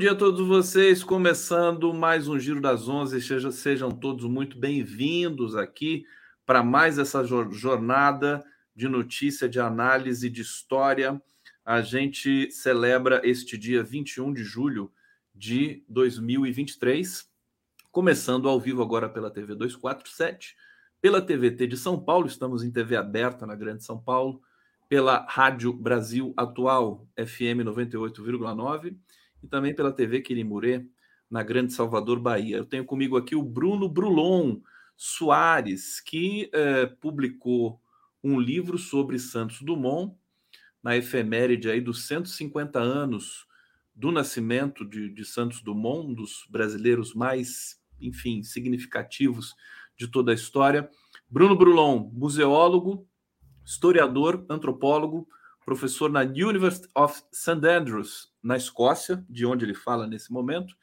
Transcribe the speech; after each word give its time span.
dia 0.00 0.12
a 0.12 0.16
todos 0.16 0.48
vocês. 0.48 1.04
Começando 1.04 1.92
mais 1.92 2.26
um 2.26 2.38
Giro 2.38 2.58
das 2.58 2.88
Onze. 2.88 3.20
Seja, 3.20 3.52
sejam 3.52 3.90
todos 3.90 4.24
muito 4.24 4.58
bem-vindos 4.58 5.54
aqui 5.54 6.06
para 6.46 6.62
mais 6.62 6.98
essa 6.98 7.22
jornada 7.22 8.42
de 8.74 8.88
notícia, 8.88 9.46
de 9.46 9.60
análise, 9.60 10.30
de 10.30 10.40
história. 10.40 11.20
A 11.62 11.82
gente 11.82 12.50
celebra 12.50 13.20
este 13.24 13.58
dia 13.58 13.82
21 13.82 14.32
de 14.32 14.42
julho 14.42 14.90
de 15.34 15.84
2023, 15.86 17.30
começando 17.92 18.48
ao 18.48 18.58
vivo 18.58 18.82
agora 18.82 19.06
pela 19.06 19.30
TV 19.30 19.54
247, 19.54 20.56
pela 20.98 21.20
TVT 21.20 21.66
de 21.66 21.76
São 21.76 22.02
Paulo, 22.02 22.26
estamos 22.26 22.64
em 22.64 22.70
TV 22.70 22.96
aberta 22.96 23.46
na 23.46 23.54
Grande 23.54 23.84
São 23.84 23.98
Paulo, 23.98 24.40
pela 24.88 25.26
Rádio 25.28 25.74
Brasil 25.74 26.32
Atual, 26.38 27.06
FM 27.18 27.66
98,9 27.66 28.96
e 29.42 29.48
também 29.48 29.74
pela 29.74 29.92
TV 29.92 30.20
Quirimurê, 30.20 30.86
na 31.30 31.42
Grande 31.42 31.72
Salvador, 31.72 32.18
Bahia. 32.18 32.56
Eu 32.56 32.64
tenho 32.64 32.84
comigo 32.84 33.16
aqui 33.16 33.36
o 33.36 33.42
Bruno 33.42 33.88
Brulon 33.88 34.60
Soares, 34.96 36.00
que 36.00 36.50
eh, 36.52 36.86
publicou 37.00 37.80
um 38.22 38.38
livro 38.38 38.76
sobre 38.76 39.18
Santos 39.18 39.62
Dumont, 39.62 40.14
na 40.82 40.96
efeméride 40.96 41.70
aí 41.70 41.80
dos 41.80 42.06
150 42.06 42.78
anos 42.78 43.46
do 43.94 44.10
nascimento 44.10 44.84
de, 44.84 45.08
de 45.10 45.24
Santos 45.24 45.62
Dumont, 45.62 46.08
um 46.10 46.14
dos 46.14 46.46
brasileiros 46.48 47.14
mais, 47.14 47.78
enfim, 48.00 48.42
significativos 48.42 49.54
de 49.96 50.08
toda 50.08 50.32
a 50.32 50.34
história. 50.34 50.90
Bruno 51.28 51.54
Brulon, 51.54 52.10
museólogo, 52.12 53.06
historiador, 53.64 54.44
antropólogo, 54.48 55.28
professor 55.64 56.10
na 56.10 56.22
University 56.22 56.88
of 56.94 57.22
St. 57.30 57.64
Andrews, 57.66 58.29
na 58.42 58.56
Escócia, 58.56 59.24
de 59.28 59.44
onde 59.44 59.64
ele 59.64 59.74
fala 59.74 60.06
nesse 60.06 60.32
momento, 60.32 60.74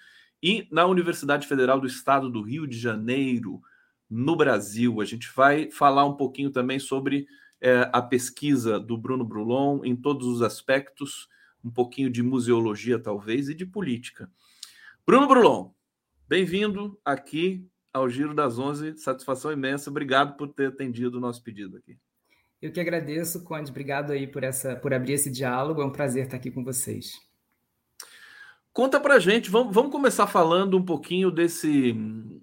e 0.42 0.68
na 0.72 0.86
Universidade 0.86 1.48
Federal 1.48 1.80
do 1.80 1.88
Estado 1.88 2.30
do 2.30 2.42
Rio 2.42 2.68
de 2.68 2.78
Janeiro, 2.78 3.62
no 4.10 4.36
Brasil. 4.36 5.02
A 5.02 5.06
gente 5.06 5.30
vai 5.36 5.70
falar 5.72 6.06
um 6.06 6.16
pouquinho 6.16 6.50
também 6.52 6.80
sobre 6.80 7.28
é, 7.60 7.90
a 7.92 8.02
pesquisa 8.02 8.80
do 8.80 8.98
Bruno 8.98 9.26
Brulon 9.26 9.84
em 9.84 9.96
todos 9.96 10.28
os 10.28 10.42
aspectos, 10.42 11.28
um 11.64 11.72
pouquinho 11.72 12.10
de 12.10 12.24
museologia, 12.24 13.00
talvez, 13.00 13.50
e 13.50 13.56
de 13.56 13.66
política. 13.66 14.32
Bruno 15.06 15.28
Brulon, 15.28 15.72
bem-vindo 16.28 17.00
aqui 17.04 17.68
ao 17.92 18.10
Giro 18.10 18.34
das 18.34 18.60
Onze. 18.60 18.98
Satisfação 18.98 19.52
imensa. 19.52 19.90
Obrigado 19.90 20.38
por 20.38 20.50
ter 20.50 20.70
atendido 20.70 21.18
o 21.18 21.22
nosso 21.22 21.44
pedido 21.44 21.78
aqui. 21.78 21.98
Eu 22.62 22.72
que 22.72 22.80
agradeço, 22.80 23.44
Conde. 23.44 23.70
Obrigado 23.70 24.12
aí 24.12 24.26
por, 24.26 24.44
essa, 24.44 24.76
por 24.76 24.94
abrir 24.94 25.14
esse 25.14 25.30
diálogo. 25.30 25.82
É 25.82 25.86
um 25.86 25.92
prazer 25.92 26.26
estar 26.26 26.38
aqui 26.38 26.50
com 26.50 26.64
vocês. 26.64 27.27
Conta 28.78 29.00
pra 29.00 29.18
gente, 29.18 29.50
vamos, 29.50 29.74
vamos 29.74 29.92
começar 29.92 30.28
falando 30.28 30.78
um 30.78 30.86
pouquinho 30.86 31.32
desse 31.32 31.96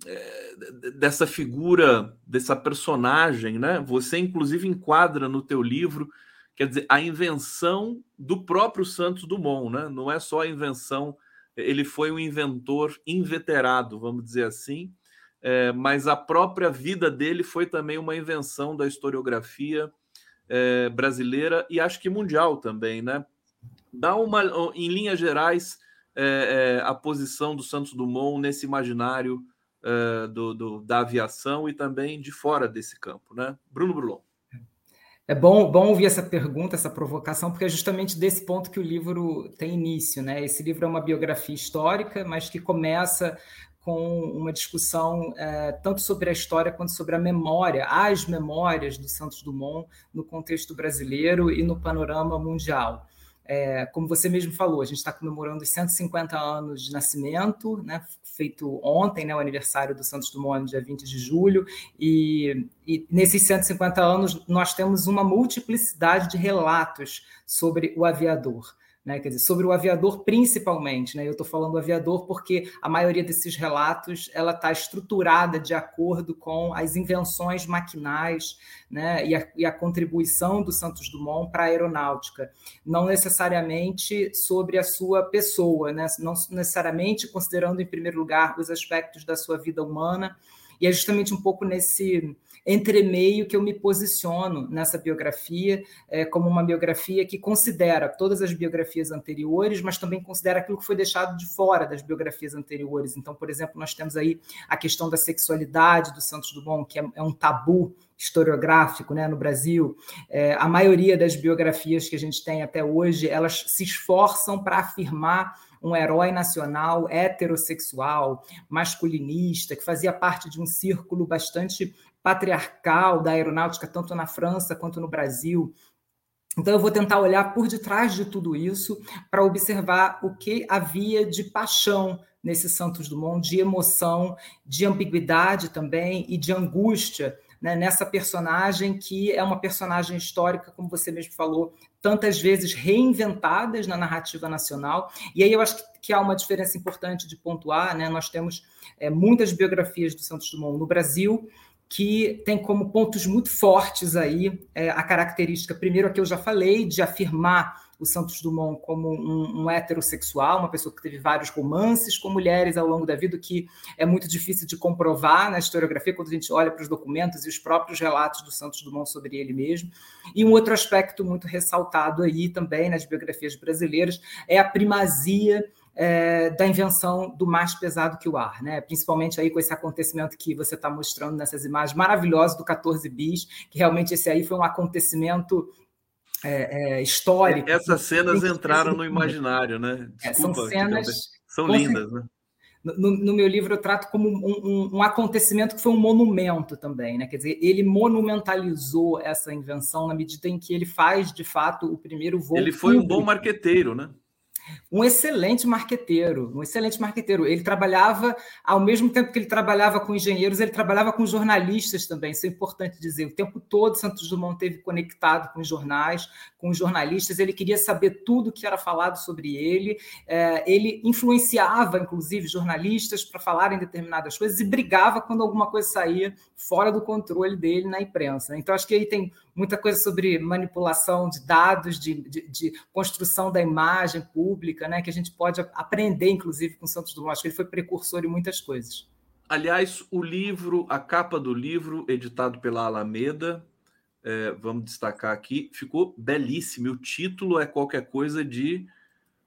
é, 0.04 0.90
dessa 0.96 1.28
figura, 1.28 2.18
dessa 2.26 2.56
personagem, 2.56 3.56
né? 3.56 3.78
Você 3.86 4.18
inclusive 4.18 4.66
enquadra 4.66 5.28
no 5.28 5.40
teu 5.40 5.62
livro, 5.62 6.10
quer 6.56 6.66
dizer, 6.66 6.86
a 6.88 7.00
invenção 7.00 8.02
do 8.18 8.42
próprio 8.42 8.84
Santos 8.84 9.22
Dumont, 9.28 9.72
né? 9.72 9.88
Não 9.88 10.10
é 10.10 10.18
só 10.18 10.40
a 10.40 10.46
invenção, 10.48 11.16
ele 11.56 11.84
foi 11.84 12.10
um 12.10 12.18
inventor 12.18 13.00
inveterado, 13.06 14.00
vamos 14.00 14.24
dizer 14.24 14.46
assim, 14.46 14.92
é, 15.40 15.70
mas 15.70 16.08
a 16.08 16.16
própria 16.16 16.68
vida 16.68 17.12
dele 17.12 17.44
foi 17.44 17.64
também 17.64 17.96
uma 17.96 18.16
invenção 18.16 18.76
da 18.76 18.88
historiografia 18.88 19.88
é, 20.48 20.88
brasileira 20.88 21.64
e 21.70 21.78
acho 21.78 22.00
que 22.00 22.10
mundial 22.10 22.56
também, 22.56 23.00
né? 23.02 23.24
Dá 23.92 24.16
uma, 24.16 24.42
em 24.74 24.88
linhas 24.88 25.20
gerais, 25.20 25.78
é, 26.16 26.78
é, 26.78 26.82
a 26.82 26.94
posição 26.94 27.56
do 27.56 27.62
Santos 27.62 27.92
Dumont 27.92 28.40
nesse 28.40 28.66
imaginário 28.66 29.42
é, 29.82 30.26
do, 30.28 30.54
do, 30.54 30.80
da 30.80 31.00
aviação 31.00 31.68
e 31.68 31.72
também 31.72 32.20
de 32.20 32.32
fora 32.32 32.68
desse 32.68 32.98
campo, 32.98 33.34
né? 33.34 33.56
Bruno 33.70 33.94
Brulon. 33.94 34.20
É 35.26 35.34
bom, 35.34 35.70
bom 35.70 35.88
ouvir 35.88 36.04
essa 36.04 36.22
pergunta, 36.22 36.76
essa 36.76 36.90
provocação, 36.90 37.50
porque 37.50 37.64
é 37.64 37.68
justamente 37.68 38.18
desse 38.18 38.44
ponto 38.44 38.70
que 38.70 38.78
o 38.78 38.82
livro 38.82 39.48
tem 39.56 39.72
início, 39.72 40.22
né? 40.22 40.44
Esse 40.44 40.62
livro 40.62 40.84
é 40.84 40.88
uma 40.88 41.00
biografia 41.00 41.54
histórica, 41.54 42.24
mas 42.24 42.50
que 42.50 42.60
começa 42.60 43.38
com 43.80 44.20
uma 44.20 44.52
discussão 44.52 45.32
é, 45.36 45.72
tanto 45.72 46.00
sobre 46.00 46.30
a 46.30 46.32
história 46.32 46.72
quanto 46.72 46.92
sobre 46.92 47.14
a 47.14 47.18
memória, 47.18 47.86
as 47.86 48.26
memórias 48.26 48.98
do 48.98 49.08
Santos 49.08 49.42
Dumont 49.42 49.88
no 50.12 50.24
contexto 50.24 50.74
brasileiro 50.74 51.50
e 51.50 51.62
no 51.62 51.80
panorama 51.80 52.38
mundial. 52.38 53.06
É, 53.46 53.84
como 53.86 54.08
você 54.08 54.28
mesmo 54.28 54.52
falou, 54.52 54.80
a 54.80 54.84
gente 54.84 54.96
está 54.96 55.12
comemorando 55.12 55.62
os 55.62 55.68
150 55.68 56.38
anos 56.38 56.82
de 56.82 56.92
nascimento, 56.92 57.82
né, 57.82 58.02
feito 58.22 58.80
ontem, 58.82 59.24
né, 59.24 59.34
o 59.34 59.38
aniversário 59.38 59.94
do 59.94 60.02
Santos 60.02 60.30
Dumont, 60.30 60.68
dia 60.68 60.80
20 60.80 61.04
de 61.04 61.18
julho, 61.18 61.66
e, 61.98 62.66
e 62.86 63.06
nesses 63.10 63.42
150 63.46 64.02
anos 64.02 64.46
nós 64.48 64.74
temos 64.74 65.06
uma 65.06 65.22
multiplicidade 65.22 66.30
de 66.30 66.36
relatos 66.36 67.26
sobre 67.46 67.92
o 67.96 68.04
aviador 68.04 68.74
né? 69.04 69.20
Quer 69.20 69.28
dizer, 69.28 69.44
sobre 69.44 69.66
o 69.66 69.72
aviador 69.72 70.24
principalmente, 70.24 71.16
né? 71.16 71.26
Eu 71.26 71.32
estou 71.32 71.46
falando 71.46 71.76
aviador 71.76 72.26
porque 72.26 72.70
a 72.80 72.88
maioria 72.88 73.22
desses 73.22 73.54
relatos 73.54 74.30
ela 74.32 74.52
está 74.52 74.72
estruturada 74.72 75.60
de 75.60 75.74
acordo 75.74 76.34
com 76.34 76.72
as 76.72 76.96
invenções 76.96 77.66
maquinais, 77.66 78.58
né? 78.90 79.26
E 79.26 79.34
a, 79.34 79.46
e 79.56 79.66
a 79.66 79.72
contribuição 79.72 80.62
do 80.62 80.72
Santos 80.72 81.10
Dumont 81.10 81.52
para 81.52 81.64
a 81.64 81.66
aeronáutica, 81.66 82.50
não 82.84 83.06
necessariamente 83.06 84.34
sobre 84.34 84.78
a 84.78 84.82
sua 84.82 85.24
pessoa, 85.24 85.92
né? 85.92 86.06
Não 86.18 86.32
necessariamente 86.50 87.28
considerando 87.28 87.82
em 87.82 87.86
primeiro 87.86 88.18
lugar 88.18 88.58
os 88.58 88.70
aspectos 88.70 89.24
da 89.24 89.36
sua 89.36 89.58
vida 89.58 89.82
humana. 89.82 90.36
E 90.84 90.86
é 90.86 90.92
justamente 90.92 91.32
um 91.32 91.40
pouco 91.40 91.64
nesse 91.64 92.36
entremeio 92.66 93.46
que 93.46 93.56
eu 93.56 93.62
me 93.62 93.72
posiciono 93.72 94.68
nessa 94.68 94.98
biografia 94.98 95.82
é, 96.10 96.26
como 96.26 96.46
uma 96.46 96.62
biografia 96.62 97.26
que 97.26 97.38
considera 97.38 98.06
todas 98.06 98.42
as 98.42 98.52
biografias 98.52 99.10
anteriores, 99.10 99.80
mas 99.80 99.96
também 99.96 100.22
considera 100.22 100.58
aquilo 100.58 100.76
que 100.76 100.84
foi 100.84 100.94
deixado 100.94 101.38
de 101.38 101.46
fora 101.46 101.86
das 101.86 102.02
biografias 102.02 102.54
anteriores. 102.54 103.16
Então, 103.16 103.34
por 103.34 103.48
exemplo, 103.48 103.80
nós 103.80 103.94
temos 103.94 104.14
aí 104.14 104.38
a 104.68 104.76
questão 104.76 105.08
da 105.08 105.16
sexualidade 105.16 106.12
do 106.12 106.20
Santos 106.20 106.52
Dumont, 106.52 106.86
que 106.86 106.98
é, 106.98 107.04
é 107.14 107.22
um 107.22 107.32
tabu 107.32 107.96
historiográfico 108.18 109.14
né, 109.14 109.26
no 109.26 109.38
Brasil. 109.38 109.96
É, 110.28 110.52
a 110.52 110.68
maioria 110.68 111.16
das 111.16 111.34
biografias 111.34 112.10
que 112.10 112.16
a 112.16 112.18
gente 112.18 112.44
tem 112.44 112.62
até 112.62 112.84
hoje, 112.84 113.26
elas 113.26 113.64
se 113.68 113.84
esforçam 113.84 114.62
para 114.62 114.80
afirmar 114.80 115.54
um 115.84 115.94
herói 115.94 116.32
nacional 116.32 117.06
heterossexual, 117.10 118.42
masculinista, 118.68 119.76
que 119.76 119.84
fazia 119.84 120.12
parte 120.12 120.48
de 120.48 120.60
um 120.60 120.66
círculo 120.66 121.26
bastante 121.26 121.94
patriarcal 122.22 123.22
da 123.22 123.32
aeronáutica, 123.32 123.86
tanto 123.86 124.14
na 124.14 124.26
França 124.26 124.74
quanto 124.74 124.98
no 124.98 125.06
Brasil. 125.06 125.74
Então, 126.56 126.72
eu 126.72 126.80
vou 126.80 126.90
tentar 126.90 127.20
olhar 127.20 127.52
por 127.52 127.68
detrás 127.68 128.14
de 128.14 128.24
tudo 128.24 128.56
isso 128.56 128.98
para 129.30 129.44
observar 129.44 130.20
o 130.22 130.34
que 130.34 130.66
havia 130.70 131.26
de 131.26 131.44
paixão 131.44 132.18
nesse 132.42 132.68
Santos 132.68 133.08
Dumont, 133.08 133.46
de 133.46 133.60
emoção, 133.60 134.36
de 134.64 134.86
ambiguidade 134.86 135.68
também 135.68 136.24
e 136.28 136.38
de 136.38 136.52
angústia 136.52 137.38
né, 137.64 137.74
nessa 137.74 138.04
personagem 138.04 138.98
que 138.98 139.32
é 139.32 139.42
uma 139.42 139.58
personagem 139.58 140.18
histórica, 140.18 140.70
como 140.70 140.86
você 140.86 141.10
mesmo 141.10 141.32
falou, 141.32 141.74
tantas 142.02 142.38
vezes 142.38 142.74
reinventadas 142.74 143.86
na 143.86 143.96
narrativa 143.96 144.50
nacional. 144.50 145.10
E 145.34 145.42
aí 145.42 145.50
eu 145.50 145.62
acho 145.62 145.82
que, 146.02 146.12
há 146.12 146.20
uma 146.20 146.36
diferença 146.36 146.76
importante 146.76 147.26
de 147.26 147.38
pontuar. 147.38 147.96
Né? 147.96 148.06
Nós 148.10 148.28
temos 148.28 148.66
é, 149.00 149.08
muitas 149.08 149.50
biografias 149.50 150.14
do 150.14 150.20
Santos 150.20 150.50
Dumont 150.50 150.78
no 150.78 150.86
Brasil 150.86 151.48
que 151.88 152.42
tem 152.44 152.58
como 152.58 152.90
pontos 152.90 153.24
muito 153.24 153.48
fortes 153.48 154.14
aí 154.14 154.60
é, 154.74 154.90
a 154.90 155.02
característica, 155.02 155.74
primeiro, 155.74 156.08
a 156.08 156.10
que 156.10 156.20
eu 156.20 156.24
já 156.26 156.36
falei, 156.36 156.84
de 156.84 157.00
afirmar 157.00 157.83
o 158.04 158.06
Santos 158.06 158.40
Dumont 158.40 158.80
como 158.82 159.10
um, 159.10 159.62
um, 159.62 159.70
heterossexual, 159.70 160.60
uma 160.60 160.70
pessoa 160.70 160.94
que 160.94 161.02
teve 161.02 161.18
vários 161.18 161.50
romances 161.50 162.16
com 162.16 162.28
mulheres 162.28 162.76
ao 162.76 162.86
longo 162.86 163.04
da 163.04 163.16
vida, 163.16 163.38
que 163.38 163.66
é 163.98 164.06
muito 164.06 164.28
difícil 164.28 164.66
de 164.66 164.76
comprovar 164.76 165.50
na 165.50 165.58
historiografia 165.58 166.14
quando 166.14 166.28
a 166.28 166.32
gente 166.32 166.52
olha 166.52 166.70
para 166.70 166.82
os 166.82 166.88
documentos 166.88 167.44
e 167.44 167.48
os 167.48 167.58
próprios 167.58 167.98
relatos 167.98 168.42
do 168.42 168.52
Santos 168.52 168.82
Dumont 168.82 169.10
sobre 169.10 169.36
ele 169.36 169.52
mesmo. 169.52 169.90
E 170.34 170.44
um 170.44 170.52
outro 170.52 170.72
aspecto 170.72 171.24
muito 171.24 171.46
ressaltado 171.46 172.22
aí 172.22 172.48
também 172.48 172.88
nas 172.88 173.04
biografias 173.04 173.56
brasileiras 173.56 174.20
é 174.46 174.58
a 174.58 174.64
primazia 174.64 175.64
é, 175.96 176.50
da 176.50 176.66
invenção 176.66 177.30
do 177.36 177.46
mais 177.46 177.74
pesado 177.74 178.18
que 178.18 178.28
o 178.28 178.36
ar, 178.36 178.62
né? 178.62 178.80
Principalmente 178.80 179.40
aí 179.40 179.50
com 179.50 179.60
esse 179.60 179.72
acontecimento 179.72 180.36
que 180.36 180.54
você 180.54 180.74
está 180.74 180.90
mostrando 180.90 181.36
nessas 181.36 181.64
imagens 181.64 181.96
maravilhosas 181.96 182.56
do 182.56 182.64
14 182.64 183.08
bis, 183.08 183.44
que 183.70 183.78
realmente 183.78 184.12
esse 184.12 184.28
aí 184.28 184.44
foi 184.44 184.58
um 184.58 184.62
acontecimento 184.62 185.72
é, 186.44 186.98
é, 186.98 187.02
histórico. 187.02 187.68
Essas 187.68 188.02
cenas 188.02 188.44
entraram 188.44 188.94
no 188.94 189.04
imaginário, 189.04 189.78
né? 189.78 190.10
Desculpa, 190.16 190.50
é, 190.50 190.54
são 190.54 190.68
cenas 190.68 191.30
são 191.48 191.66
lindas, 191.66 192.12
né? 192.12 192.22
No, 192.84 193.10
no, 193.10 193.32
meu 193.32 193.48
livro 193.48 193.72
eu 193.72 193.80
trato 193.80 194.10
como 194.10 194.28
um, 194.28 194.34
um, 194.34 194.96
um, 194.98 195.02
acontecimento 195.02 195.74
que 195.74 195.80
foi 195.80 195.90
um 195.90 195.98
monumento 195.98 196.76
também, 196.76 197.16
né? 197.16 197.26
Quer 197.26 197.38
dizer, 197.38 197.58
ele 197.62 197.82
monumentalizou 197.82 199.18
essa 199.22 199.54
invenção 199.54 200.06
na 200.06 200.14
medida 200.14 200.50
em 200.50 200.58
que 200.58 200.74
ele 200.74 200.84
faz, 200.84 201.32
de 201.32 201.42
fato, 201.42 201.86
o 201.86 201.96
primeiro 201.96 202.38
voo. 202.38 202.58
Ele 202.58 202.72
foi 202.72 202.92
público. 202.92 203.14
um 203.14 203.16
bom 203.16 203.24
marqueteiro, 203.24 203.94
né? 203.94 204.10
Um 204.90 205.04
excelente 205.04 205.66
marqueteiro, 205.66 206.52
um 206.54 206.62
excelente 206.62 207.00
marqueteiro. 207.00 207.46
Ele 207.46 207.62
trabalhava, 207.62 208.36
ao 208.62 208.80
mesmo 208.80 209.10
tempo 209.10 209.32
que 209.32 209.38
ele 209.38 209.46
trabalhava 209.46 210.00
com 210.00 210.14
engenheiros, 210.14 210.60
ele 210.60 210.70
trabalhava 210.70 211.12
com 211.12 211.26
jornalistas 211.26 212.06
também, 212.06 212.32
isso 212.32 212.46
é 212.46 212.48
importante 212.48 213.00
dizer. 213.00 213.26
O 213.26 213.34
tempo 213.34 213.60
todo 213.60 213.96
Santos 213.96 214.28
Dumont 214.28 214.58
teve 214.58 214.78
conectado 214.78 215.52
com 215.52 215.60
os 215.60 215.68
jornais, 215.68 216.28
com 216.58 216.70
os 216.70 216.78
jornalistas, 216.78 217.38
ele 217.38 217.52
queria 217.52 217.76
saber 217.76 218.22
tudo 218.24 218.52
que 218.52 218.66
era 218.66 218.78
falado 218.78 219.16
sobre 219.16 219.56
ele, 219.56 219.98
é, 220.26 220.64
ele 220.70 221.00
influenciava, 221.04 221.98
inclusive, 221.98 222.46
jornalistas 222.46 223.24
para 223.24 223.40
falarem 223.40 223.78
determinadas 223.78 224.38
coisas 224.38 224.60
e 224.60 224.64
brigava 224.64 225.20
quando 225.20 225.42
alguma 225.42 225.70
coisa 225.70 225.88
saía 225.88 226.34
fora 226.56 226.90
do 226.90 227.02
controle 227.02 227.56
dele 227.56 227.86
na 227.88 228.00
imprensa. 228.00 228.56
Então, 228.56 228.74
acho 228.74 228.86
que 228.86 228.94
aí 228.94 229.06
tem 229.06 229.32
muita 229.54 229.78
coisa 229.78 229.98
sobre 230.00 230.38
manipulação 230.38 231.28
de 231.28 231.46
dados, 231.46 231.98
de, 231.98 232.14
de, 232.14 232.48
de 232.48 232.72
construção 232.92 233.52
da 233.52 233.60
imagem 233.60 234.22
pública, 234.32 234.88
né, 234.88 235.00
que 235.00 235.10
a 235.10 235.12
gente 235.12 235.30
pode 235.30 235.60
aprender, 235.74 236.30
inclusive, 236.30 236.76
com 236.76 236.86
Santos 236.86 237.14
Dumont. 237.14 237.32
Acho 237.32 237.42
que 237.42 237.48
ele 237.48 237.54
foi 237.54 237.64
precursor 237.64 238.24
em 238.24 238.28
muitas 238.28 238.60
coisas. 238.60 239.08
Aliás, 239.48 240.04
o 240.10 240.22
livro, 240.22 240.86
a 240.88 240.98
capa 240.98 241.38
do 241.38 241.52
livro, 241.52 242.04
editado 242.08 242.60
pela 242.60 242.86
Alameda, 242.86 243.64
é, 244.22 244.52
vamos 244.52 244.84
destacar 244.84 245.32
aqui, 245.32 245.70
ficou 245.72 246.14
belíssimo. 246.16 246.90
O 246.90 246.96
título 246.96 247.60
é 247.60 247.66
qualquer 247.66 248.08
coisa 248.08 248.42
de 248.42 248.86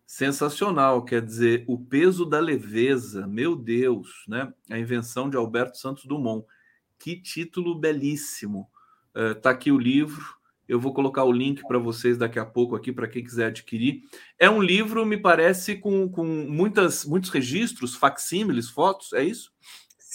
sensacional, 0.05 1.03
quer 1.03 1.21
dizer, 1.21 1.65
o 1.67 1.77
peso 1.77 2.25
da 2.25 2.39
leveza, 2.39 3.27
meu 3.27 3.55
Deus, 3.55 4.23
né? 4.27 4.53
A 4.69 4.77
invenção 4.77 5.29
de 5.29 5.35
Alberto 5.35 5.77
Santos 5.77 6.05
Dumont. 6.05 6.45
Que 6.99 7.19
título 7.19 7.75
belíssimo. 7.75 8.69
Está 9.35 9.49
é, 9.49 9.53
aqui 9.53 9.71
o 9.71 9.77
livro. 9.77 10.23
Eu 10.67 10.79
vou 10.79 10.93
colocar 10.93 11.23
o 11.23 11.31
link 11.31 11.61
para 11.65 11.79
vocês 11.79 12.17
daqui 12.17 12.37
a 12.37 12.45
pouco 12.45 12.75
aqui 12.75 12.91
para 12.91 13.07
quem 13.07 13.23
quiser 13.23 13.47
adquirir. 13.47 14.01
É 14.37 14.49
um 14.49 14.61
livro, 14.61 15.05
me 15.05 15.17
parece, 15.17 15.77
com, 15.77 16.09
com 16.09 16.25
muitas, 16.25 17.05
muitos 17.05 17.29
registros, 17.29 17.95
facsímiles, 17.95 18.69
fotos, 18.69 19.13
é 19.13 19.23
isso? 19.23 19.51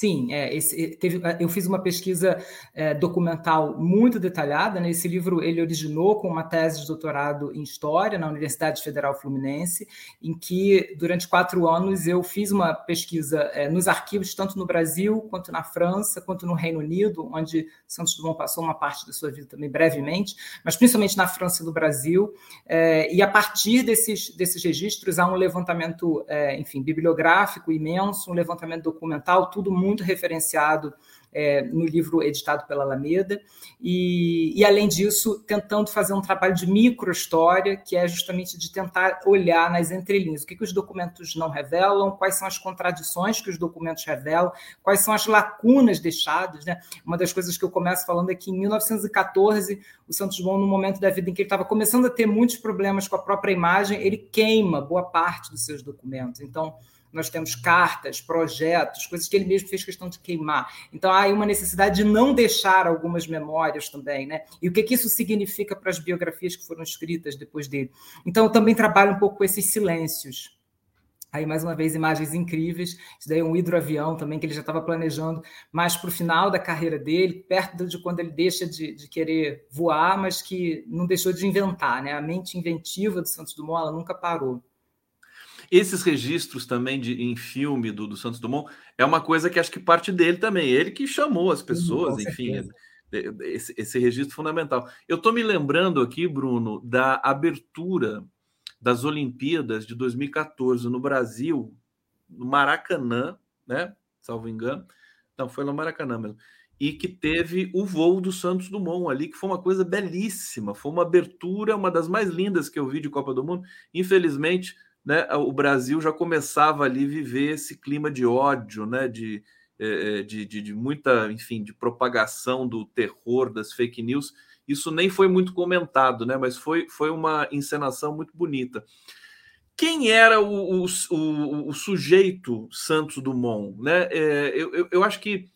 Sim, 0.03 0.33
é, 0.35 0.53
esse, 0.53 0.97
teve, 0.97 1.23
eu 1.39 1.49
fiz 1.49 1.65
uma 1.65 1.79
pesquisa 1.79 2.37
é, 2.75 2.93
documental 2.93 3.79
muito 3.79 4.19
detalhada. 4.19 4.81
Né? 4.81 4.91
Esse 4.91 5.07
livro 5.07 5.41
ele 5.41 5.61
originou 5.61 6.17
com 6.17 6.27
uma 6.27 6.43
tese 6.43 6.81
de 6.81 6.89
doutorado 6.89 7.55
em 7.55 7.63
História 7.63 8.19
na 8.19 8.29
Universidade 8.29 8.83
Federal 8.83 9.15
Fluminense, 9.15 9.87
em 10.21 10.37
que, 10.37 10.97
durante 10.99 11.29
quatro 11.29 11.69
anos, 11.69 12.09
eu 12.09 12.21
fiz 12.25 12.51
uma 12.51 12.75
pesquisa 12.75 13.43
é, 13.55 13.69
nos 13.69 13.87
arquivos, 13.87 14.35
tanto 14.35 14.59
no 14.59 14.67
Brasil, 14.67 15.21
quanto 15.31 15.53
na 15.53 15.63
França, 15.63 16.21
quanto 16.21 16.47
no 16.47 16.55
Reino 16.55 16.81
Unido, 16.81 17.31
onde 17.33 17.69
Santos 17.87 18.17
Dumont 18.17 18.37
passou 18.37 18.65
uma 18.65 18.75
parte 18.75 19.07
da 19.07 19.13
sua 19.13 19.31
vida 19.31 19.47
também 19.47 19.71
brevemente, 19.71 20.35
mas 20.65 20.75
principalmente 20.75 21.17
na 21.17 21.29
França 21.29 21.63
e 21.63 21.67
no 21.67 21.73
Brasil. 21.73 22.35
É, 22.67 23.15
e 23.15 23.23
a 23.23 23.29
partir 23.29 23.85
desses, 23.85 24.35
desses 24.35 24.65
registros, 24.65 25.21
há 25.21 25.29
um 25.29 25.37
levantamento, 25.37 26.25
é, 26.27 26.59
enfim, 26.59 26.83
bibliográfico 26.83 27.71
imenso, 27.71 28.33
um 28.33 28.35
levantamento 28.35 28.83
documental, 28.83 29.49
tudo 29.49 29.71
muito 29.71 29.92
muito 29.93 30.03
referenciado 30.03 30.93
é, 31.35 31.63
no 31.63 31.85
livro 31.85 32.23
editado 32.23 32.67
pela 32.67 32.85
Alameda, 32.85 33.41
e, 33.81 34.53
e, 34.55 34.65
além 34.65 34.87
disso, 34.87 35.43
tentando 35.47 35.91
fazer 35.91 36.13
um 36.13 36.21
trabalho 36.21 36.55
de 36.55 36.71
microhistória, 36.71 37.77
que 37.77 37.97
é 37.97 38.07
justamente 38.07 38.59
de 38.59 38.71
tentar 38.71 39.21
olhar 39.25 39.71
nas 39.71 39.91
entrelinhas 39.91 40.43
o 40.43 40.47
que, 40.47 40.55
que 40.55 40.63
os 40.63 40.73
documentos 40.73 41.35
não 41.35 41.49
revelam, 41.49 42.11
quais 42.13 42.39
são 42.39 42.47
as 42.47 42.59
contradições 42.59 43.41
que 43.41 43.49
os 43.49 43.59
documentos 43.59 44.05
revelam, 44.05 44.53
quais 44.83 45.01
são 45.01 45.15
as 45.15 45.27
lacunas 45.27 45.99
deixadas. 45.99 46.67
Né? 46.67 46.81
Uma 47.05 47.17
das 47.17 47.33
coisas 47.33 47.57
que 47.57 47.65
eu 47.65 47.71
começo 47.71 48.05
falando 48.05 48.31
é 48.31 48.35
que 48.35 48.51
em 48.51 48.59
1914, 48.59 49.81
o 50.07 50.13
Santos 50.13 50.37
Dumont, 50.37 50.61
no 50.61 50.69
momento 50.69 51.01
da 51.01 51.09
vida 51.09 51.31
em 51.31 51.35
que 51.35 51.43
ele 51.43 51.47
estava 51.47 51.65
começando 51.65 52.07
a 52.07 52.11
ter 52.11 52.27
muitos 52.27 52.59
problemas 52.59 53.09
com 53.09 53.17
a 53.17 53.23
própria 53.23 53.53
imagem, 53.53 54.01
ele 54.01 54.19
queima 54.19 54.83
boa 54.83 55.03
parte 55.03 55.51
dos 55.51 55.65
seus 55.65 55.83
documentos. 55.83 56.41
Então, 56.41 56.75
nós 57.13 57.29
temos 57.29 57.55
cartas, 57.55 58.21
projetos, 58.21 59.07
coisas 59.07 59.29
que 59.29 59.37
ele 59.37 59.45
mesmo 59.45 59.69
fez 59.69 59.85
questão 59.85 60.09
de 60.09 60.19
queimar. 60.19 60.73
Então 60.93 61.13
há 61.13 61.27
uma 61.29 61.47
necessidade 61.47 61.97
de 61.97 62.05
não 62.05 62.35
deixar 62.35 62.87
algumas 62.87 63.27
memórias 63.27 63.89
também, 63.89 64.27
né? 64.27 64.43
E 64.61 64.69
o 64.69 64.73
que, 64.73 64.83
que 64.83 64.95
isso 64.95 65.09
significa 65.09 65.77
para 65.77 65.91
as 65.91 65.99
biografias 65.99 66.57
que 66.57 66.67
foram 66.67 66.83
escritas 66.83 67.37
depois 67.37 67.69
dele? 67.69 67.91
Então 68.25 68.45
eu 68.45 68.51
também 68.51 68.75
trabalho 68.75 69.13
um 69.13 69.19
pouco 69.19 69.39
com 69.39 69.45
esses 69.45 69.73
silêncios. 69.73 70.57
Aí, 71.33 71.47
mais 71.47 71.65
uma 71.65 71.75
vez, 71.75 71.95
imagens 71.95 72.35
incríveis. 72.35 72.91
Isso 73.19 73.27
daí 73.27 73.39
é 73.39 73.45
um 73.45 73.57
hidroavião 73.57 74.15
também, 74.15 74.39
que 74.39 74.45
ele 74.45 74.53
já 74.53 74.61
estava 74.61 74.83
planejando 74.83 75.43
mais 75.73 75.97
para 75.97 76.09
o 76.09 76.13
final 76.13 76.51
da 76.51 76.59
carreira 76.59 76.99
dele, 76.99 77.43
perto 77.49 77.87
de 77.87 77.99
quando 78.03 78.21
ele 78.21 78.31
deixa 78.31 78.67
de, 78.67 78.95
de, 78.95 79.09
querer 79.09 79.67
voar, 79.71 80.19
mas 80.19 80.43
que 80.43 80.85
não 80.87 81.07
deixou 81.07 81.33
de 81.33 81.47
inventar. 81.47 82.03
Né? 82.03 82.13
A 82.13 82.21
mente 82.21 82.59
inventiva 82.59 83.23
do 83.23 83.29
Santos 83.29 83.55
Dumont 83.55 83.81
ela 83.81 83.93
nunca 83.93 84.15
parou. 84.15 84.63
Esses 85.73 86.03
registros 86.03 86.67
também 86.67 87.01
de, 87.01 87.23
em 87.23 87.35
filme 87.35 87.91
do, 87.91 88.07
do 88.07 88.15
Santos 88.15 88.39
Dumont 88.39 88.71
é 88.99 89.07
uma 89.07 89.23
coisa 89.23 89.49
que 89.49 89.59
acho 89.59 89.71
que 89.71 89.81
parte 89.81 90.13
dele 90.13 90.37
também. 90.37 90.69
Ele 90.69 90.91
que 90.91 91.07
chamou 91.07 91.51
as 91.51 91.63
pessoas, 91.63 92.19
enfim, 92.19 92.69
esse, 93.41 93.73
esse 93.79 93.99
registro 93.99 94.37
fundamental. 94.37 94.87
Eu 95.09 95.17
estou 95.17 95.33
me 95.33 95.43
lembrando 95.43 96.03
aqui, 96.03 96.29
Bruno, 96.29 96.79
da 96.85 97.19
abertura 97.25 98.23
das 98.79 99.03
Olimpíadas 99.03 99.87
de 99.87 99.95
2014 99.95 100.91
no 100.91 101.01
Brasil, 101.01 101.75
no 102.29 102.45
Maracanã, 102.45 103.39
né? 103.67 103.97
Salvo 104.21 104.51
engano. 104.51 104.87
Não, 105.39 105.49
foi 105.49 105.65
no 105.65 105.73
Maracanã 105.73 106.19
mesmo. 106.19 106.37
E 106.79 106.93
que 106.93 107.09
teve 107.09 107.71
o 107.73 107.87
voo 107.87 108.21
do 108.21 108.31
Santos 108.31 108.69
Dumont 108.69 109.11
ali, 109.11 109.29
que 109.29 109.39
foi 109.39 109.49
uma 109.49 109.63
coisa 109.63 109.87
belíssima. 109.87 110.75
Foi 110.75 110.93
uma 110.93 111.01
abertura, 111.01 111.75
uma 111.75 111.91
das 111.91 112.09
mais 112.09 112.29
lindas 112.29 112.69
que 112.69 112.79
eu 112.79 112.87
vi 112.87 113.01
de 113.01 113.09
Copa 113.09 113.33
do 113.33 113.43
Mundo. 113.43 113.63
Infelizmente, 113.95 114.77
né, 115.05 115.27
o 115.35 115.53
Brasil 115.53 116.01
já 116.01 116.13
começava 116.13 116.85
ali 116.85 117.07
viver 117.07 117.53
esse 117.53 117.77
clima 117.77 118.11
de 118.11 118.25
ódio, 118.25 118.87
né, 118.87 119.09
de, 119.09 119.43
é, 119.79 120.21
é, 120.21 120.23
de, 120.23 120.47
de, 120.47 120.63
de, 120.63 120.75
muita, 120.75 121.31
enfim, 121.33 121.63
de 121.63 121.75
propagação 121.75 122.67
do 122.67 122.85
terror, 122.87 123.53
das 123.53 123.73
fake 123.73 124.03
news. 124.03 124.33
Isso 124.67 124.91
nem 124.91 125.11
foi 125.11 125.27
muito 125.27 125.53
comentado, 125.53 126.25
né, 126.25 126.37
mas 126.37 126.57
foi, 126.57 126.89
foi 126.89 127.11
uma 127.11 127.49
encenação 127.51 128.15
muito 128.15 128.37
bonita. 128.37 128.85
Quem 129.77 130.11
era 130.11 130.41
o, 130.41 130.85
o, 130.85 130.87
o, 131.11 131.69
o 131.69 131.73
sujeito 131.73 132.69
Santos 132.71 133.23
Dumont? 133.23 133.81
Né? 133.83 134.09
É, 134.11 134.53
eu, 134.55 134.73
eu, 134.75 134.89
eu 134.93 135.03
acho 135.03 135.19
que 135.19 135.51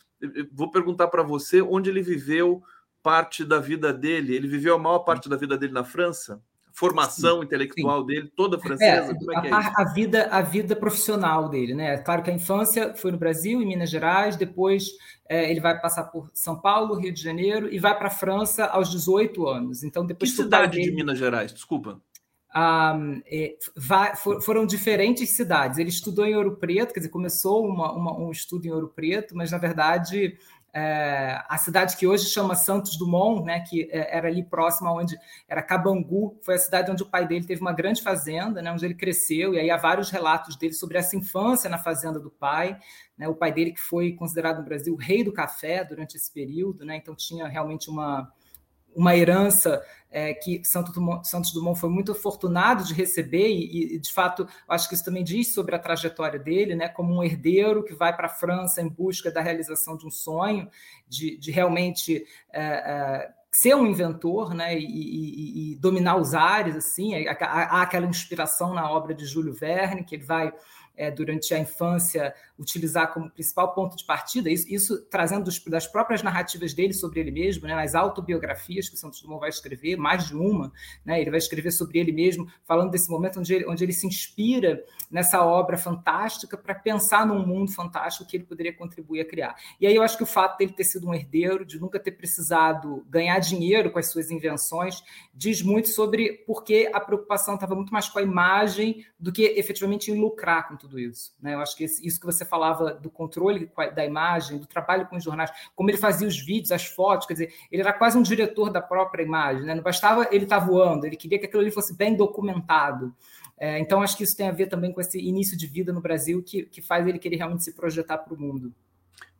vou 0.50 0.70
perguntar 0.70 1.08
para 1.08 1.22
você 1.22 1.60
onde 1.62 1.90
ele 1.90 2.02
viveu 2.02 2.62
parte 3.02 3.44
da 3.44 3.60
vida 3.60 3.92
dele. 3.92 4.34
Ele 4.34 4.48
viveu 4.48 4.74
a 4.74 4.78
maior 4.78 5.00
parte 5.00 5.28
da 5.28 5.36
vida 5.36 5.56
dele 5.56 5.72
na 5.72 5.84
França? 5.84 6.42
Formação 6.76 7.38
sim, 7.38 7.44
intelectual 7.44 8.00
sim. 8.00 8.06
dele, 8.06 8.32
toda 8.36 8.58
francesa? 8.58 9.12
É, 9.12 9.46
é, 9.46 9.48
é 9.48 9.52
a, 9.52 9.72
a, 9.78 9.84
vida, 9.94 10.28
a 10.30 10.42
vida 10.42 10.76
profissional 10.76 11.48
dele, 11.48 11.74
né? 11.74 11.96
Claro 11.98 12.22
que 12.22 12.30
a 12.30 12.34
infância 12.34 12.94
foi 12.94 13.10
no 13.10 13.18
Brasil, 13.18 13.62
em 13.62 13.66
Minas 13.66 13.88
Gerais, 13.88 14.36
depois 14.36 14.84
é, 15.26 15.50
ele 15.50 15.58
vai 15.58 15.80
passar 15.80 16.04
por 16.04 16.30
São 16.34 16.60
Paulo, 16.60 16.94
Rio 16.94 17.12
de 17.12 17.22
Janeiro 17.22 17.72
e 17.72 17.78
vai 17.78 17.96
para 17.96 18.08
a 18.08 18.10
França 18.10 18.66
aos 18.66 18.90
18 18.90 19.48
anos. 19.48 19.82
Então, 19.82 20.04
depois 20.04 20.30
que 20.30 20.36
cidade 20.36 20.76
dele, 20.76 20.90
de 20.90 20.96
Minas 20.96 21.18
Gerais? 21.18 21.50
Desculpa. 21.50 21.98
Ah, 22.58 22.98
é, 23.26 23.56
vai, 23.74 24.14
for, 24.14 24.42
foram 24.42 24.66
diferentes 24.66 25.34
cidades. 25.34 25.78
Ele 25.78 25.88
estudou 25.88 26.26
em 26.26 26.36
Ouro 26.36 26.56
Preto, 26.56 26.92
quer 26.92 27.00
dizer, 27.00 27.10
começou 27.10 27.66
uma, 27.66 27.92
uma, 27.92 28.18
um 28.18 28.30
estudo 28.30 28.66
em 28.66 28.70
Ouro 28.70 28.92
Preto, 28.94 29.34
mas 29.34 29.50
na 29.50 29.58
verdade 29.58 30.36
é, 30.78 31.42
a 31.48 31.56
cidade 31.56 31.96
que 31.96 32.06
hoje 32.06 32.26
chama 32.26 32.54
Santos 32.54 32.98
Dumont, 32.98 33.42
né, 33.42 33.60
que 33.60 33.88
é, 33.90 34.14
era 34.14 34.28
ali 34.28 34.44
próxima 34.44 34.92
onde 34.92 35.16
era 35.48 35.62
Cabangu, 35.62 36.38
foi 36.42 36.56
a 36.56 36.58
cidade 36.58 36.90
onde 36.90 37.02
o 37.02 37.06
pai 37.06 37.26
dele 37.26 37.46
teve 37.46 37.62
uma 37.62 37.72
grande 37.72 38.02
fazenda, 38.02 38.60
né, 38.60 38.70
onde 38.70 38.84
ele 38.84 38.92
cresceu, 38.92 39.54
e 39.54 39.58
aí 39.58 39.70
há 39.70 39.78
vários 39.78 40.10
relatos 40.10 40.54
dele 40.54 40.74
sobre 40.74 40.98
essa 40.98 41.16
infância 41.16 41.70
na 41.70 41.78
fazenda 41.78 42.20
do 42.20 42.30
pai, 42.30 42.78
né, 43.16 43.26
o 43.26 43.34
pai 43.34 43.52
dele 43.52 43.72
que 43.72 43.80
foi 43.80 44.12
considerado 44.12 44.58
no 44.58 44.64
Brasil 44.64 44.92
o 44.92 44.98
rei 44.98 45.24
do 45.24 45.32
café 45.32 45.82
durante 45.82 46.18
esse 46.18 46.30
período, 46.30 46.84
né, 46.84 46.96
então 46.96 47.14
tinha 47.14 47.48
realmente 47.48 47.88
uma, 47.88 48.30
uma 48.96 49.14
herança 49.14 49.82
é, 50.10 50.32
que 50.32 50.64
Santos 50.64 50.94
Dumont, 50.94 51.28
Santos 51.28 51.52
Dumont 51.52 51.78
foi 51.78 51.90
muito 51.90 52.12
afortunado 52.12 52.82
de 52.84 52.94
receber, 52.94 53.48
e, 53.48 53.96
e, 53.96 53.98
de 53.98 54.12
fato, 54.12 54.48
acho 54.66 54.88
que 54.88 54.94
isso 54.94 55.04
também 55.04 55.22
diz 55.22 55.52
sobre 55.52 55.76
a 55.76 55.78
trajetória 55.78 56.38
dele, 56.38 56.74
né, 56.74 56.88
como 56.88 57.14
um 57.14 57.22
herdeiro 57.22 57.84
que 57.84 57.92
vai 57.92 58.16
para 58.16 58.26
a 58.26 58.30
França 58.30 58.80
em 58.80 58.88
busca 58.88 59.30
da 59.30 59.42
realização 59.42 59.96
de 59.96 60.06
um 60.06 60.10
sonho, 60.10 60.68
de, 61.06 61.36
de 61.36 61.50
realmente 61.50 62.24
é, 62.50 62.62
é, 62.62 63.30
ser 63.52 63.74
um 63.74 63.86
inventor 63.86 64.54
né, 64.54 64.78
e, 64.78 64.84
e, 64.84 65.72
e, 65.72 65.76
dominar 65.76 66.16
os 66.16 66.32
ares. 66.34 66.76
assim 66.76 67.26
Há, 67.26 67.82
aquela 67.82 68.06
inspiração 68.06 68.72
na 68.72 68.90
obra 68.90 69.14
de 69.14 69.26
Júlio 69.26 69.52
Verne, 69.52 70.04
que 70.04 70.14
ele 70.14 70.24
vai 70.24 70.50
é, 70.96 71.10
durante 71.10 71.52
a 71.52 71.58
infância, 71.58 72.34
utilizar 72.58 73.12
como 73.12 73.30
principal 73.30 73.74
ponto 73.74 73.96
de 73.96 74.04
partida, 74.04 74.50
isso, 74.50 74.66
isso 74.72 75.02
trazendo 75.10 75.44
dos, 75.44 75.62
das 75.64 75.86
próprias 75.86 76.22
narrativas 76.22 76.72
dele 76.72 76.92
sobre 76.92 77.20
ele 77.20 77.30
mesmo, 77.30 77.66
né, 77.66 77.74
nas 77.74 77.94
autobiografias 77.94 78.88
que 78.88 78.94
o 78.94 78.98
Santos 78.98 79.20
Dumont 79.20 79.40
vai 79.40 79.50
escrever, 79.50 79.96
mais 79.96 80.26
de 80.26 80.34
uma, 80.34 80.72
né, 81.04 81.20
ele 81.20 81.30
vai 81.30 81.38
escrever 81.38 81.70
sobre 81.70 81.98
ele 81.98 82.12
mesmo, 82.12 82.48
falando 82.64 82.90
desse 82.90 83.10
momento 83.10 83.40
onde 83.40 83.54
ele, 83.54 83.66
onde 83.66 83.84
ele 83.84 83.92
se 83.92 84.06
inspira 84.06 84.82
nessa 85.10 85.44
obra 85.44 85.76
fantástica 85.76 86.56
para 86.56 86.74
pensar 86.74 87.26
num 87.26 87.46
mundo 87.46 87.70
fantástico 87.72 88.28
que 88.28 88.36
ele 88.36 88.44
poderia 88.44 88.72
contribuir 88.72 89.20
a 89.20 89.24
criar. 89.24 89.56
E 89.80 89.86
aí 89.86 89.94
eu 89.94 90.02
acho 90.02 90.16
que 90.16 90.22
o 90.22 90.26
fato 90.26 90.58
dele 90.58 90.72
ter 90.72 90.84
sido 90.84 91.06
um 91.08 91.14
herdeiro, 91.14 91.64
de 91.64 91.78
nunca 91.78 92.00
ter 92.00 92.12
precisado 92.12 93.04
ganhar 93.08 93.38
dinheiro 93.38 93.90
com 93.90 93.98
as 93.98 94.10
suas 94.10 94.30
invenções, 94.30 95.02
diz 95.34 95.62
muito 95.62 95.88
sobre 95.88 96.32
por 96.46 96.64
que 96.64 96.90
a 96.92 97.00
preocupação 97.00 97.54
estava 97.54 97.74
muito 97.74 97.92
mais 97.92 98.08
com 98.08 98.18
a 98.18 98.22
imagem 98.22 99.04
do 99.18 99.32
que 99.32 99.42
efetivamente 99.42 100.10
em 100.10 100.18
lucrar 100.18 100.68
com 100.68 100.76
tudo 100.76 100.98
isso. 100.98 101.34
Né? 101.40 101.54
Eu 101.54 101.60
acho 101.60 101.76
que 101.76 101.84
isso 101.84 102.18
que 102.18 102.26
você 102.26 102.44
falava 102.46 102.94
do 102.94 103.10
controle 103.10 103.70
da 103.94 104.04
imagem, 104.04 104.58
do 104.58 104.66
trabalho 104.66 105.06
com 105.06 105.16
os 105.16 105.24
jornais, 105.24 105.50
como 105.74 105.90
ele 105.90 105.98
fazia 105.98 106.26
os 106.26 106.38
vídeos, 106.38 106.72
as 106.72 106.86
fotos, 106.86 107.26
quer 107.26 107.34
dizer, 107.34 107.54
ele 107.70 107.82
era 107.82 107.92
quase 107.92 108.16
um 108.16 108.22
diretor 108.22 108.70
da 108.70 108.80
própria 108.80 109.22
imagem. 109.22 109.64
Né? 109.64 109.74
Não 109.74 109.82
bastava 109.82 110.28
ele 110.30 110.44
estar 110.44 110.60
tá 110.60 110.66
voando, 110.66 111.06
ele 111.06 111.16
queria 111.16 111.38
que 111.38 111.46
aquilo 111.46 111.62
ali 111.62 111.70
fosse 111.70 111.94
bem 111.94 112.16
documentado. 112.16 113.14
É, 113.58 113.78
então, 113.78 114.02
acho 114.02 114.16
que 114.16 114.24
isso 114.24 114.36
tem 114.36 114.48
a 114.48 114.52
ver 114.52 114.66
também 114.66 114.92
com 114.92 115.00
esse 115.00 115.18
início 115.18 115.56
de 115.56 115.66
vida 115.66 115.92
no 115.92 116.00
Brasil 116.00 116.42
que, 116.42 116.64
que 116.64 116.82
faz 116.82 117.06
ele 117.06 117.18
querer 117.18 117.36
realmente 117.36 117.64
se 117.64 117.72
projetar 117.72 118.18
para 118.18 118.34
o 118.34 118.40
mundo. 118.40 118.72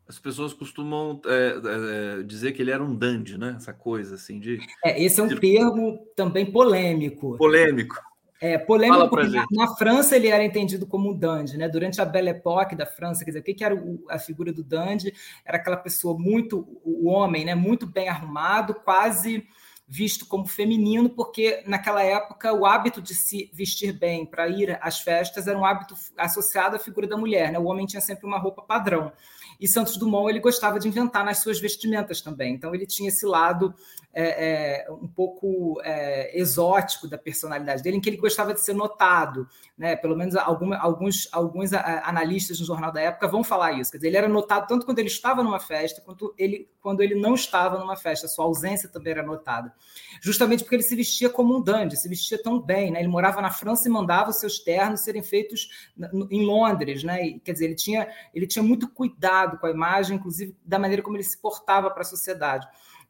As 0.07 0.17
pessoas 0.17 0.53
costumam 0.53 1.21
é, 1.25 2.19
é, 2.19 2.23
dizer 2.23 2.53
que 2.53 2.61
ele 2.61 2.71
era 2.71 2.81
um 2.81 2.95
dandy, 2.95 3.37
né? 3.37 3.55
Essa 3.57 3.73
coisa 3.73 4.15
assim 4.15 4.39
de. 4.39 4.57
É, 4.83 5.03
esse 5.03 5.19
é 5.19 5.23
um 5.23 5.27
de... 5.27 5.37
termo 5.37 5.99
também 6.15 6.49
polêmico. 6.49 7.37
Polêmico. 7.37 7.95
É, 8.39 8.57
polêmico 8.57 9.09
porque 9.09 9.35
na, 9.35 9.45
na, 9.51 9.75
França 9.75 10.15
ele 10.15 10.27
era 10.27 10.43
entendido 10.43 10.85
como 10.85 11.09
um 11.09 11.17
dandy, 11.17 11.57
né? 11.57 11.67
Durante 11.67 11.99
a 11.99 12.05
Belle 12.05 12.29
Époque 12.29 12.75
da 12.75 12.85
França, 12.85 13.25
quer 13.25 13.31
dizer, 13.31 13.39
o 13.39 13.43
que, 13.43 13.53
que 13.55 13.63
era 13.63 13.75
o, 13.75 14.05
a 14.09 14.19
figura 14.19 14.53
do 14.53 14.63
dandy? 14.63 15.11
Era 15.43 15.57
aquela 15.57 15.77
pessoa 15.77 16.17
muito, 16.17 16.67
o 16.83 17.07
homem, 17.07 17.45
né? 17.45 17.55
Muito 17.55 17.87
bem 17.87 18.09
arrumado, 18.09 18.75
quase 18.75 19.47
visto 19.87 20.25
como 20.25 20.45
feminino, 20.45 21.09
porque 21.09 21.63
naquela 21.65 22.03
época 22.03 22.51
o 22.51 22.65
hábito 22.65 23.01
de 23.01 23.15
se 23.15 23.49
vestir 23.53 23.93
bem 23.93 24.25
para 24.25 24.47
ir 24.49 24.77
às 24.81 24.99
festas 24.99 25.47
era 25.47 25.57
um 25.57 25.63
hábito 25.63 25.95
associado 26.17 26.75
à 26.75 26.79
figura 26.79 27.07
da 27.07 27.15
mulher. 27.15 27.51
Né? 27.51 27.57
O 27.57 27.65
homem 27.65 27.85
tinha 27.85 28.01
sempre 28.01 28.25
uma 28.25 28.37
roupa 28.37 28.61
padrão. 28.61 29.13
E 29.59 29.67
Santos 29.67 29.95
Dumont 29.95 30.29
ele 30.29 30.41
gostava 30.41 30.77
de 30.77 30.89
inventar 30.89 31.23
nas 31.23 31.37
suas 31.37 31.59
vestimentas 31.59 32.21
também. 32.21 32.53
Então 32.53 32.75
ele 32.75 32.85
tinha 32.85 33.07
esse 33.07 33.25
lado 33.25 33.73
é, 34.19 34.85
é, 34.87 34.91
um 34.91 35.07
pouco 35.07 35.79
é, 35.83 36.35
exótico 36.35 37.07
da 37.07 37.19
personalidade 37.19 37.83
dele, 37.83 37.97
em 37.97 38.01
que 38.01 38.09
ele 38.09 38.17
gostava 38.17 38.51
de 38.51 38.59
ser 38.59 38.73
notado. 38.73 39.47
Né? 39.77 39.95
Pelo 39.95 40.17
menos 40.17 40.35
alguma, 40.35 40.75
alguns, 40.75 41.29
alguns 41.31 41.71
analistas 41.71 42.59
no 42.59 42.65
jornal 42.65 42.91
da 42.91 42.99
época 42.99 43.27
vão 43.27 43.43
falar 43.43 43.73
isso. 43.73 43.91
Quer 43.91 43.97
dizer, 43.97 44.07
ele 44.07 44.17
era 44.17 44.27
notado 44.27 44.67
tanto 44.67 44.87
quando 44.87 44.97
ele 44.97 45.07
estava 45.07 45.43
numa 45.43 45.59
festa, 45.59 46.01
quanto 46.01 46.33
ele, 46.35 46.67
quando 46.81 47.01
ele 47.01 47.13
não 47.13 47.35
estava 47.35 47.77
numa 47.77 47.95
festa. 47.95 48.27
Sua 48.27 48.45
ausência 48.45 48.89
também 48.89 49.11
era 49.13 49.21
notada. 49.21 49.71
Justamente 50.19 50.63
porque 50.63 50.77
ele 50.77 50.83
se 50.83 50.95
vestia 50.95 51.29
como 51.29 51.55
um 51.55 51.61
dandy, 51.61 51.95
se 51.95 52.09
vestia 52.09 52.41
tão 52.41 52.59
bem. 52.59 52.89
Né? 52.89 52.99
Ele 53.01 53.09
morava 53.09 53.39
na 53.39 53.51
França 53.51 53.87
e 53.87 53.91
mandava 53.91 54.31
os 54.31 54.37
seus 54.37 54.57
ternos 54.57 55.01
serem 55.01 55.21
feitos 55.21 55.89
em 56.31 56.43
Londres. 56.43 57.03
Né? 57.03 57.23
E, 57.23 57.39
quer 57.39 57.53
dizer, 57.53 57.65
ele 57.65 57.75
tinha, 57.75 58.07
ele 58.33 58.47
tinha 58.47 58.63
muito 58.63 58.89
cuidado 58.89 59.59
com 59.59 59.67
a 59.67 59.69
imagem, 59.69 60.17
inclusive 60.17 60.57
da 60.65 60.79
maneira 60.79 61.03
como 61.03 61.17
ele 61.17 61.23
se 61.23 61.39
portava 61.39 61.91
para 61.91 62.01
a 62.01 62.05
sociedade. 62.05 62.67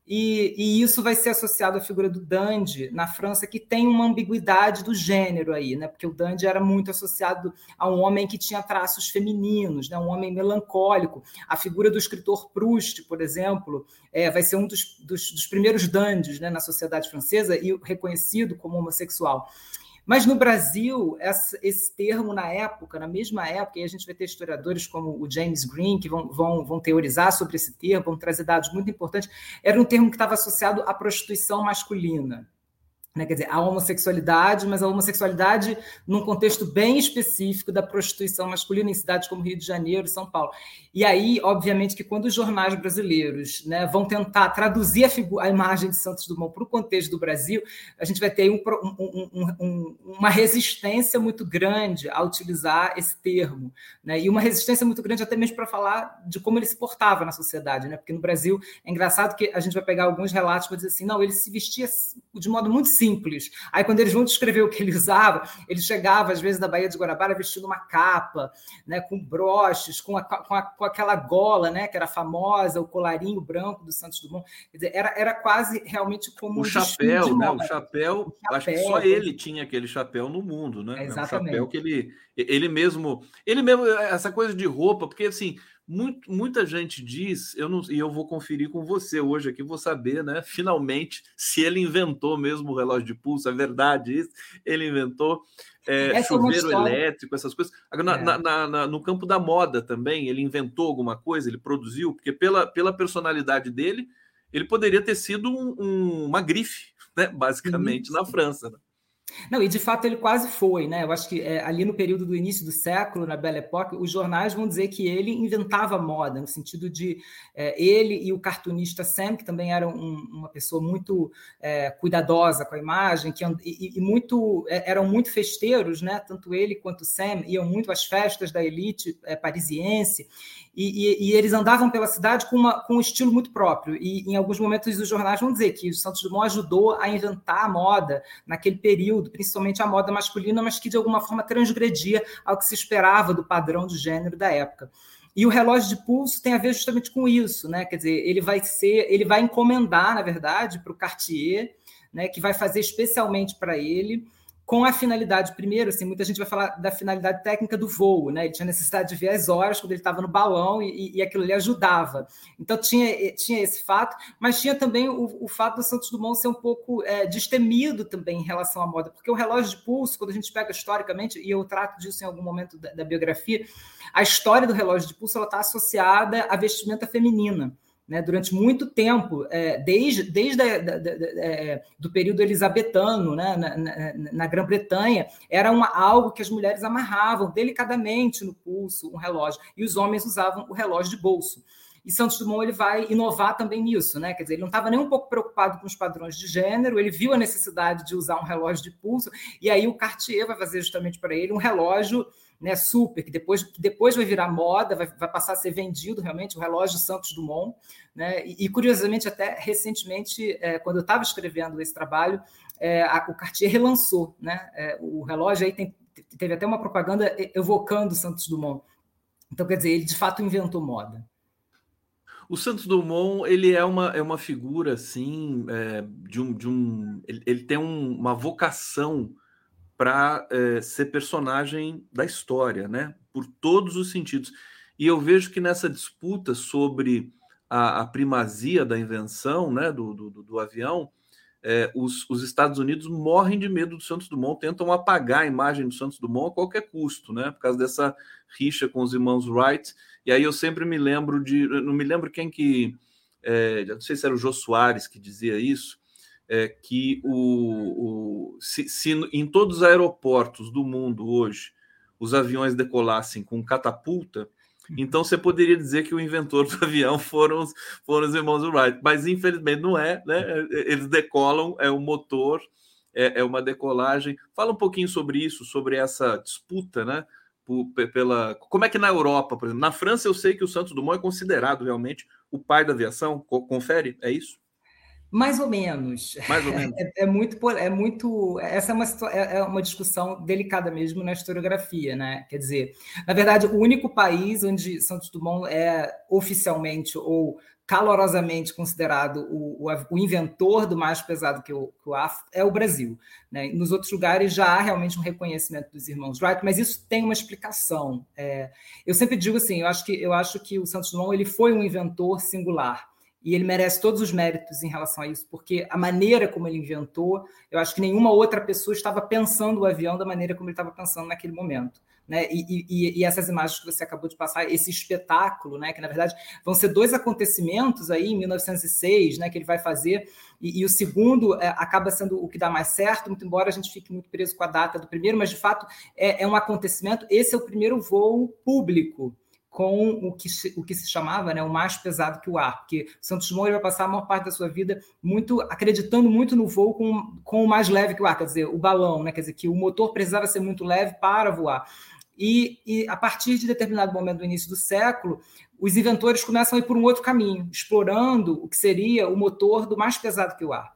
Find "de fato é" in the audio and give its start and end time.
335.49-336.43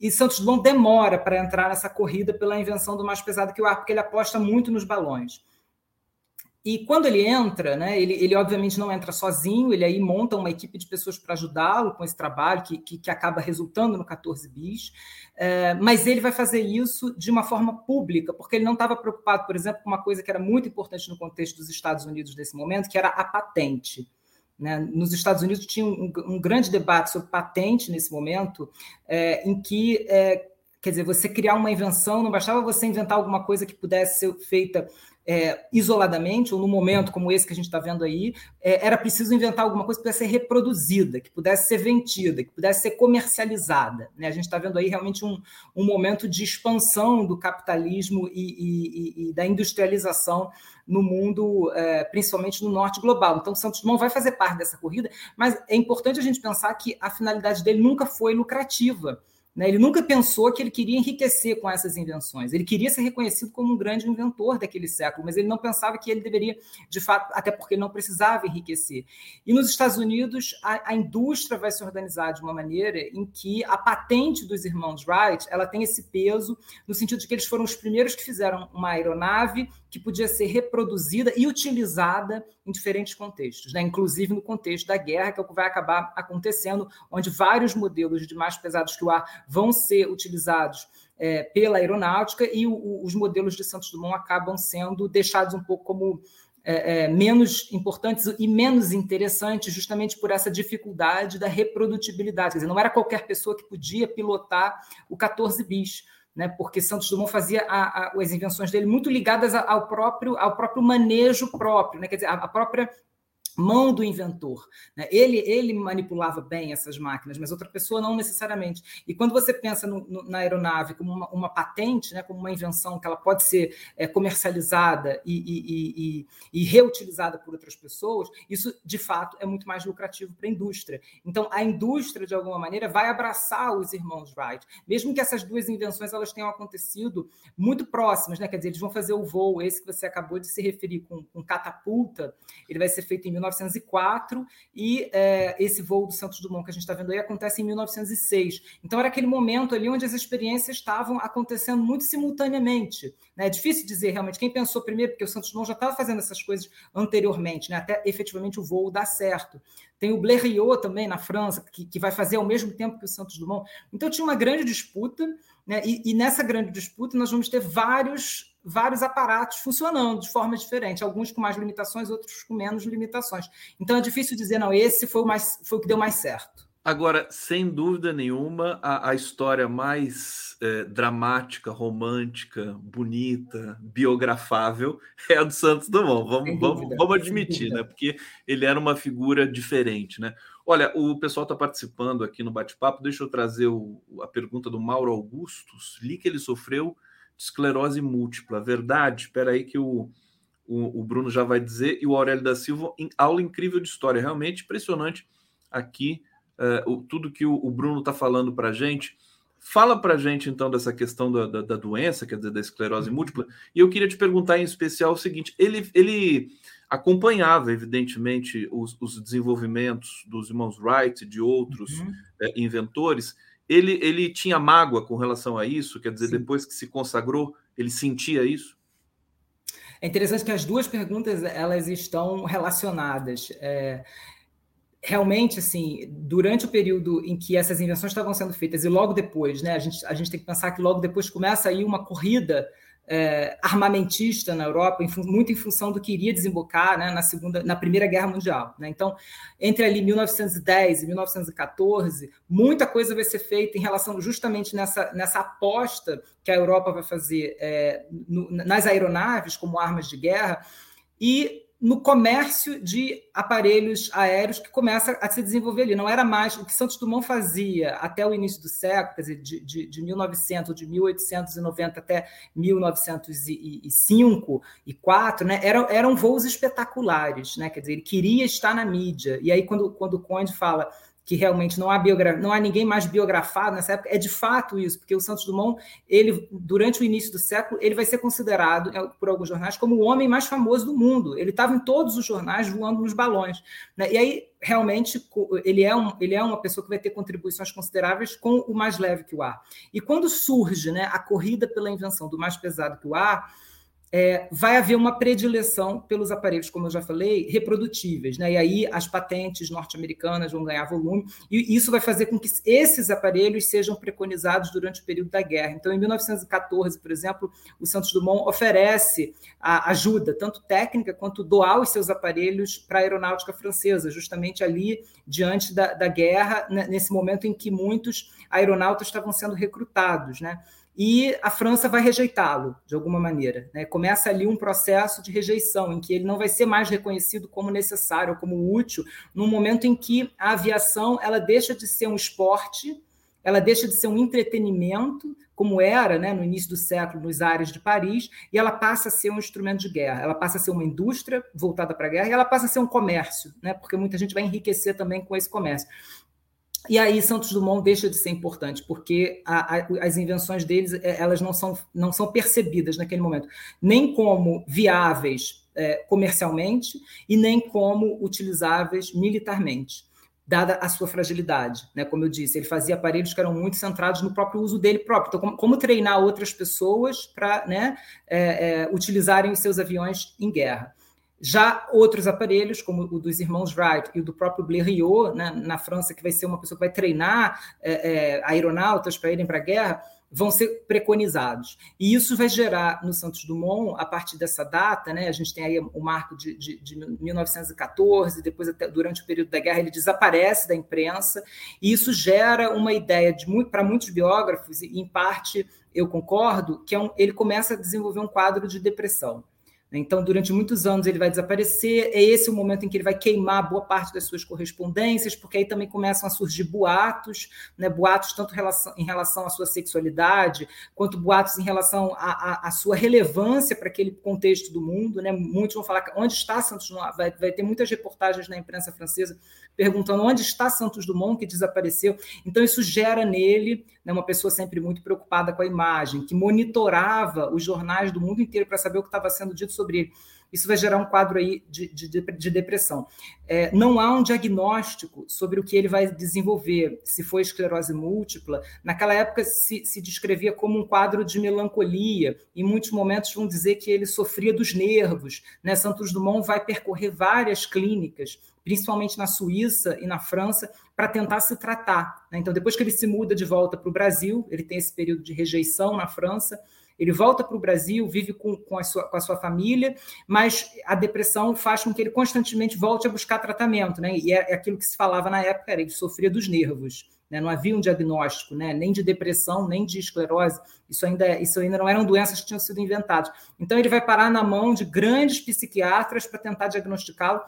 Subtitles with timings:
[0.00, 3.66] E Santos Dumont demora para entrar nessa corrida pela invenção do mais pesado que o
[3.66, 5.44] ar, porque ele aposta muito nos balões.
[6.64, 10.48] E quando ele entra, né, ele, ele obviamente não entra sozinho, ele aí monta uma
[10.48, 14.48] equipe de pessoas para ajudá-lo com esse trabalho, que, que, que, acaba resultando no 14
[14.48, 14.90] bis,
[15.36, 19.44] é, mas ele vai fazer isso de uma forma pública, porque ele não estava preocupado,
[19.44, 22.56] por exemplo, com uma coisa que era muito importante no contexto dos Estados Unidos nesse
[22.56, 24.08] momento, que era a patente.
[24.58, 24.78] Né?
[24.78, 28.70] Nos Estados Unidos tinha um, um, grande debate sobre patente nesse momento,
[29.06, 30.48] é, em que é,
[30.80, 34.34] quer dizer, você criar uma invenção, não bastava você inventar alguma coisa que pudesse ser
[34.34, 34.86] feita
[35.26, 38.96] é, isoladamente, ou num momento como esse que a gente está vendo aí, é, era
[38.96, 42.92] preciso inventar alguma coisa que pudesse ser reproduzida, que pudesse ser vendida, que pudesse ser
[42.92, 44.10] comercializada.
[44.16, 44.26] Né?
[44.26, 45.40] A gente está vendo aí realmente um,
[45.74, 50.50] um momento de expansão do capitalismo e, e, e da industrialização
[50.86, 53.38] no mundo, é, principalmente no norte global.
[53.38, 56.96] Então, Santos Dumont vai fazer parte dessa corrida, mas é importante a gente pensar que
[57.00, 59.22] a finalidade dele nunca foi lucrativa.
[59.54, 59.68] Né?
[59.68, 62.52] Ele nunca pensou que ele queria enriquecer com essas invenções.
[62.52, 66.10] Ele queria ser reconhecido como um grande inventor daquele século, mas ele não pensava que
[66.10, 66.56] ele deveria,
[66.88, 69.04] de fato, até porque não precisava enriquecer.
[69.46, 73.62] E nos Estados Unidos, a, a indústria vai se organizar de uma maneira em que
[73.64, 77.64] a patente dos irmãos Wright ela tem esse peso, no sentido de que eles foram
[77.64, 83.72] os primeiros que fizeram uma aeronave que podia ser reproduzida e utilizada em diferentes contextos,
[83.72, 83.80] né?
[83.80, 88.26] inclusive no contexto da guerra, que é o que vai acabar acontecendo, onde vários modelos
[88.26, 93.14] de mais pesados que o ar vão ser utilizados é, pela aeronáutica e o, os
[93.14, 96.22] modelos de Santos Dumont acabam sendo deixados um pouco como
[96.64, 102.52] é, é, menos importantes e menos interessantes, justamente por essa dificuldade da reprodutibilidade.
[102.52, 107.08] Quer dizer, não era qualquer pessoa que podia pilotar o 14 bis né, porque Santos
[107.08, 112.00] Dumont fazia a, a, as invenções dele muito ligadas ao próprio, ao próprio manejo próprio,
[112.00, 112.90] né, quer dizer, a, própria
[113.56, 114.68] mão do inventor.
[114.96, 115.08] Né?
[115.10, 119.04] Ele, ele manipulava bem essas máquinas, mas outra pessoa não necessariamente.
[119.06, 122.50] E quando você pensa no, no, na aeronave como uma, uma, patente, né, como uma
[122.50, 128.28] invenção que ela pode ser é, comercializada e, e, e, e, reutilizada por outras pessoas,
[128.48, 131.00] isso de fato é muito mais lucrativo para a indústria.
[131.24, 135.68] Então, a indústria, de alguma maneira, vai abraçar os irmãos Wright, mesmo que essas duas
[135.68, 138.48] invenções elas tenham acontecido muito próximas, né?
[138.48, 141.22] quer dizer, eles vão fazer o voo, esse que você acabou de se referir com,
[141.24, 142.34] com catapulta,
[142.68, 146.74] ele vai ser feito em 1904 e é, esse voo do Santos Dumont que a
[146.74, 148.62] gente está vendo aí acontece em 1906.
[148.82, 153.14] Então era aquele momento ali onde as experiências estavam acontecendo muito simultaneamente.
[153.36, 153.46] Né?
[153.46, 156.42] É difícil dizer realmente quem pensou primeiro, porque o Santos Dumont já estava fazendo essas
[156.42, 157.76] coisas anteriormente, né?
[157.76, 159.60] até efetivamente o voo dar certo.
[159.98, 163.08] Tem o Blériot também na França, que, que vai fazer ao mesmo tempo que o
[163.08, 163.68] Santos Dumont.
[163.92, 165.26] Então tinha uma grande disputa,
[165.66, 165.82] né?
[165.84, 171.04] e, e nessa grande disputa nós vamos ter vários vários aparatos funcionando de forma diferente,
[171.04, 173.46] alguns com mais limitações, outros com menos limitações.
[173.78, 176.64] Então é difícil dizer, não, esse foi o, mais, foi o que deu mais certo.
[176.84, 185.00] Agora, sem dúvida nenhuma, a, a história mais é, dramática, romântica, bonita, biografável
[185.30, 186.28] é a do Santos Dumont.
[186.28, 187.82] Vamos, vamos, vamos admitir, né?
[187.82, 190.34] Porque ele era uma figura diferente, né?
[190.66, 193.02] Olha, o pessoal está participando aqui no bate-papo.
[193.02, 195.98] Deixa eu trazer o, a pergunta do Mauro Augustus.
[196.02, 196.94] Li que ele sofreu
[197.36, 198.62] esclerose múltipla.
[198.62, 199.22] Verdade?
[199.22, 200.10] Espera aí que o,
[200.66, 201.98] o, o, Bruno já vai dizer.
[202.00, 204.20] E o Aurélio da Silva, em, aula incrível de história.
[204.20, 205.26] Realmente impressionante
[205.70, 206.22] aqui
[206.58, 209.16] uh, o, tudo que o, o Bruno está falando para a gente.
[209.58, 213.08] Fala para a gente, então, dessa questão da, da, da, doença, quer dizer, da esclerose
[213.08, 213.16] uhum.
[213.16, 213.46] múltipla.
[213.74, 216.50] E eu queria te perguntar em especial o seguinte: ele, ele
[216.88, 222.12] acompanhava, evidentemente, os, os desenvolvimentos dos irmãos Wright e de outros uhum.
[222.42, 223.34] é, inventores
[223.68, 226.00] ele, ele tinha mágoa com relação a isso?
[226.00, 226.38] Quer dizer, Sim.
[226.38, 228.76] depois que se consagrou, ele sentia isso?
[230.00, 233.50] É interessante que as duas perguntas elas estão relacionadas.
[233.60, 234.04] É,
[235.02, 239.62] realmente, assim, durante o período em que essas invenções estavam sendo feitas e logo depois,
[239.62, 242.68] né, a gente, a gente tem que pensar que logo depois começa aí uma corrida
[243.06, 247.76] é, armamentista na Europa, muito em função do que iria desembocar né, na segunda, na
[247.76, 248.74] Primeira Guerra Mundial.
[248.78, 248.88] Né?
[248.88, 249.14] Então,
[249.60, 255.40] entre ali 1910 e 1914, muita coisa vai ser feita em relação justamente nessa, nessa
[255.40, 260.64] aposta que a Europa vai fazer é, no, nas aeronaves como armas de guerra
[261.20, 265.94] e no comércio de aparelhos aéreos que começa a se desenvolver ali.
[265.94, 269.42] Não era mais o que Santos Dumont fazia até o início do século, quer dizer,
[269.42, 277.58] de, de, de 1900, de 1890 até 1905 e 4, né, eram, eram voos espetaculares,
[277.58, 279.38] né, quer dizer, ele queria estar na mídia.
[279.42, 280.90] E aí, quando, quando o Conde fala
[281.24, 282.02] que realmente não há
[282.38, 285.82] não há ninguém mais biografado nessa época, é de fato isso, porque o Santos Dumont,
[286.06, 289.94] ele durante o início do século, ele vai ser considerado é, por alguns jornais como
[289.94, 291.38] o homem mais famoso do mundo.
[291.38, 293.62] Ele estava em todos os jornais voando nos balões,
[293.96, 294.12] né?
[294.12, 295.22] E aí realmente
[295.64, 298.98] ele é, um, ele é uma pessoa que vai ter contribuições consideráveis com o mais
[298.98, 299.62] leve que o ar.
[299.92, 303.50] E quando surge, né, a corrida pela invenção do mais pesado que o ar,
[304.16, 308.38] é, vai haver uma predileção pelos aparelhos, como eu já falei, reprodutíveis.
[308.38, 308.52] Né?
[308.52, 313.10] E aí as patentes norte-americanas vão ganhar volume, e isso vai fazer com que esses
[313.10, 315.72] aparelhos sejam preconizados durante o período da guerra.
[315.72, 317.50] Então, em 1914, por exemplo,
[317.80, 323.52] o Santos Dumont oferece ajuda, tanto técnica quanto doar os seus aparelhos para a aeronáutica
[323.52, 326.86] francesa, justamente ali diante da, da guerra, né?
[326.86, 330.40] nesse momento em que muitos aeronautas estavam sendo recrutados.
[330.40, 330.60] Né?
[330.96, 333.68] E a França vai rejeitá-lo de alguma maneira.
[333.74, 333.84] Né?
[333.84, 337.70] Começa ali um processo de rejeição, em que ele não vai ser mais reconhecido como
[337.70, 339.04] necessário, como útil,
[339.34, 343.02] no momento em que a aviação ela deixa de ser um esporte,
[343.42, 347.70] ela deixa de ser um entretenimento, como era né, no início do século nos ares
[347.70, 350.70] de Paris, e ela passa a ser um instrumento de guerra, ela passa a ser
[350.70, 353.96] uma indústria voltada para a guerra, e ela passa a ser um comércio, né, porque
[353.96, 355.88] muita gente vai enriquecer também com esse comércio.
[356.88, 361.20] E aí Santos Dumont deixa de ser importante, porque a, a, as invenções deles é,
[361.20, 363.48] elas não são, não são percebidas naquele momento,
[363.80, 370.04] nem como viáveis é, comercialmente e nem como utilizáveis militarmente,
[370.46, 371.88] dada a sua fragilidade.
[371.94, 372.04] Né?
[372.04, 375.28] Como eu disse, ele fazia aparelhos que eram muito centrados no próprio uso dele próprio.
[375.28, 380.50] Então, como, como treinar outras pessoas para né, é, é, utilizarem os seus aviões em
[380.50, 380.94] guerra?
[381.46, 385.76] Já outros aparelhos, como o dos irmãos Wright e o do próprio Blériot, né, na
[385.76, 389.58] França, que vai ser uma pessoa que vai treinar é, é, aeronautas para irem para
[389.58, 390.02] a guerra,
[390.32, 391.76] vão ser preconizados.
[392.00, 395.66] E isso vai gerar no Santos Dumont, a partir dessa data, né, a gente tem
[395.66, 399.90] aí o marco de, de, de 1914, depois até durante o período da guerra ele
[399.90, 401.44] desaparece da imprensa,
[401.80, 403.36] e isso gera uma ideia
[403.70, 408.20] para muitos biógrafos, e em parte eu concordo, que é um, ele começa a desenvolver
[408.20, 409.44] um quadro de depressão.
[409.98, 412.10] Então, durante muitos anos ele vai desaparecer.
[412.12, 415.58] É esse o momento em que ele vai queimar boa parte das suas correspondências, porque
[415.58, 417.88] aí também começam a surgir boatos, né?
[417.88, 418.54] boatos tanto
[418.96, 423.88] em relação à sua sexualidade, quanto boatos em relação à, à, à sua relevância para
[423.88, 425.22] aquele contexto do mundo.
[425.22, 425.32] Né?
[425.32, 427.16] Muitos vão falar onde está Santos Dumont.
[427.16, 429.38] Vai, vai ter muitas reportagens na imprensa francesa
[429.76, 432.16] perguntando onde está Santos Dumont, que desapareceu.
[432.44, 437.52] Então, isso gera nele né, uma pessoa sempre muito preocupada com a imagem, que monitorava
[437.52, 440.12] os jornais do mundo inteiro para saber o que estava sendo dito sobre ele.
[440.54, 443.08] Isso vai gerar um quadro aí de, de, de depressão.
[443.48, 448.62] É, não há um diagnóstico sobre o que ele vai desenvolver, se foi esclerose múltipla.
[448.84, 452.38] Naquela época se, se descrevia como um quadro de melancolia.
[452.54, 455.42] Em muitos momentos vão dizer que ele sofria dos nervos.
[455.60, 455.74] Né?
[455.74, 461.54] Santos Dumont vai percorrer várias clínicas principalmente na Suíça e na França, para tentar se
[461.54, 462.26] tratar.
[462.32, 462.38] Né?
[462.38, 465.22] Então, depois que ele se muda de volta para o Brasil, ele tem esse período
[465.22, 466.58] de rejeição na França,
[466.98, 470.70] ele volta para o Brasil, vive com, com, a sua, com, a sua, família, mas
[470.86, 474.00] a depressão faz com que ele constantemente volte a buscar tratamento.
[474.00, 474.16] Né?
[474.16, 477.08] E é, é aquilo que se falava na época, era, ele sofria dos nervos.
[477.30, 477.40] Né?
[477.40, 478.72] Não havia um diagnóstico né?
[478.72, 480.60] nem de depressão, nem de esclerose.
[480.88, 483.30] Isso ainda, isso ainda não eram doenças que tinham sido inventadas.
[483.58, 487.40] Então, ele vai parar na mão de grandes psiquiatras para tentar diagnosticá-lo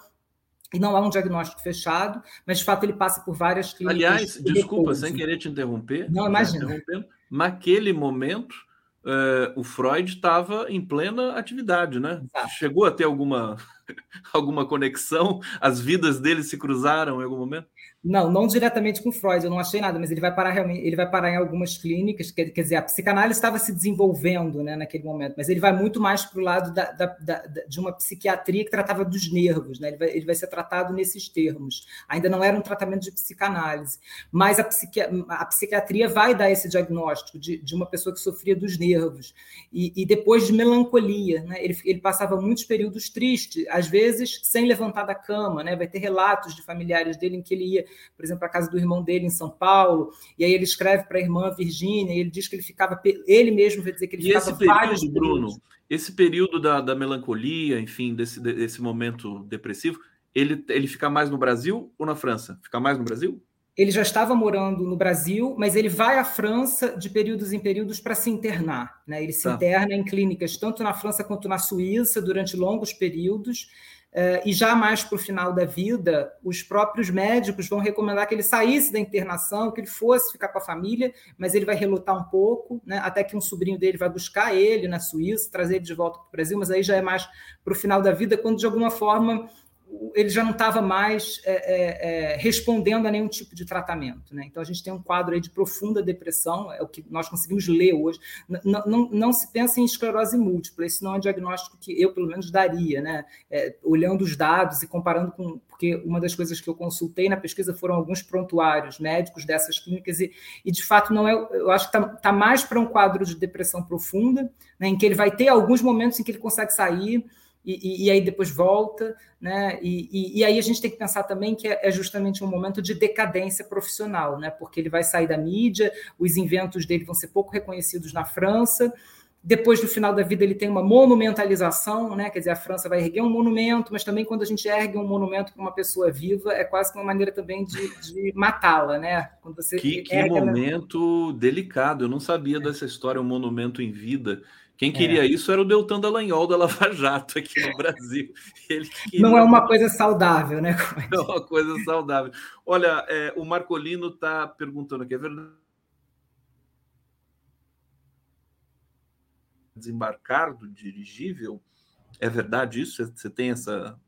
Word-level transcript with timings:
e 0.74 0.80
não 0.80 0.96
há 0.96 1.00
um 1.00 1.10
diagnóstico 1.10 1.62
fechado, 1.62 2.20
mas 2.44 2.58
de 2.58 2.64
fato 2.64 2.82
ele 2.84 2.94
passa 2.94 3.20
por 3.20 3.36
várias 3.36 3.72
clínicas. 3.72 3.94
Aliás, 3.94 4.42
desculpa, 4.42 4.92
sem 4.94 5.14
querer 5.14 5.38
te 5.38 5.48
interromper. 5.48 6.10
Não, 6.10 6.26
imagina. 6.26 6.82
Naquele 7.30 7.92
momento, 7.92 8.65
uh, 9.06 9.58
o 9.58 9.62
Freud 9.62 10.12
estava 10.12 10.66
em 10.68 10.84
plena 10.84 11.34
atividade, 11.34 12.00
né? 12.00 12.22
Exato. 12.24 12.52
Chegou 12.58 12.84
a 12.84 12.90
ter 12.90 13.04
alguma, 13.04 13.56
alguma 14.32 14.66
conexão? 14.66 15.40
As 15.60 15.80
vidas 15.80 16.20
dele 16.20 16.42
se 16.42 16.58
cruzaram 16.58 17.20
em 17.20 17.24
algum 17.24 17.38
momento? 17.38 17.68
Não, 18.06 18.30
não 18.30 18.46
diretamente 18.46 19.02
com 19.02 19.10
Freud, 19.10 19.44
eu 19.44 19.50
não 19.50 19.58
achei 19.58 19.80
nada, 19.80 19.98
mas 19.98 20.12
ele 20.12 20.20
vai 20.20 20.32
parar 20.32 20.50
realmente, 20.50 20.86
ele 20.86 20.94
vai 20.94 21.10
parar 21.10 21.32
em 21.32 21.36
algumas 21.36 21.76
clínicas, 21.76 22.30
quer, 22.30 22.50
quer 22.50 22.62
dizer, 22.62 22.76
a 22.76 22.82
psicanálise 22.82 23.36
estava 23.36 23.58
se 23.58 23.72
desenvolvendo 23.72 24.62
né, 24.62 24.76
naquele 24.76 25.02
momento, 25.02 25.34
mas 25.36 25.48
ele 25.48 25.58
vai 25.58 25.72
muito 25.72 26.00
mais 26.00 26.24
para 26.24 26.38
o 26.40 26.44
lado 26.44 26.72
da, 26.72 26.92
da, 26.92 27.06
da, 27.18 27.42
de 27.66 27.80
uma 27.80 27.92
psiquiatria 27.92 28.64
que 28.64 28.70
tratava 28.70 29.04
dos 29.04 29.32
nervos, 29.32 29.80
né? 29.80 29.88
ele, 29.88 29.96
vai, 29.96 30.10
ele 30.10 30.24
vai 30.24 30.36
ser 30.36 30.46
tratado 30.46 30.94
nesses 30.94 31.28
termos. 31.28 31.84
Ainda 32.08 32.28
não 32.28 32.44
era 32.44 32.56
um 32.56 32.60
tratamento 32.60 33.02
de 33.02 33.10
psicanálise, 33.10 33.98
mas 34.30 34.60
a, 34.60 34.64
psiqui, 34.64 35.00
a 35.00 35.44
psiquiatria 35.44 36.08
vai 36.08 36.32
dar 36.32 36.48
esse 36.48 36.68
diagnóstico 36.68 37.40
de, 37.40 37.56
de 37.58 37.74
uma 37.74 37.86
pessoa 37.86 38.14
que 38.14 38.20
sofria 38.20 38.54
dos 38.54 38.78
nervos, 38.78 39.34
e, 39.72 39.92
e 39.96 40.06
depois 40.06 40.46
de 40.46 40.52
melancolia, 40.52 41.42
né? 41.42 41.56
ele, 41.58 41.76
ele 41.84 42.00
passava 42.00 42.40
muitos 42.40 42.62
períodos 42.62 43.10
tristes, 43.10 43.66
às 43.68 43.88
vezes 43.88 44.38
sem 44.44 44.64
levantar 44.64 45.02
da 45.02 45.14
cama, 45.14 45.64
né? 45.64 45.74
vai 45.74 45.88
ter 45.88 45.98
relatos 45.98 46.54
de 46.54 46.62
familiares 46.62 47.16
dele 47.16 47.34
em 47.34 47.42
que 47.42 47.52
ele 47.52 47.64
ia 47.64 47.95
por 48.16 48.24
exemplo, 48.24 48.44
a 48.44 48.48
casa 48.48 48.70
do 48.70 48.78
irmão 48.78 49.02
dele 49.02 49.26
em 49.26 49.30
São 49.30 49.50
Paulo, 49.50 50.10
e 50.38 50.44
aí 50.44 50.52
ele 50.52 50.64
escreve 50.64 51.04
para 51.04 51.18
a 51.18 51.20
irmã 51.20 51.54
Virgínia, 51.54 52.14
e 52.14 52.18
ele 52.18 52.30
diz 52.30 52.48
que 52.48 52.56
ele 52.56 52.62
ficava, 52.62 53.00
ele 53.26 53.50
mesmo 53.50 53.82
vai 53.82 53.92
dizer 53.92 54.06
que 54.08 54.16
ele 54.16 54.22
e 54.22 54.26
ficava 54.26 54.50
esse 54.50 54.58
período, 54.58 55.12
Bruno, 55.12 55.60
esse 55.88 56.12
período 56.12 56.60
da, 56.60 56.80
da 56.80 56.94
melancolia, 56.94 57.78
enfim, 57.78 58.14
desse, 58.14 58.40
desse 58.40 58.82
momento 58.82 59.44
depressivo, 59.44 60.00
ele, 60.34 60.64
ele 60.68 60.86
fica 60.86 61.08
mais 61.08 61.30
no 61.30 61.38
Brasil 61.38 61.92
ou 61.96 62.04
na 62.04 62.14
França? 62.14 62.58
Fica 62.62 62.78
mais 62.78 62.98
no 62.98 63.04
Brasil? 63.04 63.40
Ele 63.76 63.90
já 63.90 64.02
estava 64.02 64.34
morando 64.34 64.84
no 64.84 64.96
Brasil, 64.96 65.54
mas 65.58 65.76
ele 65.76 65.88
vai 65.88 66.18
à 66.18 66.24
França 66.24 66.96
de 66.96 67.10
períodos 67.10 67.52
em 67.52 67.58
períodos 67.58 68.00
para 68.00 68.14
se 68.14 68.30
internar. 68.30 69.02
Né? 69.06 69.22
Ele 69.22 69.32
se 69.32 69.44
tá. 69.44 69.52
interna 69.54 69.94
em 69.94 70.02
clínicas 70.02 70.56
tanto 70.56 70.82
na 70.82 70.94
França 70.94 71.22
quanto 71.22 71.46
na 71.46 71.58
Suíça 71.58 72.20
durante 72.20 72.56
longos 72.56 72.92
períodos. 72.92 73.70
Uh, 74.16 74.40
e 74.46 74.52
já 74.54 74.74
mais 74.74 75.04
para 75.04 75.14
o 75.14 75.18
final 75.18 75.52
da 75.52 75.66
vida, 75.66 76.32
os 76.42 76.62
próprios 76.62 77.10
médicos 77.10 77.68
vão 77.68 77.78
recomendar 77.78 78.26
que 78.26 78.34
ele 78.34 78.42
saísse 78.42 78.90
da 78.90 78.98
internação, 78.98 79.70
que 79.70 79.82
ele 79.82 79.86
fosse 79.86 80.32
ficar 80.32 80.48
com 80.48 80.56
a 80.56 80.62
família, 80.62 81.12
mas 81.36 81.54
ele 81.54 81.66
vai 81.66 81.74
relutar 81.74 82.16
um 82.18 82.24
pouco, 82.24 82.80
né, 82.86 82.98
até 83.04 83.22
que 83.22 83.36
um 83.36 83.42
sobrinho 83.42 83.78
dele 83.78 83.98
vai 83.98 84.08
buscar 84.08 84.54
ele 84.54 84.88
na 84.88 84.98
Suíça, 84.98 85.50
trazer 85.52 85.76
ele 85.76 85.84
de 85.84 85.92
volta 85.92 86.18
para 86.18 86.28
o 86.28 86.32
Brasil, 86.32 86.58
mas 86.58 86.70
aí 86.70 86.82
já 86.82 86.96
é 86.96 87.02
mais 87.02 87.28
para 87.62 87.74
o 87.74 87.76
final 87.76 88.00
da 88.00 88.10
vida, 88.10 88.38
quando 88.38 88.56
de 88.56 88.64
alguma 88.64 88.90
forma 88.90 89.50
ele 90.14 90.28
já 90.28 90.42
não 90.42 90.52
estava 90.52 90.80
mais 90.80 91.40
é, 91.44 91.52
é, 91.52 92.32
é, 92.32 92.36
respondendo 92.36 93.06
a 93.06 93.10
nenhum 93.10 93.28
tipo 93.28 93.54
de 93.54 93.64
tratamento. 93.64 94.34
Né? 94.34 94.44
Então, 94.46 94.62
a 94.62 94.66
gente 94.66 94.82
tem 94.82 94.92
um 94.92 95.00
quadro 95.00 95.38
de 95.40 95.50
profunda 95.50 96.02
depressão, 96.02 96.72
é 96.72 96.82
o 96.82 96.88
que 96.88 97.04
nós 97.08 97.28
conseguimos 97.28 97.68
ler 97.68 97.92
hoje. 97.92 98.18
Não, 98.48 98.82
não, 98.86 99.10
não 99.10 99.32
se 99.32 99.52
pensa 99.52 99.80
em 99.80 99.84
esclerose 99.84 100.36
múltipla, 100.36 100.86
esse 100.86 101.04
não 101.04 101.14
é 101.14 101.16
um 101.18 101.20
diagnóstico 101.20 101.76
que 101.78 102.00
eu, 102.00 102.12
pelo 102.12 102.26
menos, 102.26 102.50
daria, 102.50 103.00
né? 103.00 103.24
É, 103.50 103.76
olhando 103.82 104.22
os 104.22 104.36
dados 104.36 104.82
e 104.82 104.88
comparando 104.88 105.32
com. 105.32 105.58
Porque 105.68 105.96
uma 106.06 106.18
das 106.18 106.34
coisas 106.34 106.58
que 106.58 106.68
eu 106.68 106.74
consultei 106.74 107.28
na 107.28 107.36
pesquisa 107.36 107.74
foram 107.74 107.94
alguns 107.94 108.22
prontuários 108.22 108.98
médicos 108.98 109.44
dessas 109.44 109.78
clínicas, 109.78 110.20
e, 110.20 110.32
e 110.64 110.72
de 110.72 110.82
fato, 110.82 111.12
não 111.12 111.28
é. 111.28 111.32
Eu 111.32 111.70
acho 111.70 111.90
que 111.90 111.96
está 111.96 112.08
tá 112.08 112.32
mais 112.32 112.64
para 112.64 112.80
um 112.80 112.86
quadro 112.86 113.24
de 113.24 113.36
depressão 113.36 113.82
profunda, 113.82 114.50
né, 114.80 114.88
em 114.88 114.96
que 114.96 115.04
ele 115.04 115.14
vai 115.14 115.30
ter 115.30 115.48
alguns 115.48 115.82
momentos 115.82 116.18
em 116.18 116.24
que 116.24 116.30
ele 116.30 116.38
consegue 116.38 116.72
sair 116.72 117.26
e, 117.66 118.06
e, 118.06 118.10
aí 118.12 118.20
depois 118.20 118.48
volta, 118.48 119.16
né? 119.40 119.78
E, 119.82 120.08
e, 120.12 120.38
e, 120.38 120.44
aí 120.44 120.56
a 120.56 120.62
gente 120.62 120.80
tem 120.80 120.88
que 120.88 120.96
pensar 120.96 121.24
também 121.24 121.52
que 121.52 121.66
é, 121.66 121.88
é, 121.88 121.90
justamente 121.90 122.44
um 122.44 122.46
momento 122.46 122.80
de 122.80 122.94
decadência 122.94 123.64
profissional, 123.64 124.38
né? 124.38 124.50
Porque 124.50 124.78
ele 124.78 124.88
vai 124.88 125.02
sair 125.02 125.26
da 125.26 125.36
mídia, 125.36 125.92
os 126.16 126.36
inventos 126.36 126.86
dele 126.86 127.04
vão 127.04 127.14
ser 127.14 127.28
pouco 127.28 127.50
reconhecidos 127.50 128.12
na 128.12 128.24
França. 128.24 128.94
Depois 129.42 129.80
do 129.80 129.88
final 129.88 130.14
da 130.14 130.22
vida 130.22 130.44
ele 130.44 130.54
tem 130.54 130.68
uma 130.68 130.82
monumentalização, 130.82 132.14
né? 132.14 132.30
Quer 132.30 132.38
dizer, 132.38 132.50
a 132.50 132.56
França 132.56 132.88
vai 132.88 133.00
erguer 133.00 133.22
um 133.22 133.30
monumento, 133.30 133.92
mas 133.92 134.04
também 134.04 134.24
quando 134.24 134.42
a 134.42 134.46
gente 134.46 134.66
ergue 134.68 134.96
um 134.96 135.06
monumento 135.06 135.52
para 135.52 135.62
uma 135.62 135.72
pessoa 135.72 136.10
viva, 136.10 136.52
é 136.52 136.62
quase 136.62 136.92
que 136.92 136.98
uma 136.98 137.04
maneira 137.04 137.32
também 137.32 137.64
de, 137.64 138.00
de 138.00 138.32
matá-la, 138.34 138.96
né? 138.96 139.30
Quando 139.42 139.56
você 139.56 139.76
que, 139.76 140.02
que 140.02 140.24
momento 140.28 141.32
delicado! 141.32 142.04
Eu 142.04 142.08
não 142.08 142.20
sabia 142.20 142.60
dessa 142.60 142.84
história, 142.84 143.20
um 143.20 143.24
monumento 143.24 143.82
em 143.82 143.90
vida. 143.90 144.42
Quem 144.76 144.92
queria 144.92 145.22
é. 145.22 145.26
isso 145.26 145.50
era 145.50 145.60
o 145.60 145.64
Deltan 145.64 145.98
Dallagnol 145.98 146.46
da 146.46 146.56
Lava 146.56 146.92
Jato 146.92 147.38
aqui 147.38 147.66
no 147.66 147.76
Brasil. 147.76 148.32
Queria... 148.68 148.88
Não 149.20 149.36
é 149.36 149.42
uma 149.42 149.66
coisa 149.66 149.88
saudável, 149.88 150.60
né? 150.60 150.76
Não 151.10 151.22
é 151.22 151.24
uma 151.24 151.40
coisa 151.40 151.82
saudável. 151.84 152.30
Olha, 152.64 153.04
é, 153.08 153.32
o 153.36 153.44
Marcolino 153.44 154.08
está 154.08 154.46
perguntando 154.46 155.04
aqui, 155.04 155.14
é 155.14 155.18
verdade? 155.18 155.48
Desembarcar 159.74 160.54
do 160.54 160.68
dirigível? 160.68 161.62
É 162.20 162.28
verdade 162.28 162.80
isso? 162.80 163.10
Você 163.14 163.30
tem 163.30 163.50
essa, 163.50 163.98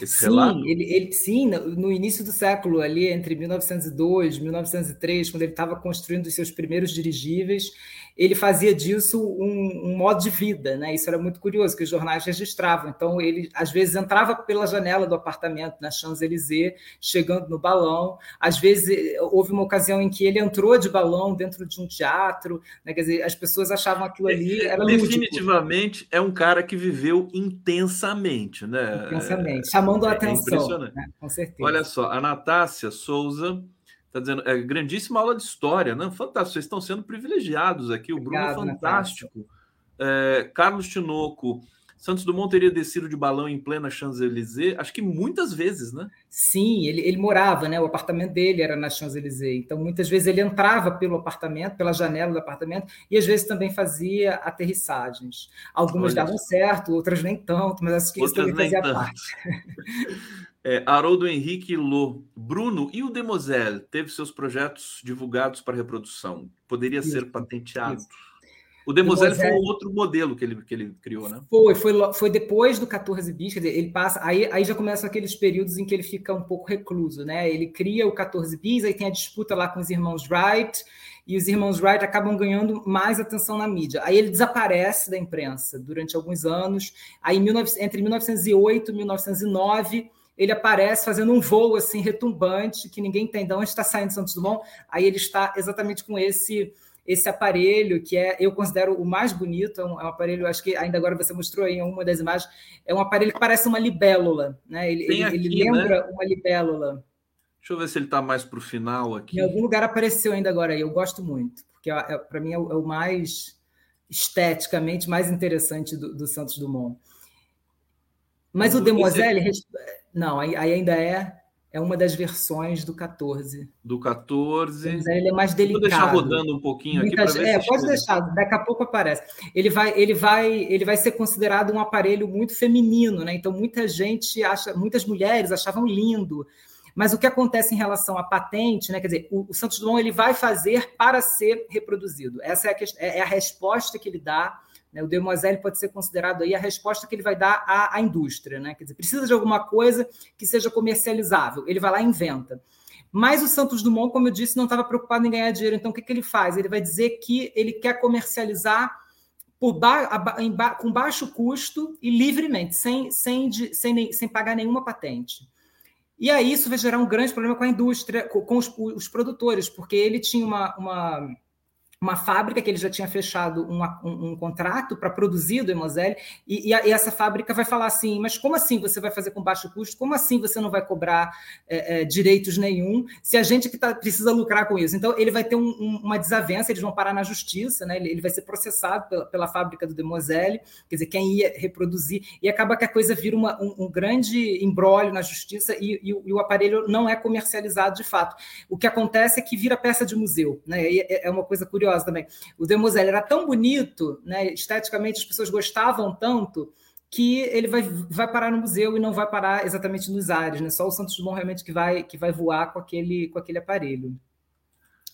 esse 0.00 0.18
sim, 0.18 0.24
relato? 0.26 0.64
Ele, 0.64 0.84
ele, 0.84 1.12
sim, 1.12 1.46
no 1.48 1.90
início 1.90 2.24
do 2.24 2.30
século, 2.30 2.80
ali 2.80 3.08
entre 3.08 3.34
1902 3.34 4.36
e 4.36 4.40
1903, 4.40 5.30
quando 5.30 5.42
ele 5.42 5.52
estava 5.52 5.76
construindo 5.76 6.26
os 6.26 6.34
seus 6.34 6.50
primeiros 6.50 6.92
dirigíveis, 6.92 7.72
ele 8.16 8.34
fazia 8.34 8.74
disso 8.74 9.22
um, 9.22 9.90
um, 9.90 9.96
modo 9.96 10.22
de 10.22 10.30
vida, 10.30 10.76
né? 10.76 10.94
Isso 10.94 11.08
era 11.08 11.18
muito 11.18 11.40
curioso, 11.40 11.76
que 11.76 11.82
os 11.82 11.88
jornais 11.88 12.24
registravam. 12.24 12.90
Então, 12.90 13.20
ele 13.20 13.48
às 13.54 13.70
vezes 13.70 13.94
entrava 13.94 14.34
pela 14.34 14.66
janela 14.66 15.06
do 15.06 15.14
apartamento 15.14 15.76
na 15.80 15.90
Champs-Élysées, 15.90 16.74
chegando 17.00 17.48
no 17.48 17.58
balão. 17.58 18.18
Às 18.38 18.58
vezes 18.58 19.16
houve 19.20 19.52
uma 19.52 19.62
ocasião 19.62 20.00
em 20.00 20.10
que 20.10 20.24
ele 20.24 20.38
entrou 20.38 20.78
de 20.78 20.88
balão 20.88 21.34
dentro 21.34 21.66
de 21.66 21.80
um 21.80 21.86
teatro, 21.86 22.60
né? 22.84 22.92
Quer 22.92 23.00
dizer, 23.00 23.22
as 23.22 23.34
pessoas 23.34 23.70
achavam 23.70 24.04
aquilo 24.04 24.28
ali 24.28 24.60
é, 24.60 24.66
era 24.66 24.84
definitivamente 24.84 26.00
lúdico. 26.00 26.16
é 26.16 26.20
um 26.20 26.32
cara 26.32 26.62
que 26.62 26.76
viveu 26.76 27.28
intensamente, 27.32 28.66
né? 28.66 29.04
Intensamente, 29.06 29.70
chamando 29.70 30.06
é, 30.06 30.10
a 30.10 30.12
atenção, 30.12 30.78
né? 30.78 30.92
com 31.18 31.28
certeza. 31.28 31.62
Olha 31.62 31.84
só, 31.84 32.10
a 32.10 32.20
Natácia 32.20 32.90
Souza 32.90 33.62
Está 34.12 34.20
dizendo, 34.20 34.42
é 34.46 34.60
grandíssima 34.60 35.20
aula 35.20 35.34
de 35.34 35.42
história, 35.42 35.94
né? 35.94 36.10
Fantástico, 36.10 36.52
vocês 36.52 36.66
estão 36.66 36.82
sendo 36.82 37.02
privilegiados 37.02 37.90
aqui. 37.90 38.12
O 38.12 38.20
Bruno 38.20 38.36
é 38.36 38.54
fantástico. 38.54 39.48
É, 39.98 40.50
Carlos 40.54 40.86
Tinoco, 40.86 41.62
Santos 41.96 42.22
Dumont 42.22 42.50
teria 42.50 42.70
descido 42.70 43.08
de 43.08 43.16
balão 43.16 43.48
em 43.48 43.58
plena 43.58 43.88
Champs-Élysées, 43.88 44.78
acho 44.78 44.92
que 44.92 45.00
muitas 45.00 45.54
vezes, 45.54 45.94
né? 45.94 46.10
Sim, 46.28 46.86
ele, 46.86 47.00
ele 47.00 47.16
morava, 47.16 47.68
né? 47.70 47.80
O 47.80 47.86
apartamento 47.86 48.34
dele 48.34 48.60
era 48.60 48.76
na 48.76 48.90
Champs-Élysées. 48.90 49.64
Então, 49.64 49.78
muitas 49.78 50.10
vezes 50.10 50.26
ele 50.26 50.42
entrava 50.42 50.90
pelo 50.90 51.16
apartamento, 51.16 51.76
pela 51.76 51.94
janela 51.94 52.32
do 52.32 52.38
apartamento, 52.38 52.92
e 53.10 53.16
às 53.16 53.24
vezes 53.24 53.46
também 53.46 53.72
fazia 53.72 54.34
aterrissagens. 54.34 55.48
Algumas 55.72 56.12
Olha. 56.12 56.24
davam 56.24 56.36
certo, 56.36 56.92
outras 56.92 57.22
nem 57.22 57.36
tanto, 57.36 57.82
mas 57.82 57.94
acho 57.94 58.12
que 58.12 58.22
isso 58.22 58.34
também 58.34 58.54
fazia 58.54 58.82
tanto. 58.82 58.94
parte. 58.94 59.22
É, 60.64 60.82
Haroldo 60.86 61.26
Henrique 61.26 61.76
Lô. 61.76 62.22
Bruno, 62.36 62.88
e 62.92 63.02
o 63.02 63.10
Demoselle 63.10 63.80
teve 63.80 64.08
seus 64.10 64.30
projetos 64.30 65.00
divulgados 65.02 65.60
para 65.60 65.76
reprodução? 65.76 66.48
Poderia 66.68 67.00
isso, 67.00 67.10
ser 67.10 67.30
patenteado? 67.30 67.96
Isso. 67.96 68.08
O 68.84 68.92
Demoselle 68.92 69.34
foi 69.34 69.50
um 69.50 69.62
outro 69.64 69.92
modelo 69.92 70.34
que 70.34 70.44
ele, 70.44 70.62
que 70.62 70.74
ele 70.74 70.94
criou, 71.00 71.28
né? 71.28 71.40
Foi, 71.48 71.74
foi, 71.74 71.92
foi 72.14 72.30
depois 72.30 72.78
do 72.78 72.86
14 72.86 73.32
bis, 73.32 73.54
quer 73.54 73.60
dizer, 73.60 73.78
ele 73.78 73.90
passa, 73.90 74.20
aí, 74.24 74.48
aí 74.50 74.64
já 74.64 74.74
começam 74.74 75.08
aqueles 75.08 75.34
períodos 75.36 75.78
em 75.78 75.84
que 75.84 75.94
ele 75.94 76.02
fica 76.02 76.34
um 76.34 76.42
pouco 76.42 76.68
recluso, 76.68 77.24
né? 77.24 77.48
Ele 77.48 77.68
cria 77.68 78.06
o 78.06 78.12
14 78.12 78.56
bis, 78.56 78.84
aí 78.84 78.92
tem 78.92 79.06
a 79.06 79.10
disputa 79.10 79.54
lá 79.54 79.68
com 79.68 79.78
os 79.78 79.88
irmãos 79.88 80.28
Wright, 80.28 80.84
e 81.24 81.36
os 81.36 81.46
irmãos 81.46 81.80
Wright 81.80 82.04
acabam 82.04 82.36
ganhando 82.36 82.82
mais 82.84 83.20
atenção 83.20 83.56
na 83.56 83.68
mídia. 83.68 84.00
Aí 84.04 84.18
ele 84.18 84.30
desaparece 84.30 85.10
da 85.10 85.16
imprensa 85.16 85.78
durante 85.78 86.16
alguns 86.16 86.44
anos, 86.44 86.92
aí 87.22 87.38
19, 87.38 87.70
entre 87.78 88.02
1908 88.02 88.90
e 88.90 88.94
1909 88.94 90.10
ele 90.36 90.52
aparece 90.52 91.04
fazendo 91.04 91.32
um 91.32 91.40
voo 91.40 91.76
assim 91.76 92.00
retumbante, 92.00 92.88
que 92.88 93.00
ninguém 93.00 93.24
entende 93.24 93.48
de 93.48 93.54
onde 93.54 93.68
está 93.68 93.84
saindo 93.84 94.12
Santos 94.12 94.34
Dumont, 94.34 94.66
aí 94.88 95.04
ele 95.04 95.16
está 95.16 95.52
exatamente 95.56 96.04
com 96.04 96.18
esse 96.18 96.72
esse 97.06 97.28
aparelho, 97.28 98.02
que 98.02 98.16
é, 98.16 98.36
eu 98.38 98.52
considero 98.52 98.94
o 98.94 99.04
mais 99.04 99.32
bonito, 99.32 99.80
é 99.80 99.84
um, 99.84 100.00
é 100.00 100.04
um, 100.04 100.08
aparelho, 100.08 100.46
acho 100.46 100.62
que 100.62 100.76
ainda 100.76 100.96
agora 100.96 101.16
você 101.16 101.32
mostrou 101.32 101.66
em 101.66 101.82
uma 101.82 102.04
das 102.04 102.20
imagens, 102.20 102.48
é 102.86 102.94
um 102.94 103.00
aparelho 103.00 103.32
que 103.32 103.40
parece 103.40 103.66
uma 103.66 103.78
libélula, 103.78 104.58
né? 104.68 104.90
Ele, 104.90 105.04
ele, 105.04 105.24
aqui, 105.24 105.34
ele 105.34 105.64
lembra 105.64 106.06
né? 106.06 106.12
uma 106.12 106.24
libélula. 106.24 107.04
Deixa 107.58 107.72
eu 107.72 107.78
ver 107.78 107.88
se 107.88 107.98
ele 107.98 108.04
está 108.04 108.22
mais 108.22 108.44
para 108.44 108.58
o 108.58 108.62
final 108.62 109.14
aqui. 109.16 109.38
Em 109.38 109.42
algum 109.42 109.62
lugar 109.62 109.82
apareceu 109.82 110.32
ainda 110.32 110.48
agora 110.48 110.78
eu 110.78 110.90
gosto 110.90 111.22
muito, 111.22 111.64
porque 111.72 111.90
é, 111.90 111.94
é 111.94 112.18
para 112.18 112.40
mim 112.40 112.52
é 112.52 112.58
o, 112.58 112.70
é 112.70 112.76
o, 112.76 112.82
mais 112.82 113.60
esteticamente 114.08 115.08
mais 115.08 115.30
interessante 115.30 115.96
do, 115.96 116.14
do 116.14 116.26
Santos 116.26 116.56
Dumont. 116.58 116.98
Mas 118.52 118.74
o 118.74 118.80
Demoiselle, 118.80 119.50
não, 120.14 120.38
aí, 120.38 120.54
aí 120.56 120.72
ainda 120.72 120.92
é 120.92 121.42
é 121.72 121.80
uma 121.80 121.96
das 121.96 122.14
versões 122.14 122.84
do 122.84 122.94
14. 122.94 123.68
Do 123.82 123.98
14. 123.98 124.88
ele 124.88 125.28
é 125.28 125.32
mais 125.32 125.54
delicado. 125.54 125.80
Vou 125.80 125.88
deixar 125.88 126.04
rodando 126.04 126.54
um 126.54 126.60
pouquinho 126.60 127.00
aqui 127.00 127.16
para 127.16 127.32
ver 127.32 127.46
É, 127.46 127.58
pode 127.64 127.86
deixar, 127.86 128.20
daqui 128.20 128.54
a 128.54 128.58
pouco 128.58 128.82
aparece. 128.82 129.22
Ele 129.54 129.70
vai, 129.70 129.98
ele 129.98 130.12
vai, 130.12 130.52
ele 130.52 130.84
vai 130.84 130.98
ser 130.98 131.12
considerado 131.12 131.72
um 131.72 131.80
aparelho 131.80 132.28
muito 132.28 132.54
feminino, 132.54 133.24
né? 133.24 133.34
Então 133.34 133.50
muita 133.50 133.88
gente 133.88 134.44
acha, 134.44 134.74
muitas 134.74 135.06
mulheres 135.06 135.50
achavam 135.50 135.86
lindo. 135.86 136.46
Mas 136.94 137.14
o 137.14 137.18
que 137.18 137.26
acontece 137.26 137.74
em 137.74 137.78
relação 137.78 138.18
à 138.18 138.22
patente, 138.22 138.92
né? 138.92 139.00
Quer 139.00 139.06
dizer, 139.06 139.28
o, 139.30 139.46
o 139.48 139.54
Santos 139.54 139.78
Dumont 139.78 139.98
ele 139.98 140.12
vai 140.12 140.34
fazer 140.34 140.90
para 140.98 141.22
ser 141.22 141.66
reproduzido. 141.70 142.38
Essa 142.42 142.68
é 142.68 142.74
a, 142.74 142.76
é, 142.98 143.18
é 143.18 143.22
a 143.22 143.26
resposta 143.26 143.98
que 143.98 144.10
ele 144.10 144.20
dá? 144.20 144.60
O 145.00 145.06
Demoiselle 145.06 145.62
pode 145.62 145.78
ser 145.78 145.88
considerado 145.88 146.42
aí 146.42 146.54
a 146.54 146.58
resposta 146.58 147.06
que 147.06 147.14
ele 147.14 147.22
vai 147.22 147.36
dar 147.36 147.64
à, 147.66 147.96
à 147.96 148.00
indústria. 148.00 148.60
Né? 148.60 148.74
Quer 148.74 148.84
dizer, 148.84 148.94
precisa 148.94 149.26
de 149.26 149.32
alguma 149.32 149.60
coisa 149.60 150.06
que 150.36 150.46
seja 150.46 150.70
comercializável. 150.70 151.64
Ele 151.66 151.80
vai 151.80 151.92
lá 151.92 152.02
e 152.02 152.04
inventa. 152.04 152.60
Mas 153.10 153.42
o 153.42 153.48
Santos 153.48 153.82
Dumont, 153.82 154.12
como 154.12 154.28
eu 154.28 154.32
disse, 154.32 154.56
não 154.56 154.64
estava 154.64 154.84
preocupado 154.84 155.26
em 155.26 155.30
ganhar 155.30 155.50
dinheiro. 155.50 155.76
Então, 155.76 155.90
o 155.90 155.94
que, 155.94 156.02
que 156.02 156.12
ele 156.12 156.22
faz? 156.22 156.56
Ele 156.56 156.68
vai 156.68 156.80
dizer 156.80 157.20
que 157.22 157.52
ele 157.54 157.72
quer 157.72 158.00
comercializar 158.00 158.90
ba 159.78 160.18
ba 160.18 160.70
com 160.74 160.90
baixo 160.90 161.32
custo 161.32 161.96
e 162.02 162.10
livremente, 162.10 162.74
sem, 162.74 163.12
sem, 163.12 163.52
sem, 163.72 164.12
sem 164.12 164.28
pagar 164.28 164.56
nenhuma 164.56 164.84
patente. 164.84 165.46
E 166.18 166.30
aí 166.30 166.52
isso 166.52 166.68
vai 166.68 166.78
gerar 166.78 166.98
um 166.98 167.06
grande 167.06 167.32
problema 167.32 167.54
com 167.54 167.64
a 167.64 167.68
indústria, 167.68 168.28
com, 168.28 168.40
com 168.40 168.56
os, 168.56 168.72
os, 168.76 169.08
produtores, 169.08 169.68
porque 169.68 169.94
ele 169.94 170.18
tinha 170.18 170.46
uma, 170.46 170.74
uma 170.76 171.28
uma 172.02 172.16
fábrica 172.16 172.60
que 172.60 172.68
ele 172.68 172.78
já 172.78 172.90
tinha 172.90 173.06
fechado 173.06 173.64
um, 173.64 173.80
um, 174.02 174.32
um 174.32 174.36
contrato 174.36 174.96
para 174.96 175.08
produzir 175.08 175.62
do 175.62 175.70
Emoselle, 175.70 176.16
e, 176.46 176.72
e, 176.72 176.88
e, 176.88 176.92
essa 176.92 177.12
fábrica 177.12 177.54
vai 177.54 177.64
falar 177.64 177.86
assim: 177.86 178.18
mas 178.18 178.36
como 178.36 178.56
assim 178.56 178.80
você 178.80 179.00
vai 179.00 179.12
fazer 179.12 179.30
com 179.30 179.40
baixo 179.40 179.72
custo? 179.72 179.96
Como 179.96 180.12
assim 180.12 180.40
você 180.40 180.60
não 180.60 180.68
vai 180.68 180.84
cobrar 180.84 181.30
é, 181.68 182.00
é, 182.00 182.04
direitos 182.04 182.58
nenhum 182.58 183.06
se 183.22 183.36
a 183.36 183.42
gente 183.44 183.70
que 183.70 183.78
tá, 183.78 183.94
precisa 183.94 184.32
lucrar 184.32 184.66
com 184.66 184.76
isso? 184.76 184.96
Então 184.96 185.16
ele 185.16 185.30
vai 185.30 185.44
ter 185.44 185.54
um, 185.54 186.00
uma 186.02 186.18
desavença, 186.18 186.72
eles 186.72 186.82
vão 186.82 186.90
parar 186.90 187.14
na 187.14 187.22
justiça, 187.22 187.86
né? 187.86 187.96
ele, 187.96 188.08
ele 188.08 188.20
vai 188.20 188.32
ser 188.32 188.42
processado 188.42 189.08
pela, 189.08 189.26
pela, 189.26 189.46
fábrica 189.46 189.86
do 189.86 189.94
Demoselle, 189.94 190.60
quer 190.88 190.96
dizer, 190.96 191.06
quem 191.06 191.34
ia 191.36 191.52
reproduzir, 191.56 192.22
e 192.42 192.48
acaba 192.48 192.76
que 192.76 192.84
a 192.84 192.88
coisa 192.88 193.14
vira 193.14 193.36
uma, 193.36 193.56
um, 193.62 193.88
grande 193.88 194.64
embrólio 194.64 195.12
na 195.12 195.22
justiça 195.22 195.76
e, 195.78 196.00
e, 196.02 196.32
o 196.32 196.38
aparelho 196.40 196.88
não 196.88 197.08
é 197.08 197.14
comercializado 197.14 197.96
de 197.96 198.04
fato. 198.04 198.34
O 198.68 198.76
que 198.76 198.86
acontece 198.88 199.38
é 199.38 199.42
que 199.42 199.56
vira 199.56 199.76
peça 199.76 200.04
de 200.04 200.16
museu, 200.16 200.60
né? 200.66 200.82
é, 200.82 201.28
é 201.28 201.30
uma 201.30 201.44
coisa 201.44 201.64
curiosa 201.64 201.91
curiosa 201.92 202.04
também. 202.04 202.26
O 202.58 202.66
Demoiselle 202.66 203.08
era 203.08 203.22
tão 203.22 203.46
bonito, 203.46 204.20
né, 204.24 204.52
esteticamente 204.52 205.20
as 205.20 205.24
pessoas 205.24 205.50
gostavam 205.50 206.14
tanto, 206.14 206.72
que 207.10 207.40
ele 207.40 207.68
vai, 207.68 207.82
vai 207.82 208.30
parar 208.30 208.50
no 208.50 208.58
museu 208.58 208.96
e 208.96 209.00
não 209.00 209.12
vai 209.12 209.28
parar 209.28 209.66
exatamente 209.66 210.10
nos 210.10 210.30
ares, 210.30 210.62
né? 210.62 210.70
Só 210.70 210.86
o 210.86 210.90
Santos 210.90 211.14
Dumont 211.16 211.36
realmente 211.36 211.62
que 211.62 211.70
vai, 211.70 212.02
que 212.02 212.16
vai 212.16 212.32
voar 212.32 212.72
com 212.72 212.78
aquele, 212.78 213.28
com 213.28 213.38
aquele 213.38 213.58
aparelho. 213.58 214.16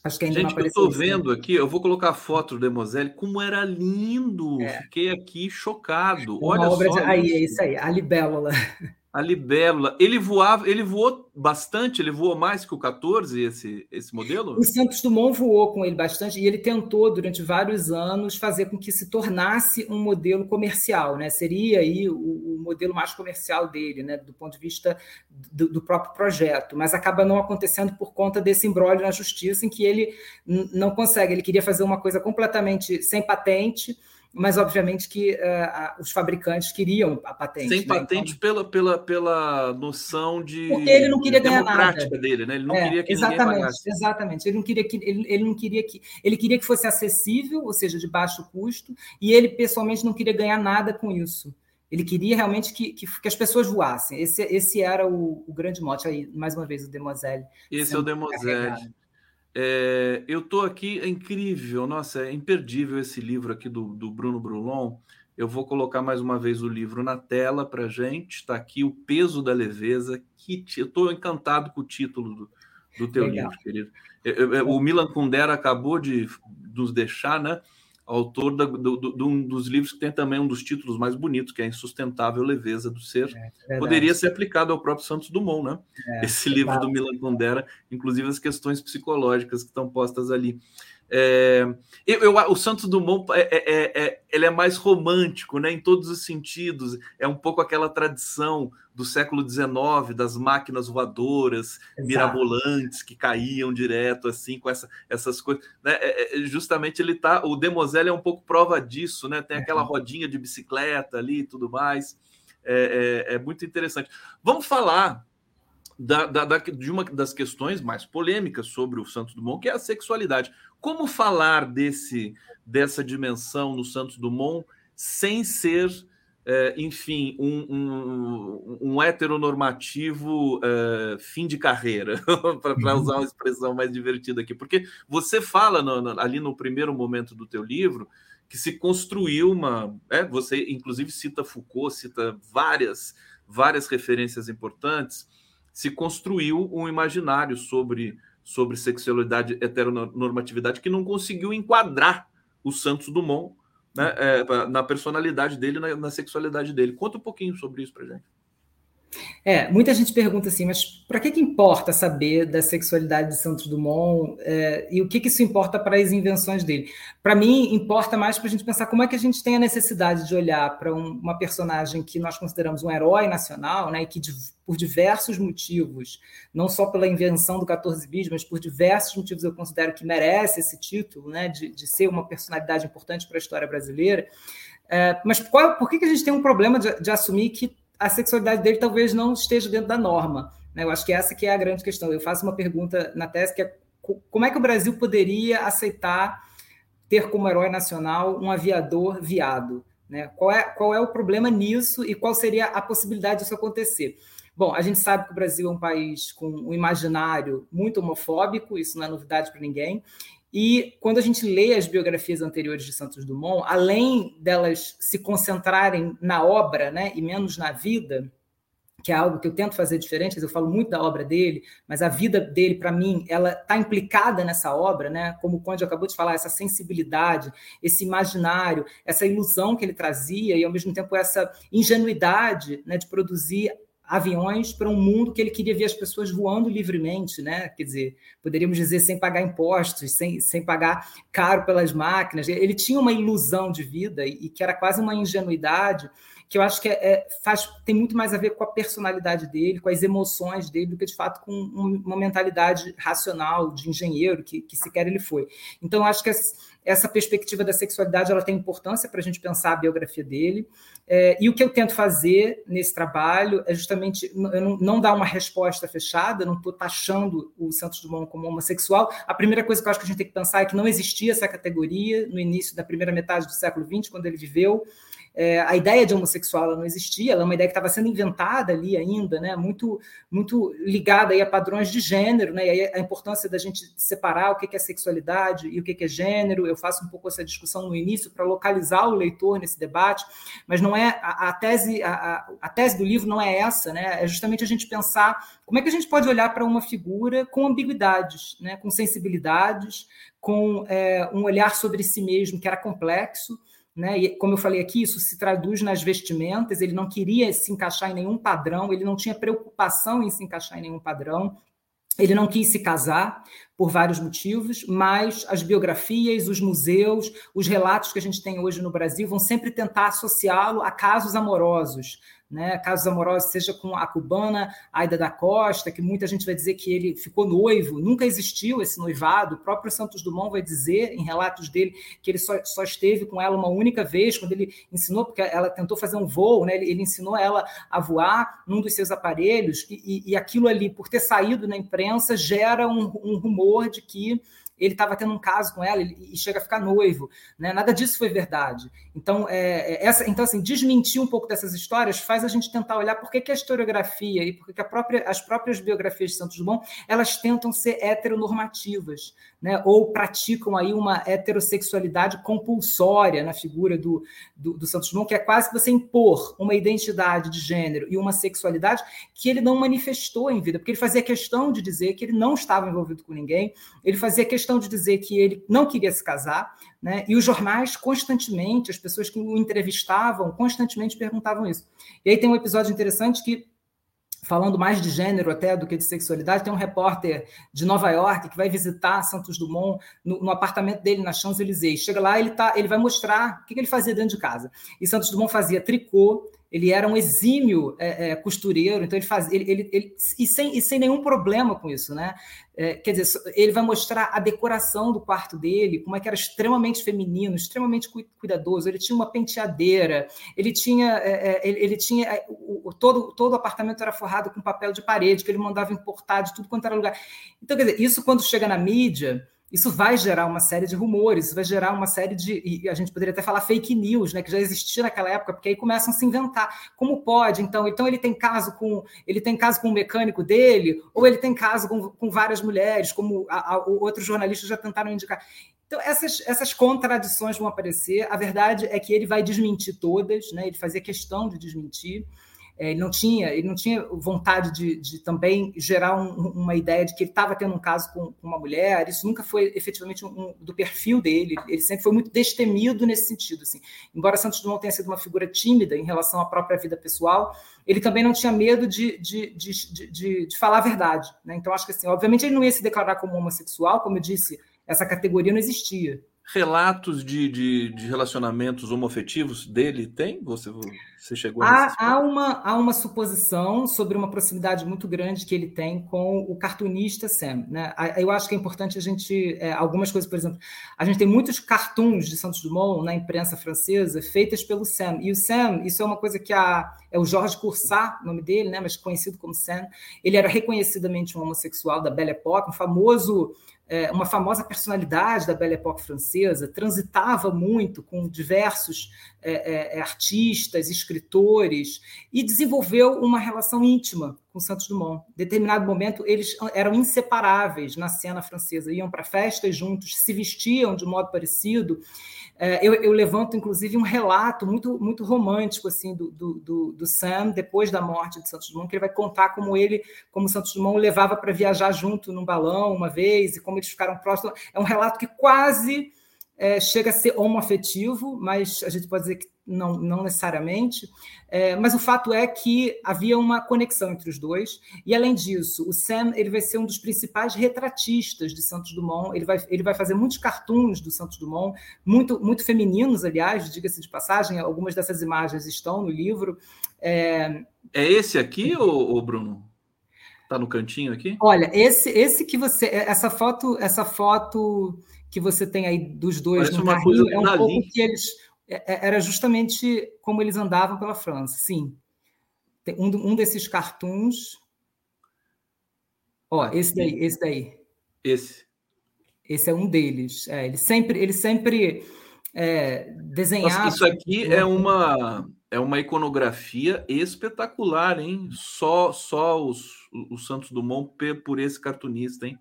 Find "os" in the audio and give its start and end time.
36.01-36.11, 96.09-96.25, 316.49-316.61, 317.55-317.69, 377.37-377.45, 534.29-534.39, 579.65-580.09, 580.31-580.47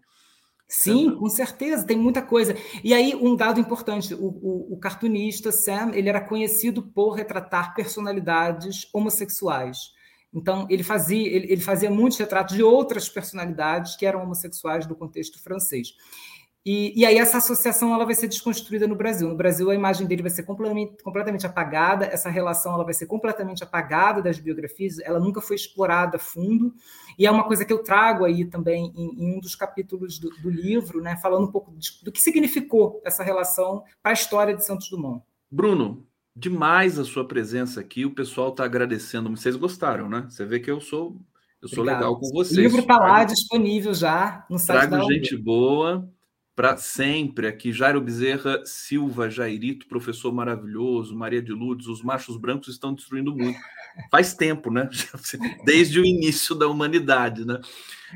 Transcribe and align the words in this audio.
Sim, 0.68 1.16
com 1.16 1.30
certeza, 1.30 1.86
tem 1.86 1.98
muita 1.98 2.22
coisa. 2.22 2.54
E 2.84 2.94
aí, 2.94 3.16
um 3.16 3.36
dado 3.36 3.60
importante: 3.60 4.14
o, 4.14 4.26
o, 4.26 4.74
o, 4.74 4.78
cartunista 4.78 5.50
Sam 5.50 5.92
ele 5.94 6.10
era 6.10 6.20
conhecido 6.20 6.84
por 6.84 7.12
retratar 7.12 7.74
personalidades 7.74 8.90
homossexuais. 8.94 9.96
Então, 10.34 10.68
ele 10.70 10.84
fazia, 10.84 11.26
ele, 11.26 11.52
ele 11.52 11.62
fazia 11.62 11.90
muitos 11.90 12.18
retratos 12.18 12.56
de 12.56 12.62
outras 12.62 13.08
personalidades 13.08 13.96
que 13.96 14.06
eram 14.06 14.22
homossexuais 14.24 14.86
do 14.86 14.94
contexto 14.94 15.42
francês. 15.42 15.94
E, 16.70 16.92
e, 17.00 17.06
aí 17.06 17.18
essa 17.18 17.38
associação 17.38 17.94
ela 17.94 18.04
vai 18.04 18.14
ser 18.14 18.28
desconstruída 18.28 18.86
no 18.86 18.94
Brasil. 18.94 19.30
No 19.30 19.38
Brasil, 19.38 19.70
a 19.70 19.74
imagem 19.74 20.06
dele 20.06 20.22
vai 20.22 20.30
ser 20.30 20.44
completamente, 20.44 21.46
apagada, 21.46 22.04
essa 22.04 22.30
relação 22.30 22.74
ela 22.74 22.84
vai 22.84 22.94
ser 22.94 23.06
completamente 23.06 23.64
apagada 23.64 24.22
das 24.22 24.38
biografias, 24.38 25.00
ela 25.00 25.18
nunca 25.18 25.40
foi 25.40 25.56
explorada 25.56 26.18
a 26.18 26.20
fundo. 26.20 26.74
E 27.18 27.26
é 27.26 27.32
uma 27.32 27.46
coisa 27.46 27.64
que 27.64 27.72
eu 27.72 27.82
trago 27.82 28.26
aí 28.26 28.44
também 28.44 28.92
em, 28.98 29.24
em 29.24 29.38
um 29.38 29.40
dos 29.40 29.56
capítulos 29.56 30.20
do, 30.20 30.30
do, 30.42 30.50
livro, 30.50 31.00
né, 31.02 31.16
falando 31.22 31.48
um 31.48 31.52
pouco 31.54 31.72
de, 31.78 32.04
do 32.04 32.12
que 32.12 32.20
significou 32.20 33.02
essa 33.06 33.24
relação 33.24 33.82
para 34.04 34.12
a 34.12 34.14
história 34.14 34.54
de 34.54 34.66
Santos 34.66 34.90
Dumont. 34.90 35.24
Bruno, 35.50 36.06
demais 36.36 37.00
a 37.00 37.06
sua 37.06 37.26
presença 37.26 37.80
aqui. 37.80 38.04
O 38.06 38.14
pessoal 38.14 38.50
está 38.50 38.66
agradecendo. 38.66 39.30
Vocês 39.30 39.56
gostaram, 39.56 40.10
né? 40.10 40.26
Você 40.28 40.44
vê 40.44 40.60
que 40.60 40.70
eu 40.70 40.82
sou 40.82 41.16
eu 41.62 41.70
sou 41.70 41.80
Obrigado. 41.80 42.02
legal 42.02 42.20
com 42.20 42.30
vocês. 42.34 42.58
O 42.58 42.62
livro 42.62 42.82
está 42.82 43.00
lá 43.00 43.24
disponível 43.24 43.94
já 43.94 44.46
no 44.50 44.60
site 44.60 44.90
Trago 44.90 45.08
da 45.08 45.14
gente 45.14 45.36
boa 45.38 46.08
para 46.58 46.76
sempre 46.76 47.46
aqui. 47.46 47.72
Jairo 47.72 48.02
Bezerra 48.02 48.66
Silva, 48.66 49.30
Jairito, 49.30 49.86
professor 49.86 50.34
maravilhoso, 50.34 51.16
Maria 51.16 51.40
de 51.40 51.54
Lourdes, 51.54 51.86
os 51.86 52.02
machos 52.02 52.36
brancos 52.36 52.68
estão 52.68 52.96
destruindo 52.96 53.36
muito. 53.36 53.60
Faz 54.10 54.34
tempo, 54.34 54.72
né? 54.72 54.90
Desde 55.64 56.00
o 56.00 56.06
início 56.06 56.56
da 56.56 56.68
humanidade, 56.68 57.46
né? 57.46 57.62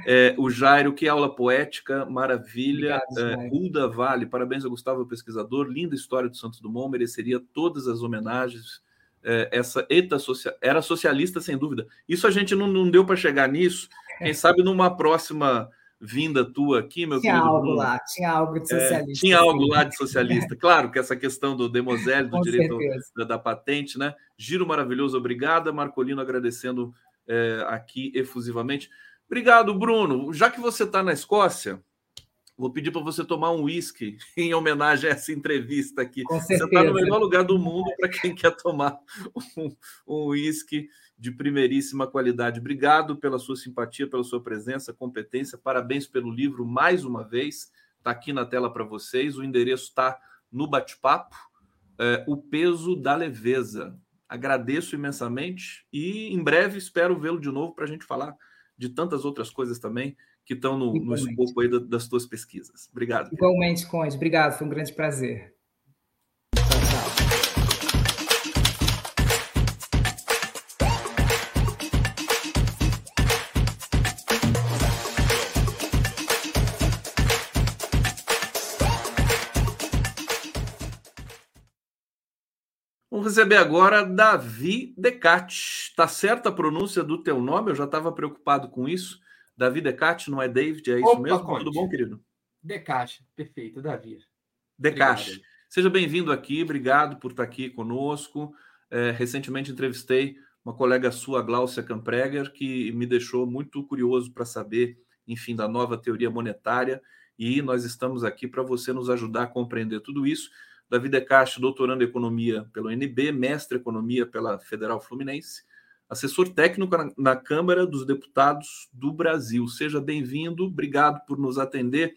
É, 0.07 0.33
o 0.39 0.49
Jairo, 0.49 0.91
que 0.91 1.07
aula 1.07 1.35
poética, 1.35 2.03
maravilha. 2.07 2.99
Obrigado, 3.11 3.43
é, 3.43 3.47
Hulda 3.47 3.87
Vale, 3.87 4.25
parabéns 4.25 4.65
ao 4.65 4.71
Gustavo, 4.71 5.05
pesquisador. 5.05 5.67
Linda 5.67 5.93
história 5.93 6.27
do 6.27 6.35
Santos 6.35 6.59
Dumont, 6.59 6.89
mereceria 6.89 7.39
todas 7.53 7.87
as 7.87 8.01
homenagens. 8.01 8.81
É, 9.23 9.49
essa 9.51 9.85
eta 9.87 10.17
social, 10.17 10.55
era 10.59 10.81
socialista, 10.81 11.39
sem 11.39 11.55
dúvida. 11.55 11.85
Isso 12.09 12.25
a 12.25 12.31
gente 12.31 12.55
não, 12.55 12.65
não 12.65 12.89
deu 12.89 13.05
para 13.05 13.15
chegar 13.15 13.47
nisso. 13.47 13.87
Quem 14.17 14.33
sabe 14.33 14.63
numa 14.63 14.97
próxima 14.97 15.69
vinda 16.01 16.43
tua 16.43 16.79
aqui, 16.79 17.05
meu 17.05 17.21
tinha 17.21 17.33
querido. 17.33 17.49
Algo 17.49 17.61
Bruno. 17.61 17.77
lá, 17.77 17.99
tinha 17.99 18.31
algo 18.31 18.59
de 18.59 18.73
é, 18.73 18.79
socialista. 18.79 19.11
É, 19.11 19.13
tinha 19.13 19.37
algo 19.37 19.67
lá 19.67 19.83
de 19.83 19.95
socialista. 19.95 20.55
Claro 20.55 20.89
que 20.89 20.97
essa 20.97 21.15
questão 21.15 21.55
do 21.55 21.69
Demoselle, 21.69 22.27
do 22.27 22.41
direito 22.41 22.75
da, 23.15 23.23
da, 23.23 23.39
patente, 23.39 23.99
né? 23.99 24.15
Giro 24.35 24.65
maravilhoso, 24.65 25.15
obrigada. 25.15 25.71
Marcolino 25.71 26.19
agradecendo 26.19 26.91
é, 27.27 27.63
aqui 27.67 28.11
efusivamente. 28.15 28.89
Obrigado, 29.27 29.77
Bruno. 29.77 30.33
Já 30.33 30.49
que 30.49 30.59
você 30.59 30.83
está 30.83 31.03
na 31.03 31.13
Escócia, 31.13 31.79
vou 32.57 32.71
pedir 32.71 32.89
para 32.89 33.01
você 33.01 33.23
tomar 33.23 33.51
um 33.51 33.63
uísque 33.63 34.17
em 34.35 34.53
homenagem 34.55 35.07
a 35.07 35.13
essa 35.13 35.31
entrevista 35.31 36.01
aqui. 36.01 36.23
Você 36.23 36.55
está 36.55 36.83
no 36.83 36.95
melhor 36.95 37.19
lugar 37.19 37.43
do 37.43 37.59
mundo 37.59 37.91
para 37.99 38.09
quem 38.09 38.33
quer 38.33 38.55
tomar 38.55 38.97
um 40.07 40.25
uísque 40.29 40.89
de 41.21 41.29
primeiríssima 41.29 42.07
qualidade. 42.07 42.59
Obrigado 42.59 43.15
pela 43.15 43.37
sua 43.37 43.55
simpatia, 43.55 44.09
pela 44.09 44.23
sua 44.23 44.41
presença, 44.41 44.91
competência. 44.91 45.55
Parabéns 45.55 46.07
pelo 46.07 46.31
livro 46.31 46.65
mais 46.65 47.05
uma 47.05 47.23
vez. 47.23 47.71
Está 47.99 48.09
aqui 48.09 48.33
na 48.33 48.43
tela 48.43 48.73
para 48.73 48.83
vocês. 48.83 49.37
O 49.37 49.43
endereço 49.43 49.83
está 49.83 50.19
no 50.51 50.67
bate-papo. 50.67 51.35
É, 51.99 52.25
o 52.27 52.35
peso 52.35 52.95
da 52.95 53.15
leveza. 53.15 53.95
Agradeço 54.27 54.95
imensamente 54.95 55.85
e 55.93 56.33
em 56.33 56.43
breve 56.43 56.79
espero 56.79 57.19
vê-lo 57.19 57.39
de 57.39 57.51
novo 57.51 57.75
para 57.75 57.83
a 57.83 57.87
gente 57.87 58.03
falar 58.03 58.35
de 58.75 58.89
tantas 58.89 59.23
outras 59.23 59.51
coisas 59.51 59.77
também 59.77 60.17
que 60.43 60.55
estão 60.55 60.75
no, 60.75 60.91
no 60.91 61.13
escopo 61.13 61.61
aí 61.61 61.69
das 61.87 62.07
tuas 62.07 62.25
pesquisas. 62.25 62.89
Obrigado. 62.91 63.31
Igualmente, 63.31 63.85
Conde. 63.85 64.15
Obrigado, 64.15 64.57
foi 64.57 64.65
um 64.65 64.71
grande 64.71 64.91
prazer. 64.91 65.53
Receber 83.31 83.55
agora 83.55 84.03
Davi 84.03 84.93
Decate. 84.97 85.93
Tá 85.95 86.05
certa 86.05 86.49
a 86.49 86.51
pronúncia 86.51 87.01
do 87.01 87.23
teu 87.23 87.41
nome? 87.41 87.71
Eu 87.71 87.75
já 87.75 87.85
estava 87.85 88.11
preocupado 88.11 88.69
com 88.69 88.89
isso. 88.89 89.19
Davi 89.55 89.79
Decate, 89.79 90.29
não 90.29 90.41
é 90.41 90.49
David? 90.49 90.91
É 90.91 90.99
isso 90.99 91.07
Opa, 91.07 91.21
mesmo? 91.21 91.43
Conte. 91.43 91.63
Tudo 91.63 91.73
bom, 91.73 91.87
querido? 91.87 92.21
Decate, 92.61 93.25
perfeito, 93.33 93.81
Davi. 93.81 94.19
Decate. 94.77 95.41
Seja 95.69 95.89
bem-vindo 95.89 96.31
aqui, 96.31 96.61
obrigado 96.61 97.17
por 97.17 97.31
estar 97.31 97.43
aqui 97.43 97.69
conosco. 97.69 98.53
É, 98.89 99.11
recentemente 99.11 99.71
entrevistei 99.71 100.35
uma 100.63 100.75
colega 100.75 101.09
sua, 101.09 101.41
Glaucia 101.41 101.81
Campreger, 101.81 102.51
que 102.51 102.91
me 102.91 103.05
deixou 103.05 103.47
muito 103.47 103.81
curioso 103.87 104.33
para 104.33 104.43
saber, 104.43 104.97
enfim, 105.25 105.55
da 105.55 105.69
nova 105.69 105.97
teoria 105.97 106.29
monetária. 106.29 107.01
E 107.39 107.61
nós 107.61 107.85
estamos 107.85 108.25
aqui 108.25 108.45
para 108.45 108.61
você 108.61 108.91
nos 108.91 109.09
ajudar 109.09 109.43
a 109.43 109.47
compreender 109.47 110.01
tudo 110.01 110.27
isso. 110.27 110.49
Davi 110.91 111.07
De 111.07 111.21
Castro, 111.21 111.61
doutorando 111.61 112.03
em 112.03 112.07
Economia 112.07 112.67
pelo 112.73 112.91
NB, 112.91 113.31
mestre 113.31 113.77
em 113.77 113.79
Economia 113.79 114.25
pela 114.25 114.59
Federal 114.59 114.99
Fluminense, 114.99 115.63
assessor 116.09 116.49
técnico 116.49 116.93
na 117.17 117.33
Câmara 117.33 117.87
dos 117.87 118.05
Deputados 118.05 118.89
do 118.91 119.13
Brasil. 119.13 119.65
Seja 119.69 120.01
bem-vindo, 120.01 120.65
obrigado 120.65 121.25
por 121.25 121.39
nos 121.39 121.57
atender. 121.57 122.13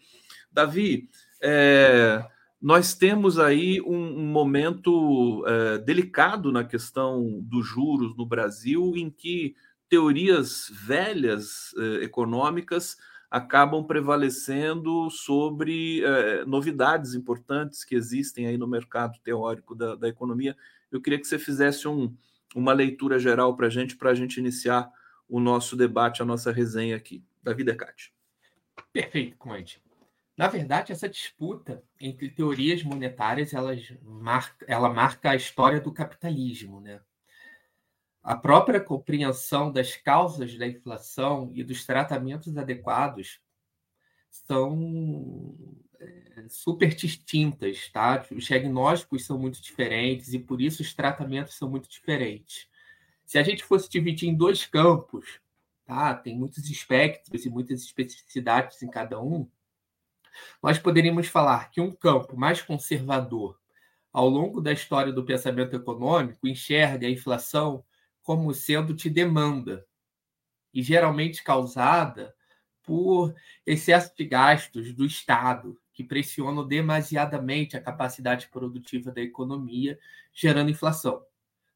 Davi, 0.51 1.07
é, 1.41 2.21
nós 2.61 2.93
temos 2.93 3.39
aí 3.39 3.79
um, 3.79 4.19
um 4.19 4.25
momento 4.25 5.45
é, 5.47 5.77
delicado 5.77 6.51
na 6.51 6.65
questão 6.65 7.39
dos 7.43 7.65
juros 7.65 8.13
no 8.17 8.25
Brasil, 8.25 8.91
em 8.97 9.09
que 9.09 9.55
teorias 9.87 10.69
velhas 10.85 11.73
é, 11.77 12.03
econômicas 12.03 12.97
acabam 13.29 13.83
prevalecendo 13.85 15.09
sobre 15.09 16.03
é, 16.03 16.45
novidades 16.45 17.13
importantes 17.13 17.83
que 17.83 17.95
existem 17.95 18.47
aí 18.47 18.57
no 18.57 18.67
mercado 18.67 19.19
teórico 19.23 19.75
da, 19.75 19.95
da 19.95 20.07
economia. 20.07 20.55
Eu 20.91 21.01
queria 21.01 21.19
que 21.19 21.27
você 21.27 21.37
fizesse 21.37 21.87
um, 21.87 22.15
uma 22.55 22.73
leitura 22.73 23.19
geral 23.19 23.55
para 23.55 23.67
a 23.67 23.69
gente, 23.69 23.95
para 23.95 24.11
a 24.11 24.15
gente 24.15 24.37
iniciar 24.37 24.89
o 25.27 25.39
nosso 25.39 25.75
debate, 25.75 26.21
a 26.21 26.25
nossa 26.25 26.51
resenha 26.51 26.95
aqui. 26.95 27.23
Davi 27.43 27.63
Decate. 27.63 28.13
Perfeito, 28.91 29.37
Conde. 29.37 29.81
Na 30.37 30.47
verdade, 30.47 30.91
essa 30.91 31.07
disputa 31.07 31.81
entre 31.99 32.29
teorias 32.29 32.83
monetárias 32.83 33.53
elas 33.53 33.93
marca, 34.01 34.65
ela 34.67 34.89
marca 34.89 35.31
a 35.31 35.35
história 35.35 35.79
do 35.79 35.93
capitalismo. 35.93 36.81
Né? 36.81 36.99
A 38.25 38.35
própria 38.35 38.81
compreensão 38.81 39.71
das 39.71 39.95
causas 39.95 40.57
da 40.57 40.65
inflação 40.65 41.51
e 41.53 41.63
dos 41.63 41.85
tratamentos 41.85 42.57
adequados 42.57 43.39
são 44.31 45.55
é, 45.99 46.43
super 46.49 46.95
distintas, 46.95 47.87
tá? 47.91 48.25
Os 48.31 48.45
diagnósticos 48.45 49.27
são 49.27 49.37
muito 49.37 49.61
diferentes 49.61 50.33
e 50.33 50.39
por 50.39 50.59
isso 50.59 50.81
os 50.81 50.91
tratamentos 50.91 51.53
são 51.53 51.69
muito 51.69 51.87
diferentes. 51.87 52.67
Se 53.27 53.37
a 53.37 53.43
gente 53.43 53.63
fosse 53.63 53.87
dividir 53.87 54.27
em 54.27 54.35
dois 54.35 54.65
campos, 54.65 55.39
tá? 55.85 56.15
Tem 56.15 56.35
muitos 56.35 56.67
espectros 56.67 57.45
e 57.45 57.49
muitas 57.51 57.83
especificidades 57.83 58.81
em 58.81 58.89
cada 58.89 59.21
um. 59.21 59.47
Nós 60.63 60.79
poderíamos 60.79 61.27
falar 61.27 61.69
que 61.69 61.79
um 61.79 61.91
campo 61.91 62.35
mais 62.35 62.59
conservador, 62.59 63.59
ao 64.11 64.27
longo 64.27 64.61
da 64.61 64.71
história 64.71 65.13
do 65.13 65.23
pensamento 65.23 65.75
econômico, 65.75 66.47
enxerga 66.47 67.05
a 67.05 67.11
inflação 67.11 67.85
como 68.25 68.53
sendo 68.55 68.91
de 68.91 69.07
demanda, 69.07 69.85
e 70.73 70.81
geralmente 70.81 71.43
causada 71.43 72.35
por 72.83 73.33
excesso 73.65 74.13
de 74.17 74.25
gastos 74.25 74.91
do 74.93 75.05
Estado, 75.05 75.79
que 75.93 76.03
pressionam 76.03 76.67
demasiadamente 76.67 77.77
a 77.77 77.81
capacidade 77.81 78.49
produtiva 78.49 79.11
da 79.11 79.21
economia, 79.21 79.97
gerando 80.33 80.71
inflação. 80.71 81.23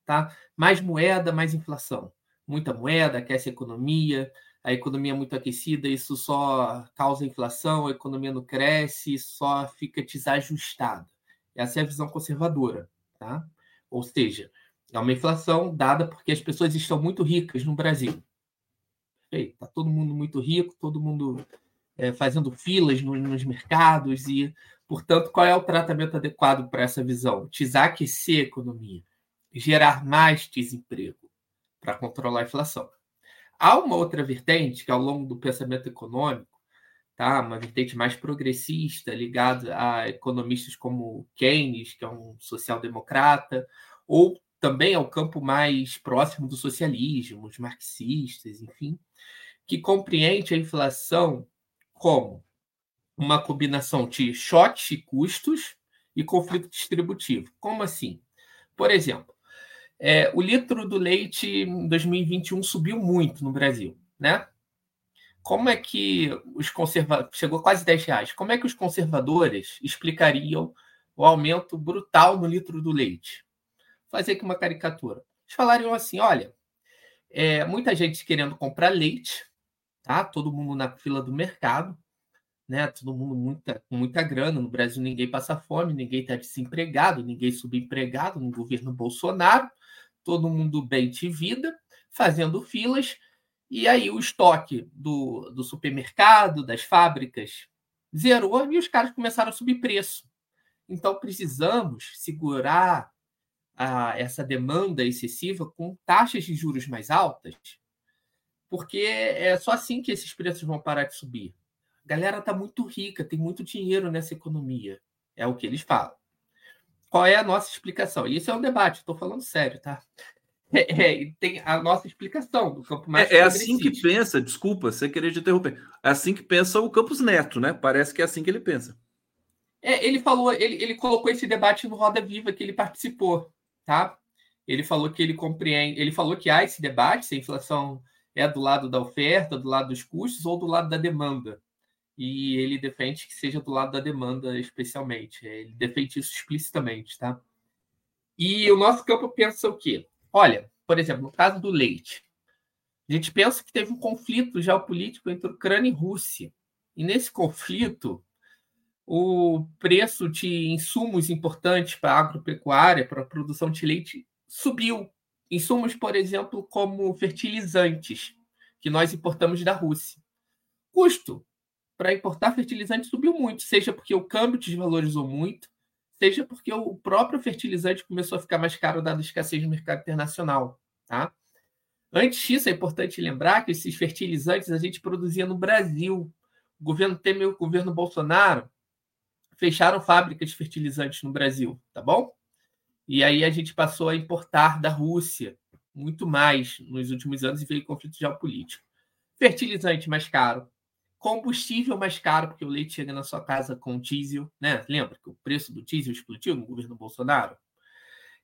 Tá? 0.05 0.35
Mais 0.57 0.81
moeda, 0.81 1.31
mais 1.31 1.53
inflação. 1.53 2.11
Muita 2.45 2.73
moeda 2.73 3.19
aquece 3.19 3.47
a 3.47 3.51
economia, 3.51 4.31
a 4.63 4.73
economia 4.73 5.13
é 5.13 5.15
muito 5.15 5.35
aquecida, 5.35 5.87
isso 5.87 6.17
só 6.17 6.83
causa 6.95 7.25
inflação, 7.25 7.87
a 7.87 7.91
economia 7.91 8.33
não 8.33 8.43
cresce, 8.43 9.19
só 9.19 9.67
fica 9.67 10.01
desajustada. 10.03 11.07
Essa 11.55 11.79
é 11.79 11.83
a 11.83 11.85
visão 11.85 12.09
conservadora. 12.09 12.89
Tá? 13.19 13.47
Ou 13.89 14.01
seja, 14.01 14.51
é 14.91 14.99
uma 14.99 15.11
inflação 15.11 15.75
dada 15.75 16.07
porque 16.07 16.31
as 16.31 16.41
pessoas 16.41 16.73
estão 16.75 17.01
muito 17.01 17.23
ricas 17.23 17.63
no 17.63 17.75
Brasil. 17.75 18.23
Está 19.31 19.67
todo 19.67 19.89
mundo 19.89 20.13
muito 20.13 20.39
rico, 20.39 20.75
todo 20.79 20.99
mundo 20.99 21.45
é, 21.95 22.11
fazendo 22.11 22.51
filas 22.51 23.01
no, 23.01 23.15
nos 23.15 23.43
mercados 23.43 24.27
e, 24.27 24.53
portanto, 24.87 25.31
qual 25.31 25.45
é 25.45 25.55
o 25.55 25.61
tratamento 25.61 26.17
adequado 26.17 26.69
para 26.69 26.83
essa 26.83 27.03
visão? 27.03 27.47
Desaquecer 27.51 28.39
a 28.39 28.47
economia, 28.47 29.03
gerar 29.53 30.03
mais 30.03 30.47
desemprego 30.47 31.17
para 31.79 31.95
controlar 31.95 32.41
a 32.41 32.43
inflação. 32.43 32.89
Há 33.59 33.77
uma 33.77 33.95
outra 33.95 34.23
vertente 34.23 34.85
que, 34.85 34.91
ao 34.91 34.99
longo 34.99 35.27
do 35.27 35.37
pensamento 35.37 35.87
econômico, 35.87 36.47
tá, 37.15 37.41
uma 37.41 37.59
vertente 37.59 37.95
mais 37.95 38.15
progressista, 38.15 39.13
ligada 39.13 39.77
a 39.77 40.07
economistas 40.07 40.75
como 40.75 41.27
Keynes, 41.35 41.93
que 41.93 42.05
é 42.05 42.09
um 42.09 42.37
social-democrata, 42.39 43.67
ou 44.07 44.39
também 44.59 44.93
ao 44.95 45.09
campo 45.09 45.41
mais 45.41 45.97
próximo 45.97 46.47
do 46.47 46.55
socialismo, 46.55 47.47
os 47.47 47.57
marxistas, 47.57 48.61
enfim, 48.61 48.99
que 49.65 49.77
compreende 49.77 50.53
a 50.53 50.57
inflação 50.57 51.47
como 51.93 52.43
uma 53.17 53.41
combinação 53.41 54.07
de 54.07 54.33
choques 54.33 54.91
e 54.91 54.97
custos 54.97 55.75
e 56.15 56.23
conflito 56.23 56.69
distributivo. 56.69 57.51
Como 57.59 57.83
assim? 57.83 58.21
Por 58.75 58.91
exemplo, 58.91 59.33
é, 59.99 60.31
o 60.33 60.41
litro 60.41 60.87
do 60.87 60.97
leite 60.97 61.47
em 61.47 61.87
2021 61.87 62.63
subiu 62.63 62.97
muito 62.97 63.43
no 63.43 63.51
Brasil, 63.51 63.97
né? 64.17 64.47
Como 65.41 65.67
é 65.69 65.75
que 65.75 66.29
os 66.55 66.69
conservadores. 66.69 67.37
Chegou 67.37 67.61
quase 67.61 67.83
10 67.83 68.05
reais. 68.05 68.31
Como 68.31 68.51
é 68.51 68.57
que 68.57 68.65
os 68.65 68.73
conservadores 68.73 69.79
explicariam 69.81 70.73
o 71.15 71.25
aumento 71.25 71.77
brutal 71.77 72.37
no 72.39 72.47
litro 72.47 72.81
do 72.81 72.91
leite? 72.91 73.43
Fazer 74.09 74.33
aqui 74.33 74.43
uma 74.43 74.55
caricatura. 74.55 75.23
Eles 75.45 75.55
falariam 75.55 75.93
assim: 75.93 76.19
olha, 76.19 76.53
é, 77.29 77.65
muita 77.65 77.95
gente 77.95 78.25
querendo 78.25 78.55
comprar 78.55 78.89
leite, 78.89 79.45
tá? 80.03 80.23
Todo 80.23 80.51
mundo 80.51 80.75
na 80.75 80.91
fila 80.91 81.21
do 81.21 81.33
mercado, 81.33 81.97
né? 82.67 82.87
Todo 82.87 83.13
mundo 83.15 83.35
muita, 83.35 83.83
com 83.89 83.97
muita 83.97 84.21
grana. 84.21 84.59
No 84.59 84.69
Brasil 84.69 85.01
ninguém 85.01 85.29
passa 85.29 85.57
fome, 85.57 85.93
ninguém 85.93 86.21
está 86.21 86.35
desempregado, 86.35 87.23
ninguém 87.23 87.51
subempregado 87.51 88.39
no 88.39 88.51
governo 88.51 88.93
Bolsonaro, 88.93 89.69
todo 90.23 90.49
mundo 90.49 90.85
bem 90.85 91.09
de 91.09 91.29
vida, 91.29 91.77
fazendo 92.09 92.61
filas. 92.61 93.17
E 93.69 93.87
aí 93.87 94.09
o 94.09 94.19
estoque 94.19 94.89
do, 94.93 95.51
do 95.51 95.63
supermercado, 95.63 96.65
das 96.65 96.81
fábricas, 96.81 97.67
zerou 98.15 98.71
e 98.71 98.77
os 98.77 98.87
caras 98.87 99.11
começaram 99.11 99.49
a 99.49 99.53
subir 99.53 99.75
preço. 99.75 100.27
Então 100.87 101.19
precisamos 101.19 102.13
segurar 102.15 103.11
a 103.79 104.19
essa 104.19 104.43
demanda 104.43 105.05
excessiva 105.05 105.65
com 105.65 105.97
taxas 106.05 106.43
de 106.43 106.53
juros 106.53 106.85
mais 106.85 107.09
altas, 107.09 107.55
porque 108.69 108.97
é 108.97 109.57
só 109.57 109.71
assim 109.71 110.01
que 110.01 110.11
esses 110.11 110.33
preços 110.33 110.63
vão 110.63 110.81
parar 110.81 111.05
de 111.05 111.15
subir. 111.15 111.55
A 112.03 112.07
galera 112.09 112.39
está 112.39 112.53
muito 112.53 112.85
rica, 112.85 113.23
tem 113.23 113.39
muito 113.39 113.63
dinheiro 113.63 114.11
nessa 114.11 114.33
economia. 114.33 114.99
É 115.33 115.47
o 115.47 115.55
que 115.55 115.65
eles 115.65 115.79
falam. 115.79 116.13
Qual 117.07 117.25
é 117.25 117.37
a 117.37 117.43
nossa 117.43 117.71
explicação? 117.71 118.27
E 118.27 118.35
isso 118.35 118.51
é 118.51 118.53
um 118.53 118.59
debate, 118.59 118.99
estou 118.99 119.17
falando 119.17 119.41
sério, 119.41 119.79
tá? 119.79 120.01
É, 120.71 121.23
é, 121.23 121.33
tem 121.39 121.63
a 121.65 121.81
nossa 121.81 122.05
explicação 122.05 122.71
do 122.71 122.83
campo 122.83 123.09
mais. 123.09 123.31
É, 123.31 123.37
é 123.37 123.41
assim 123.41 123.75
que 123.79 123.89
pensa, 124.03 124.39
desculpa, 124.39 124.91
você 124.91 125.09
querer 125.09 125.31
te 125.31 125.39
interromper. 125.39 125.83
É 126.03 126.09
assim 126.09 126.31
que 126.31 126.43
pensa 126.43 126.79
o 126.79 126.91
Campos 126.91 127.19
Neto, 127.19 127.59
né? 127.59 127.73
Parece 127.73 128.13
que 128.13 128.21
é 128.21 128.25
assim 128.25 128.43
que 128.43 128.51
ele 128.51 128.59
pensa. 128.59 128.95
É, 129.81 130.05
ele 130.05 130.19
falou, 130.19 130.53
ele, 130.53 130.75
ele 130.75 130.93
colocou 130.93 131.31
esse 131.31 131.47
debate 131.47 131.87
no 131.87 131.95
Roda 131.95 132.21
Viva 132.21 132.53
que 132.53 132.61
ele 132.61 132.71
participou 132.71 133.51
tá? 133.89 134.19
Ele 134.67 134.83
falou 134.83 135.09
que 135.09 135.23
ele 135.23 135.33
compreende, 135.33 135.99
ele 135.99 136.11
falou 136.11 136.37
que 136.37 136.47
há 136.47 136.63
esse 136.63 136.79
debate 136.79 137.25
se 137.25 137.33
a 137.33 137.37
inflação 137.39 138.03
é 138.35 138.47
do 138.47 138.59
lado 138.59 138.87
da 138.87 138.99
oferta, 138.99 139.57
do 139.57 139.67
lado 139.67 139.89
dos 139.89 140.03
custos 140.03 140.45
ou 140.45 140.59
do 140.59 140.67
lado 140.67 140.87
da 140.89 140.97
demanda. 140.97 141.59
E 142.15 142.55
ele 142.57 142.77
defende 142.77 143.25
que 143.25 143.33
seja 143.33 143.59
do 143.59 143.71
lado 143.71 143.93
da 143.93 143.99
demanda, 143.99 144.59
especialmente. 144.59 145.43
Ele 145.43 145.73
defende 145.73 146.19
isso 146.19 146.31
explicitamente, 146.31 147.17
tá? 147.17 147.41
E 148.37 148.71
o 148.71 148.77
nosso 148.77 149.03
campo 149.03 149.27
pensa 149.29 149.67
o 149.67 149.75
quê? 149.75 150.07
Olha, 150.31 150.69
por 150.85 150.99
exemplo, 150.99 151.23
no 151.23 151.31
caso 151.31 151.59
do 151.59 151.71
leite, 151.71 152.23
a 153.09 153.13
gente 153.13 153.31
pensa 153.31 153.63
que 153.63 153.73
teve 153.73 153.91
um 153.91 153.97
conflito 153.97 154.61
geopolítico 154.61 155.31
entre 155.31 155.49
Ucrânia 155.49 155.89
e 155.89 155.93
Rússia. 155.93 156.53
E 156.95 157.03
nesse 157.03 157.31
conflito, 157.31 158.23
o 159.11 159.65
preço 159.79 160.29
de 160.29 160.67
insumos 160.67 161.31
importantes 161.31 161.95
para 161.95 162.13
a 162.13 162.19
agropecuária, 162.19 163.07
para 163.07 163.23
a 163.23 163.25
produção 163.25 163.71
de 163.71 163.83
leite, 163.83 164.27
subiu. 164.47 165.09
Insumos, 165.49 165.95
por 165.95 166.15
exemplo, 166.15 166.61
como 166.61 167.11
fertilizantes, 167.15 168.35
que 168.79 168.87
nós 168.87 169.11
importamos 169.11 169.63
da 169.63 169.73
Rússia. 169.73 170.21
Custo 170.91 171.43
para 171.97 172.13
importar 172.13 172.53
fertilizante 172.53 173.07
subiu 173.07 173.33
muito, 173.33 173.63
seja 173.63 173.91
porque 173.91 174.13
o 174.13 174.23
câmbio 174.23 174.59
desvalorizou 174.59 175.27
muito, 175.27 175.67
seja 176.19 176.45
porque 176.45 176.71
o 176.71 176.95
próprio 176.95 177.41
fertilizante 177.41 178.05
começou 178.05 178.37
a 178.37 178.41
ficar 178.41 178.59
mais 178.59 178.75
caro 178.75 179.01
dado 179.01 179.17
a 179.17 179.21
escassez 179.21 179.63
no 179.63 179.69
mercado 179.69 180.01
internacional. 180.01 180.79
Tá? 181.07 181.33
Antes 182.13 182.39
disso, 182.47 182.69
é 182.69 182.73
importante 182.73 183.19
lembrar 183.19 183.65
que 183.65 183.71
esses 183.71 183.95
fertilizantes 183.95 184.69
a 184.69 184.77
gente 184.77 185.01
produzia 185.01 185.47
no 185.47 185.57
Brasil. 185.57 186.31
O 186.79 186.83
governo 186.83 187.17
Temer 187.17 187.41
e 187.41 187.45
o 187.47 187.57
governo 187.57 187.91
Bolsonaro 187.91 188.69
fecharam 189.59 189.99
fábricas 189.99 190.49
de 190.49 190.55
fertilizantes 190.55 191.21
no 191.21 191.33
Brasil, 191.33 191.79
tá 191.93 192.01
bom? 192.01 192.31
E 193.05 193.23
aí 193.23 193.43
a 193.43 193.49
gente 193.49 193.73
passou 193.73 194.07
a 194.07 194.15
importar 194.15 194.79
da 194.79 194.89
Rússia 194.89 195.57
muito 195.93 196.25
mais 196.25 196.79
nos 196.79 197.11
últimos 197.11 197.43
anos 197.43 197.61
e 197.61 197.65
veio 197.65 197.83
conflito 197.83 198.17
geopolítico. 198.17 198.83
Fertilizante 199.37 200.09
mais 200.09 200.29
caro, 200.29 200.69
combustível 201.17 201.97
mais 201.97 202.17
caro, 202.17 202.47
porque 202.47 202.63
o 202.63 202.69
leite 202.69 202.93
chega 202.93 203.11
na 203.11 203.23
sua 203.23 203.43
casa 203.43 203.75
com 203.75 203.99
diesel, 203.99 204.49
né? 204.61 204.85
Lembra 204.87 205.19
que 205.21 205.29
o 205.29 205.37
preço 205.43 205.73
do 205.73 205.81
diesel 205.81 206.13
explodiu 206.13 206.55
no 206.55 206.65
governo 206.65 206.95
Bolsonaro? 206.95 207.57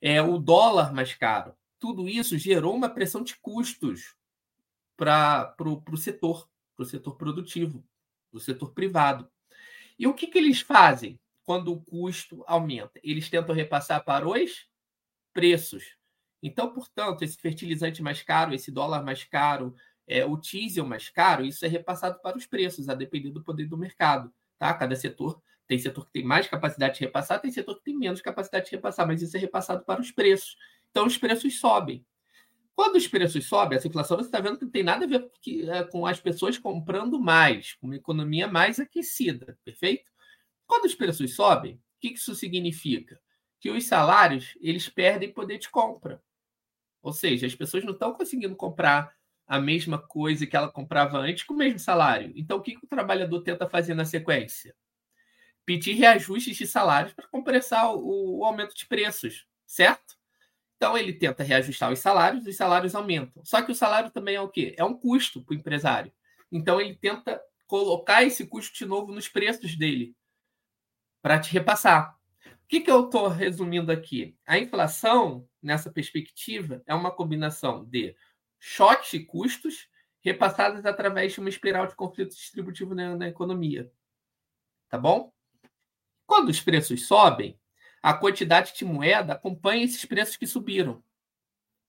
É 0.02 0.22
o 0.22 0.38
dólar 0.38 0.94
mais 0.94 1.14
caro. 1.14 1.56
Tudo 1.80 2.10
isso 2.10 2.38
gerou 2.38 2.76
uma 2.76 2.90
pressão 2.90 3.24
de 3.24 3.38
custos 3.38 4.16
para 4.98 5.56
o 5.60 5.98
setor, 5.98 6.50
para 6.76 6.84
o 6.84 6.86
setor 6.86 7.16
produtivo, 7.16 7.86
para 8.30 8.38
o 8.38 8.42
setor 8.42 8.74
privado. 8.74 9.30
E 9.98 10.08
o 10.08 10.14
que, 10.14 10.28
que 10.28 10.38
eles 10.38 10.62
fazem 10.62 11.20
quando 11.44 11.72
o 11.72 11.82
custo 11.82 12.44
aumenta? 12.48 13.00
Eles 13.04 13.30
tentam 13.30 13.56
repassar 13.56 14.04
para 14.04 14.28
os 14.28 14.68
preços. 15.34 15.96
Então, 16.42 16.72
portanto, 16.74 17.24
esse 17.24 17.38
fertilizante 17.38 18.02
mais 18.02 18.22
caro, 18.22 18.54
esse 18.54 18.72
dólar 18.72 19.04
mais 19.04 19.24
caro, 19.24 19.76
é, 20.08 20.26
o 20.26 20.38
diesel 20.38 20.86
mais 20.86 21.10
caro, 21.10 21.46
isso 21.46 21.66
é 21.66 21.68
repassado 21.68 22.20
para 22.22 22.38
os 22.38 22.46
preços, 22.46 22.90
a 22.90 22.94
depender 22.94 23.32
do 23.32 23.44
poder 23.44 23.66
do 23.66 23.78
mercado. 23.78 24.32
Tá? 24.58 24.74
Cada 24.74 24.96
setor 24.96 25.42
tem 25.68 25.80
setor 25.80 26.06
que 26.06 26.12
tem 26.12 26.24
mais 26.24 26.48
capacidade 26.48 26.96
de 26.96 27.02
repassar, 27.02 27.42
tem 27.42 27.52
setor 27.52 27.78
que 27.78 27.86
tem 27.86 27.98
menos 27.98 28.22
capacidade 28.22 28.66
de 28.66 28.72
repassar, 28.72 29.08
mas 29.08 29.22
isso 29.22 29.36
é 29.36 29.40
repassado 29.40 29.84
para 29.84 30.00
os 30.00 30.12
preços. 30.12 30.58
Então 30.92 31.06
os 31.06 31.18
preços 31.18 31.60
sobem. 31.60 32.06
Quando 32.76 32.98
os 32.98 33.08
preços 33.08 33.48
sobem, 33.48 33.78
essa 33.78 33.88
inflação 33.88 34.18
você 34.18 34.26
está 34.26 34.42
vendo 34.42 34.58
que 34.58 34.66
não 34.66 34.72
tem 34.72 34.84
nada 34.84 35.06
a 35.06 35.08
ver 35.08 35.32
é, 35.70 35.84
com 35.86 36.06
as 36.06 36.20
pessoas 36.20 36.58
comprando 36.58 37.18
mais, 37.20 37.74
com 37.74 37.88
uma 37.88 37.96
economia 37.96 38.50
mais 38.50 38.80
aquecida, 38.80 39.58
perfeito? 39.64 40.12
Quando 40.68 40.86
os 40.86 40.94
preços 40.94 41.36
sobem, 41.36 41.76
o 41.76 41.80
que 42.02 42.10
isso 42.10 42.36
significa? 42.36 43.20
Que 43.62 43.70
os 43.72 43.86
salários 43.86 44.58
eles 44.60 44.90
perdem 44.90 45.32
poder 45.32 45.58
de 45.58 45.70
compra. 45.70 46.22
Ou 47.02 47.14
seja, 47.14 47.48
as 47.48 47.56
pessoas 47.56 47.86
não 47.86 47.94
estão 47.94 48.14
conseguindo 48.14 48.56
comprar 48.56 49.16
a 49.48 49.60
mesma 49.60 49.98
coisa 49.98 50.46
que 50.46 50.58
ela 50.58 50.70
comprava 50.70 51.18
antes 51.18 51.44
com 51.44 51.54
o 51.54 51.58
mesmo 51.58 51.80
salário. 51.80 52.34
Então, 52.36 52.58
o 52.58 52.62
que, 52.62 52.78
o 52.78 52.88
trabalhador 52.88 53.42
tenta 53.42 53.70
fazer 53.70 53.94
na 53.94 54.04
sequência? 54.04 54.76
Pedir 55.66 55.94
reajustes 55.94 56.58
de 56.58 56.68
salários 56.68 57.14
para 57.14 57.28
compensar 57.28 57.96
o 57.96 58.44
aumento 58.44 58.76
de 58.76 58.86
preços, 58.86 59.46
certo? 59.66 60.16
Então, 60.76 60.98
ele 60.98 61.14
tenta 61.14 61.44
reajustar 61.44 61.92
os 61.92 62.00
salários, 62.00 62.46
os 62.46 62.56
salários 62.56 62.96
aumentam. 62.96 63.44
Só 63.46 63.62
que 63.62 63.72
o 63.72 63.76
salário 63.76 64.12
também 64.12 64.36
é 64.36 64.42
o 64.42 64.50
quê? 64.50 64.76
É 64.78 64.84
um 64.84 64.94
custo 64.94 65.44
para 65.44 65.54
o 65.54 65.58
empresário. 65.58 66.12
Então, 66.52 66.80
ele 66.80 66.96
tenta 66.96 67.42
colocar 67.66 68.24
esse 68.24 68.46
custo 68.46 68.78
de 68.78 68.86
novo 68.86 69.12
nos 69.12 69.28
preços 69.28 69.76
dele 69.76 70.16
para 71.22 71.40
te 71.40 71.52
repassar. 71.52 72.16
O 72.46 72.68
que, 72.68 72.82
que 72.82 72.92
eu 72.92 73.06
estou 73.06 73.28
resumindo 73.28 73.92
aqui? 73.92 74.38
A 74.46 74.58
inflação, 74.58 75.48
nessa 75.62 75.92
perspectiva, 75.92 76.84
é 76.86 76.94
uma 76.94 77.12
combinação 77.12 77.86
de 77.86 78.16
choques 78.60 79.12
de 79.12 79.20
custos 79.20 79.88
repassados 80.20 80.86
através 80.86 81.34
de 81.34 81.40
uma 81.40 81.50
espiral 81.50 81.86
de 81.88 81.96
conflito 81.96 82.36
distributivo 82.36 82.96
na, 82.96 83.16
na 83.16 83.28
economia. 83.28 83.92
Tá 84.90 84.98
bom? 84.98 85.32
Quando 86.26 86.50
os 86.50 86.60
preços 86.60 87.08
sobem, 87.08 87.60
a 88.06 88.14
quantidade 88.14 88.72
de 88.78 88.86
moeda 88.86 89.34
acompanha 89.34 89.84
esses 89.84 90.06
preços 90.06 90.38
que 90.38 90.46
subiram. 90.46 91.04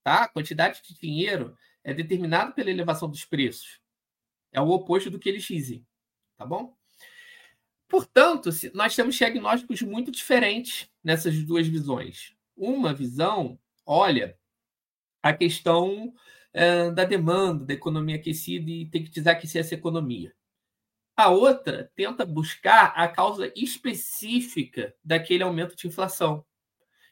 Tá? 0.02 0.22
A 0.22 0.28
quantidade 0.28 0.80
de 0.82 0.98
dinheiro 0.98 1.54
é 1.84 1.92
determinada 1.92 2.52
pela 2.52 2.70
elevação 2.70 3.06
dos 3.06 3.26
preços. 3.26 3.82
É 4.50 4.58
o 4.58 4.70
oposto 4.70 5.10
do 5.10 5.18
que 5.18 5.28
eles 5.28 5.42
dizem. 5.42 5.86
Tá 6.38 6.46
bom? 6.46 6.74
Portanto, 7.86 8.48
nós 8.72 8.96
temos 8.96 9.14
diagnósticos 9.14 9.82
muito 9.82 10.10
diferentes 10.10 10.90
nessas 11.04 11.36
duas 11.44 11.68
visões. 11.68 12.34
Uma 12.56 12.94
visão 12.94 13.60
olha 13.84 14.38
a 15.22 15.34
questão 15.34 16.14
é, 16.50 16.90
da 16.92 17.04
demanda, 17.04 17.66
da 17.66 17.74
economia 17.74 18.16
aquecida 18.16 18.70
e 18.70 18.86
tem 18.86 19.04
que 19.04 19.10
desaquecer 19.10 19.60
essa 19.60 19.74
economia. 19.74 20.34
A 21.16 21.30
outra 21.30 21.90
tenta 21.96 22.26
buscar 22.26 22.92
a 22.94 23.08
causa 23.08 23.50
específica 23.56 24.94
daquele 25.02 25.42
aumento 25.42 25.74
de 25.74 25.86
inflação. 25.86 26.44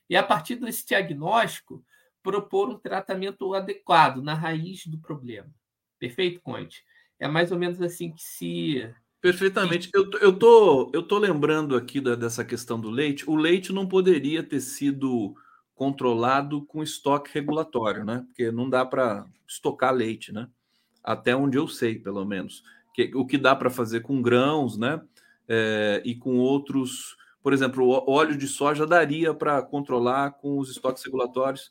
E 0.09 0.15
a 0.15 0.23
partir 0.23 0.57
desse 0.57 0.87
diagnóstico, 0.87 1.83
propor 2.23 2.69
um 2.69 2.79
tratamento 2.79 3.55
adequado 3.55 4.23
na 4.23 4.35
raiz 4.35 4.87
do 4.87 4.99
problema. 4.99 5.49
Perfeito, 5.99 6.41
Conte? 6.43 6.85
É 7.19 7.27
mais 7.27 7.51
ou 7.51 7.59
menos 7.59 7.81
assim 7.81 8.13
que 8.13 8.23
se. 8.23 8.95
Perfeitamente. 9.21 9.89
Eu, 9.95 10.11
eu, 10.21 10.39
tô, 10.39 10.91
eu 10.93 11.03
tô 11.03 11.19
lembrando 11.19 11.75
aqui 11.75 12.01
da, 12.01 12.15
dessa 12.15 12.45
questão 12.45 12.79
do 12.79 12.91
leite. 12.91 13.29
O 13.29 13.37
leite 13.37 13.73
não 13.73 13.87
poderia 13.87 14.43
ter 14.43 14.61
sido 14.61 15.35
controlado 15.75 16.65
com 16.67 16.83
estoque 16.83 17.31
regulatório, 17.33 18.05
né? 18.05 18.25
Porque 18.27 18.51
não 18.51 18.69
dá 18.69 18.85
para 18.85 19.25
estocar 19.47 19.95
leite, 19.95 20.31
né? 20.33 20.49
Até 21.03 21.35
onde 21.35 21.57
eu 21.57 21.67
sei, 21.67 21.99
pelo 21.99 22.25
menos. 22.25 22.63
Que, 22.95 23.11
o 23.15 23.27
que 23.27 23.37
dá 23.37 23.55
para 23.55 23.69
fazer 23.69 24.01
com 24.01 24.23
grãos, 24.23 24.79
né? 24.79 25.03
É, 25.47 26.01
e 26.05 26.15
com 26.15 26.39
outros, 26.39 27.17
por 27.43 27.53
exemplo, 27.53 27.85
o 27.85 28.11
óleo 28.11 28.39
de 28.39 28.49
soja 28.49 28.87
daria 28.87 29.35
para 29.35 29.61
controlar 29.61 30.31
com 30.33 30.59
os 30.59 30.71
estoques 30.71 31.05
regulatórios. 31.05 31.71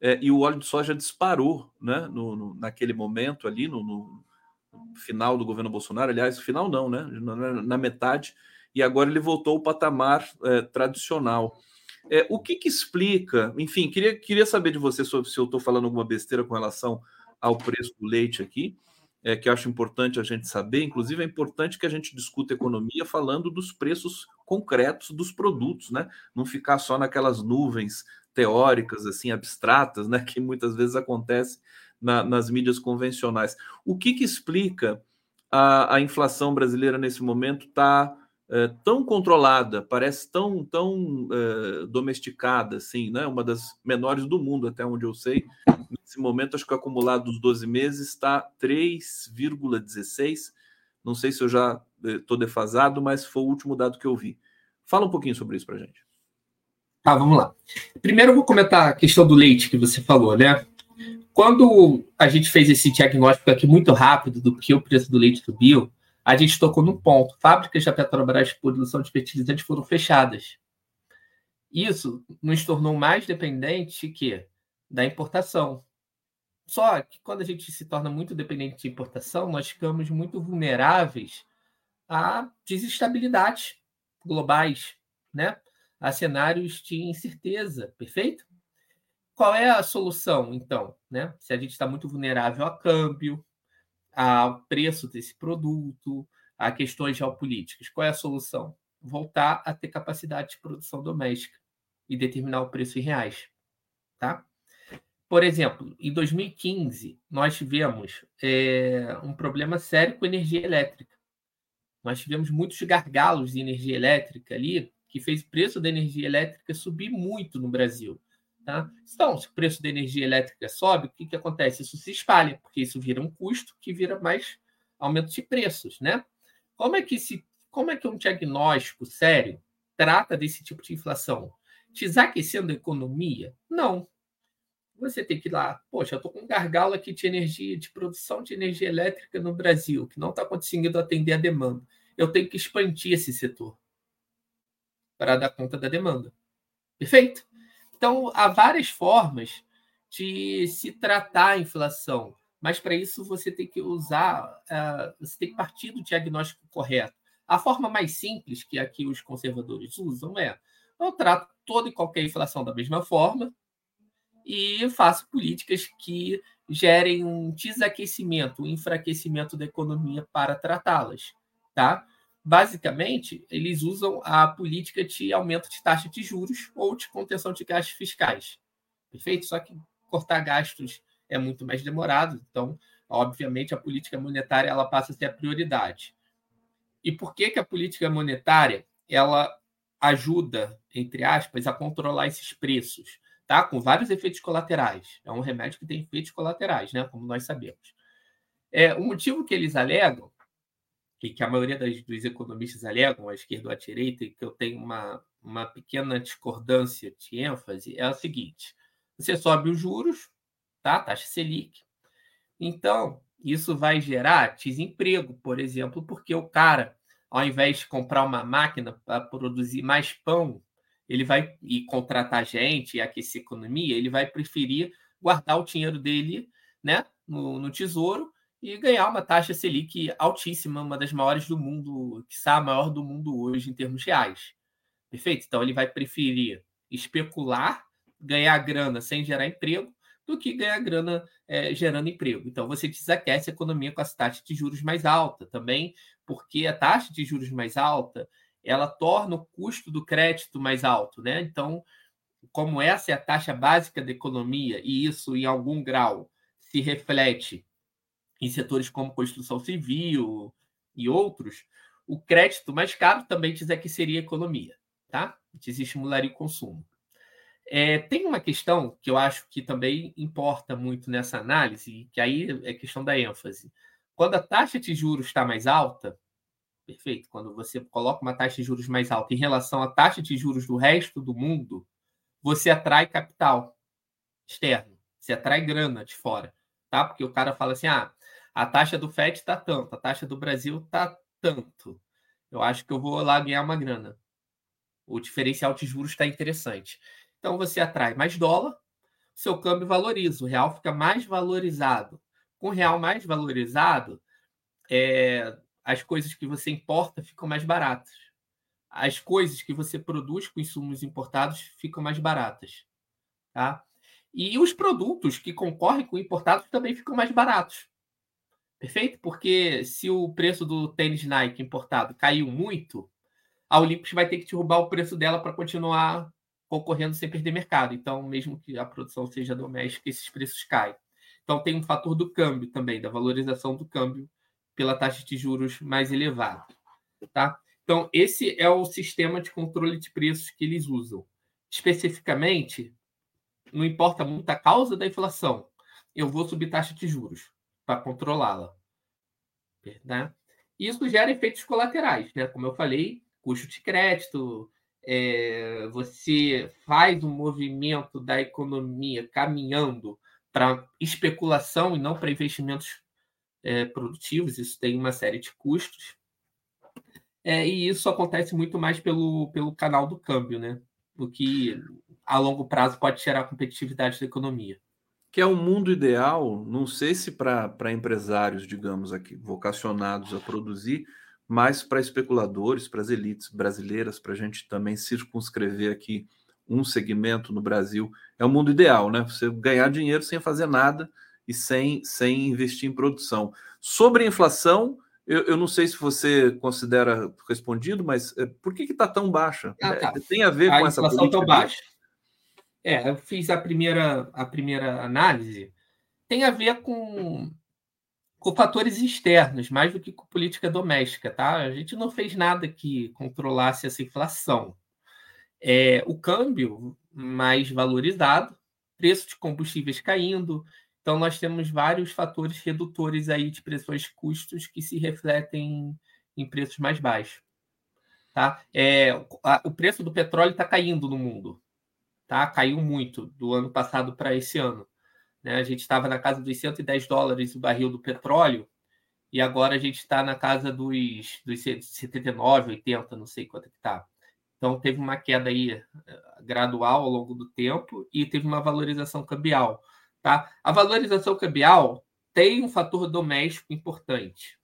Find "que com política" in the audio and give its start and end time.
409.98-410.70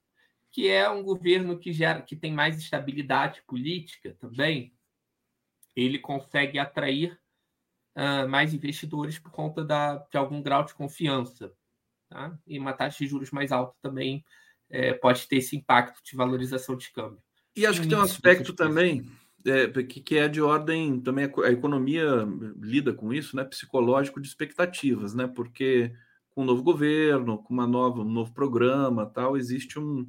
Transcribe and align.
que 0.50 0.68
é 0.68 0.88
um 0.88 1.02
governo 1.02 1.58
que 1.58 1.72
gera, 1.72 2.02
que 2.02 2.14
tem 2.14 2.32
mais 2.32 2.58
estabilidade 2.58 3.42
política 3.46 4.14
também. 4.20 4.74
Ele 5.74 5.98
consegue 5.98 6.58
atrair 6.58 7.18
uh, 7.96 8.28
mais 8.28 8.54
investidores 8.54 9.18
por 9.18 9.30
conta 9.30 9.64
da, 9.64 9.96
de 9.96 10.16
algum 10.16 10.42
grau 10.42 10.64
de 10.64 10.74
confiança. 10.74 11.52
Tá? 12.08 12.38
E 12.46 12.58
uma 12.58 12.72
taxa 12.72 12.98
de 12.98 13.08
juros 13.08 13.30
mais 13.30 13.50
alta 13.50 13.74
também 13.82 14.24
é, 14.70 14.92
pode 14.94 15.26
ter 15.26 15.36
esse 15.36 15.56
impacto 15.56 16.02
de 16.04 16.16
valorização 16.16 16.76
de 16.76 16.90
câmbio. 16.90 17.22
E 17.54 17.64
acho 17.66 17.80
que 17.80 17.88
tem 17.88 17.98
um 17.98 18.02
aspecto 18.02 18.52
também 18.52 19.10
é, 19.46 19.68
que, 19.82 20.00
que 20.00 20.16
é 20.16 20.28
de 20.28 20.40
ordem 20.40 21.00
também 21.00 21.30
a 21.44 21.50
economia 21.50 22.26
lida 22.60 22.92
com 22.92 23.12
isso, 23.12 23.36
né? 23.36 23.44
Psicológico 23.44 24.20
de 24.20 24.28
expectativas, 24.28 25.14
né? 25.14 25.26
Porque 25.26 25.92
com 26.30 26.42
um 26.42 26.44
novo 26.44 26.62
governo, 26.62 27.38
com 27.38 27.54
uma 27.54 27.66
nova, 27.66 28.00
um 28.02 28.04
novo 28.04 28.32
programa, 28.32 29.06
tal, 29.06 29.36
existe 29.36 29.78
um, 29.78 30.06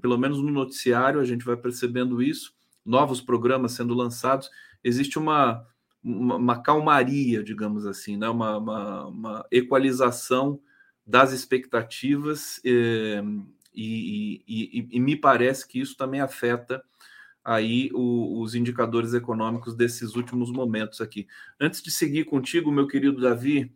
pelo 0.00 0.16
menos 0.16 0.38
no 0.38 0.50
noticiário 0.50 1.20
a 1.20 1.24
gente 1.24 1.44
vai 1.44 1.56
percebendo 1.56 2.22
isso, 2.22 2.54
novos 2.84 3.20
programas 3.20 3.72
sendo 3.72 3.92
lançados, 3.94 4.50
existe 4.82 5.18
uma 5.18 5.66
uma, 6.02 6.36
uma 6.36 6.62
calmaria, 6.62 7.42
digamos 7.42 7.84
assim, 7.84 8.16
né? 8.16 8.28
Uma, 8.28 8.58
uma, 8.58 9.06
uma 9.06 9.46
equalização 9.50 10.60
das 11.04 11.32
expectativas 11.32 12.60
eh, 12.64 13.22
e, 13.74 14.42
e, 14.46 14.88
e, 14.92 15.00
me 15.00 15.16
parece 15.16 15.66
que 15.66 15.80
isso 15.80 15.96
também 15.96 16.20
afeta 16.20 16.82
aí 17.46 17.90
o, 17.94 18.40
os 18.40 18.56
indicadores 18.56 19.14
econômicos 19.14 19.72
desses 19.72 20.16
últimos 20.16 20.50
momentos 20.50 21.00
aqui. 21.00 21.28
Antes 21.60 21.80
de 21.80 21.92
seguir 21.92 22.24
contigo, 22.24 22.72
meu 22.72 22.88
querido 22.88 23.20
Davi, 23.20 23.72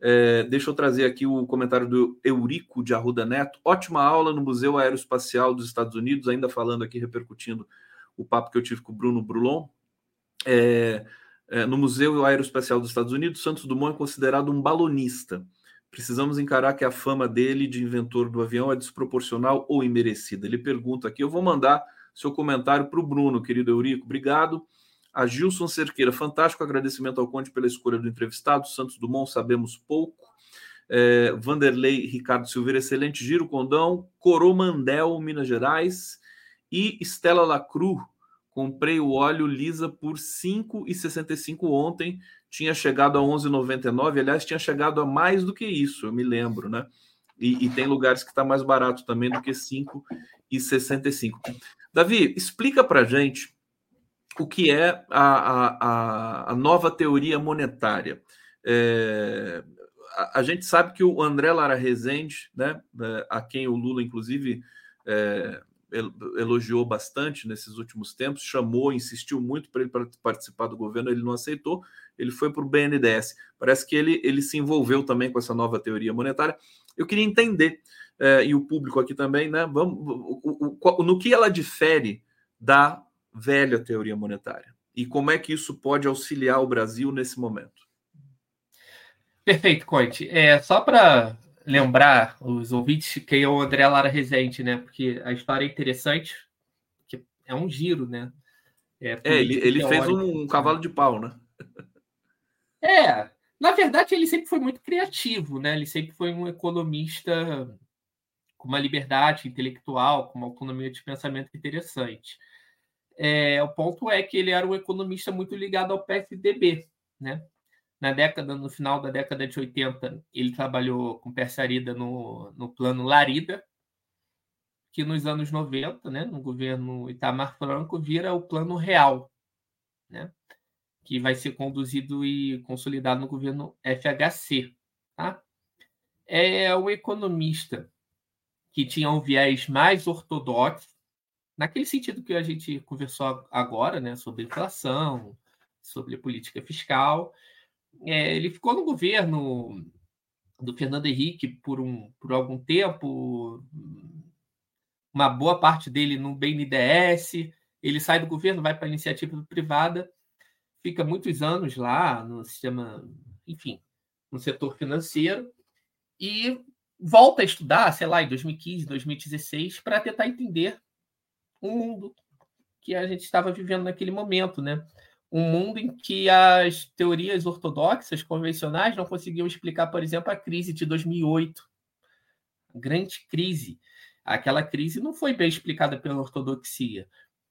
é, 0.00 0.44
deixa 0.44 0.70
eu 0.70 0.74
trazer 0.74 1.04
aqui 1.04 1.26
o 1.26 1.44
comentário 1.44 1.88
do 1.88 2.20
Eurico 2.22 2.80
de 2.80 2.94
Arruda 2.94 3.26
Neto. 3.26 3.58
Ótima 3.64 4.04
aula 4.04 4.32
no 4.32 4.40
Museu 4.40 4.78
Aeroespacial 4.78 5.52
dos 5.52 5.66
Estados 5.66 5.96
Unidos, 5.96 6.28
ainda 6.28 6.48
falando 6.48 6.84
aqui, 6.84 7.00
repercutindo 7.00 7.66
o 8.16 8.24
papo 8.24 8.52
que 8.52 8.58
eu 8.58 8.62
tive 8.62 8.80
com 8.82 8.92
o 8.92 8.94
Bruno 8.94 9.20
Brulon. 9.20 9.66
É, 10.46 11.04
é, 11.48 11.66
no 11.66 11.76
Museu 11.76 12.24
Aeroespacial 12.24 12.78
dos 12.78 12.90
Estados 12.90 13.12
Unidos, 13.12 13.42
Santos 13.42 13.64
Dumont 13.64 13.96
é 13.96 13.98
considerado 13.98 14.52
um 14.52 14.62
balonista. 14.62 15.44
Precisamos 15.90 16.38
encarar 16.38 16.74
que 16.74 16.84
a 16.84 16.92
fama 16.92 17.26
dele 17.26 17.66
de 17.66 17.82
inventor 17.82 18.30
do 18.30 18.40
avião 18.40 18.70
é 18.70 18.76
desproporcional 18.76 19.66
ou 19.68 19.82
imerecida. 19.82 20.46
Ele 20.46 20.58
pergunta 20.58 21.08
aqui, 21.08 21.24
eu 21.24 21.30
vou 21.30 21.42
mandar 21.42 21.82
seu 22.18 22.32
comentário 22.32 22.90
para 22.90 22.98
o 22.98 23.06
Bruno, 23.06 23.42
querido 23.42 23.70
Eurico. 23.70 24.04
Obrigado. 24.04 24.66
A 25.14 25.26
Gilson 25.26 25.68
Cerqueira, 25.68 26.10
fantástico 26.10 26.64
agradecimento 26.64 27.20
ao 27.20 27.28
Conde 27.28 27.50
pela 27.50 27.66
escolha 27.66 27.98
do 27.98 28.08
entrevistado. 28.08 28.66
Santos 28.66 28.98
Dumont, 28.98 29.30
sabemos 29.30 29.76
pouco. 29.76 30.26
É, 30.90 31.32
Vanderlei 31.32 32.06
Ricardo 32.06 32.48
Silveira, 32.48 32.78
excelente 32.78 33.24
giro, 33.24 33.46
Condão. 33.46 34.08
Coromandel, 34.18 35.18
Minas 35.20 35.46
Gerais. 35.46 36.18
E 36.72 36.98
Estela 37.00 37.42
Lacru, 37.44 37.98
comprei 38.50 38.98
o 38.98 39.12
óleo 39.12 39.46
Lisa 39.46 39.88
por 39.88 40.14
R$ 40.14 40.20
5,65 40.20 41.70
ontem 41.70 42.18
tinha 42.50 42.74
chegado 42.74 43.18
a 43.18 43.20
11,99. 43.20 44.18
Aliás, 44.18 44.44
tinha 44.44 44.58
chegado 44.58 45.00
a 45.00 45.06
mais 45.06 45.44
do 45.44 45.54
que 45.54 45.66
isso, 45.66 46.06
eu 46.06 46.12
me 46.12 46.24
lembro, 46.24 46.68
né? 46.68 46.86
E, 47.38 47.66
e 47.66 47.70
tem 47.70 47.86
lugares 47.86 48.24
que 48.24 48.30
está 48.30 48.44
mais 48.44 48.62
barato 48.62 49.06
também 49.06 49.30
do 49.30 49.40
que 49.40 49.52
5,65. 49.52 51.38
Davi, 51.92 52.34
explica 52.36 52.84
para 52.84 53.04
gente 53.04 53.54
o 54.38 54.46
que 54.46 54.70
é 54.70 55.04
a, 55.10 56.48
a, 56.48 56.52
a 56.52 56.56
nova 56.56 56.90
teoria 56.90 57.38
monetária. 57.38 58.22
É, 58.64 59.64
a, 60.16 60.40
a, 60.40 60.42
gente 60.42 60.64
sabe 60.64 60.92
que 60.92 61.02
o 61.02 61.22
André 61.22 61.52
Lara 61.52 61.74
Rezende, 61.74 62.50
né, 62.54 62.80
é, 63.00 63.26
a 63.30 63.40
quem 63.40 63.66
o 63.66 63.74
Lula, 63.74 64.02
inclusive, 64.02 64.62
é, 65.06 65.60
elogiou 65.90 66.84
bastante 66.84 67.48
nesses 67.48 67.78
últimos 67.78 68.12
tempos, 68.12 68.42
chamou, 68.42 68.92
insistiu 68.92 69.40
muito 69.40 69.70
para 69.70 69.82
ele 69.82 69.90
participar 70.22 70.66
do 70.66 70.76
governo, 70.76 71.10
ele 71.10 71.22
não 71.22 71.32
aceitou, 71.32 71.82
ele 72.18 72.30
foi 72.30 72.52
para 72.52 72.62
o 72.62 72.68
BNDES. 72.68 73.34
Parece 73.58 73.86
que 73.86 73.96
ele, 73.96 74.20
ele 74.22 74.42
se 74.42 74.58
envolveu 74.58 75.02
também 75.02 75.32
com 75.32 75.38
essa 75.38 75.54
nova 75.54 75.80
teoria 75.80 76.12
monetária. 76.12 76.56
Eu 76.96 77.06
queria 77.06 77.24
entender, 77.24 77.80
eh, 78.20 78.46
e 78.46 78.54
o 78.54 78.62
público 78.62 79.00
aqui 79.00 79.14
também, 79.14 79.50
né? 79.50 79.66
Vamos, 79.66 79.98
o, 79.98 80.78
o, 80.80 81.02
no 81.02 81.18
que 81.18 81.32
ela 81.32 81.48
difere 81.48 82.22
da 82.60 83.02
velha 83.32 83.78
teoria 83.78 84.16
monetária 84.16 84.74
e 84.98 85.06
como 85.06 85.30
é 85.30 85.38
que 85.38 85.52
isso 85.52 85.76
pode 85.76 86.08
auxiliar 86.08 86.60
o 86.60 86.66
Brasil 86.66 87.12
nesse 87.12 87.38
momento. 87.38 87.86
Perfeito, 89.44 89.86
Conte. 89.86 90.28
É, 90.28 90.60
só 90.60 90.80
para 90.80 91.36
lembrar 91.64 92.36
os 92.40 92.72
ouvintes 92.72 93.22
que 93.24 93.36
é 93.36 93.48
o 93.48 93.60
André 93.60 93.86
Lara 93.86 94.08
Rezende, 94.08 94.64
né? 94.64 94.78
Porque 94.78 95.22
a 95.24 95.32
história 95.32 95.64
é 95.64 95.68
interessante, 95.68 96.34
que 97.06 97.22
é 97.46 97.54
um 97.54 97.70
giro, 97.70 98.08
né? 98.08 98.32
É, 99.00 99.20
é 99.22 99.36
ele, 99.36 99.54
ele 99.60 99.86
fez 99.86 100.08
um, 100.08 100.42
um 100.42 100.46
cavalo 100.48 100.80
de 100.80 100.88
pau, 100.88 101.20
né? 101.20 101.32
É, 102.82 103.30
na 103.60 103.72
verdade, 103.72 104.14
ele 104.14 104.26
sempre 104.26 104.46
foi 104.48 104.58
muito 104.58 104.80
criativo, 104.80 105.60
né? 105.60 105.76
Ele 105.76 105.86
sempre 105.86 106.12
foi 106.12 106.32
um 106.32 106.48
economista 106.48 107.78
com 108.58 108.68
uma 108.68 108.78
liberdade 108.78 109.48
intelectual, 109.48 110.28
com 110.28 110.38
uma 110.38 110.48
autonomia 110.48 110.90
de 110.90 111.02
pensamento 111.02 111.56
interessante. 111.56 112.38
É, 113.16 113.62
o 113.62 113.68
ponto 113.68 114.10
é 114.10 114.22
que 114.22 114.36
ele 114.36 114.50
era 114.50 114.66
um 114.66 114.74
economista 114.74 115.32
muito 115.32 115.56
ligado 115.56 115.92
ao 115.92 116.04
PSDB, 116.04 116.88
né? 117.20 117.42
Na 118.00 118.12
década, 118.12 118.54
no 118.54 118.68
final 118.68 119.00
da 119.00 119.10
década 119.10 119.46
de 119.46 119.58
80, 119.58 120.24
ele 120.32 120.52
trabalhou 120.54 121.18
com 121.18 121.32
Persarida 121.32 121.94
no, 121.94 122.52
no 122.56 122.68
plano 122.68 123.04
Larida, 123.04 123.64
que 124.92 125.04
nos 125.04 125.26
anos 125.26 125.50
90, 125.50 126.10
né, 126.10 126.24
no 126.24 126.40
governo 126.40 127.10
Itamar 127.10 127.56
Franco, 127.58 127.98
vira 127.98 128.32
o 128.34 128.42
plano 128.42 128.76
real, 128.76 129.30
né? 130.08 130.32
que 131.04 131.18
vai 131.18 131.34
ser 131.34 131.52
conduzido 131.52 132.24
e 132.24 132.62
consolidado 132.62 133.20
no 133.20 133.28
governo 133.28 133.76
FHC. 133.82 134.74
Tá? 135.16 135.42
É 136.26 136.74
o 136.76 136.90
economista 136.90 137.90
que 138.78 138.86
tinha 138.86 139.10
um 139.10 139.20
viés 139.20 139.66
mais 139.66 140.06
ortodoxo, 140.06 140.88
naquele 141.56 141.84
sentido 141.84 142.22
que 142.22 142.32
a 142.32 142.42
gente 142.44 142.78
conversou 142.82 143.44
agora, 143.50 143.98
né, 143.98 144.14
sobre 144.14 144.44
inflação, 144.44 145.36
sobre 145.82 146.16
política 146.16 146.62
fiscal. 146.62 147.34
É, 148.06 148.36
ele 148.36 148.50
ficou 148.50 148.74
no 148.74 148.84
governo 148.84 149.84
do 150.60 150.72
Fernando 150.76 151.06
Henrique 151.06 151.48
por, 151.48 151.80
um, 151.80 152.12
por 152.20 152.32
algum 152.32 152.56
tempo, 152.56 153.64
uma 155.12 155.28
boa 155.28 155.58
parte 155.58 155.90
dele 155.90 156.16
no 156.16 156.36
BNDES. 156.36 157.50
Ele 157.82 157.98
sai 157.98 158.20
do 158.20 158.28
governo, 158.28 158.62
vai 158.62 158.76
para 158.76 158.86
a 158.86 158.88
iniciativa 158.88 159.44
privada 159.48 160.08
fica 160.80 161.02
muitos 161.02 161.42
anos 161.42 161.74
lá 161.76 162.24
no 162.24 162.44
sistema, 162.44 163.04
enfim, 163.44 163.82
no 164.30 164.38
setor 164.38 164.76
financeiro 164.76 165.52
e 166.20 166.64
volta 166.98 167.42
a 167.42 167.44
estudar, 167.44 167.92
sei 167.92 168.06
lá, 168.06 168.22
em 168.22 168.28
2015, 168.28 168.86
2016, 168.86 169.80
para 169.80 170.00
tentar 170.00 170.26
entender 170.26 170.80
o 171.60 171.70
mundo 171.70 172.14
que 172.80 172.94
a 172.94 173.06
gente 173.06 173.22
estava 173.22 173.52
vivendo 173.52 173.84
naquele 173.84 174.10
momento, 174.10 174.62
né? 174.62 174.84
Um 175.30 175.42
mundo 175.42 175.78
em 175.78 175.94
que 175.94 176.28
as 176.30 176.86
teorias 176.96 177.44
ortodoxas 177.44 178.22
convencionais 178.22 178.96
não 178.96 179.04
conseguiam 179.04 179.46
explicar, 179.46 179.88
por 179.88 180.02
exemplo, 180.02 180.32
a 180.32 180.36
crise 180.36 180.72
de 180.72 180.86
2008, 180.86 181.62
a 182.74 182.78
grande 182.78 183.26
crise. 183.28 183.78
Aquela 184.24 184.62
crise 184.62 185.00
não 185.00 185.12
foi 185.12 185.34
bem 185.34 185.48
explicada 185.48 185.98
pela 185.98 186.20
ortodoxia. 186.20 187.06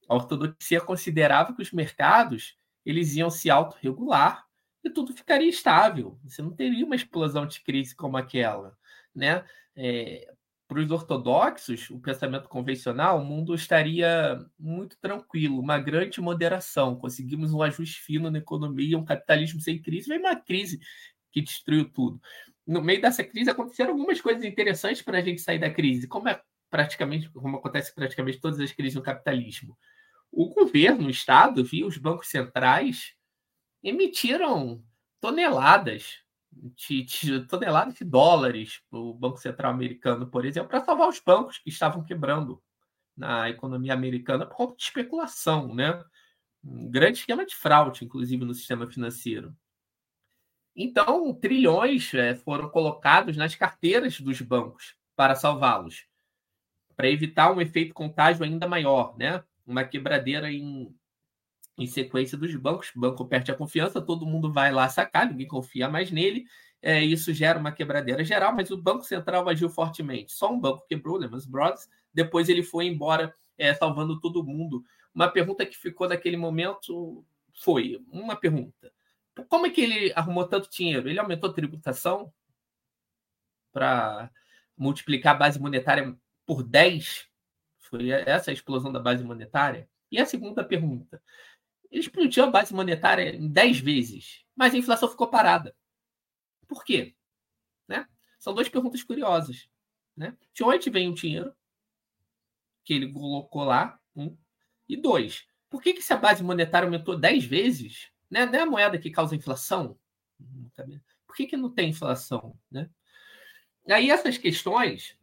A 0.10 0.16
ortodoxia 0.16 0.82
considerava 0.82 1.54
que 1.54 1.62
os 1.62 1.72
mercados 1.72 2.58
eles 2.86 3.16
iam 3.16 3.30
se 3.30 3.50
autorregular 3.50 4.46
e 4.84 4.90
tudo 4.90 5.14
ficaria 5.14 5.50
estável. 5.50 6.18
Você 6.24 6.42
não 6.42 6.52
teria 6.52 6.86
uma 6.86 6.96
explosão 6.96 7.46
de 7.46 7.62
crise 7.62 7.96
como 7.96 8.18
aquela, 8.18 8.78
né? 9.18 9.44
É, 9.76 10.34
para 10.68 10.80
os 10.80 10.92
ortodoxos, 10.92 11.90
o 11.90 12.00
pensamento 12.00 12.50
convencional, 12.50 13.22
o 13.22 13.26
mundo 13.26 13.56
estaria 13.56 14.38
muito 14.60 14.98
tranquilo, 15.00 15.60
uma 15.60 15.80
grande 15.80 16.20
moderação. 16.20 16.96
Conseguimos 16.98 17.54
um 17.54 17.62
ajuste 17.62 18.02
fino 18.02 18.30
na 18.30 18.40
economia, 18.40 18.98
um 18.98 19.06
capitalismo 19.06 19.62
sem 19.62 19.82
crise, 19.82 20.10
veio 20.10 20.20
uma 20.20 20.36
crise 20.36 20.80
que 21.32 21.42
destruiu 21.42 21.90
tudo. 21.90 22.22
No 22.66 22.82
meio 22.82 23.02
dessa 23.02 23.24
crise 23.24 23.50
aconteceram 23.50 23.92
algumas 23.92 24.20
coisas 24.20 24.44
interessantes 24.44 25.02
para 25.02 25.20
a 25.20 25.22
gente 25.22 25.40
sair 25.40 25.60
da 25.60 25.70
crise, 25.70 26.06
como 26.06 26.28
é 26.28 26.42
praticamente, 26.70 27.30
como 27.30 27.58
acontece 27.58 27.96
praticamente 27.96 28.40
todas 28.40 28.60
as 28.60 28.74
crises 28.74 28.96
no 28.96 29.02
capitalismo. 29.02 29.78
O 30.30 30.50
governo, 30.50 31.08
o 31.08 31.10
Estado, 31.10 31.64
viu 31.64 31.88
os 31.88 31.98
bancos 31.98 32.28
centrais 32.28 33.16
emitiram 33.82 34.84
toneladas 35.22 36.22
de, 36.52 37.04
de 37.04 37.46
toneladas 37.46 37.96
de 37.96 38.06
dólares 38.06 38.82
o 38.92 39.14
Banco 39.14 39.38
Central 39.38 39.72
americano, 39.72 40.28
por 40.28 40.46
exemplo, 40.46 40.70
para 40.70 40.84
salvar 40.84 41.08
os 41.08 41.20
bancos 41.20 41.58
que 41.60 41.70
estavam 41.70 42.04
quebrando 42.04 42.62
na 43.16 43.50
economia 43.50 43.94
americana 43.94 44.46
por 44.46 44.56
conta 44.56 44.76
de 44.76 44.84
especulação, 44.84 45.74
né? 45.74 46.04
Um 46.64 46.90
grande 46.90 47.20
esquema 47.20 47.46
de 47.46 47.56
fraude, 47.56 48.06
inclusive, 48.06 48.44
no 48.46 48.54
sistema 48.54 48.88
financeiro. 48.88 49.56
Então, 50.76 51.34
trilhões 51.34 52.14
é, 52.14 52.36
foram 52.36 52.70
colocados 52.70 53.36
nas 53.36 53.56
carteiras 53.56 54.20
dos 54.20 54.40
bancos 54.42 54.96
para 55.16 55.36
salvá-los, 55.36 56.06
para 56.96 57.10
evitar 57.10 57.52
um 57.52 57.60
efeito 57.60 57.94
contágio 57.94 58.44
ainda 58.44 58.68
maior, 58.68 59.18
né? 59.18 59.44
Uma 59.66 59.84
quebradeira 59.84 60.52
em, 60.52 60.96
em 61.78 61.86
sequência 61.86 62.38
dos 62.38 62.54
bancos, 62.56 62.92
o 62.96 63.00
banco 63.00 63.26
perde 63.26 63.52
a 63.52 63.56
confiança, 63.56 64.02
todo 64.02 64.26
mundo 64.26 64.52
vai 64.52 64.72
lá 64.72 64.90
sacar, 64.90 65.30
ninguém 65.30 65.48
confia 65.48 65.88
mais 65.88 66.12
nele, 66.12 66.46
é, 66.82 67.04
isso 67.04 67.34
gera 67.34 67.60
uma 67.60 67.72
quebradeira 67.72 68.24
geral, 68.24 68.54
mas 68.54 68.72
o 68.72 68.78
Banco 68.78 69.04
Central 69.04 69.48
agiu 69.50 69.70
fortemente. 69.70 70.32
Só 70.32 70.52
um 70.52 70.60
banco 70.60 70.86
quebrou, 70.88 71.18
Lehman 71.18 71.40
Brothers, 71.48 71.88
depois 72.14 72.50
ele 72.50 72.64
foi 72.64 72.86
embora 72.86 73.34
é, 73.58 73.74
salvando 73.74 74.20
todo 74.20 74.44
mundo. 74.44 74.84
Uma 75.14 75.28
pergunta 75.28 75.66
que 75.66 75.78
ficou 75.78 76.08
naquele 76.08 76.38
momento 76.38 77.26
foi, 77.54 78.04
uma 78.12 78.36
pergunta, 78.36 78.92
como 79.50 79.66
é 79.66 79.70
que 79.70 79.82
ele 79.82 80.14
arrumou 80.16 80.48
tanto 80.48 80.70
dinheiro? 80.70 81.10
Ele 81.10 81.20
aumentou 81.20 81.50
a 81.50 81.54
tributação 81.54 82.32
para 83.72 84.32
multiplicar 84.78 85.36
a 85.36 85.38
base 85.38 85.60
monetária 85.60 86.16
por 86.46 86.64
10? 86.64 87.28
Foi 87.78 88.10
essa 88.10 88.52
a 88.52 88.54
explosão 88.54 88.92
da 88.92 89.00
base 89.00 89.24
monetária? 89.24 89.90
E 90.12 90.20
a 90.20 90.26
segunda 90.26 90.64
pergunta, 90.64 91.22
ele 91.92 92.02
explodiu 92.02 92.44
a 92.44 92.52
base 92.52 92.74
monetária 92.74 93.36
em 93.36 93.48
10 93.48 93.80
vezes, 93.80 94.46
mas 94.56 94.74
a 94.74 94.78
inflação 94.78 95.10
ficou 95.10 95.28
parada. 95.28 95.76
Por 96.68 96.84
quê? 96.84 97.16
Né? 97.88 98.08
São 98.40 98.54
duas 98.54 98.70
perguntas 98.70 99.04
curiosas. 99.04 99.70
Né? 100.16 100.36
De 100.54 100.64
onde 100.64 100.90
vem 100.90 101.10
o 101.10 101.14
dinheiro 101.14 101.56
que 102.84 102.94
ele 102.94 103.12
colocou 103.12 103.64
lá? 103.64 104.00
Um. 104.16 104.36
E 104.90 104.96
dois, 104.98 105.46
por 105.70 105.82
que, 105.82 105.94
que 105.94 106.02
se 106.02 106.14
a 106.14 106.18
base 106.18 106.44
monetária 106.44 106.88
aumentou 106.88 107.18
10 107.18 107.46
vezes? 107.46 108.12
Né? 108.30 108.46
Não 108.46 108.56
é 108.56 108.62
a 108.62 108.66
moeda 108.66 108.98
que 108.98 109.12
causa 109.12 109.36
inflação? 109.36 109.98
Por 111.26 111.36
que, 111.36 111.48
que 111.48 111.58
não 111.58 111.70
tem 111.70 111.90
inflação? 111.90 112.58
Né? 112.72 112.90
Aí 113.90 114.10
essas 114.10 114.38
questões, 114.38 115.18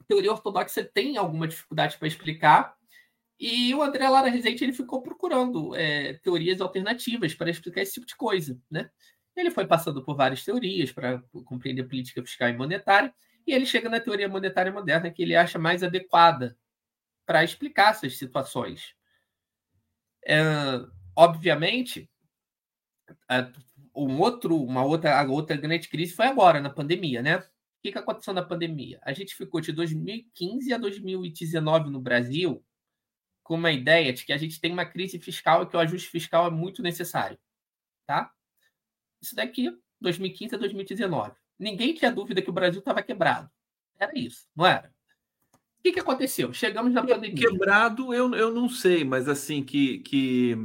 a 0.00 0.04
teoria 0.04 0.32
ortodoxa 0.32 0.84
tem 0.84 1.16
alguma 1.16 1.46
dificuldade 1.46 1.98
para 1.98 2.08
explicar, 2.08 2.76
e 3.38 3.74
o 3.74 3.82
André 3.82 4.08
Lara 4.08 4.30
Rezende 4.30 4.64
ele 4.64 4.72
ficou 4.72 5.02
procurando 5.02 5.74
é, 5.74 6.14
teorias 6.14 6.60
alternativas 6.60 7.34
para 7.34 7.50
explicar 7.50 7.82
esse 7.82 7.94
tipo 7.94 8.06
de 8.06 8.16
coisa. 8.16 8.58
Né? 8.70 8.88
Ele 9.36 9.50
foi 9.50 9.66
passando 9.66 10.04
por 10.04 10.16
várias 10.16 10.44
teorias 10.44 10.92
para 10.92 11.22
compreender 11.44 11.84
política 11.84 12.22
fiscal 12.22 12.48
e 12.48 12.56
monetária, 12.56 13.12
e 13.46 13.52
ele 13.52 13.66
chega 13.66 13.88
na 13.88 14.00
teoria 14.00 14.28
monetária 14.28 14.72
moderna 14.72 15.10
que 15.10 15.22
ele 15.22 15.36
acha 15.36 15.58
mais 15.58 15.82
adequada 15.82 16.56
para 17.26 17.44
explicar 17.44 17.90
essas 17.90 18.16
situações. 18.16 18.94
É, 20.26 20.40
obviamente, 21.16 22.08
um 23.94 24.18
outro, 24.20 24.56
uma 24.56 24.84
outra, 24.84 25.20
a 25.20 25.24
outra 25.24 25.56
grande 25.56 25.88
crise 25.88 26.14
foi 26.14 26.26
agora, 26.26 26.60
na 26.60 26.70
pandemia, 26.70 27.22
né? 27.22 27.38
O 27.38 27.44
que, 27.82 27.92
que 27.92 27.98
aconteceu 27.98 28.32
na 28.32 28.42
pandemia? 28.42 28.98
A 29.02 29.12
gente 29.12 29.34
ficou 29.34 29.60
de 29.60 29.72
2015 29.72 30.72
a 30.72 30.78
2019 30.78 31.90
no 31.90 32.00
Brasil 32.00 32.64
com 33.44 33.54
uma 33.54 33.70
ideia 33.70 34.12
de 34.12 34.24
que 34.24 34.32
a 34.32 34.38
gente 34.38 34.58
tem 34.58 34.72
uma 34.72 34.86
crise 34.86 35.18
fiscal 35.18 35.62
e 35.62 35.66
que 35.66 35.76
o 35.76 35.80
ajuste 35.80 36.08
fiscal 36.08 36.46
é 36.46 36.50
muito 36.50 36.82
necessário, 36.82 37.38
tá? 38.06 38.32
Isso 39.22 39.36
daqui, 39.36 39.70
2015 40.00 40.54
a 40.54 40.58
2019. 40.58 41.32
Ninguém 41.58 41.94
tinha 41.94 42.10
dúvida 42.10 42.42
que 42.42 42.50
o 42.50 42.54
Brasil 42.54 42.80
estava 42.80 43.02
quebrado. 43.02 43.48
Era 44.00 44.18
isso, 44.18 44.48
não 44.56 44.66
era? 44.66 44.92
O 45.52 45.82
que, 45.82 45.92
que 45.92 46.00
aconteceu? 46.00 46.52
Chegamos 46.54 46.92
na 46.94 47.06
pandemia. 47.06 47.48
Quebrado, 47.48 48.14
eu, 48.14 48.34
eu 48.34 48.50
não 48.50 48.68
sei, 48.70 49.04
mas 49.04 49.28
assim, 49.28 49.62
que, 49.62 49.98
que 49.98 50.56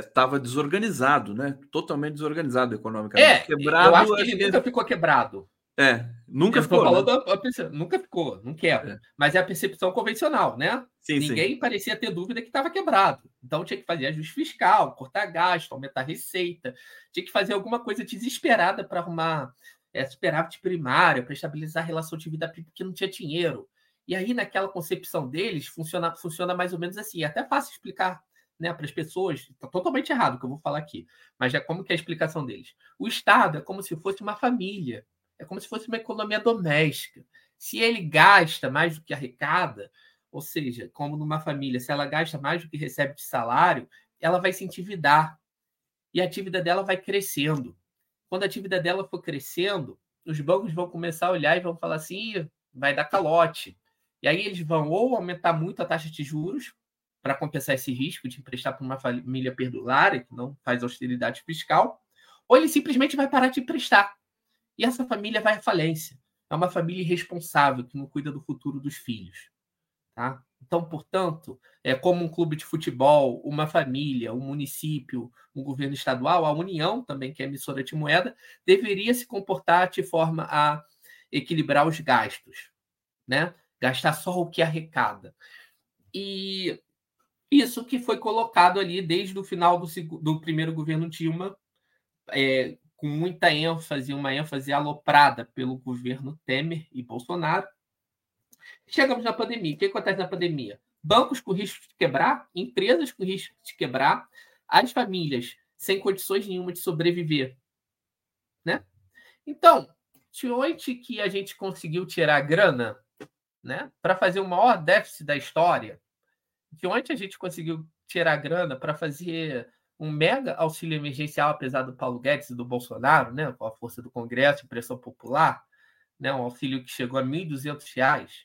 estava 0.00 0.36
é, 0.36 0.40
desorganizado, 0.40 1.32
né? 1.32 1.56
Totalmente 1.70 2.14
desorganizado 2.14 2.74
economicamente. 2.74 3.30
É, 3.30 3.38
quebrado, 3.38 3.90
eu 3.90 3.94
acho 3.94 4.16
que 4.16 4.32
ele 4.32 4.46
nunca 4.46 4.60
ficou 4.60 4.84
quebrado. 4.84 5.48
É, 5.82 6.08
nunca 6.28 6.58
eu 6.58 6.62
ficou. 6.62 6.84
Né? 6.84 7.70
nunca 7.72 7.98
ficou, 7.98 8.42
não 8.42 8.54
quebra. 8.54 8.94
É. 8.94 8.98
Mas 9.16 9.34
é 9.34 9.38
a 9.38 9.44
percepção 9.44 9.92
convencional, 9.92 10.56
né? 10.56 10.84
Sim, 11.00 11.18
Ninguém 11.18 11.54
sim. 11.54 11.58
parecia 11.58 11.96
ter 11.96 12.10
dúvida 12.10 12.40
que 12.40 12.48
estava 12.48 12.70
quebrado. 12.70 13.28
Então 13.42 13.64
tinha 13.64 13.78
que 13.78 13.86
fazer 13.86 14.06
ajuste 14.06 14.32
fiscal, 14.32 14.94
cortar 14.94 15.26
gasto, 15.26 15.72
aumentar 15.72 16.02
receita, 16.02 16.74
tinha 17.12 17.24
que 17.24 17.32
fazer 17.32 17.52
alguma 17.54 17.80
coisa 17.80 18.04
desesperada 18.04 18.84
para 18.84 19.00
arrumar 19.00 19.52
é, 19.92 20.04
superávit 20.04 20.60
primário, 20.60 21.24
para 21.24 21.34
estabilizar 21.34 21.82
a 21.82 21.86
relação 21.86 22.18
de 22.18 22.30
vida 22.30 22.48
porque 22.48 22.84
não 22.84 22.92
tinha 22.92 23.10
dinheiro. 23.10 23.68
E 24.06 24.16
aí, 24.16 24.34
naquela 24.34 24.68
concepção 24.68 25.28
deles, 25.28 25.66
funciona, 25.66 26.14
funciona 26.16 26.54
mais 26.54 26.72
ou 26.72 26.78
menos 26.78 26.98
assim. 26.98 27.22
É 27.22 27.26
até 27.26 27.44
fácil 27.44 27.72
explicar 27.72 28.22
né, 28.58 28.72
para 28.72 28.84
as 28.84 28.92
pessoas. 28.92 29.48
Está 29.50 29.68
totalmente 29.68 30.10
errado 30.10 30.36
o 30.36 30.38
que 30.38 30.44
eu 30.44 30.50
vou 30.50 30.58
falar 30.58 30.78
aqui. 30.78 31.06
Mas 31.38 31.54
é 31.54 31.60
como 31.60 31.84
que 31.84 31.92
é 31.92 31.94
a 31.94 31.98
explicação 31.98 32.44
deles. 32.44 32.74
O 32.98 33.06
Estado 33.06 33.58
é 33.58 33.60
como 33.60 33.82
se 33.82 33.94
fosse 33.96 34.22
uma 34.22 34.36
família 34.36 35.04
é 35.42 35.46
como 35.46 35.60
se 35.60 35.68
fosse 35.68 35.88
uma 35.88 35.96
economia 35.96 36.40
doméstica. 36.40 37.24
Se 37.58 37.78
ele 37.78 38.02
gasta 38.02 38.70
mais 38.70 38.96
do 38.96 39.04
que 39.04 39.14
arrecada, 39.14 39.90
ou 40.30 40.40
seja, 40.40 40.88
como 40.92 41.16
numa 41.16 41.40
família, 41.40 41.78
se 41.78 41.92
ela 41.92 42.06
gasta 42.06 42.38
mais 42.38 42.62
do 42.62 42.68
que 42.68 42.76
recebe 42.76 43.14
de 43.14 43.22
salário, 43.22 43.88
ela 44.18 44.40
vai 44.40 44.52
se 44.52 44.64
endividar. 44.64 45.38
E 46.14 46.20
a 46.20 46.26
dívida 46.26 46.62
dela 46.62 46.82
vai 46.82 46.96
crescendo. 46.96 47.76
Quando 48.28 48.44
a 48.44 48.46
dívida 48.46 48.80
dela 48.80 49.06
for 49.06 49.20
crescendo, 49.20 49.98
os 50.24 50.40
bancos 50.40 50.72
vão 50.72 50.88
começar 50.88 51.26
a 51.26 51.32
olhar 51.32 51.56
e 51.56 51.60
vão 51.60 51.76
falar 51.76 51.96
assim: 51.96 52.48
vai 52.72 52.94
dar 52.94 53.04
calote. 53.04 53.78
E 54.22 54.28
aí 54.28 54.46
eles 54.46 54.60
vão 54.60 54.88
ou 54.88 55.14
aumentar 55.16 55.52
muito 55.52 55.82
a 55.82 55.84
taxa 55.84 56.08
de 56.08 56.22
juros 56.22 56.74
para 57.20 57.34
compensar 57.34 57.74
esse 57.74 57.92
risco 57.92 58.28
de 58.28 58.38
emprestar 58.38 58.76
para 58.76 58.84
uma 58.84 58.98
família 58.98 59.54
perdulária 59.54 60.20
que 60.20 60.34
não 60.34 60.56
faz 60.64 60.82
austeridade 60.82 61.42
fiscal, 61.44 62.02
ou 62.48 62.56
ele 62.56 62.68
simplesmente 62.68 63.16
vai 63.16 63.28
parar 63.28 63.48
de 63.48 63.60
emprestar. 63.60 64.16
E 64.78 64.84
essa 64.84 65.06
família 65.06 65.40
vai 65.40 65.54
à 65.54 65.62
falência. 65.62 66.18
É 66.50 66.54
uma 66.54 66.70
família 66.70 67.02
irresponsável 67.02 67.84
que 67.84 67.96
não 67.96 68.06
cuida 68.06 68.30
do 68.30 68.40
futuro 68.40 68.78
dos 68.80 68.96
filhos. 68.96 69.50
Tá? 70.14 70.42
Então, 70.60 70.84
portanto, 70.84 71.58
é 71.82 71.94
como 71.94 72.24
um 72.24 72.28
clube 72.28 72.54
de 72.56 72.64
futebol, 72.64 73.40
uma 73.42 73.66
família, 73.66 74.32
um 74.32 74.40
município, 74.40 75.32
um 75.54 75.62
governo 75.62 75.94
estadual, 75.94 76.44
a 76.44 76.52
União 76.52 77.02
também, 77.02 77.32
que 77.32 77.42
é 77.42 77.46
emissora 77.46 77.82
de 77.82 77.94
moeda, 77.94 78.36
deveria 78.66 79.14
se 79.14 79.26
comportar 79.26 79.90
de 79.90 80.02
forma 80.02 80.46
a 80.50 80.84
equilibrar 81.30 81.86
os 81.86 81.98
gastos, 82.00 82.70
né? 83.26 83.54
Gastar 83.80 84.12
só 84.12 84.38
o 84.38 84.50
que 84.50 84.60
arrecada. 84.60 85.34
E 86.14 86.78
isso 87.50 87.84
que 87.84 87.98
foi 87.98 88.18
colocado 88.18 88.78
ali 88.78 89.00
desde 89.00 89.38
o 89.38 89.44
final 89.44 89.78
do, 89.78 89.86
do 90.20 90.40
primeiro 90.40 90.72
governo 90.74 91.08
Dilma, 91.08 91.56
é, 92.30 92.78
com 93.02 93.08
muita 93.08 93.50
ênfase, 93.50 94.14
uma 94.14 94.32
ênfase 94.32 94.72
aloprada 94.72 95.44
pelo 95.56 95.76
governo 95.76 96.38
Temer 96.46 96.86
e 96.92 97.02
Bolsonaro. 97.02 97.66
Chegamos 98.86 99.24
na 99.24 99.32
pandemia. 99.32 99.74
O 99.74 99.76
que 99.76 99.86
acontece 99.86 100.20
na 100.20 100.28
pandemia? 100.28 100.80
Bancos 101.02 101.40
com 101.40 101.50
risco 101.50 101.80
de 101.88 101.96
quebrar, 101.96 102.48
empresas 102.54 103.10
com 103.10 103.24
risco 103.24 103.56
de 103.60 103.74
quebrar, 103.74 104.28
as 104.68 104.92
famílias 104.92 105.56
sem 105.76 105.98
condições 105.98 106.46
nenhuma 106.46 106.72
de 106.72 106.78
sobreviver. 106.78 107.56
Né? 108.64 108.84
Então, 109.44 109.92
de 110.30 110.48
onde 110.48 110.94
que 110.94 111.20
a 111.20 111.26
gente 111.26 111.56
conseguiu 111.56 112.06
tirar 112.06 112.40
grana 112.42 112.96
né, 113.60 113.90
para 114.00 114.14
fazer 114.14 114.38
o 114.38 114.48
maior 114.48 114.80
déficit 114.80 115.24
da 115.24 115.36
história? 115.36 116.00
De 116.70 116.86
onde 116.86 117.10
a 117.10 117.16
gente 117.16 117.36
conseguiu 117.36 117.84
tirar 118.06 118.36
grana 118.36 118.76
para 118.76 118.94
fazer 118.94 119.68
um 120.02 120.10
mega 120.10 120.54
auxílio 120.56 120.96
emergencial, 120.96 121.50
apesar 121.50 121.82
do 121.82 121.92
Paulo 121.92 122.18
Guedes 122.18 122.50
e 122.50 122.56
do 122.56 122.64
Bolsonaro, 122.64 123.32
né, 123.32 123.52
com 123.52 123.64
a 123.64 123.70
força 123.70 124.02
do 124.02 124.10
Congresso 124.10 124.64
e 124.64 124.68
pressão 124.68 124.98
popular, 124.98 125.62
né, 126.18 126.34
um 126.34 126.42
auxílio 126.42 126.82
que 126.82 126.90
chegou 126.90 127.20
a 127.20 127.22
R$ 127.22 127.28
1.200 127.28 128.44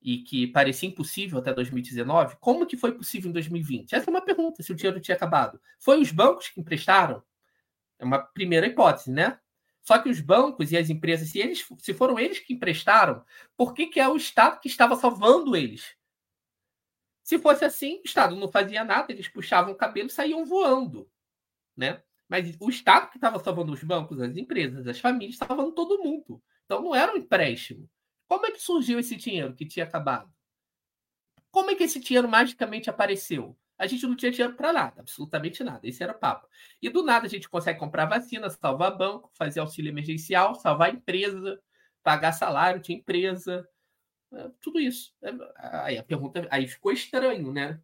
e 0.00 0.18
que 0.18 0.46
parecia 0.46 0.88
impossível 0.88 1.40
até 1.40 1.52
2019, 1.52 2.36
como 2.38 2.64
que 2.64 2.76
foi 2.76 2.92
possível 2.92 3.28
em 3.28 3.32
2020? 3.32 3.92
Essa 3.92 4.08
é 4.08 4.12
uma 4.12 4.20
pergunta, 4.20 4.62
se 4.62 4.70
o 4.70 4.74
dinheiro 4.76 5.00
tinha 5.00 5.16
acabado. 5.16 5.60
Foi 5.80 6.00
os 6.00 6.12
bancos 6.12 6.46
que 6.46 6.60
emprestaram? 6.60 7.24
É 7.98 8.04
uma 8.04 8.20
primeira 8.20 8.68
hipótese, 8.68 9.10
né? 9.10 9.36
Só 9.82 9.98
que 9.98 10.08
os 10.08 10.20
bancos 10.20 10.70
e 10.70 10.76
as 10.76 10.88
empresas, 10.90 11.30
se, 11.30 11.40
eles, 11.40 11.66
se 11.78 11.92
foram 11.92 12.20
eles 12.20 12.38
que 12.38 12.54
emprestaram, 12.54 13.24
por 13.56 13.74
que, 13.74 13.86
que 13.86 13.98
é 13.98 14.08
o 14.08 14.16
Estado 14.16 14.60
que 14.60 14.68
estava 14.68 14.94
salvando 14.94 15.56
eles? 15.56 15.97
Se 17.28 17.38
fosse 17.38 17.62
assim, 17.62 17.96
o 17.98 18.06
Estado 18.06 18.34
não 18.34 18.50
fazia 18.50 18.82
nada, 18.82 19.12
eles 19.12 19.28
puxavam 19.28 19.74
o 19.74 19.76
cabelo 19.76 20.06
e 20.06 20.10
saíam 20.10 20.46
voando. 20.46 21.06
Né? 21.76 22.02
Mas 22.26 22.56
o 22.58 22.70
Estado 22.70 23.10
que 23.10 23.18
estava 23.18 23.38
salvando 23.38 23.70
os 23.70 23.84
bancos, 23.84 24.18
as 24.18 24.34
empresas, 24.34 24.86
as 24.86 24.98
famílias, 24.98 25.36
salvando 25.36 25.72
todo 25.72 26.02
mundo. 26.02 26.42
Então 26.64 26.80
não 26.80 26.94
era 26.94 27.12
um 27.12 27.18
empréstimo. 27.18 27.86
Como 28.26 28.46
é 28.46 28.50
que 28.50 28.62
surgiu 28.62 28.98
esse 28.98 29.14
dinheiro 29.14 29.52
que 29.54 29.66
tinha 29.66 29.84
acabado? 29.84 30.32
Como 31.50 31.70
é 31.70 31.74
que 31.74 31.84
esse 31.84 32.00
dinheiro 32.00 32.26
magicamente 32.26 32.88
apareceu? 32.88 33.54
A 33.76 33.86
gente 33.86 34.06
não 34.06 34.16
tinha 34.16 34.32
dinheiro 34.32 34.54
para 34.54 34.72
nada, 34.72 35.02
absolutamente 35.02 35.62
nada. 35.62 35.86
Esse 35.86 36.02
era 36.02 36.12
o 36.12 36.18
papo. 36.18 36.48
E 36.80 36.88
do 36.88 37.02
nada 37.02 37.26
a 37.26 37.28
gente 37.28 37.46
consegue 37.46 37.78
comprar 37.78 38.06
vacina, 38.06 38.48
salvar 38.48 38.96
banco, 38.96 39.30
fazer 39.34 39.60
auxílio 39.60 39.90
emergencial, 39.90 40.54
salvar 40.54 40.94
empresa, 40.94 41.60
pagar 42.02 42.32
salário 42.32 42.80
de 42.80 42.94
empresa, 42.94 43.68
tudo 44.60 44.78
isso. 44.80 45.14
É, 45.22 45.30
aí 45.84 45.98
a 45.98 46.02
pergunta 46.02 46.46
aí 46.50 46.66
ficou 46.66 46.92
estranho, 46.92 47.52
né? 47.52 47.80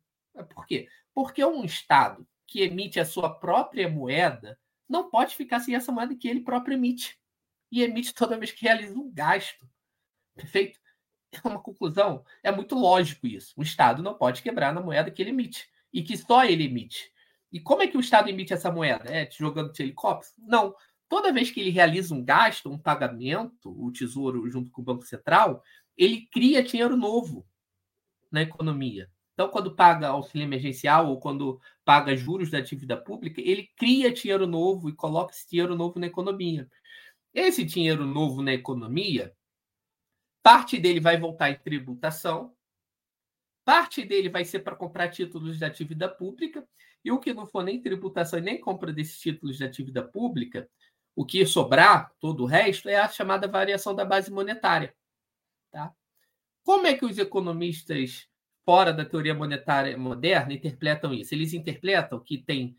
Por 0.54 0.66
quê? 0.66 0.88
Porque 1.14 1.44
um 1.44 1.64
Estado 1.64 2.26
que 2.46 2.62
emite 2.62 3.00
a 3.00 3.04
sua 3.04 3.30
própria 3.30 3.88
moeda 3.88 4.58
não 4.88 5.10
pode 5.10 5.34
ficar 5.34 5.60
sem 5.60 5.74
essa 5.74 5.92
moeda 5.92 6.14
que 6.14 6.28
ele 6.28 6.40
próprio 6.40 6.74
emite. 6.74 7.18
E 7.70 7.82
emite 7.82 8.14
toda 8.14 8.38
vez 8.38 8.52
que 8.52 8.64
realiza 8.64 8.94
um 8.94 9.10
gasto. 9.12 9.68
Perfeito? 10.34 10.78
É 11.32 11.48
uma 11.48 11.60
conclusão. 11.60 12.24
É 12.42 12.52
muito 12.52 12.76
lógico 12.76 13.26
isso. 13.26 13.52
O 13.56 13.62
Estado 13.62 14.02
não 14.02 14.14
pode 14.14 14.40
quebrar 14.42 14.72
na 14.72 14.80
moeda 14.80 15.10
que 15.10 15.20
ele 15.20 15.30
emite. 15.30 15.68
E 15.92 16.02
que 16.02 16.16
só 16.16 16.44
ele 16.44 16.64
emite. 16.64 17.10
E 17.50 17.58
como 17.58 17.82
é 17.82 17.88
que 17.88 17.96
o 17.96 18.00
Estado 18.00 18.28
emite 18.28 18.52
essa 18.52 18.70
moeda? 18.70 19.10
É 19.10 19.28
jogando 19.30 19.72
de 19.72 19.82
helicóptero? 19.82 20.34
Não. 20.38 20.74
Toda 21.08 21.32
vez 21.32 21.50
que 21.50 21.60
ele 21.60 21.70
realiza 21.70 22.14
um 22.14 22.24
gasto, 22.24 22.70
um 22.70 22.78
pagamento, 22.78 23.70
o 23.70 23.92
Tesouro 23.92 24.48
junto 24.48 24.70
com 24.70 24.82
o 24.82 24.84
Banco 24.84 25.04
Central, 25.04 25.62
ele 25.96 26.28
cria 26.32 26.62
dinheiro 26.62 26.96
novo 26.96 27.46
na 28.30 28.42
economia. 28.42 29.10
Então, 29.34 29.48
quando 29.48 29.74
paga 29.74 30.08
auxílio 30.08 30.44
emergencial 30.44 31.08
ou 31.08 31.18
quando 31.18 31.60
paga 31.84 32.16
juros 32.16 32.50
da 32.50 32.60
dívida 32.60 32.96
pública, 32.96 33.40
ele 33.40 33.68
cria 33.76 34.12
dinheiro 34.12 34.46
novo 34.46 34.88
e 34.88 34.94
coloca 34.94 35.32
esse 35.32 35.48
dinheiro 35.48 35.74
novo 35.74 35.98
na 35.98 36.06
economia. 36.06 36.68
Esse 37.32 37.64
dinheiro 37.64 38.06
novo 38.06 38.42
na 38.42 38.54
economia, 38.54 39.34
parte 40.40 40.78
dele 40.78 41.00
vai 41.00 41.18
voltar 41.18 41.50
em 41.50 41.58
tributação, 41.58 42.54
parte 43.64 44.04
dele 44.04 44.28
vai 44.28 44.44
ser 44.44 44.60
para 44.60 44.76
comprar 44.76 45.08
títulos 45.08 45.58
da 45.58 45.68
dívida 45.68 46.08
pública, 46.08 46.66
e 47.04 47.10
o 47.10 47.18
que 47.18 47.34
não 47.34 47.46
for 47.46 47.64
nem 47.64 47.82
tributação 47.82 48.38
e 48.38 48.42
nem 48.42 48.60
compra 48.60 48.92
desses 48.92 49.18
títulos 49.18 49.58
da 49.58 49.66
dívida 49.66 50.02
pública, 50.02 50.70
o 51.16 51.24
que 51.24 51.44
sobrar, 51.44 52.12
todo 52.20 52.44
o 52.44 52.46
resto, 52.46 52.88
é 52.88 52.96
a 52.96 53.08
chamada 53.08 53.48
variação 53.48 53.94
da 53.94 54.04
base 54.04 54.30
monetária. 54.30 54.94
Como 56.64 56.86
é 56.86 56.94
que 56.94 57.04
os 57.04 57.18
economistas 57.18 58.28
fora 58.64 58.92
da 58.92 59.04
teoria 59.04 59.34
monetária 59.34 59.96
moderna 59.96 60.54
interpretam 60.54 61.12
isso. 61.12 61.34
Eles 61.34 61.52
interpretam 61.52 62.18
que 62.18 62.38
tem 62.38 62.76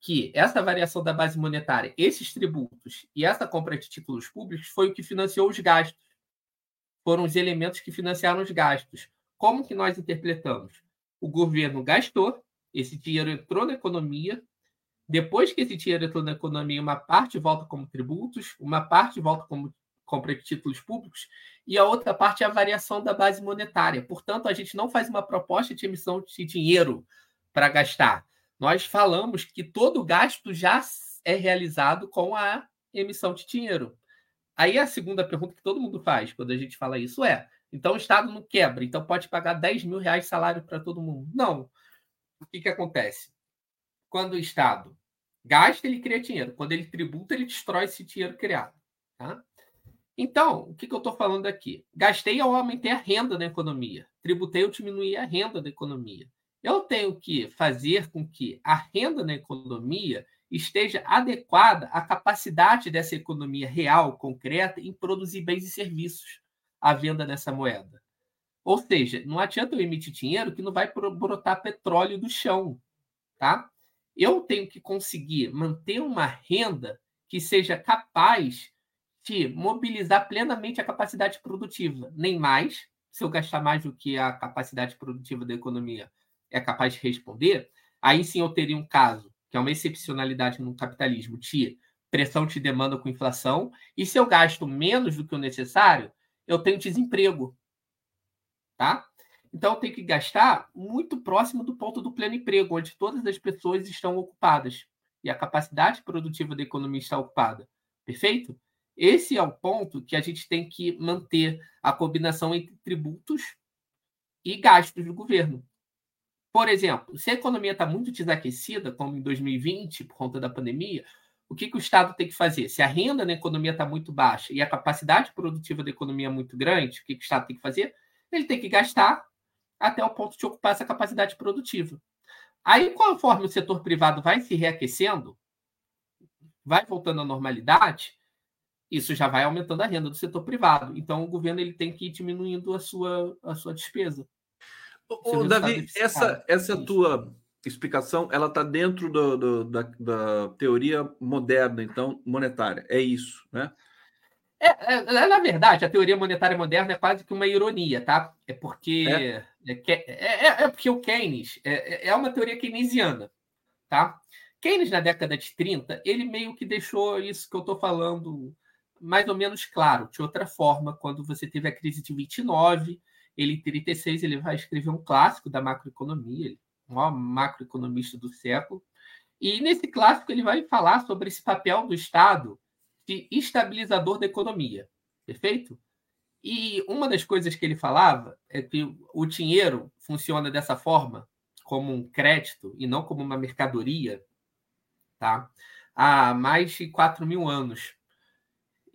que 0.00 0.30
essa 0.34 0.62
variação 0.62 1.02
da 1.02 1.12
base 1.12 1.38
monetária, 1.38 1.94
esses 1.96 2.32
tributos 2.32 3.06
e 3.16 3.24
essa 3.24 3.46
compra 3.46 3.76
de 3.76 3.88
títulos 3.88 4.28
públicos 4.28 4.68
foi 4.68 4.88
o 4.88 4.94
que 4.94 5.02
financiou 5.02 5.48
os 5.48 5.58
gastos. 5.58 6.04
Foram 7.02 7.24
os 7.24 7.36
elementos 7.36 7.80
que 7.80 7.90
financiaram 7.90 8.42
os 8.42 8.50
gastos. 8.50 9.08
Como 9.38 9.66
que 9.66 9.74
nós 9.74 9.98
interpretamos? 9.98 10.82
O 11.20 11.28
governo 11.28 11.82
gastou, 11.82 12.42
esse 12.72 12.98
dinheiro 12.98 13.30
entrou 13.30 13.66
na 13.66 13.74
economia, 13.74 14.42
depois 15.08 15.52
que 15.52 15.62
esse 15.62 15.76
dinheiro 15.76 16.04
entrou 16.04 16.22
na 16.22 16.32
economia, 16.32 16.80
uma 16.80 16.96
parte 16.96 17.38
volta 17.38 17.64
como 17.64 17.86
tributos, 17.86 18.54
uma 18.60 18.82
parte 18.82 19.20
volta 19.20 19.44
como 19.46 19.74
compra 20.04 20.34
de 20.34 20.42
títulos 20.42 20.80
públicos, 20.80 21.28
e 21.66 21.78
a 21.78 21.84
outra 21.84 22.12
parte 22.12 22.42
é 22.42 22.46
a 22.46 22.50
variação 22.50 23.02
da 23.02 23.14
base 23.14 23.42
monetária. 23.42 24.02
Portanto, 24.02 24.48
a 24.48 24.52
gente 24.52 24.76
não 24.76 24.90
faz 24.90 25.08
uma 25.08 25.22
proposta 25.22 25.74
de 25.74 25.86
emissão 25.86 26.20
de 26.20 26.44
dinheiro 26.44 27.06
para 27.52 27.68
gastar. 27.68 28.26
Nós 28.58 28.84
falamos 28.84 29.44
que 29.44 29.64
todo 29.64 30.04
gasto 30.04 30.52
já 30.52 30.82
é 31.24 31.34
realizado 31.34 32.08
com 32.08 32.36
a 32.36 32.66
emissão 32.92 33.34
de 33.34 33.46
dinheiro. 33.46 33.96
Aí 34.56 34.78
a 34.78 34.86
segunda 34.86 35.26
pergunta 35.26 35.54
que 35.54 35.62
todo 35.62 35.80
mundo 35.80 36.00
faz 36.00 36.32
quando 36.32 36.52
a 36.52 36.56
gente 36.56 36.76
fala 36.76 36.98
isso 36.98 37.24
é: 37.24 37.48
então 37.72 37.94
o 37.94 37.96
Estado 37.96 38.30
não 38.30 38.42
quebra, 38.42 38.84
então 38.84 39.04
pode 39.04 39.28
pagar 39.28 39.54
10 39.54 39.84
mil 39.84 39.98
reais 39.98 40.24
de 40.24 40.30
salário 40.30 40.62
para 40.62 40.78
todo 40.78 41.02
mundo. 41.02 41.28
Não. 41.34 41.68
O 42.40 42.46
que, 42.46 42.60
que 42.60 42.68
acontece? 42.68 43.32
Quando 44.08 44.34
o 44.34 44.38
Estado 44.38 44.96
gasta, 45.44 45.86
ele 45.86 46.00
cria 46.00 46.20
dinheiro. 46.20 46.52
Quando 46.52 46.72
ele 46.72 46.86
tributa, 46.86 47.34
ele 47.34 47.46
destrói 47.46 47.84
esse 47.84 48.04
dinheiro 48.04 48.36
criado. 48.36 48.72
Tá? 49.18 49.42
Então, 50.16 50.70
o 50.70 50.74
que, 50.74 50.86
que 50.86 50.94
eu 50.94 50.98
estou 50.98 51.16
falando 51.16 51.46
aqui? 51.46 51.84
Gastei, 51.94 52.40
eu 52.40 52.54
aumentei 52.54 52.92
a 52.92 52.96
renda 52.96 53.36
na 53.36 53.46
economia. 53.46 54.06
Tributei, 54.22 54.62
eu 54.62 54.70
diminuí 54.70 55.16
a 55.16 55.24
renda 55.24 55.60
da 55.60 55.68
economia. 55.68 56.28
Eu 56.62 56.80
tenho 56.80 57.18
que 57.18 57.50
fazer 57.50 58.10
com 58.10 58.26
que 58.26 58.60
a 58.64 58.74
renda 58.94 59.24
na 59.24 59.34
economia 59.34 60.24
esteja 60.50 61.02
adequada 61.04 61.86
à 61.88 62.00
capacidade 62.00 62.90
dessa 62.90 63.16
economia 63.16 63.68
real, 63.68 64.16
concreta, 64.16 64.80
em 64.80 64.92
produzir 64.92 65.42
bens 65.42 65.64
e 65.64 65.70
serviços 65.70 66.40
à 66.80 66.94
venda 66.94 67.26
dessa 67.26 67.50
moeda. 67.50 68.00
Ou 68.64 68.78
seja, 68.78 69.22
não 69.26 69.38
adianta 69.38 69.74
eu 69.74 69.80
emitir 69.80 70.12
dinheiro 70.12 70.54
que 70.54 70.62
não 70.62 70.72
vai 70.72 70.90
brotar 70.92 71.60
petróleo 71.60 72.18
do 72.18 72.30
chão, 72.30 72.80
tá? 73.36 73.68
Eu 74.16 74.42
tenho 74.42 74.68
que 74.68 74.80
conseguir 74.80 75.52
manter 75.52 76.00
uma 76.00 76.24
renda 76.24 77.00
que 77.28 77.40
seja 77.40 77.76
capaz 77.76 78.72
de 79.24 79.48
mobilizar 79.48 80.28
plenamente 80.28 80.80
a 80.80 80.84
capacidade 80.84 81.40
produtiva, 81.42 82.12
nem 82.14 82.38
mais, 82.38 82.86
se 83.10 83.24
eu 83.24 83.30
gastar 83.30 83.62
mais 83.62 83.82
do 83.82 83.94
que 83.94 84.18
a 84.18 84.32
capacidade 84.32 84.96
produtiva 84.96 85.44
da 85.44 85.54
economia 85.54 86.10
é 86.50 86.60
capaz 86.60 86.94
de 86.94 87.00
responder, 87.00 87.70
aí 88.02 88.22
sim 88.22 88.40
eu 88.40 88.50
teria 88.50 88.76
um 88.76 88.86
caso, 88.86 89.32
que 89.50 89.56
é 89.56 89.60
uma 89.60 89.70
excepcionalidade 89.70 90.60
no 90.60 90.76
capitalismo, 90.76 91.38
de 91.38 91.78
pressão 92.10 92.46
de 92.46 92.60
demanda 92.60 92.98
com 92.98 93.08
inflação, 93.08 93.72
e 93.96 94.04
se 94.04 94.18
eu 94.18 94.26
gasto 94.26 94.66
menos 94.66 95.16
do 95.16 95.26
que 95.26 95.34
o 95.34 95.38
necessário, 95.38 96.12
eu 96.46 96.58
tenho 96.58 96.78
desemprego. 96.78 97.56
Tá? 98.76 99.06
Então 99.52 99.74
eu 99.74 99.80
tenho 99.80 99.94
que 99.94 100.02
gastar 100.02 100.68
muito 100.74 101.20
próximo 101.22 101.64
do 101.64 101.76
ponto 101.76 102.02
do 102.02 102.12
pleno 102.12 102.34
emprego, 102.34 102.76
onde 102.76 102.96
todas 102.96 103.24
as 103.26 103.38
pessoas 103.38 103.88
estão 103.88 104.16
ocupadas 104.16 104.86
e 105.22 105.30
a 105.30 105.34
capacidade 105.34 106.02
produtiva 106.02 106.54
da 106.54 106.62
economia 106.62 107.00
está 107.00 107.18
ocupada. 107.18 107.68
Perfeito? 108.04 108.58
Esse 108.96 109.36
é 109.36 109.42
o 109.42 109.50
ponto 109.50 110.02
que 110.02 110.14
a 110.14 110.20
gente 110.20 110.48
tem 110.48 110.68
que 110.68 110.96
manter 110.98 111.60
a 111.82 111.92
combinação 111.92 112.54
entre 112.54 112.76
tributos 112.84 113.42
e 114.44 114.56
gastos 114.56 115.04
do 115.04 115.12
governo. 115.12 115.64
Por 116.52 116.68
exemplo, 116.68 117.18
se 117.18 117.30
a 117.30 117.34
economia 117.34 117.72
está 117.72 117.84
muito 117.84 118.12
desaquecida, 118.12 118.92
como 118.92 119.16
em 119.16 119.20
2020, 119.20 120.04
por 120.04 120.16
conta 120.16 120.38
da 120.38 120.48
pandemia, 120.48 121.04
o 121.48 121.54
que, 121.54 121.68
que 121.68 121.76
o 121.76 121.78
Estado 121.78 122.14
tem 122.14 122.28
que 122.28 122.34
fazer? 122.34 122.68
Se 122.68 122.82
a 122.82 122.86
renda 122.86 123.24
na 123.24 123.32
economia 123.32 123.72
está 123.72 123.84
muito 123.84 124.12
baixa 124.12 124.52
e 124.52 124.62
a 124.62 124.68
capacidade 124.68 125.32
produtiva 125.34 125.82
da 125.82 125.90
economia 125.90 126.28
é 126.28 126.30
muito 126.30 126.56
grande, 126.56 127.00
o 127.00 127.04
que, 127.04 127.14
que 127.14 127.22
o 127.22 127.24
Estado 127.24 127.46
tem 127.46 127.56
que 127.56 127.62
fazer? 127.62 127.94
Ele 128.30 128.44
tem 128.44 128.60
que 128.60 128.68
gastar 128.68 129.24
até 129.78 130.04
o 130.04 130.10
ponto 130.10 130.38
de 130.38 130.46
ocupar 130.46 130.72
essa 130.72 130.84
capacidade 130.84 131.36
produtiva. 131.36 132.00
Aí, 132.64 132.90
conforme 132.90 133.44
o 133.44 133.48
setor 133.48 133.82
privado 133.82 134.22
vai 134.22 134.40
se 134.40 134.54
reaquecendo, 134.54 135.36
vai 136.64 136.86
voltando 136.86 137.20
à 137.20 137.24
normalidade, 137.24 138.16
isso 138.96 139.14
já 139.14 139.28
vai 139.28 139.44
aumentando 139.44 139.82
a 139.82 139.86
renda 139.86 140.08
do 140.08 140.16
setor 140.16 140.42
privado. 140.42 140.96
Então, 140.96 141.22
o 141.22 141.28
governo 141.28 141.60
ele 141.60 141.72
tem 141.72 141.92
que 141.92 142.06
ir 142.06 142.10
diminuindo 142.10 142.74
a 142.74 142.78
sua, 142.78 143.36
a 143.42 143.54
sua 143.54 143.74
despesa. 143.74 144.26
Ô, 145.08 145.44
Davi, 145.44 145.86
essa, 145.96 146.44
essa 146.48 146.76
tua 146.84 147.34
explicação 147.64 148.28
ela 148.32 148.46
está 148.46 148.62
dentro 148.62 149.10
do, 149.10 149.36
do, 149.36 149.64
da, 149.64 149.82
da, 149.98 150.48
teoria 150.58 151.08
moderna, 151.20 151.82
então, 151.82 152.20
monetária. 152.24 152.84
É 152.88 153.00
isso, 153.00 153.46
né? 153.52 153.72
É, 154.60 154.68
é, 154.68 154.94
é, 154.94 155.26
na 155.26 155.40
verdade, 155.40 155.84
a 155.84 155.90
teoria 155.90 156.16
monetária 156.16 156.56
moderna 156.56 156.92
é 156.92 156.96
quase 156.96 157.24
que 157.24 157.34
uma 157.34 157.46
ironia, 157.46 158.00
tá? 158.00 158.32
É 158.46 158.54
porque 158.54 159.06
é, 159.08 159.44
é, 159.66 160.46
é, 160.46 160.46
é 160.64 160.68
porque 160.68 160.88
o 160.88 161.00
Keynes 161.00 161.60
é, 161.64 162.14
uma 162.14 162.32
teoria 162.32 162.58
keynesiana, 162.58 163.30
tá? 163.88 164.18
Keynes, 164.60 164.90
na 164.90 165.00
década 165.00 165.36
de 165.36 165.54
30, 165.54 166.00
ele 166.06 166.24
meio 166.24 166.56
que 166.56 166.64
deixou 166.64 167.20
isso 167.20 167.50
que 167.50 167.56
eu 167.56 167.60
estou 167.60 167.78
falando 167.78 168.56
mais 169.00 169.28
ou 169.28 169.36
menos 169.36 169.64
claro. 169.64 170.08
De 170.10 170.22
outra 170.22 170.46
forma, 170.46 170.96
quando 170.96 171.24
você 171.24 171.46
teve 171.46 171.68
a 171.68 171.74
crise 171.74 172.02
de 172.02 172.14
29, 172.14 173.00
ele 173.36 173.54
em 173.54 173.60
36 173.60 174.22
ele 174.22 174.38
vai 174.38 174.54
escrever 174.54 174.90
um 174.90 175.02
clássico 175.02 175.50
da 175.50 175.60
macroeconomia, 175.60 176.46
ele, 176.46 176.60
o 176.88 176.94
maior 176.94 177.10
macroeconomista 177.10 178.18
do 178.18 178.28
século. 178.28 178.82
E 179.40 179.60
nesse 179.60 179.86
clássico 179.88 180.30
ele 180.32 180.42
vai 180.42 180.62
falar 180.64 181.06
sobre 181.06 181.28
esse 181.28 181.42
papel 181.42 181.86
do 181.86 181.94
Estado 181.94 182.58
de 183.06 183.28
estabilizador 183.30 184.18
da 184.18 184.26
economia. 184.26 184.88
Perfeito? 185.26 185.78
E 186.42 186.84
uma 186.88 187.08
das 187.08 187.24
coisas 187.24 187.54
que 187.54 187.64
ele 187.64 187.76
falava 187.76 188.38
é 188.48 188.62
que 188.62 188.94
o 189.12 189.26
dinheiro 189.26 189.90
funciona 189.98 190.50
dessa 190.50 190.76
forma, 190.76 191.26
como 191.64 191.92
um 191.92 192.08
crédito 192.08 192.74
e 192.78 192.86
não 192.86 193.02
como 193.02 193.22
uma 193.22 193.38
mercadoria, 193.38 194.22
tá? 195.18 195.50
há 195.94 196.34
mais 196.34 196.72
de 196.72 196.88
4 196.88 197.26
mil 197.26 197.48
anos. 197.48 197.94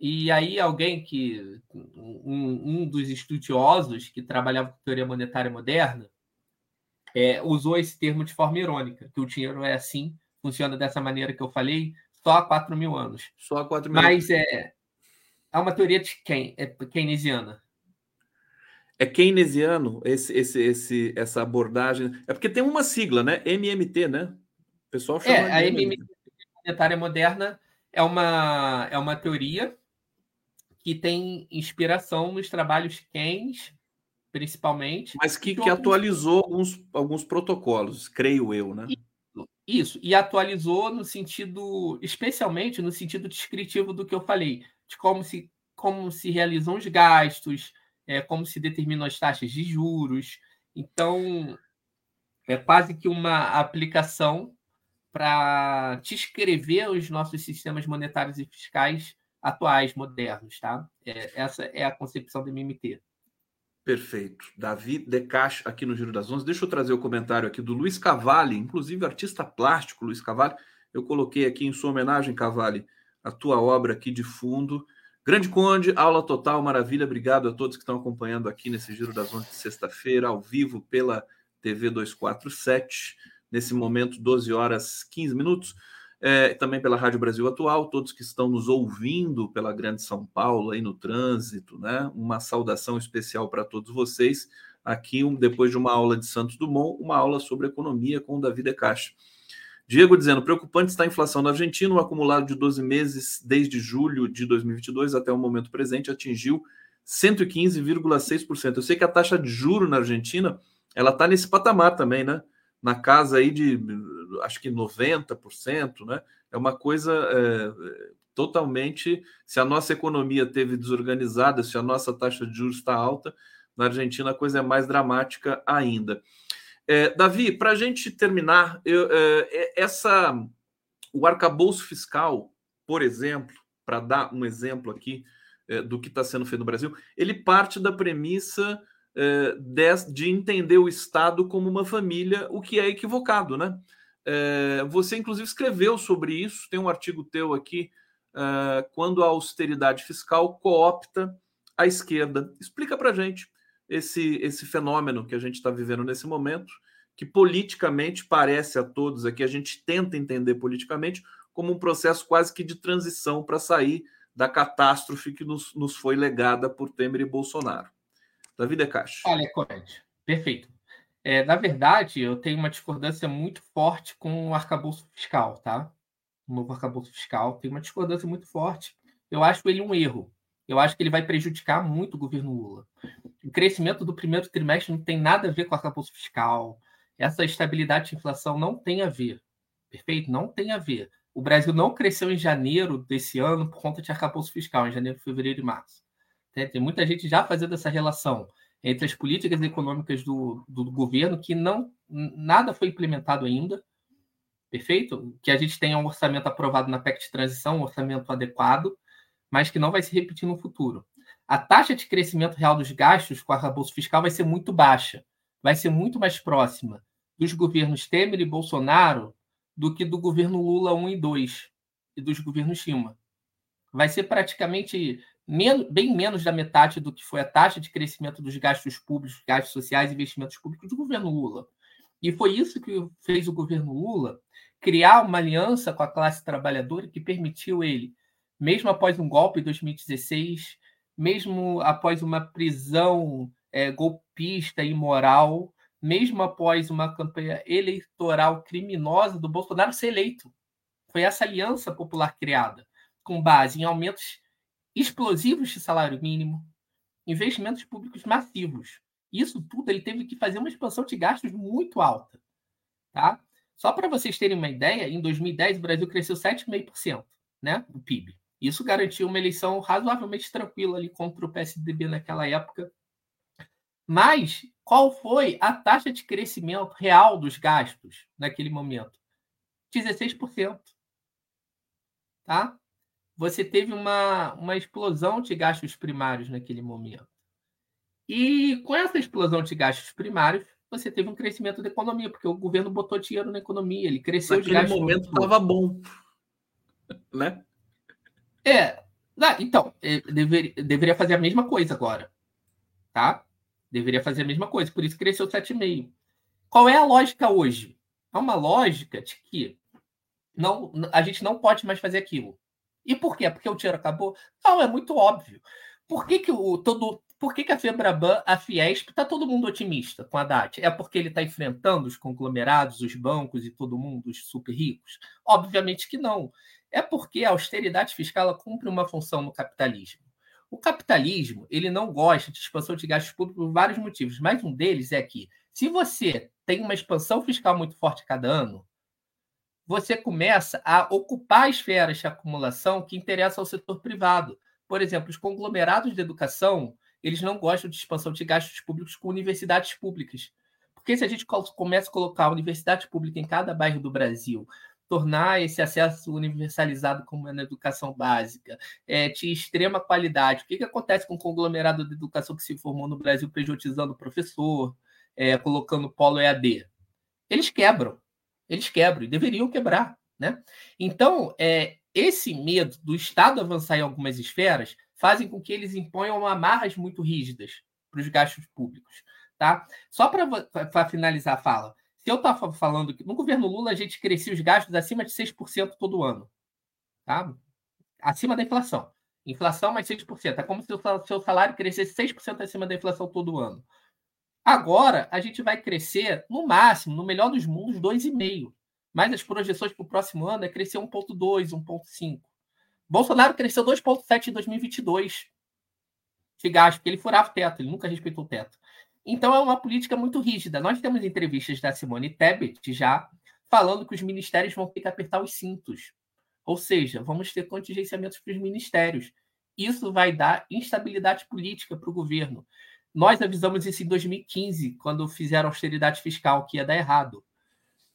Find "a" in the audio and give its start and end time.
25.52-25.66, 61.84-61.90, 73.24-73.32, 77.48-77.52, 101.04-101.06, 109.04-109.08, 119.60-119.64, 121.78-121.82, 124.30-124.34, 127.70-127.74, 149.22-149.26, 151.76-151.86, 155.34-155.38, 158.78-158.84, 159.42-159.46, 185.48-185.50, 189.02-189.08, 190.70-190.78, 205.50-205.56, 211.46-211.58, 213.52-213.56, 227.40-227.44, 236.02-236.08, 275.60-275.72, 301.32-301.38, 304.42-304.46, 306.98-307.06, 311.10-311.22, 317.72-317.78, 318.44-318.58, 320.36-320.44, 327.44-327.50, 340.84-341.12, 351.24-351.26, 352.08-352.12, 352.44-352.52, 381.54-381.62, 383.90-383.94, 395.30-395.40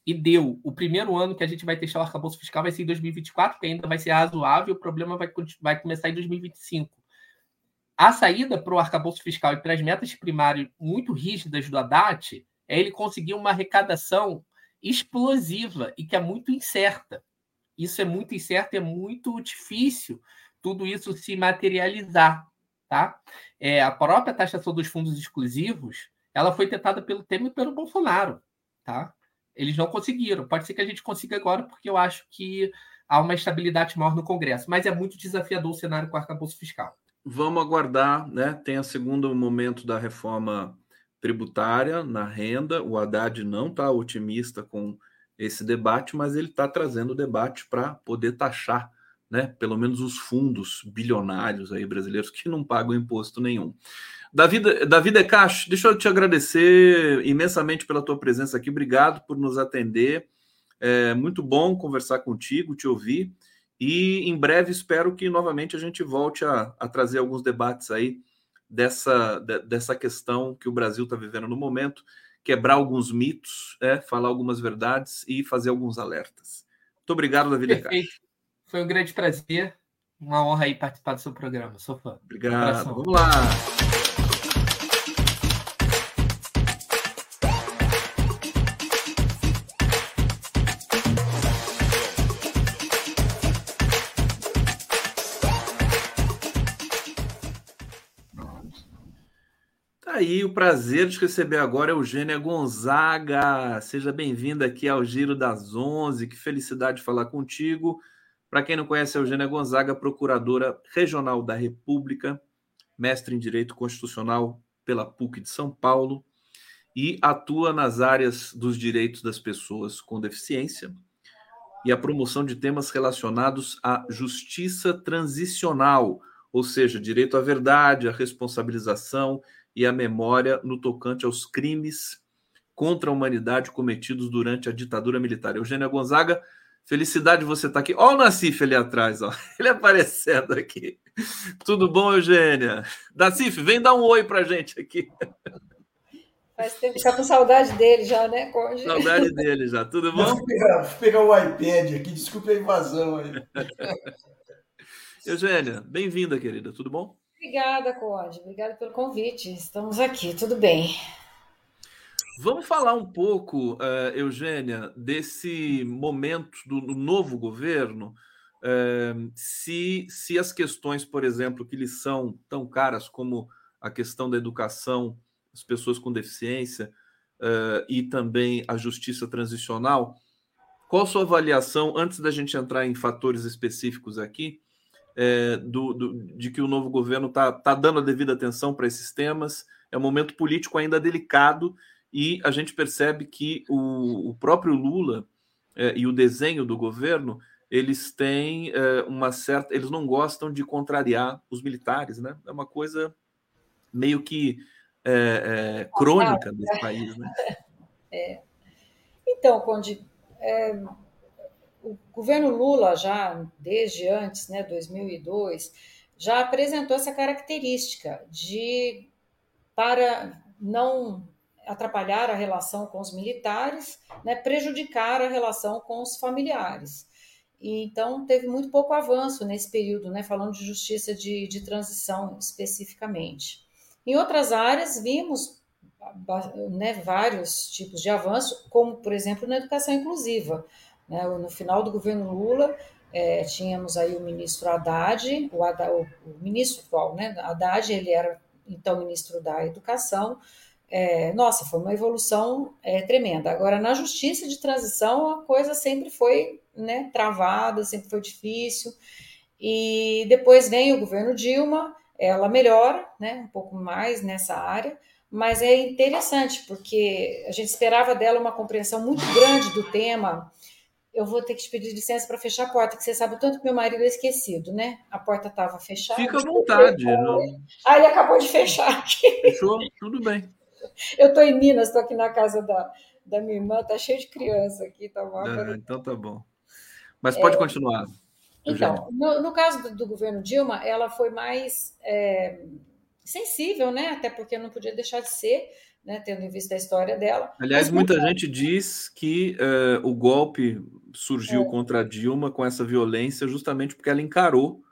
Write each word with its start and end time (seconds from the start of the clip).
E 0.06 0.14
deu. 0.14 0.60
O 0.64 0.72
primeiro 0.72 1.16
ano 1.18 1.36
que 1.36 1.44
a 1.44 1.48
gente 1.48 1.66
vai 1.66 1.76
testar 1.76 2.00
o 2.00 2.04
arcabouço 2.04 2.40
fiscal 2.40 2.64
vai 2.64 2.72
ser 2.72 2.84
em 2.84 2.86
2024, 2.86 3.60
que 3.60 3.66
ainda 3.66 3.88
vai 3.88 3.98
ser 3.98 4.12
razoável, 4.12 4.74
o 4.74 4.80
problema 4.80 5.18
vai, 5.18 5.30
vai 5.60 5.80
começar 5.80 6.10
em 6.10 6.14
2025. 6.14 6.96
A 7.98 8.12
saída 8.12 8.62
para 8.62 8.74
o 8.74 8.80
arcabouço 8.80 9.24
fiscal 9.24 9.54
e 9.54 9.62
para 9.62 9.74
as 9.74 9.82
metas 9.82 10.14
primárias 10.14 10.68
muito 10.80 11.14
rígidas 11.14 11.70
do 11.70 11.78
Haddad 11.78 12.46
é 12.68 12.80
ele 12.80 12.92
conseguir 12.92 13.34
uma 13.34 13.50
arrecadação 13.50 14.46
explosiva 14.82 15.94
e 15.98 16.06
que 16.06 16.16
é 16.16 16.20
muito 16.20 16.52
incerta. 16.52 17.24
Isso 17.78 18.02
é 18.02 18.06
muito 18.06 18.36
incerto, 18.36 18.76
é 18.76 18.80
muito 18.80 19.42
difícil 19.42 20.22
tudo 20.62 20.86
isso 20.86 21.14
se 21.14 21.36
materializar 21.36 22.46
tá? 22.90 23.20
É, 23.60 23.82
a 23.82 23.92
própria 23.92 24.34
taxação 24.34 24.74
dos 24.74 24.88
fundos 24.88 25.18
exclusivos, 25.18 26.10
ela 26.34 26.52
foi 26.52 26.68
tentada 26.68 27.02
pelo 27.02 27.24
Temer 27.24 27.52
e 27.52 27.54
pelo 27.54 27.74
Bolsonaro, 27.74 28.42
tá? 28.84 29.14
Eles 29.56 29.78
não 29.78 29.88
conseguiram. 29.88 30.48
Pode 30.48 30.66
ser 30.66 30.74
que 30.74 30.82
a 30.82 30.86
gente 30.86 31.02
consiga 31.02 31.36
agora, 31.36 31.64
porque 31.64 31.90
eu 31.90 31.98
acho 31.98 32.26
que 32.30 32.72
há 33.08 33.22
uma 33.22 33.34
estabilidade 33.34 33.98
maior 33.98 34.16
no 34.16 34.24
Congresso, 34.24 34.70
mas 34.70 34.86
é 34.86 34.94
muito 34.94 35.18
desafiador 35.18 35.72
o 35.72 35.76
cenário 35.76 36.10
com 36.10 36.18
o 36.18 36.20
arcabouço 36.20 36.58
fiscal. 36.58 36.98
Vamos 37.24 37.64
aguardar, 37.64 38.28
né? 38.28 38.54
Tem 38.54 38.78
o 38.78 38.84
segundo 38.84 39.34
momento 39.34 39.88
da 39.88 39.98
reforma 39.98 40.78
tributária 41.20 42.04
na 42.04 42.24
renda. 42.24 42.84
O 42.84 42.98
Haddad 42.98 43.44
não 43.44 43.68
está 43.68 43.90
otimista 43.90 44.62
com 44.62 44.98
esse 45.38 45.64
debate, 45.64 46.16
mas 46.16 46.36
ele 46.36 46.50
está 46.50 46.68
trazendo 46.68 47.12
o 47.12 47.16
debate 47.16 47.68
para 47.68 47.96
poder 47.96 48.34
taxar 48.34 48.92
né? 49.30 49.56
Pelo 49.60 49.78
menos 49.78 50.00
os 50.00 50.18
fundos 50.18 50.82
bilionários 50.86 51.72
aí 51.72 51.86
brasileiros 51.86 52.30
que 52.30 52.48
não 52.48 52.64
pagam 52.64 52.94
imposto 52.94 53.42
nenhum. 53.42 53.74
Davi, 54.34 54.60
Davi 54.86 55.12
Decacho, 55.12 55.70
deixa 55.70 55.88
eu 55.88 55.98
te 55.98 56.08
agradecer 56.08 57.26
imensamente 57.26 57.86
pela 57.86 58.02
tua 58.02 58.20
presença 58.20 58.58
aqui. 58.58 58.70
Obrigado 58.70 59.26
por 59.26 59.38
nos 59.38 59.58
atender. 59.58 60.28
É 60.80 61.14
muito 61.14 61.42
bom 61.42 61.78
conversar 61.78 62.20
contigo, 62.20 62.76
te 62.76 62.88
ouvir. 62.88 63.32
E 63.80 64.30
em 64.30 64.38
breve 64.38 64.72
espero 64.72 65.16
que 65.16 65.30
novamente 65.30 65.76
a 65.76 65.80
gente 65.80 66.04
volte 66.04 66.46
a, 66.46 66.74
a 66.80 66.88
trazer 66.88 67.20
alguns 67.20 67.42
debates 67.42 67.92
aí 67.92 68.20
dessa, 68.70 69.40
de, 69.40 69.60
dessa 69.60 69.96
questão 69.96 70.56
que 70.56 70.70
o 70.70 70.72
Brasil 70.72 71.06
está 71.06 71.16
vivendo 71.16 71.48
no 71.48 71.56
momento, 71.56 72.04
quebrar 72.44 72.76
alguns 72.76 73.12
mitos, 73.12 73.78
é, 73.82 74.00
falar 74.02 74.28
algumas 74.28 74.60
verdades 74.60 75.26
e 75.28 75.44
fazer 75.44 75.70
alguns 75.70 75.98
alertas. 75.98 76.66
Muito 76.98 77.12
obrigado, 77.12 77.50
Davi 77.50 77.68
Decacho. 77.68 78.25
Foi 78.68 78.82
um 78.84 78.88
grande 78.88 79.14
prazer. 79.14 79.76
Uma 80.20 80.44
honra 80.46 80.66
aí 80.66 80.76
participar 80.76 81.14
do 81.14 81.22
seu 81.22 81.32
programa. 81.32 81.78
Sou 81.78 81.98
fã. 81.98 82.18
Obrigado. 82.24 82.90
Um 82.90 83.04
Vamos 83.04 83.14
lá. 83.14 83.30
Tá 100.02 100.14
aí 100.16 100.44
o 100.44 100.54
prazer 100.54 101.08
de 101.08 101.20
receber 101.20 101.58
agora 101.58 101.92
Eugênia 101.92 102.40
Gonzaga. 102.40 103.80
Seja 103.82 104.12
bem-vinda 104.12 104.66
aqui 104.66 104.90
ao 104.90 105.04
Giro 105.04 105.36
das 105.36 105.76
Onze. 105.76 106.26
Que 106.26 106.36
felicidade 106.36 107.04
falar 107.04 107.26
contigo. 107.26 108.02
Para 108.56 108.64
quem 108.64 108.78
não 108.78 108.86
conhece, 108.86 109.18
Eugênia 109.18 109.48
Gonzaga, 109.48 109.94
procuradora 109.94 110.80
regional 110.94 111.44
da 111.44 111.54
República, 111.54 112.42
mestre 112.98 113.36
em 113.36 113.38
Direito 113.38 113.76
Constitucional 113.76 114.64
pela 114.86 115.04
PUC 115.04 115.42
de 115.42 115.50
São 115.50 115.70
Paulo 115.70 116.24
e 116.96 117.20
atua 117.22 117.74
nas 117.74 118.00
áreas 118.00 118.54
dos 118.54 118.78
direitos 118.78 119.22
das 119.22 119.38
pessoas 119.38 120.00
com 120.00 120.22
deficiência 120.22 120.96
e 121.84 121.92
a 121.92 121.98
promoção 121.98 122.46
de 122.46 122.56
temas 122.56 122.92
relacionados 122.92 123.78
à 123.84 124.06
justiça 124.10 124.94
transicional, 124.94 126.22
ou 126.54 126.64
seja, 126.64 126.98
direito 126.98 127.36
à 127.36 127.42
verdade, 127.42 128.08
à 128.08 128.12
responsabilização 128.14 129.42
e 129.76 129.86
à 129.86 129.92
memória 129.92 130.62
no 130.64 130.80
tocante 130.80 131.26
aos 131.26 131.46
crimes 131.46 132.22
contra 132.74 133.10
a 133.10 133.14
humanidade 133.14 133.70
cometidos 133.70 134.32
durante 134.32 134.70
a 134.70 134.72
ditadura 134.72 135.20
militar. 135.20 135.58
Eugênia 135.58 135.90
Gonzaga 135.90 136.42
Felicidade 136.86 137.40
de 137.40 137.46
você 137.46 137.66
estar 137.66 137.80
tá 137.80 137.80
aqui. 137.80 137.96
Olha 137.96 138.16
o 138.16 138.18
Nacif 138.20 138.64
ali 138.64 138.76
atrás, 138.76 139.22
ó. 139.22 139.32
ele 139.60 139.70
aparecendo 139.70 140.54
aqui. 140.54 141.00
Tudo 141.66 141.92
bom, 141.92 142.14
Eugênia? 142.14 142.84
Nacif, 143.16 143.60
vem 143.62 143.82
dar 143.82 143.96
um 143.96 144.04
oi 144.04 144.24
pra 144.24 144.44
gente 144.44 144.80
aqui. 144.80 145.10
Faz 146.56 146.76
tempo 146.76 146.94
que 146.94 147.04
tá 147.04 147.12
com 147.12 147.24
saudade 147.24 147.74
dele 147.74 148.06
já, 148.06 148.28
né, 148.28 148.52
Conde? 148.52 148.84
Saudade 148.84 149.34
dele 149.34 149.68
já, 149.68 149.84
tudo 149.84 150.14
bom? 150.14 150.24
Vou 150.24 150.46
pegar, 150.46 150.82
vou 150.84 151.00
pegar 151.00 151.22
o 151.22 151.38
iPad 151.38 151.96
aqui, 151.96 152.12
desculpe 152.12 152.52
a 152.52 152.54
invasão 152.54 153.18
aí. 153.18 153.32
Eugênia, 155.26 155.84
bem-vinda, 155.86 156.40
querida, 156.40 156.72
tudo 156.72 156.90
bom? 156.90 157.18
Obrigada, 157.36 157.94
Conde, 157.94 158.40
obrigada 158.40 158.76
pelo 158.76 158.92
convite. 158.92 159.54
Estamos 159.54 160.00
aqui, 160.00 160.34
tudo 160.34 160.56
bem. 160.56 160.96
Vamos 162.40 162.66
falar 162.66 162.94
um 162.94 163.06
pouco, 163.06 163.74
uh, 163.74 164.12
Eugênia, 164.14 164.92
desse 164.96 165.84
momento 165.86 166.58
do, 166.66 166.82
do 166.82 166.96
novo 166.96 167.38
governo. 167.38 168.14
se, 169.36 170.08
se 170.10 170.40
as 170.40 170.52
questões, 170.52 171.06
por 171.06 171.24
exemplo, 171.24 171.66
que 171.66 171.76
lhes 171.76 172.02
são 172.02 172.38
tão 172.50 172.68
caras 172.68 173.08
como 173.08 173.48
a 173.80 173.92
questão 173.92 174.30
da 174.30 174.38
educação, 174.38 175.18
as 175.54 175.64
pessoas 175.64 176.00
com 176.00 176.12
deficiência 176.12 176.92
uh, 177.40 177.86
e 177.88 178.04
também 178.04 178.64
a 178.68 178.76
justiça 178.76 179.28
transicional, 179.28 180.16
qual 180.90 181.06
sua 181.06 181.22
avaliação, 181.22 181.98
antes 181.98 182.20
da 182.20 182.32
gente 182.32 182.56
entrar 182.56 182.86
em 182.86 182.96
fatores 182.96 183.44
específicos 183.44 184.18
aqui, 184.18 184.62
é, 185.16 185.58
do, 185.58 185.94
do, 185.94 186.24
de 186.38 186.52
que 186.52 186.62
o 186.62 186.68
novo 186.68 186.90
governo 186.90 187.28
está 187.28 187.52
tá 187.52 187.74
dando 187.74 188.00
a 188.00 188.04
devida 188.04 188.34
atenção 188.34 188.74
para 188.74 188.86
esses 188.86 189.12
temas? 189.12 189.66
É 189.92 189.98
um 189.98 190.02
momento 190.02 190.36
político 190.36 190.78
ainda 190.78 191.00
delicado 191.00 191.76
e 192.18 192.40
a 192.46 192.50
gente 192.50 192.74
percebe 192.74 193.26
que 193.26 193.66
o, 193.68 194.30
o 194.30 194.36
próprio 194.36 194.74
Lula 194.74 195.28
é, 195.76 195.94
e 195.98 196.08
o 196.08 196.14
desenho 196.14 196.64
do 196.64 196.78
governo 196.78 197.42
eles 197.70 198.10
têm 198.10 198.72
é, 198.72 199.02
uma 199.02 199.34
certa. 199.34 199.76
Eles 199.76 199.92
não 199.92 200.08
gostam 200.08 200.50
de 200.50 200.64
contrariar 200.64 201.44
os 201.50 201.62
militares, 201.62 202.18
né? 202.18 202.38
É 202.48 202.52
uma 202.54 202.66
coisa 202.66 203.14
meio 203.92 204.24
que 204.24 204.60
é, 205.04 205.82
é, 205.82 205.90
crônica 205.94 206.54
desse 206.54 206.80
país, 206.80 207.18
né? 207.18 207.30
É. 208.12 208.42
Então, 209.28 209.60
Conde, 209.60 210.02
é, 210.40 210.72
o 211.84 211.98
governo 212.14 212.56
Lula 212.56 212.96
já 212.96 213.46
desde 213.60 214.08
antes, 214.08 214.48
né, 214.48 214.64
2002, 214.64 215.74
já 216.18 216.40
apresentou 216.40 216.96
essa 216.96 217.12
característica 217.14 218.26
de 218.32 219.10
para 219.76 220.42
não 220.58 221.28
atrapalhar 221.66 222.30
a 222.30 222.36
relação 222.36 222.88
com 222.88 223.00
os 223.00 223.14
militares, 223.14 224.00
né, 224.24 224.36
prejudicar 224.36 225.22
a 225.22 225.30
relação 225.30 225.80
com 225.82 226.02
os 226.02 226.18
familiares. 226.18 227.08
E, 227.60 227.84
então, 227.84 228.26
teve 228.26 228.48
muito 228.48 228.70
pouco 228.70 228.94
avanço 228.94 229.46
nesse 229.46 229.72
período, 229.72 230.12
né, 230.12 230.24
falando 230.24 230.54
de 230.54 230.66
justiça 230.66 231.14
de, 231.14 231.48
de 231.48 231.62
transição 231.62 232.38
especificamente. 232.40 233.66
Em 234.06 234.16
outras 234.16 234.52
áreas, 234.52 235.02
vimos 235.02 235.62
né, 236.72 236.94
vários 236.94 237.70
tipos 237.72 238.02
de 238.02 238.10
avanço, 238.10 238.68
como, 238.70 238.98
por 238.98 239.14
exemplo, 239.14 239.48
na 239.48 239.58
educação 239.58 239.94
inclusiva. 239.94 240.66
Né? 241.08 241.26
No 241.28 241.50
final 241.50 241.84
do 241.84 241.92
governo 241.92 242.32
Lula, 242.32 242.78
é, 243.14 243.44
tínhamos 243.44 243.96
aí 243.98 244.16
o 244.16 244.20
ministro 244.20 244.70
Haddad, 244.70 245.50
o, 245.52 245.64
Haddad, 245.64 245.92
o, 245.92 246.08
ministro 246.42 246.84
atual, 246.86 247.16
né? 247.16 247.34
Haddad, 247.40 247.92
ele 247.94 248.12
era 248.12 248.42
então 248.68 249.00
ministro 249.00 249.42
da 249.42 249.66
Educação, 249.66 250.38
é, 250.90 251.34
nossa, 251.34 251.66
foi 251.66 251.80
uma 251.80 251.94
evolução 251.94 252.74
é, 252.84 253.02
tremenda. 253.02 253.52
Agora, 253.52 253.80
na 253.80 253.94
justiça 253.94 254.48
de 254.48 254.60
transição, 254.60 255.30
a 255.32 255.44
coisa 255.44 255.74
sempre 255.74 256.10
foi 256.10 256.62
né, 256.76 257.10
travada, 257.14 257.84
sempre 257.84 258.10
foi 258.10 258.22
difícil. 258.22 258.94
E 259.60 260.26
depois 260.28 260.70
vem 260.70 260.94
o 260.94 261.00
governo 261.00 261.36
Dilma, 261.36 261.96
ela 262.18 262.48
melhora 262.48 263.08
né, 263.20 263.46
um 263.46 263.48
pouco 263.48 263.76
mais 263.76 264.22
nessa 264.22 264.56
área, 264.56 264.98
mas 265.30 265.62
é 265.62 265.76
interessante, 265.76 266.64
porque 266.68 267.46
a 267.48 267.52
gente 267.52 267.68
esperava 267.68 268.16
dela 268.16 268.40
uma 268.40 268.52
compreensão 268.52 269.02
muito 269.02 269.24
grande 269.34 269.74
do 269.74 269.84
tema. 269.92 270.52
Eu 271.14 271.26
vou 271.26 271.42
ter 271.42 271.56
que 271.56 271.64
te 271.64 271.70
pedir 271.70 271.94
licença 271.94 272.28
para 272.28 272.38
fechar 272.38 272.68
a 272.68 272.70
porta, 272.70 272.98
que 272.98 273.04
você 273.04 273.14
sabe 273.14 273.36
o 273.36 273.40
tanto 273.40 273.58
que 273.58 273.66
meu 273.66 273.74
marido 273.74 274.04
é 274.04 274.08
esquecido, 274.08 274.72
né? 274.74 275.00
A 275.10 275.18
porta 275.18 275.48
estava 275.48 275.80
fechada. 275.80 276.22
Fica 276.22 276.38
à 276.38 276.42
vontade. 276.42 277.06
Não... 277.06 277.40
Ah, 277.86 277.98
ele 277.98 278.08
acabou 278.08 278.38
de 278.38 278.48
fechar 278.50 279.00
aqui. 279.00 279.30
Fechou? 279.42 279.80
Tudo 280.00 280.22
bem. 280.22 280.50
Eu 281.18 281.30
estou 281.30 281.44
em 281.44 281.58
Minas, 281.58 281.88
estou 281.88 282.02
aqui 282.02 282.16
na 282.16 282.30
casa 282.30 282.62
da, 282.62 282.92
da 283.26 283.42
minha 283.42 283.56
irmã, 283.56 283.84
tá 283.84 283.98
cheio 283.98 284.20
de 284.20 284.28
criança 284.28 284.86
aqui, 284.86 285.10
tá 285.10 285.24
bom? 285.26 285.40
Ah, 285.40 285.76
então 285.76 286.02
tá 286.02 286.16
bom. 286.16 286.42
Mas 287.22 287.36
pode 287.38 287.56
é, 287.56 287.60
continuar. 287.60 288.06
Então, 288.66 289.10
no, 289.12 289.42
no, 289.42 289.54
caso 289.54 289.82
do, 289.84 289.96
do, 289.96 290.08
governo 290.08 290.42
Dilma, 290.42 290.84
ela 290.84 291.10
foi 291.10 291.30
mais 291.30 291.96
é, 292.04 292.64
sensível, 293.24 293.92
né? 293.92 294.10
Até 294.10 294.30
porque 294.30 294.58
não 294.58 294.70
podia 294.70 294.96
deixar 294.96 295.22
de 295.22 295.30
ser, 295.30 295.70
né? 296.04 296.22
Tendo 296.26 296.42
em 296.42 296.50
vista 296.50 296.74
a 296.74 296.78
história 296.78 297.18
dela. 297.18 297.54
Aliás, 297.60 297.90
muita 297.90 298.20
gente 298.20 298.48
diz 298.48 299.10
que 299.10 299.56
uh, 299.60 300.08
o 300.08 300.14
golpe 300.14 300.82
surgiu 301.14 301.62
é. 301.62 301.66
contra 301.66 302.00
a 302.00 302.04
Dilma 302.04 302.52
com 302.52 302.66
essa 302.66 302.84
violência 302.84 303.48
justamente 303.48 303.96
porque 303.96 304.10
ela 304.10 304.22
encarou 304.22 304.84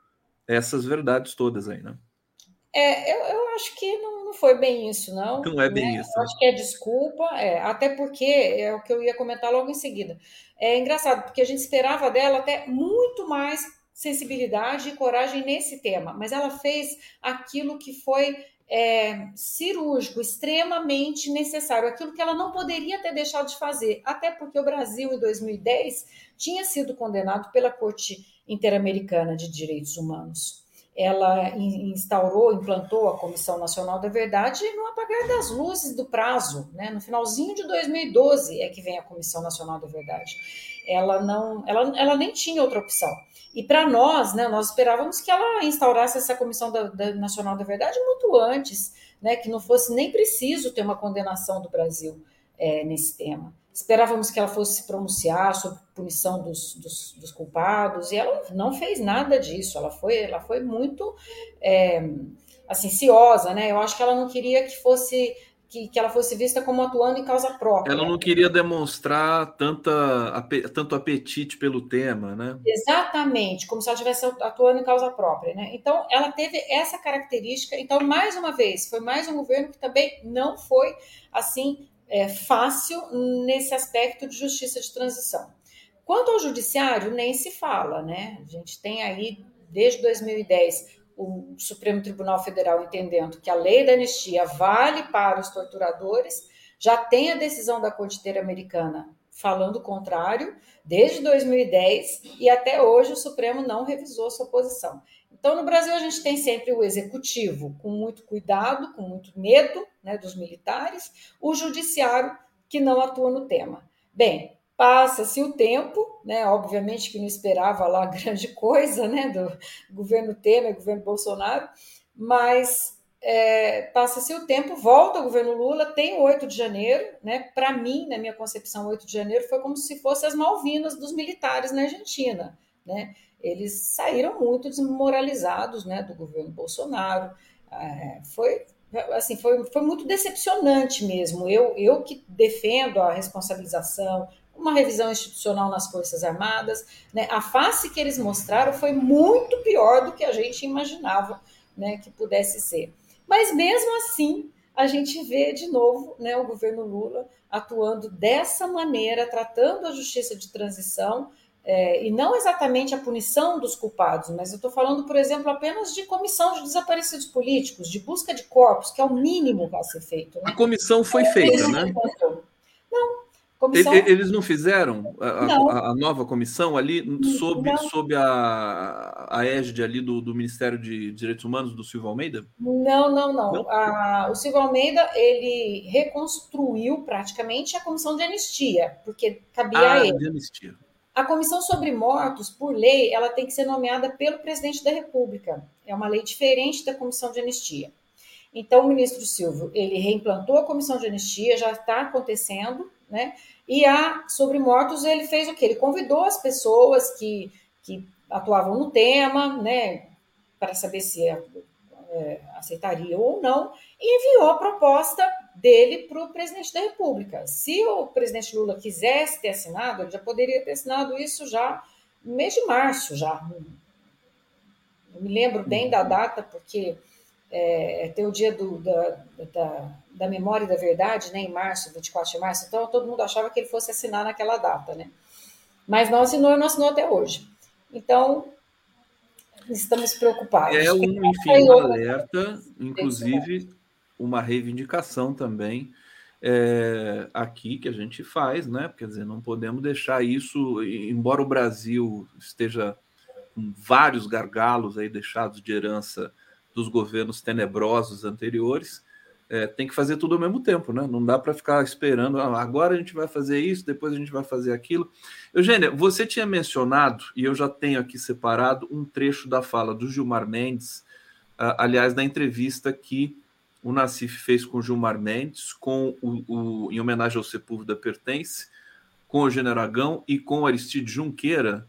essas 0.47 0.85
verdades 0.85 1.35
todas 1.35 1.67
aí, 1.67 1.81
né? 1.81 1.97
É, 2.75 3.13
eu, 3.13 3.35
eu 3.35 3.55
acho 3.55 3.75
que 3.75 3.97
não 3.99 4.12
foi 4.43 4.57
bem 4.57 4.89
isso, 4.89 5.15
não. 5.15 5.41
Não 5.41 5.61
é 5.61 5.69
bem 5.69 5.93
né? 5.93 6.01
isso. 6.01 6.19
acho 6.19 6.37
que 6.37 6.45
é 6.45 6.51
desculpa, 6.51 7.23
é, 7.37 7.61
até 7.61 7.95
porque 7.95 8.25
é 8.25 8.73
o 8.73 8.83
que 8.83 8.91
eu 8.91 9.01
ia 9.01 9.15
comentar 9.15 9.49
logo 9.49 9.71
em 9.71 9.73
seguida. 9.73 10.19
É 10.59 10.77
engraçado, 10.77 11.23
porque 11.23 11.41
a 11.41 11.45
gente 11.45 11.59
esperava 11.59 12.11
dela 12.11 12.39
até 12.39 12.67
muito 12.67 13.25
mais 13.25 13.61
sensibilidade 13.93 14.89
e 14.89 14.97
coragem 14.97 15.45
nesse 15.45 15.81
tema, 15.81 16.11
mas 16.11 16.33
ela 16.33 16.49
fez 16.49 16.89
aquilo 17.21 17.79
que 17.79 17.93
foi 17.93 18.35
é, 18.69 19.29
cirúrgico, 19.33 20.19
extremamente 20.19 21.31
necessário, 21.31 21.87
aquilo 21.87 22.13
que 22.13 22.21
ela 22.21 22.33
não 22.33 22.51
poderia 22.51 23.01
ter 23.01 23.13
deixado 23.13 23.47
de 23.47 23.57
fazer, 23.57 24.01
até 24.03 24.29
porque 24.29 24.59
o 24.59 24.65
Brasil, 24.65 25.13
em 25.13 25.19
2010, 25.21 26.05
tinha 26.35 26.65
sido 26.65 26.97
condenado 26.97 27.49
pela 27.53 27.71
Corte 27.71 28.25
Interamericana 28.45 29.37
de 29.37 29.49
Direitos 29.49 29.95
Humanos 29.95 30.62
ela 30.95 31.49
instaurou, 31.57 32.53
implantou 32.53 33.09
a 33.09 33.17
Comissão 33.17 33.57
Nacional 33.57 33.99
da 33.99 34.09
Verdade 34.09 34.63
no 34.75 34.85
apagar 34.87 35.27
das 35.27 35.49
luzes 35.49 35.95
do 35.95 36.05
prazo, 36.05 36.69
né? 36.73 36.91
No 36.91 37.01
finalzinho 37.01 37.55
de 37.55 37.65
2012 37.65 38.61
é 38.61 38.69
que 38.69 38.81
vem 38.81 38.99
a 38.99 39.03
Comissão 39.03 39.41
Nacional 39.41 39.79
da 39.79 39.87
Verdade. 39.87 40.35
Ela 40.87 41.21
não, 41.21 41.63
ela, 41.67 41.97
ela 41.97 42.15
nem 42.15 42.31
tinha 42.31 42.61
outra 42.61 42.79
opção. 42.79 43.09
E 43.55 43.63
para 43.63 43.87
nós, 43.87 44.33
né, 44.33 44.47
nós 44.47 44.69
esperávamos 44.69 45.21
que 45.21 45.31
ela 45.31 45.63
instaurasse 45.63 46.17
essa 46.17 46.35
Comissão 46.35 46.71
da, 46.71 46.83
da 46.83 47.13
Nacional 47.15 47.57
da 47.57 47.63
Verdade 47.63 47.99
muito 47.99 48.35
antes, 48.35 48.93
né, 49.21 49.35
que 49.35 49.49
não 49.49 49.59
fosse 49.59 49.93
nem 49.93 50.11
preciso 50.11 50.73
ter 50.73 50.81
uma 50.81 50.95
condenação 50.95 51.61
do 51.61 51.69
Brasil 51.69 52.21
é, 52.57 52.83
nesse 52.83 53.17
tema. 53.17 53.53
Esperávamos 53.73 54.29
que 54.29 54.37
ela 54.37 54.47
fosse 54.47 54.81
se 54.81 54.87
pronunciar 54.87 55.55
sobre 55.55 55.79
punição 55.95 56.43
dos, 56.43 56.75
dos, 56.75 57.13
dos, 57.19 57.31
culpados 57.31 58.11
e 58.11 58.17
ela 58.17 58.43
não 58.51 58.71
fez 58.71 58.99
nada 58.99 59.39
disso. 59.39 59.77
Ela 59.77 59.89
foi, 59.89 60.17
ela 60.17 60.39
foi 60.39 60.59
muito 60.59 61.15
é, 61.59 62.07
assim 62.67 62.89
ciosa, 62.89 63.53
né? 63.53 63.71
Eu 63.71 63.79
acho 63.79 63.97
que 63.97 64.03
ela 64.03 64.15
não 64.15 64.29
queria 64.29 64.63
que 64.63 64.75
fosse 64.77 65.35
que, 65.73 65.87
que, 65.87 65.97
ela 65.97 66.09
fosse 66.09 66.35
vista 66.35 66.61
como 66.61 66.83
atuando 66.83 67.17
em 67.17 67.25
causa 67.25 67.49
própria. 67.57 67.91
Ela 67.91 68.07
não 68.07 68.19
queria 68.19 68.47
demonstrar 68.47 69.57
tanta, 69.57 69.91
tanto 70.71 70.93
apetite 70.93 71.57
pelo 71.57 71.89
tema, 71.89 72.35
né? 72.35 72.59
Exatamente, 72.63 73.65
como 73.65 73.81
se 73.81 73.89
ela 73.89 73.95
estivesse 73.95 74.23
atuando 74.39 74.81
em 74.81 74.83
causa 74.83 75.09
própria, 75.09 75.55
né? 75.55 75.71
Então, 75.73 76.05
ela 76.11 76.31
teve 76.31 76.63
essa 76.69 76.99
característica. 76.99 77.75
Então, 77.75 77.99
mais 78.01 78.35
uma 78.35 78.51
vez, 78.51 78.87
foi 78.87 78.99
mais 78.99 79.27
um 79.27 79.35
governo 79.35 79.71
que 79.71 79.79
também 79.79 80.21
não 80.23 80.59
foi 80.59 80.95
assim 81.31 81.87
é, 82.13 82.29
fácil 82.29 83.01
nesse 83.43 83.73
aspecto 83.73 84.27
de 84.27 84.37
justiça 84.37 84.79
de 84.79 84.93
transição. 84.93 85.51
Quanto 86.05 86.29
ao 86.29 86.39
judiciário, 86.39 87.09
nem 87.09 87.33
se 87.33 87.49
fala, 87.49 88.03
né? 88.03 88.37
A 88.39 88.47
gente 88.47 88.79
tem 88.79 89.01
aí, 89.01 89.43
desde 89.67 89.99
2010, 90.03 90.99
o 91.17 91.55
Supremo 91.57 92.03
Tribunal 92.03 92.43
Federal 92.43 92.83
entendendo 92.83 93.41
que 93.41 93.49
a 93.49 93.55
lei 93.55 93.83
da 93.83 93.93
anistia 93.93 94.45
vale 94.45 95.03
para 95.11 95.39
os 95.39 95.49
torturadores, 95.49 96.47
já 96.77 96.97
tem 96.97 97.31
a 97.31 97.35
decisão 97.35 97.81
da 97.81 97.89
Corte 97.89 98.19
Interamericana 98.19 99.09
falando 99.31 99.77
o 99.77 99.81
contrário, 99.81 100.55
desde 100.85 101.23
2010 101.23 102.37
e 102.39 102.47
até 102.47 102.79
hoje 102.79 103.13
o 103.13 103.17
Supremo 103.17 103.63
não 103.63 103.85
revisou 103.85 104.29
sua 104.29 104.45
posição. 104.45 105.01
Então, 105.43 105.57
no 105.57 105.65
Brasil, 105.65 105.93
a 105.93 105.99
gente 105.99 106.23
tem 106.23 106.37
sempre 106.37 106.71
o 106.71 106.81
executivo 106.81 107.75
com 107.81 107.89
muito 107.89 108.23
cuidado, 108.23 108.93
com 108.93 109.01
muito 109.01 109.37
medo 109.37 109.85
né, 110.01 110.17
dos 110.17 110.37
militares, 110.37 111.11
o 111.41 111.53
judiciário 111.53 112.33
que 112.69 112.79
não 112.79 113.01
atua 113.01 113.29
no 113.29 113.45
tema. 113.45 113.83
Bem, 114.13 114.57
passa-se 114.77 115.43
o 115.43 115.51
tempo, 115.51 116.21
né, 116.23 116.45
obviamente 116.47 117.11
que 117.11 117.19
não 117.19 117.27
esperava 117.27 117.85
lá 117.87 118.05
grande 118.23 118.47
coisa 118.53 119.05
né, 119.05 119.31
do 119.31 119.51
governo 119.93 120.33
Temer, 120.33 120.75
governo 120.75 121.03
Bolsonaro, 121.03 121.67
mas 122.15 122.97
é, 123.21 123.81
passa-se 123.87 124.33
o 124.33 124.47
tempo, 124.47 124.77
volta 124.77 125.19
o 125.19 125.23
governo 125.23 125.51
Lula, 125.51 125.87
tem 125.87 126.19
o 126.19 126.21
8 126.21 126.47
de 126.47 126.55
janeiro, 126.55 127.17
né? 127.21 127.51
Para 127.53 127.73
mim, 127.73 128.07
na 128.07 128.17
minha 128.17 128.33
concepção, 128.33 128.87
8 128.87 129.05
de 129.05 129.11
janeiro 129.11 129.45
foi 129.49 129.59
como 129.59 129.75
se 129.75 129.99
fosse 129.99 130.25
as 130.25 130.35
Malvinas 130.35 130.97
dos 130.97 131.13
militares 131.13 131.73
na 131.73 131.81
Argentina, 131.81 132.57
né? 132.85 133.13
Eles 133.43 133.73
saíram 133.73 134.39
muito 134.39 134.69
desmoralizados, 134.69 135.85
né, 135.85 136.01
do 136.01 136.15
governo 136.15 136.49
Bolsonaro. 136.49 137.35
É, 137.69 138.21
foi 138.23 138.65
assim, 139.11 139.35
foi, 139.35 139.63
foi 139.65 139.81
muito 139.81 140.05
decepcionante 140.05 141.03
mesmo. 141.05 141.49
Eu, 141.49 141.73
eu 141.75 142.03
que 142.03 142.23
defendo 142.27 143.01
a 143.01 143.11
responsabilização, 143.11 144.27
uma 144.55 144.73
revisão 144.73 145.11
institucional 145.11 145.69
nas 145.69 145.89
Forças 145.89 146.23
Armadas, 146.23 146.85
né? 147.13 147.27
A 147.31 147.41
face 147.41 147.89
que 147.89 147.99
eles 147.99 148.17
mostraram 148.17 148.71
foi 148.71 148.91
muito 148.91 149.57
pior 149.63 150.05
do 150.05 150.13
que 150.13 150.23
a 150.23 150.31
gente 150.31 150.63
imaginava, 150.63 151.41
né, 151.75 151.97
que 151.97 152.11
pudesse 152.11 152.61
ser. 152.61 152.93
Mas 153.27 153.53
mesmo 153.53 153.97
assim, 153.97 154.51
a 154.75 154.85
gente 154.85 155.23
vê 155.23 155.53
de 155.53 155.67
novo 155.67 156.15
né, 156.19 156.37
o 156.37 156.45
governo 156.45 156.83
Lula 156.83 157.27
atuando 157.49 158.09
dessa 158.09 158.67
maneira, 158.67 159.29
tratando 159.29 159.87
a 159.87 159.91
justiça 159.91 160.35
de 160.35 160.51
transição 160.51 161.31
é, 161.65 162.05
e 162.05 162.11
não 162.11 162.35
exatamente 162.35 162.93
a 162.93 162.97
punição 162.97 163.59
dos 163.59 163.75
culpados, 163.75 164.29
mas 164.29 164.51
eu 164.51 164.57
estou 164.57 164.69
falando, 164.69 165.05
por 165.05 165.15
exemplo, 165.15 165.49
apenas 165.49 165.93
de 165.93 166.03
comissão 166.03 166.53
de 166.55 166.61
desaparecidos 166.61 167.25
políticos, 167.25 167.89
de 167.89 167.99
busca 167.99 168.33
de 168.33 168.43
corpos, 168.43 168.91
que 168.91 169.01
é 169.01 169.05
o 169.05 169.13
mínimo 169.13 169.69
a 169.73 169.83
ser 169.83 170.01
feito. 170.01 170.37
Né? 170.39 170.43
A 170.45 170.51
comissão 170.55 171.03
foi 171.03 171.23
feita, 171.25 171.67
né? 171.69 171.93
Não, 172.91 173.23
Comissão... 173.63 173.93
Eles 173.93 174.29
não 174.29 174.41
fizeram 174.41 175.15
a, 175.21 175.45
não. 175.45 175.69
a, 175.69 175.91
a 175.91 175.95
nova 175.95 176.25
comissão 176.25 176.75
ali 176.75 177.01
sob, 177.39 177.77
sob 177.89 178.13
a, 178.13 179.27
a 179.29 179.45
égide 179.45 179.81
ali 179.81 180.01
do, 180.01 180.19
do, 180.19 180.35
Ministério 180.35 180.77
de 180.77 181.13
Direitos 181.13 181.45
Humanos 181.45 181.73
do 181.73 181.81
Silvio 181.81 182.09
Almeida? 182.09 182.45
Não, 182.59 183.09
não, 183.09 183.31
não. 183.31 183.53
não? 183.53 183.69
A, 183.69 184.27
o 184.29 184.35
Silvio 184.35 184.59
Almeida 184.59 185.09
ele 185.15 185.87
reconstruiu 185.87 187.03
praticamente 187.03 187.77
a 187.77 187.79
comissão 187.79 188.17
de 188.17 188.23
anistia, 188.23 188.97
porque 189.05 189.41
cabia 189.53 189.79
ah, 189.79 189.93
a 189.93 190.05
ele. 190.05 190.17
De 190.17 190.27
anistia. 190.27 190.75
A 191.13 191.23
comissão 191.23 191.61
sobre 191.61 191.91
mortos, 191.91 192.49
por 192.49 192.75
lei, 192.75 193.13
ela 193.13 193.29
tem 193.29 193.45
que 193.45 193.51
ser 193.51 193.65
nomeada 193.65 194.09
pelo 194.09 194.39
presidente 194.39 194.83
da 194.83 194.89
República. 194.89 195.63
É 195.85 195.93
uma 195.93 196.07
lei 196.07 196.23
diferente 196.23 196.83
da 196.83 196.95
comissão 196.95 197.31
de 197.31 197.39
anistia. 197.39 197.91
Então, 198.53 198.85
o 198.85 198.87
ministro 198.87 199.25
Silvio, 199.25 199.71
ele 199.73 199.99
reimplantou 199.99 200.57
a 200.57 200.65
comissão 200.65 200.97
de 200.97 201.07
anistia, 201.07 201.57
já 201.57 201.71
está 201.71 202.01
acontecendo, 202.01 202.91
né? 203.09 203.35
E 203.67 203.85
a 203.85 204.25
sobre 204.27 204.59
mortos 204.59 205.03
ele 205.03 205.27
fez 205.27 205.47
o 205.47 205.53
que? 205.53 205.65
Ele 205.65 205.75
convidou 205.75 206.25
as 206.25 206.41
pessoas 206.41 207.17
que, 207.17 207.51
que 207.81 208.07
atuavam 208.29 208.77
no 208.77 208.91
tema, 208.91 209.61
né, 209.61 210.07
para 210.59 210.73
saber 210.73 211.01
se 211.01 211.27
é, 211.27 211.41
é, 212.09 212.41
aceitaria 212.55 213.17
ou 213.17 213.41
não, 213.41 213.71
e 213.99 214.17
enviou 214.17 214.49
a 214.49 214.57
proposta 214.57 215.23
dele 215.55 216.07
para 216.07 216.23
o 216.23 216.29
presidente 216.29 216.73
da 216.73 216.79
República. 216.79 217.45
Se 217.47 217.83
o 217.85 218.07
presidente 218.07 218.55
Lula 218.55 218.75
quisesse 218.75 219.41
ter 219.41 219.49
assinado, 219.49 220.03
ele 220.03 220.11
já 220.11 220.19
poderia 220.19 220.63
ter 220.63 220.71
assinado 220.71 221.17
isso 221.17 221.47
já 221.47 221.83
no 222.23 222.35
mês 222.35 222.53
de 222.53 222.65
março, 222.65 223.15
já. 223.15 223.41
Não 225.13 225.21
me 225.21 225.33
lembro 225.33 225.63
bem 225.63 225.89
da 225.89 226.03
data, 226.03 226.41
porque 226.41 226.97
é, 227.51 228.11
tem 228.15 228.25
o 228.25 228.31
dia 228.31 228.51
do, 228.51 228.79
da, 228.79 229.23
da, 229.53 229.91
da, 230.11 230.27
memória 230.27 230.65
e 230.65 230.67
da 230.67 230.75
verdade, 230.75 231.31
né, 231.31 231.39
em 231.39 231.51
março, 231.51 231.93
24 231.93 232.31
de 232.31 232.39
março, 232.39 232.65
então 232.67 232.87
todo 232.87 233.05
mundo 233.05 233.21
achava 233.21 233.49
que 233.49 233.59
ele 233.59 233.69
fosse 233.69 233.91
assinar 233.91 234.23
naquela 234.23 234.57
data, 234.57 234.95
né? 234.95 235.11
Mas 235.87 236.09
não 236.09 236.21
assinou 236.21 236.53
e 236.53 236.57
não 236.57 236.65
assinou 236.65 236.89
até 236.89 237.07
hoje. 237.07 237.47
Então, 237.91 238.45
estamos 239.69 240.13
preocupados. 240.15 240.77
É 240.77 240.91
um, 240.91 241.03
enfim, 241.03 241.69
um 241.69 241.79
alerta, 241.79 242.59
inclusive 242.79 243.69
uma 244.17 244.41
reivindicação 244.41 245.33
também 245.33 245.91
é, 246.45 247.29
aqui 247.33 247.77
que 247.77 247.87
a 247.87 247.91
gente 247.93 248.21
faz, 248.21 248.67
né? 248.67 248.93
Quer 248.97 249.07
dizer, 249.07 249.25
não 249.25 249.39
podemos 249.39 249.81
deixar 249.81 250.23
isso, 250.23 250.83
embora 250.83 251.41
o 251.41 251.47
Brasil 251.47 252.27
esteja 252.37 252.97
com 253.55 253.73
vários 253.77 254.27
gargalos 254.27 254.97
aí 254.97 255.07
deixados 255.07 255.61
de 255.61 255.71
herança 255.71 256.33
dos 256.75 256.89
governos 256.89 257.41
tenebrosos 257.41 258.25
anteriores, 258.25 259.05
é, 259.49 259.67
tem 259.67 259.87
que 259.87 259.93
fazer 259.93 260.17
tudo 260.17 260.35
ao 260.35 260.41
mesmo 260.41 260.61
tempo, 260.61 260.91
né? 260.91 261.07
Não 261.07 261.23
dá 261.23 261.39
para 261.39 261.53
ficar 261.53 261.81
esperando, 261.83 262.39
ah, 262.39 262.61
agora 262.61 262.95
a 262.95 262.97
gente 262.97 263.13
vai 263.13 263.27
fazer 263.27 263.59
isso, 263.59 263.85
depois 263.85 264.11
a 264.11 264.17
gente 264.17 264.31
vai 264.31 264.43
fazer 264.43 264.73
aquilo. 264.73 265.09
Eugênia, 265.53 265.91
você 265.91 266.25
tinha 266.25 266.45
mencionado, 266.45 267.23
e 267.35 267.43
eu 267.45 267.53
já 267.55 267.69
tenho 267.69 267.99
aqui 267.99 268.17
separado, 268.17 268.87
um 268.91 269.05
trecho 269.05 269.47
da 269.47 269.61
fala 269.61 269.93
do 269.93 270.09
Gilmar 270.09 270.47
Mendes, 270.47 271.05
aliás, 271.57 272.13
da 272.13 272.23
entrevista 272.23 272.91
que 272.91 273.37
o 273.83 273.91
Nassif 273.91 274.37
fez 274.37 274.65
com 274.65 274.81
Gilmar 274.81 275.19
Mendes, 275.19 275.73
com 275.73 276.15
o, 276.21 276.85
o, 276.87 276.91
em 276.91 276.99
homenagem 276.99 277.37
ao 277.37 277.43
Sepúlveda 277.43 277.95
Pertence, 277.95 278.67
com 279.27 279.41
o 279.41 279.49
Generagão 279.49 280.23
e 280.27 280.39
com 280.39 280.65
Aristide 280.65 281.11
Junqueira, 281.11 281.87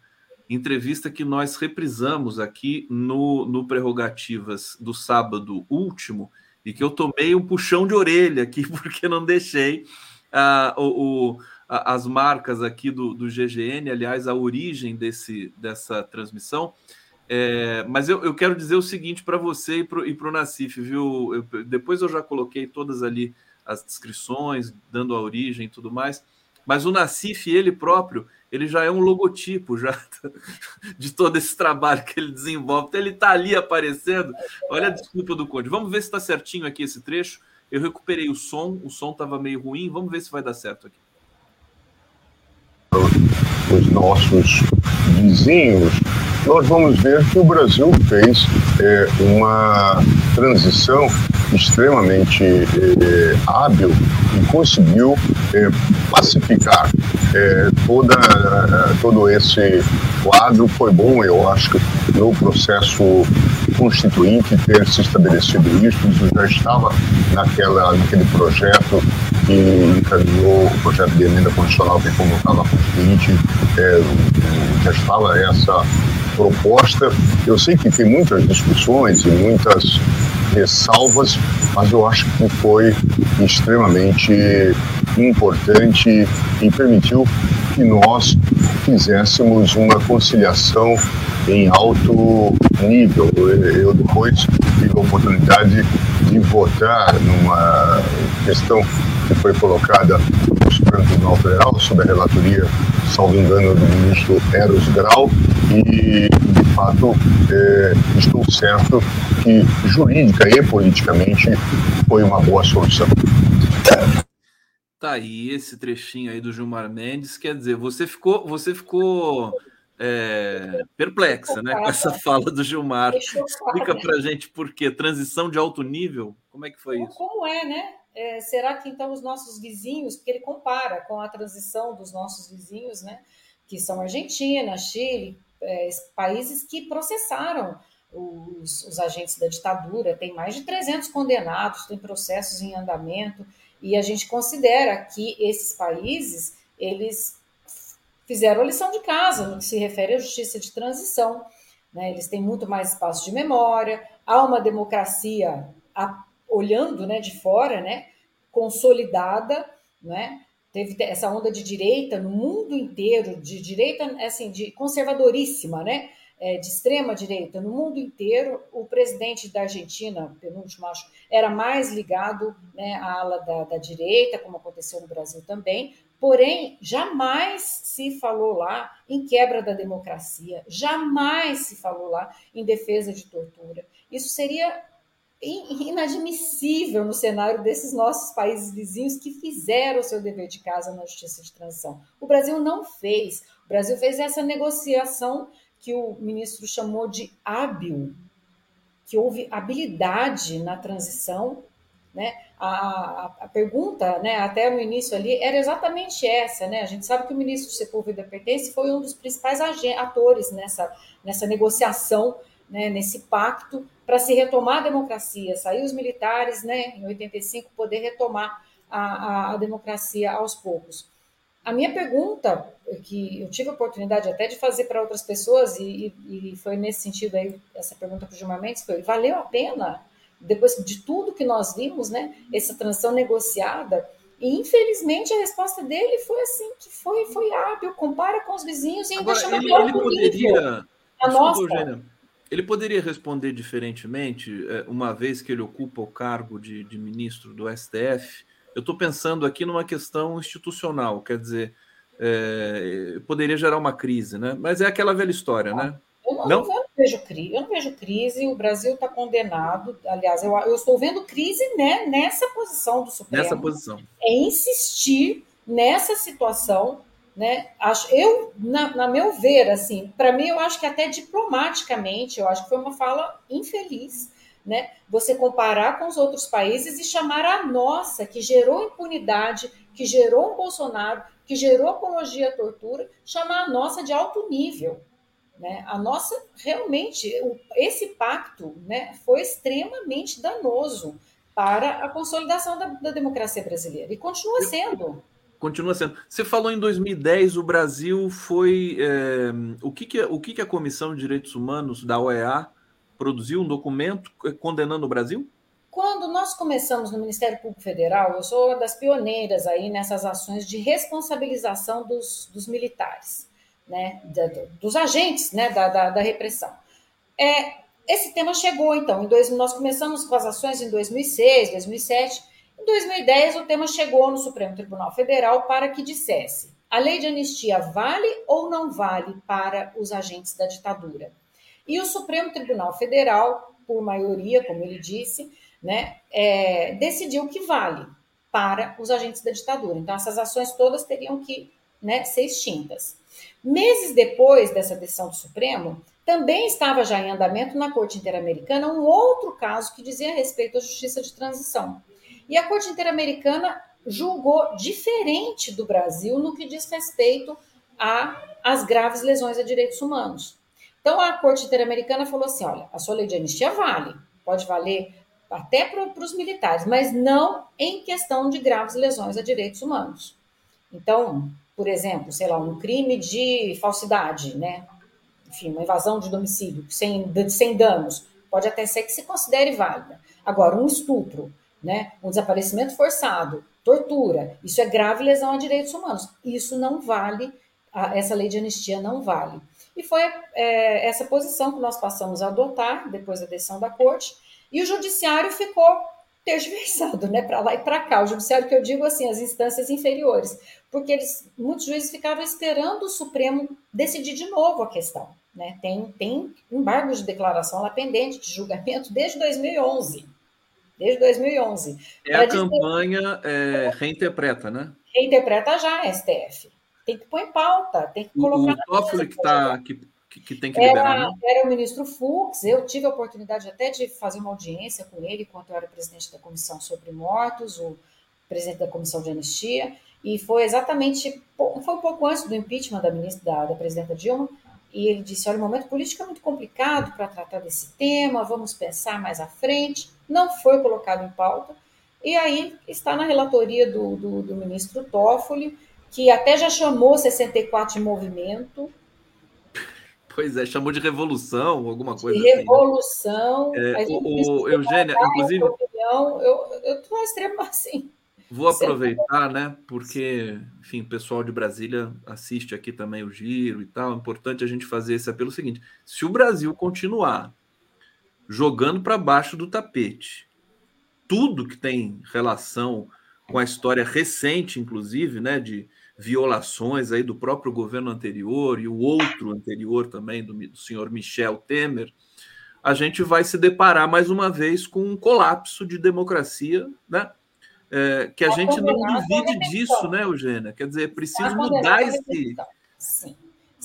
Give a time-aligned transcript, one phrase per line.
[0.51, 6.31] entrevista que nós reprisamos aqui no, no Prerrogativas do sábado último,
[6.65, 9.85] e que eu tomei um puxão de orelha aqui, porque não deixei
[10.33, 11.39] uh, o, o,
[11.69, 16.75] as marcas aqui do, do GGN, aliás, a origem desse, dessa transmissão.
[17.29, 21.35] É, mas eu, eu quero dizer o seguinte para você e para o Nacif, viu?
[21.35, 23.35] Eu, depois eu já coloquei todas ali
[23.65, 26.23] as descrições, dando a origem e tudo mais.
[26.67, 29.99] Mas o Nacif, ele próprio, ele já é um logotipo já
[30.99, 32.89] de todo esse trabalho que ele desenvolve.
[32.89, 34.33] Então ele está ali aparecendo.
[34.71, 35.69] Olha a desculpa do Conde.
[35.69, 37.41] Vamos ver se está certinho aqui esse trecho.
[37.71, 39.91] Eu recuperei o som, o som estava meio ruim.
[39.91, 40.99] Vamos ver se vai dar certo aqui.
[43.77, 44.61] Os nossos
[45.17, 45.93] vizinhos,
[46.47, 48.47] nós vamos ver que o Brasil fez
[48.81, 50.03] é, uma
[50.35, 51.07] transição
[51.53, 55.17] extremamente é, hábil e conseguiu
[55.55, 55.69] é,
[56.11, 56.91] pacificar
[57.35, 58.17] é, toda,
[59.01, 59.83] todo esse
[60.23, 60.69] quadro.
[60.69, 61.81] Foi bom, eu acho,
[62.15, 63.25] no processo
[63.79, 66.09] constituinte ter se estabelecido isso.
[66.09, 66.93] Isso já estava
[67.33, 69.03] naquela, naquele projeto
[69.47, 73.33] que encaminhou o projeto de emenda constitucional que convocava a Constituinte,
[73.79, 74.03] é,
[74.83, 75.85] já estava essa
[76.37, 77.11] proposta.
[77.47, 80.01] Eu sei que tem muitas discussões e muitas
[80.55, 81.39] ressalvas,
[81.75, 82.95] mas eu acho que foi
[83.41, 84.33] extremamente
[85.19, 86.27] importante
[86.61, 87.27] e permitiu
[87.75, 88.37] que nós
[88.85, 90.95] fizéssemos uma conciliação
[91.49, 93.31] em alto nível.
[93.37, 94.47] Eu depois
[94.79, 95.85] tive a oportunidade
[96.31, 98.03] de votar numa
[98.45, 98.81] questão
[99.27, 102.65] que foi colocada no Supremo Tribunal Federal sob a relatoria,
[103.15, 105.31] salvo engano, do ministro Eros Grau
[105.71, 107.13] e, de fato,
[107.51, 109.01] é, estou certo
[109.43, 111.51] que jurídica e politicamente
[112.09, 113.07] foi uma boa solução.
[114.99, 119.53] Tá aí esse trechinho aí do Gilmar Mendes, quer dizer, você ficou, você ficou
[119.99, 123.15] é, perplexa, né, com essa fala do Gilmar.
[123.15, 124.91] Explica para gente por quê?
[124.91, 126.37] Transição de alto nível?
[126.51, 127.15] Como é que foi isso?
[127.15, 127.85] Como é, né?
[128.15, 132.49] É, será que então os nossos vizinhos, porque ele compara com a transição dos nossos
[132.49, 133.21] vizinhos, né,
[133.67, 137.79] que são Argentina, Chile, é, países que processaram
[138.13, 143.45] os, os, agentes da ditadura, tem mais de 300 condenados, tem processos em andamento,
[143.83, 147.37] e a gente considera que esses países, eles
[148.27, 151.45] fizeram a lição de casa no que se refere à justiça de transição.
[151.93, 152.11] Né?
[152.11, 156.25] Eles têm muito mais espaço de memória, há uma democracia a,
[156.55, 158.07] olhando né, de fora, né,
[158.51, 159.65] consolidada,
[160.03, 160.41] né?
[160.73, 166.11] teve essa onda de direita no mundo inteiro, de direita assim, de conservadoríssima, né?
[166.41, 168.61] É, de extrema direita no mundo inteiro.
[168.73, 174.41] O presidente da Argentina, penúltimo acho, era mais ligado né, à ala da, da direita,
[174.41, 175.95] como aconteceu no Brasil também
[176.25, 183.13] Porém, jamais se falou lá em quebra da democracia, jamais se falou lá em defesa
[183.13, 183.87] de tortura.
[184.11, 184.83] Isso seria
[185.43, 191.03] inadmissível no cenário desses nossos países vizinhos que fizeram o seu dever de casa na
[191.03, 192.01] justiça de transição.
[192.21, 193.43] O Brasil não fez.
[193.65, 195.49] O Brasil fez essa negociação
[195.79, 198.15] que o ministro chamou de hábil,
[199.07, 201.63] que houve habilidade na transição
[202.15, 202.33] né?
[202.59, 206.67] A, a, a, pergunta, né, até no início ali, era exatamente essa.
[206.69, 206.81] Né?
[206.81, 210.91] A gente sabe que o ministro Sepúlveda Pertence foi um dos principais atores nessa,
[211.25, 212.37] nessa negociação,
[212.69, 215.57] né, nesse pacto para se retomar a democracia.
[215.57, 221.09] Sair os militares né, em 85, poder retomar a, a, a democracia aos poucos.
[221.65, 222.69] A minha pergunta,
[223.05, 227.01] que eu tive a oportunidade até de fazer para outras pessoas, e, e, foi nesse
[227.01, 230.03] sentido aí, essa pergunta para o Gilmar Mendes, foi, valeu a pena
[230.39, 234.07] depois de tudo que nós vimos, né, essa transição negociada,
[234.39, 239.09] e infelizmente a resposta dele foi assim, que foi, foi hábil, compara com os vizinhos
[239.09, 240.85] e ainda Agora, chama ele, ele poderia,
[241.19, 241.63] a nossa.
[241.63, 242.03] Eugênia,
[242.55, 247.53] ele poderia responder diferentemente, é, uma vez que ele ocupa o cargo de, de ministro
[247.53, 248.45] do STF.
[248.77, 251.75] Eu estou pensando aqui numa questão institucional, quer dizer,
[252.17, 254.57] é, poderia gerar uma crise, né?
[254.57, 255.99] Mas é aquela velha história, né?
[256.25, 256.61] Eu não, não?
[256.61, 259.99] eu não, vejo crise, eu não vejo crise, o Brasil está condenado.
[260.07, 263.43] Aliás, eu, eu, estou vendo crise né, nessa posição do Supremo.
[263.43, 263.99] Nessa posição.
[264.23, 267.04] É insistir nessa situação.
[267.37, 267.71] Né?
[267.81, 272.49] Acho, eu, na, na meu ver, assim, para mim, eu acho que até diplomaticamente, eu
[272.49, 274.33] acho que foi uma fala infeliz.
[274.65, 274.91] Né?
[275.09, 280.53] Você comparar com os outros países e chamar a nossa, que gerou impunidade, que gerou
[280.53, 285.01] um Bolsonaro, que gerou apologia à tortura, chamar a nossa de alto nível.
[285.59, 285.85] Né?
[285.87, 287.33] A nossa, realmente,
[287.77, 291.19] esse pacto né, foi extremamente danoso
[291.55, 295.23] para a consolidação da, da democracia brasileira e continua sendo.
[295.59, 296.17] Continua sendo.
[296.29, 298.97] Você falou em 2010, o Brasil foi.
[299.01, 299.51] É,
[299.83, 302.69] o que, que, o que, que a Comissão de Direitos Humanos da OEA
[303.17, 305.49] produziu um documento condenando o Brasil?
[305.91, 310.67] Quando nós começamos no Ministério Público Federal, eu sou uma das pioneiras aí nessas ações
[310.67, 313.49] de responsabilização dos, dos militares
[313.87, 314.47] né, da,
[314.81, 316.71] dos agentes né, da, da, da repressão.
[317.39, 317.75] É,
[318.09, 322.43] esse tema chegou, então, em dois, nós começamos com as ações em 2006, 2007.
[322.85, 327.27] Em 2010, o tema chegou no Supremo Tribunal Federal para que dissesse: a lei de
[327.27, 331.33] anistia vale ou não vale para os agentes da ditadura?
[331.89, 335.51] E o Supremo Tribunal Federal, por maioria, como ele disse,
[335.83, 338.07] né, é, decidiu que vale
[338.53, 339.99] para os agentes da ditadura.
[339.99, 343.17] Então, essas ações todas teriam que né, ser extintas.
[343.65, 349.05] Meses depois dessa decisão do Supremo, também estava já em andamento na Corte Interamericana um
[349.05, 352.03] outro caso que dizia respeito à justiça de transição.
[352.49, 357.57] E a Corte Interamericana julgou diferente do Brasil no que diz respeito
[358.63, 360.59] às graves lesões a direitos humanos.
[361.01, 364.15] Então a Corte Interamericana falou assim: olha, a sua lei de anistia vale,
[364.45, 365.15] pode valer
[365.51, 370.37] até para os militares, mas não em questão de graves lesões a direitos humanos.
[370.93, 374.87] Então, por exemplo, sei lá, um crime de falsidade, né?
[375.49, 380.21] Enfim, uma invasão de domicílio sem, sem danos, pode até ser que se considere válida.
[380.45, 381.53] Agora, um estupro,
[381.85, 382.13] né?
[382.23, 386.29] Um desaparecimento forçado, tortura, isso é grave lesão a direitos humanos.
[386.45, 387.53] Isso não vale,
[388.15, 389.61] essa lei de anistia não vale.
[389.97, 390.23] E foi
[390.55, 394.35] é, essa posição que nós passamos a adotar depois da decisão da corte,
[394.73, 395.87] e o judiciário ficou
[396.45, 398.23] tergiversado, né, para lá e para cá.
[398.23, 400.59] O judiciário que eu digo assim, as instâncias inferiores,
[400.91, 405.79] porque eles, muitos juízes ficavam esperando o Supremo decidir de novo a questão, né?
[405.81, 410.34] Tem tem embargo de declaração lá pendente de julgamento desde 2011.
[410.99, 411.99] Desde 2011.
[412.27, 414.93] É a campanha é, reinterpreta, né?
[415.15, 416.73] Reinterpreta já, STF.
[417.05, 418.73] Tem que pôr em pauta, tem que colocar.
[418.89, 420.01] O, o Toffoli que está que
[420.41, 421.37] que, tem que liberar, era, né?
[421.43, 425.43] Era o ministro Fux, eu tive a oportunidade até de fazer uma audiência com ele,
[425.43, 427.97] enquanto eu era presidente da Comissão sobre Mortos, o
[428.49, 429.95] presidente da Comissão de Anistia,
[430.25, 434.49] e foi exatamente, foi um pouco antes do impeachment da, ministra, da, da presidenta Dilma,
[434.95, 438.73] e ele disse, olha, o momento político é muito complicado para tratar desse tema, vamos
[438.73, 441.75] pensar mais à frente, não foi colocado em pauta,
[442.23, 445.77] e aí está na relatoria do, do, do ministro Toffoli,
[446.13, 448.89] que até já chamou 64 de movimento,
[450.35, 453.71] Pois é, chamou de revolução, alguma coisa de revolução.
[453.73, 453.81] assim.
[453.81, 454.03] Né?
[454.03, 455.63] É, o, o Eugênia, inclusive.
[455.63, 458.11] Opinião, eu estou extremo assim.
[458.55, 459.77] Vou aproveitar, né?
[459.87, 464.13] Porque, enfim, o pessoal de Brasília assiste aqui também o giro e tal.
[464.13, 467.55] É importante a gente fazer esse apelo seguinte: se o Brasil continuar
[468.49, 470.49] jogando para baixo do tapete
[471.27, 473.09] tudo que tem relação
[473.49, 475.59] com a história recente, inclusive, né?
[475.59, 481.11] De, violações aí do próprio governo anterior e o outro anterior também, do, do senhor
[481.11, 482.13] Michel Temer,
[482.83, 487.31] a gente vai se deparar mais uma vez com um colapso de democracia, né?
[487.97, 490.73] É, que a tá gente não divide disso, né, Eugênia?
[490.73, 492.57] Quer dizer, é preciso tá mudar esse.
[492.99, 493.37] Sim.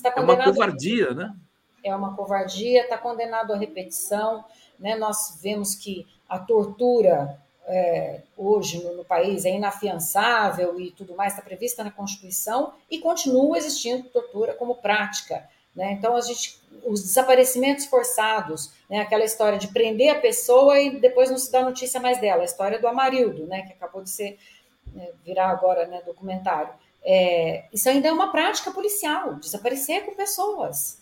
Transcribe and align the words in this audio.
Tá 0.02 0.11
é 0.15 0.19
uma 0.19 0.44
covardia, 0.44 1.14
né? 1.14 1.36
É 1.84 1.95
uma 1.95 2.15
covardia, 2.15 2.81
está 2.81 2.98
condenado 2.98 3.53
à 3.53 3.57
repetição. 3.57 4.44
Né? 4.80 4.95
Nós 4.95 5.38
vemos 5.40 5.76
que 5.76 6.07
a 6.27 6.40
tortura 6.40 7.40
é, 7.68 8.23
hoje 8.36 8.84
no, 8.84 8.98
no, 8.98 9.06
país 9.06 9.45
é 9.45 9.56
inafiançável 9.56 10.81
e 10.81 10.90
tudo 10.90 11.15
mais, 11.15 11.34
está 11.34 11.44
prevista 11.44 11.84
na 11.84 11.91
Constituição 11.91 12.73
e 12.90 12.98
continua 12.98 13.60
existindo 13.60 14.10
tortura 14.10 14.56
como 14.56 14.73
prática. 14.73 15.48
Né? 15.76 15.94
Então, 15.94 16.16
a 16.16 16.22
gente, 16.22 16.60
os 16.86 17.02
desaparecimentos 17.02 17.86
forçados, 17.86 18.72
né? 18.90 19.00
aquela 19.00 19.24
história 19.24 19.58
de 19.58 19.68
prender 19.68 20.10
a 20.10 20.20
pessoa 20.20 20.80
e 20.80 21.00
depois 21.00 21.30
não 21.30 21.38
se 21.38 21.52
dá 21.52 21.64
notícia 21.64 22.00
mais 22.00 22.20
dela, 22.20 22.41
a 22.41 22.46
história 22.46 22.80
do 22.80 22.88
Amarildo, 22.88 23.46
né? 23.46 23.62
que 23.64 23.74
acabou 23.74 24.02
de 24.02 24.10
ser 24.10 24.38
né, 24.94 25.10
virar 25.26 25.50
agora 25.50 25.86
né, 25.88 26.02
documentário. 26.06 26.74
É, 27.04 27.66
isso 27.72 27.88
ainda 27.88 28.08
é 28.08 28.12
uma 28.12 28.32
prática 28.32 28.72
policial, 28.72 29.36
desaparecer 29.36 30.06
com 30.06 30.14
pessoas, 30.14 31.02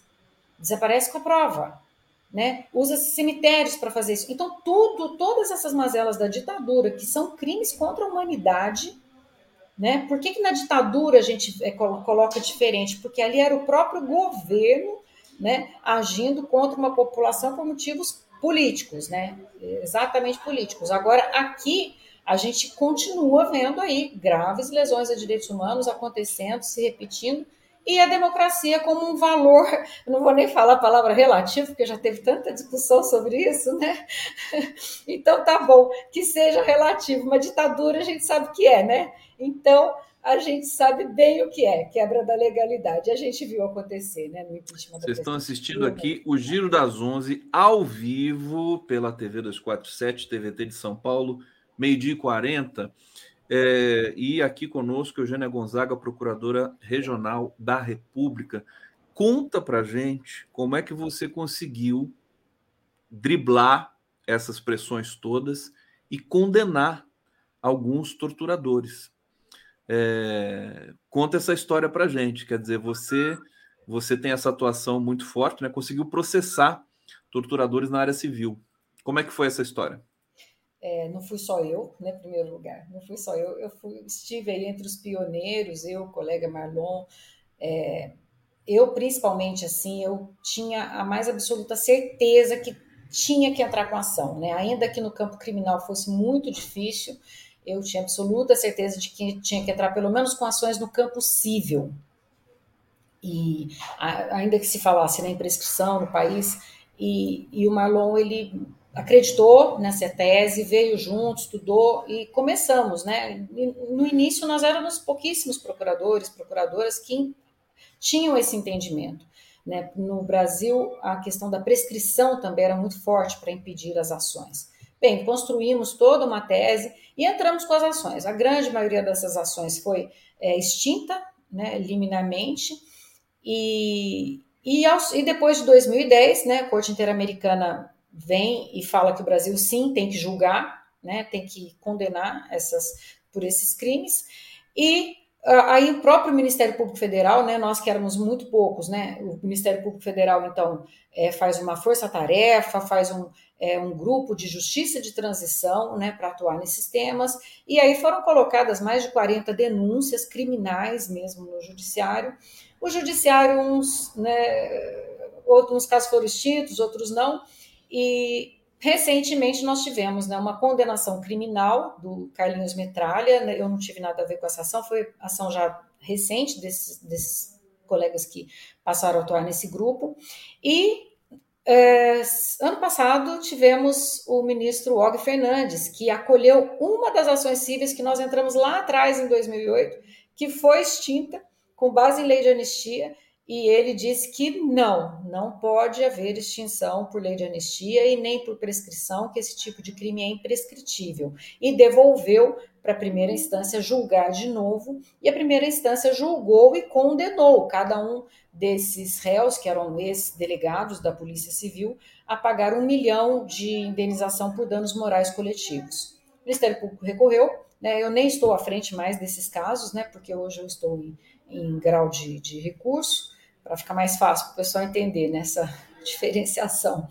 desaparece 0.60 1.11
com 1.11 1.18
a 1.18 1.22
prova 1.22 1.88
né? 2.31 2.65
Usa-se 2.73 3.11
cemitérios 3.11 3.76
para 3.77 3.91
fazer 3.91 4.14
isso. 4.14 4.31
Então, 4.31 4.60
tudo, 4.64 5.18
todas 5.18 5.52
essas 5.52 5.73
mazelas 5.73 6.18
da 6.18 6.27
ditadura, 6.27 6.91
que 6.91 7.06
são 7.06 7.35
crimes 7.35 7.73
contra 7.73 8.06
a 8.06 8.07
humanidade, 8.07 8.95
né? 9.77 10.05
Por 10.07 10.19
que, 10.19 10.33
que 10.33 10.41
na 10.41 10.51
ditadura 10.51 11.19
a 11.19 11.21
gente 11.21 11.63
é, 11.63 11.71
coloca 11.71 12.39
diferente? 12.39 12.97
Porque 12.97 13.21
ali 13.21 13.39
era 13.39 13.55
o 13.55 13.65
próprio 13.65 14.05
governo 14.05 14.99
né, 15.39 15.69
agindo 15.83 16.43
contra 16.47 16.77
uma 16.77 16.95
população 16.95 17.55
por 17.55 17.65
motivos 17.65 18.25
políticos, 18.41 19.09
né? 19.09 19.37
Exatamente 19.61 20.39
políticos. 20.39 20.91
Agora, 20.91 21.21
aqui 21.33 21.95
a 22.25 22.35
gente 22.35 22.75
continua 22.75 23.49
vendo 23.51 23.79
aí 23.79 24.11
graves 24.15 24.69
lesões 24.69 25.09
a 25.09 25.15
direitos 25.15 25.49
humanos 25.49 25.87
acontecendo, 25.87 26.63
se 26.63 26.81
repetindo, 26.83 27.45
e 27.85 27.99
a 28.01 28.05
democracia 28.05 28.81
como 28.81 29.09
um 29.09 29.15
valor, 29.15 29.65
não 30.05 30.21
vou 30.21 30.33
nem 30.33 30.49
falar 30.49 30.73
a 30.73 30.79
palavra 30.79 31.13
relativo, 31.13 31.67
porque 31.67 31.85
já 31.85 31.97
teve 31.97 32.21
tanta 32.21 32.51
discussão 32.53 33.01
sobre 33.01 33.37
isso, 33.37 33.73
né? 33.77 34.05
Então 35.07 35.43
tá 35.45 35.59
bom, 35.59 35.89
que 36.11 36.23
seja 36.23 36.61
relativo. 36.61 37.23
Uma 37.23 37.39
ditadura 37.39 37.99
a 37.99 38.03
gente 38.03 38.25
sabe 38.25 38.51
que 38.53 38.67
é, 38.67 38.83
né? 38.83 39.13
Então 39.39 39.95
a 40.23 40.39
gente 40.39 40.68
sabe 40.68 41.05
bem 41.05 41.41
o 41.43 41.49
que 41.49 41.65
é, 41.65 41.85
quebra 41.85 42.26
da 42.26 42.35
legalidade. 42.35 43.09
A 43.09 43.15
gente 43.15 43.45
viu 43.45 43.64
acontecer, 43.64 44.27
né, 44.30 44.43
no 44.43 44.57
impeachment. 44.57 44.99
Vocês 44.99 45.19
estão 45.19 45.34
assistindo 45.34 45.85
aqui 45.85 46.22
o 46.26 46.38
Giro 46.38 46.69
das 46.69 46.99
Onze 46.99 47.47
ao 47.51 47.85
vivo 47.85 48.80
pela 48.80 49.11
TV 49.11 49.41
247, 49.41 50.27
TVT 50.27 50.65
de 50.65 50.73
São 50.73 50.95
Paulo, 50.95 51.39
meio-dia 51.77 52.11
e 52.11 52.18
40. 52.18 52.91
É, 53.49 54.14
e 54.18 54.41
aqui 54.41 54.68
conosco, 54.68 55.22
Eugênia 55.22 55.47
Gonzaga, 55.47 55.95
procuradora 55.95 56.76
regional 56.81 57.55
da 57.57 57.81
República. 57.81 58.65
Conta 59.14 59.61
para 59.61 59.81
gente 59.81 60.45
como 60.51 60.76
é 60.76 60.81
que 60.81 60.93
você 60.93 61.30
conseguiu 61.30 62.14
driblar 63.09 63.95
essas 64.27 64.59
pressões 64.59 65.15
todas 65.15 65.72
e 66.11 66.19
condenar 66.19 67.07
alguns 67.61 68.14
torturadores. 68.14 69.09
É, 69.89 70.93
conta 71.09 71.38
essa 71.38 71.53
história 71.53 71.89
para 71.89 72.07
gente. 72.07 72.45
Quer 72.45 72.59
dizer, 72.59 72.77
você 72.77 73.38
você 73.88 74.18
tem 74.18 74.31
essa 74.31 74.49
atuação 74.49 74.99
muito 74.99 75.26
forte, 75.26 75.64
né? 75.64 75.69
Conseguiu 75.69 76.05
processar 76.05 76.84
torturadores 77.31 77.89
na 77.89 78.01
área 78.01 78.14
civil. 78.14 78.59
Como 79.01 79.19
é 79.19 79.23
que 79.23 79.31
foi 79.31 79.47
essa 79.47 79.61
história? 79.61 80.03
É, 80.81 81.09
não 81.09 81.22
fui 81.22 81.38
só 81.38 81.64
eu, 81.64 81.95
né, 81.99 82.11
primeiro 82.11 82.51
lugar, 82.51 82.88
não 82.91 83.01
fui 83.01 83.18
só 83.18 83.35
eu, 83.35 83.57
eu 83.59 83.69
fui, 83.69 83.95
estive 84.05 84.51
aí 84.51 84.65
entre 84.65 84.85
os 84.85 84.95
pioneiros, 84.95 85.84
eu, 85.84 86.03
o 86.03 86.11
colega 86.11 86.47
Marlon, 86.47 87.05
é, 87.59 88.14
eu 88.65 88.93
principalmente, 88.93 89.65
assim, 89.65 90.03
eu 90.03 90.31
tinha 90.43 90.84
a 90.84 91.03
mais 91.03 91.27
absoluta 91.27 91.76
certeza 91.76 92.57
que 92.57 92.77
tinha 93.09 93.55
que 93.55 93.64
entrar 93.64 93.89
com 93.89 93.97
ação, 93.97 94.39
né, 94.39 94.53
ainda 94.53 94.88
que 94.88 95.01
no 95.01 95.11
campo 95.11 95.39
criminal 95.39 95.84
fosse 95.84 96.11
muito 96.11 96.51
difícil, 96.51 97.18
eu 97.68 97.81
tinha 97.81 98.02
absoluta 98.02 98.56
certeza 98.56 98.98
de 98.98 99.10
que 99.10 99.39
tinha 99.41 99.64
que 99.64 99.69
entrar 99.69 99.94
pelo 99.94 100.10
menos 100.10 100.34
com 100.34 100.45
ações 100.45 100.80
no 100.80 100.88
campo 100.88 101.22
civil, 101.22 101.94
e 103.22 103.68
a, 103.99 104.38
ainda 104.38 104.57
que 104.57 104.65
se 104.65 104.80
falasse 104.80 105.22
na 105.22 105.35
prescrição 105.35 106.02
no 106.02 106.07
país, 106.07 106.60
e, 106.98 107.48
e 107.52 107.68
o 107.68 107.72
Marlon, 107.72 108.18
ele 108.18 108.65
acreditou 108.95 109.77
nessa 109.77 110.10
tese, 110.10 110.64
veio 110.64 110.98
junto, 110.98 111.41
estudou 111.41 112.03
e 112.07 112.26
começamos, 112.27 113.06
né? 113.06 113.48
No 113.89 114.07
início 114.07 114.48
nós 114.48 114.64
éramos 114.64 114.98
pouquíssimos 114.98 115.57
procuradores, 115.57 116.30
procuradoras 116.30 116.98
que 116.98 117.35
tinham 117.99 118.35
esse 118.35 118.56
entendimento. 118.56 119.23
Né? 119.64 119.91
No 119.95 120.23
Brasil, 120.23 120.95
a 121.02 121.18
questão 121.18 121.49
da 121.49 121.60
prescrição 121.60 122.39
também 122.39 122.65
era 122.65 122.76
muito 122.76 122.99
forte 123.03 123.38
para 123.39 123.52
impedir 123.52 123.98
as 123.99 124.11
ações. 124.11 124.72
Bem, 124.99 125.23
construímos 125.26 125.94
toda 125.94 126.26
uma 126.26 126.41
tese 126.41 126.91
e 127.18 127.26
entramos 127.26 127.65
com 127.65 127.73
as 127.73 127.84
ações. 127.84 128.26
A 128.26 128.31
grande 128.31 128.69
maioria 128.69 129.02
dessas 129.02 129.35
ações 129.35 129.80
foi 129.80 130.10
é, 130.39 130.57
extinta, 130.57 131.19
né, 131.52 131.80
liminarmente, 131.80 132.73
e, 133.44 134.41
e, 134.64 134.85
aos, 134.85 135.14
e 135.14 135.23
depois 135.23 135.57
de 135.60 135.65
2010, 135.65 136.45
né, 136.45 136.60
a 136.60 136.69
Corte 136.69 136.91
Interamericana 136.91 137.94
vem 138.11 138.77
e 138.77 138.84
fala 138.84 139.14
que 139.14 139.22
o 139.22 139.26
Brasil 139.26 139.57
sim 139.57 139.94
tem 139.94 140.10
que 140.10 140.18
julgar, 140.18 140.85
né, 141.02 141.23
tem 141.23 141.45
que 141.45 141.76
condenar 141.80 142.48
essas 142.52 143.18
por 143.31 143.44
esses 143.44 143.73
crimes. 143.73 144.26
E 144.76 145.15
aí 145.47 145.91
o 145.91 146.01
próprio 146.01 146.33
Ministério 146.33 146.75
Público 146.75 146.99
Federal, 146.99 147.45
né, 147.45 147.57
nós 147.57 147.79
que 147.79 147.89
éramos 147.89 148.17
muito 148.17 148.47
poucos, 148.47 148.89
né, 148.89 149.17
o 149.21 149.39
Ministério 149.41 149.81
Público 149.81 150.03
Federal 150.03 150.45
então 150.45 150.85
é, 151.15 151.31
faz 151.31 151.57
uma 151.61 151.77
força-tarefa, 151.77 152.81
faz 152.81 153.11
um, 153.11 153.29
é, 153.59 153.79
um 153.79 153.97
grupo 153.97 154.35
de 154.35 154.47
justiça 154.47 155.01
de 155.01 155.13
transição, 155.13 155.97
né, 155.97 156.11
para 156.11 156.29
atuar 156.29 156.57
nesses 156.59 156.87
temas. 156.87 157.37
E 157.67 157.79
aí 157.79 157.95
foram 157.95 158.21
colocadas 158.23 158.81
mais 158.81 159.03
de 159.03 159.11
40 159.11 159.53
denúncias 159.53 160.25
criminais 160.25 161.09
mesmo 161.09 161.45
no 161.45 161.61
judiciário. 161.61 162.35
O 162.81 162.89
judiciário 162.89 163.59
uns, 163.61 164.13
né, 164.15 164.35
outros 165.45 165.85
casos 165.85 166.09
foram 166.09 166.25
extintos, 166.25 166.79
outros 166.79 167.09
não 167.09 167.41
e 167.89 168.56
recentemente 168.79 169.63
nós 169.63 169.83
tivemos 169.83 170.27
né, 170.27 170.37
uma 170.37 170.59
condenação 170.59 171.21
criminal 171.21 171.97
do 171.99 172.31
Carlinhos 172.33 172.75
Metralha. 172.75 173.41
Né, 173.41 173.59
eu 173.59 173.67
não 173.67 173.77
tive 173.77 173.99
nada 173.99 174.23
a 174.23 174.25
ver 174.25 174.37
com 174.37 174.45
essa 174.45 174.61
ação, 174.61 174.83
foi 174.83 175.13
ação 175.19 175.51
já 175.51 175.81
recente 175.99 176.61
desses, 176.61 176.99
desses 177.03 177.59
colegas 177.85 178.25
que 178.25 178.47
passaram 178.83 179.19
a 179.19 179.23
atuar 179.23 179.43
nesse 179.43 179.67
grupo. 179.67 180.15
E 180.63 181.07
é, 181.65 182.21
ano 182.61 182.77
passado 182.79 183.41
tivemos 183.41 184.25
o 184.27 184.41
ministro 184.43 184.97
Og 184.97 185.17
Fernandes, 185.17 185.89
que 185.89 186.09
acolheu 186.09 186.77
uma 186.79 187.11
das 187.11 187.27
ações 187.27 187.59
cíveis 187.59 187.93
que 187.93 188.03
nós 188.03 188.19
entramos 188.19 188.55
lá 188.55 188.79
atrás, 188.79 189.19
em 189.19 189.27
2008, 189.27 189.97
que 190.35 190.49
foi 190.49 190.81
extinta 190.81 191.41
com 191.75 191.91
base 191.91 192.21
em 192.21 192.25
lei 192.25 192.41
de 192.41 192.49
anistia 192.49 193.15
e 193.47 193.69
ele 193.69 193.93
disse 193.93 194.29
que 194.31 194.59
não, 194.59 195.23
não 195.23 195.51
pode 195.51 196.03
haver 196.03 196.37
extinção 196.37 197.05
por 197.05 197.21
lei 197.21 197.35
de 197.35 197.45
anistia 197.45 198.05
e 198.05 198.17
nem 198.17 198.43
por 198.43 198.57
prescrição, 198.57 199.29
que 199.31 199.39
esse 199.39 199.55
tipo 199.55 199.81
de 199.81 199.93
crime 199.93 200.21
é 200.21 200.27
imprescritível. 200.27 201.33
E 201.61 201.77
devolveu 201.77 202.57
para 202.83 202.91
a 202.91 202.97
primeira 202.97 203.31
instância 203.31 203.81
julgar 203.81 204.31
de 204.31 204.49
novo, 204.49 205.01
e 205.21 205.29
a 205.29 205.33
primeira 205.33 205.65
instância 205.65 206.13
julgou 206.13 206.75
e 206.75 206.81
condenou 206.83 207.67
cada 207.67 208.01
um 208.01 208.25
desses 208.51 209.19
réus, 209.19 209.57
que 209.57 209.69
eram 209.69 209.97
ex-delegados 209.99 210.99
da 210.99 211.11
Polícia 211.11 211.51
Civil, 211.51 211.97
a 212.25 212.35
pagar 212.35 212.73
um 212.73 212.85
milhão 212.85 213.45
de 213.45 213.71
indenização 213.71 214.53
por 214.55 214.67
danos 214.67 214.93
morais 214.93 215.29
coletivos. 215.29 216.17
O 216.41 216.45
Ministério 216.45 216.79
Público 216.79 217.05
recorreu, 217.05 217.49
né, 217.79 218.01
eu 218.01 218.09
nem 218.09 218.27
estou 218.27 218.53
à 218.53 218.57
frente 218.57 218.95
mais 218.95 219.19
desses 219.19 219.47
casos, 219.47 219.93
né, 219.93 220.03
porque 220.03 220.35
hoje 220.35 220.59
eu 220.59 220.65
estou 220.65 220.97
em, 220.97 221.17
em 221.49 221.79
grau 221.79 222.09
de, 222.09 222.39
de 222.39 222.59
recurso, 222.59 223.36
para 223.68 223.77
ficar 223.77 223.94
mais 223.94 224.18
fácil 224.18 224.48
para 224.48 224.53
o 224.53 224.56
pessoal 224.57 224.84
entender 224.84 225.27
nessa 225.30 225.72
diferenciação. 226.03 227.07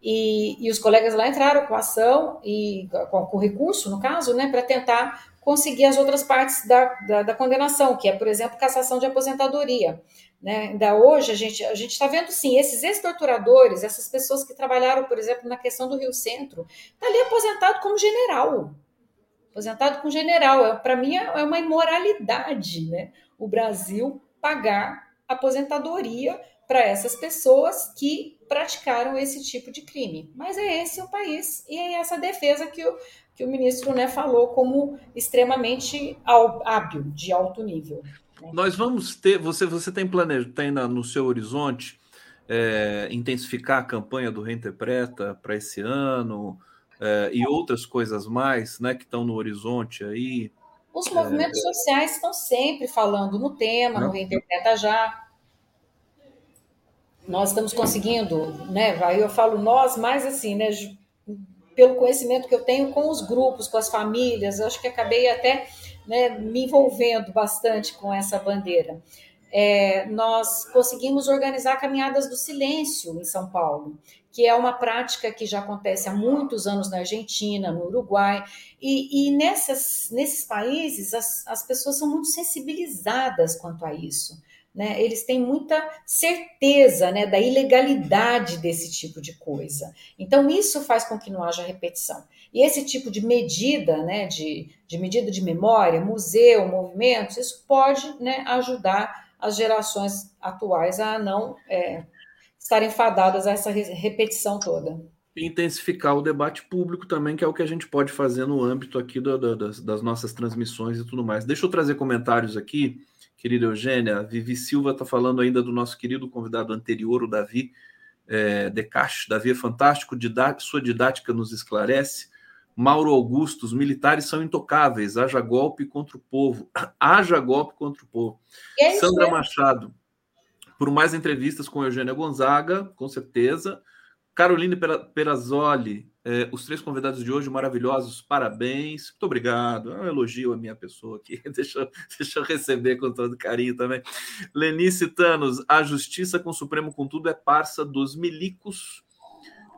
E, 0.00 0.56
e, 0.64 0.70
os 0.70 0.78
colegas 0.78 1.12
lá 1.12 1.26
entraram 1.26 1.66
com 1.66 1.74
ação 1.74 2.40
e 2.44 2.88
com, 3.10 3.26
com 3.26 3.36
recurso, 3.36 3.90
no 3.90 4.00
caso, 4.00 4.32
né, 4.32 4.48
para 4.48 4.62
tentar 4.62 5.28
conseguir 5.40 5.86
as 5.86 5.96
outras 5.96 6.22
partes 6.22 6.66
da, 6.68 6.84
da, 7.06 7.22
da, 7.22 7.34
condenação, 7.34 7.96
que 7.96 8.08
é, 8.08 8.12
por 8.12 8.28
exemplo, 8.28 8.58
cassação 8.58 8.98
de 8.98 9.06
aposentadoria. 9.06 10.00
Né? 10.40 10.68
Ainda 10.68 10.94
hoje 10.94 11.32
a 11.32 11.34
gente 11.34 11.64
a 11.64 11.72
está 11.72 12.06
vendo 12.06 12.30
sim 12.30 12.58
esses 12.58 12.84
ex-torturadores, 12.84 13.82
essas 13.82 14.08
pessoas 14.08 14.44
que 14.44 14.54
trabalharam, 14.54 15.04
por 15.04 15.18
exemplo, 15.18 15.48
na 15.48 15.56
questão 15.56 15.88
do 15.88 15.98
Rio 15.98 16.12
Centro, 16.12 16.64
está 16.68 17.06
ali 17.06 17.20
aposentado 17.22 17.80
como 17.80 17.98
general, 17.98 18.70
aposentado 19.50 20.00
com 20.00 20.10
general. 20.10 20.64
É, 20.64 20.76
para 20.76 20.94
mim 20.94 21.16
é, 21.16 21.24
é 21.24 21.42
uma 21.42 21.58
imoralidade, 21.58 22.88
né? 22.88 23.10
o 23.38 23.48
Brasil 23.48 24.20
pagar 24.40 25.07
aposentadoria 25.28 26.40
para 26.66 26.80
essas 26.80 27.16
pessoas 27.16 27.92
que 27.96 28.38
praticaram 28.48 29.16
esse 29.16 29.42
tipo 29.42 29.70
de 29.70 29.82
crime. 29.82 30.30
Mas 30.34 30.58
é 30.58 30.82
esse 30.82 31.00
o 31.00 31.08
país 31.08 31.64
e 31.68 31.78
é 31.78 31.94
essa 31.94 32.18
defesa 32.18 32.66
que 32.66 32.84
o, 32.86 32.96
que 33.34 33.44
o 33.44 33.48
ministro 33.48 33.94
né, 33.94 34.06
falou 34.06 34.48
como 34.48 34.98
extremamente 35.14 36.16
hábil, 36.24 37.04
de 37.14 37.32
alto 37.32 37.62
nível. 37.62 38.02
Né? 38.40 38.50
Nós 38.52 38.76
vamos 38.76 39.16
ter, 39.16 39.38
você, 39.38 39.64
você 39.64 39.90
tem 39.90 40.06
planejado, 40.06 40.52
tem 40.52 40.70
no 40.70 41.02
seu 41.02 41.24
horizonte 41.26 41.98
é, 42.48 43.08
intensificar 43.10 43.80
a 43.80 43.84
campanha 43.84 44.30
do 44.30 44.42
Reinterpreta 44.42 45.38
para 45.42 45.56
esse 45.56 45.80
ano 45.80 46.58
é, 47.00 47.30
e 47.32 47.46
outras 47.46 47.86
coisas 47.86 48.26
mais 48.26 48.78
né, 48.78 48.94
que 48.94 49.04
estão 49.04 49.24
no 49.24 49.34
horizonte 49.34 50.04
aí? 50.04 50.52
Os 50.98 51.10
movimentos 51.10 51.58
é... 51.58 51.62
sociais 51.62 52.12
estão 52.12 52.32
sempre 52.32 52.88
falando 52.88 53.38
no 53.38 53.56
tema, 53.56 54.00
Não. 54.00 54.08
no 54.08 54.12
Reinterpreta 54.12 54.76
Já. 54.76 55.26
Nós 57.26 57.50
estamos 57.50 57.72
conseguindo, 57.72 58.52
né? 58.70 59.02
Aí 59.04 59.20
eu 59.20 59.28
falo 59.28 59.58
nós, 59.58 59.96
mais 59.96 60.24
assim, 60.26 60.54
né? 60.54 60.70
Pelo 61.74 61.96
conhecimento 61.96 62.48
que 62.48 62.54
eu 62.54 62.64
tenho 62.64 62.90
com 62.90 63.08
os 63.08 63.22
grupos, 63.22 63.68
com 63.68 63.76
as 63.76 63.88
famílias, 63.88 64.60
acho 64.60 64.80
que 64.80 64.88
acabei 64.88 65.28
até 65.30 65.68
né, 66.06 66.30
me 66.30 66.64
envolvendo 66.64 67.32
bastante 67.32 67.94
com 67.94 68.12
essa 68.12 68.38
bandeira 68.38 69.00
é, 69.52 70.06
nós 70.06 70.66
conseguimos 70.66 71.28
organizar 71.28 71.76
caminhadas 71.76 72.28
do 72.28 72.36
silêncio 72.36 73.18
em 73.18 73.24
São 73.24 73.48
Paulo, 73.50 73.98
que 74.32 74.46
é 74.46 74.54
uma 74.54 74.72
prática 74.72 75.32
que 75.32 75.46
já 75.46 75.60
acontece 75.60 76.08
há 76.08 76.14
muitos 76.14 76.66
anos 76.66 76.90
na 76.90 76.98
Argentina, 76.98 77.72
no 77.72 77.86
Uruguai, 77.86 78.44
e, 78.80 79.28
e 79.28 79.30
nessas, 79.30 80.08
nesses 80.10 80.44
países 80.44 81.14
as, 81.14 81.46
as 81.46 81.66
pessoas 81.66 81.98
são 81.98 82.08
muito 82.08 82.28
sensibilizadas 82.28 83.56
quanto 83.56 83.84
a 83.84 83.94
isso. 83.94 84.40
Né? 84.74 85.02
Eles 85.02 85.24
têm 85.24 85.40
muita 85.40 85.82
certeza 86.06 87.10
né, 87.10 87.26
da 87.26 87.40
ilegalidade 87.40 88.58
desse 88.58 88.92
tipo 88.92 89.20
de 89.20 89.34
coisa. 89.34 89.92
Então, 90.16 90.48
isso 90.48 90.82
faz 90.82 91.04
com 91.04 91.18
que 91.18 91.32
não 91.32 91.42
haja 91.42 91.64
repetição. 91.64 92.22
E 92.52 92.64
esse 92.64 92.84
tipo 92.84 93.10
de 93.10 93.24
medida, 93.24 94.04
né, 94.04 94.26
de, 94.26 94.70
de 94.86 94.98
medida 94.98 95.30
de 95.30 95.42
memória, 95.42 96.00
museu, 96.00 96.68
movimentos, 96.68 97.36
isso 97.38 97.64
pode 97.66 98.22
né, 98.22 98.44
ajudar 98.46 99.28
as 99.40 99.56
gerações 99.56 100.32
atuais 100.40 101.00
a 101.00 101.18
não 101.18 101.56
é, 101.68 102.04
estarem 102.68 102.90
fadadas 102.90 103.46
a 103.46 103.52
essa 103.52 103.70
repetição 103.70 104.60
toda. 104.60 105.00
intensificar 105.34 106.14
o 106.14 106.20
debate 106.20 106.64
público 106.64 107.06
também, 107.06 107.34
que 107.34 107.42
é 107.42 107.46
o 107.46 107.54
que 107.54 107.62
a 107.62 107.66
gente 107.66 107.88
pode 107.88 108.12
fazer 108.12 108.44
no 108.44 108.62
âmbito 108.62 108.98
aqui 108.98 109.18
do, 109.20 109.38
do, 109.38 109.56
das, 109.56 109.80
das, 109.80 110.02
nossas 110.02 110.34
transmissões 110.34 110.98
e 110.98 111.04
tudo 111.04 111.24
mais. 111.24 111.46
Deixa 111.46 111.64
eu 111.64 111.70
trazer 111.70 111.94
comentários 111.94 112.58
aqui, 112.58 113.00
querida 113.38 113.64
Eugênia. 113.64 114.22
Vivi 114.22 114.54
Silva 114.54 114.90
está 114.90 115.06
falando 115.06 115.40
ainda 115.40 115.62
do 115.62 115.72
nosso 115.72 115.96
querido 115.96 116.28
convidado 116.28 116.74
anterior, 116.74 117.22
o 117.22 117.28
Davi 117.28 117.72
é, 118.26 118.68
Decache. 118.68 119.28
Davi 119.30 119.52
é 119.52 119.54
fantástico, 119.54 120.14
sua 120.58 120.82
didática 120.82 121.32
nos 121.32 121.52
esclarece. 121.52 122.28
Mauro 122.76 123.10
Augusto, 123.10 123.64
os 123.64 123.72
militares 123.72 124.26
são 124.26 124.42
intocáveis, 124.42 125.16
haja 125.16 125.40
golpe 125.40 125.86
contra 125.86 126.18
o 126.18 126.20
povo, 126.20 126.68
haja 127.00 127.40
golpe 127.40 127.74
contra 127.76 128.04
o 128.04 128.08
povo. 128.08 128.38
É 128.78 128.96
Sandra 128.96 129.24
mesmo. 129.24 129.36
Machado, 129.36 129.94
por 130.78 130.90
mais 130.90 131.12
entrevistas 131.12 131.68
com 131.68 131.84
Eugênia 131.84 132.14
Gonzaga, 132.14 132.84
com 132.96 133.08
certeza. 133.08 133.82
Caroline 134.34 134.76
Perazzoli, 135.12 136.08
eh, 136.24 136.48
os 136.52 136.64
três 136.64 136.80
convidados 136.80 137.24
de 137.24 137.32
hoje 137.32 137.50
maravilhosos, 137.50 138.22
parabéns. 138.22 139.10
Muito 139.10 139.26
obrigado. 139.26 139.92
É 139.92 140.00
um 140.00 140.06
elogio 140.06 140.52
à 140.52 140.56
minha 140.56 140.76
pessoa 140.76 141.16
aqui. 141.16 141.42
Deixa, 141.52 141.90
deixa 142.16 142.38
eu 142.38 142.44
receber 142.44 142.96
com 142.96 143.12
todo 143.12 143.36
carinho 143.36 143.76
também. 143.76 144.00
Lenice 144.54 145.08
Thanos, 145.08 145.64
a 145.68 145.82
justiça 145.82 146.38
com 146.38 146.50
o 146.50 146.54
Supremo, 146.54 146.94
contudo, 146.94 147.28
é 147.28 147.34
parça 147.34 147.84
dos 147.84 148.14
milicos 148.14 149.02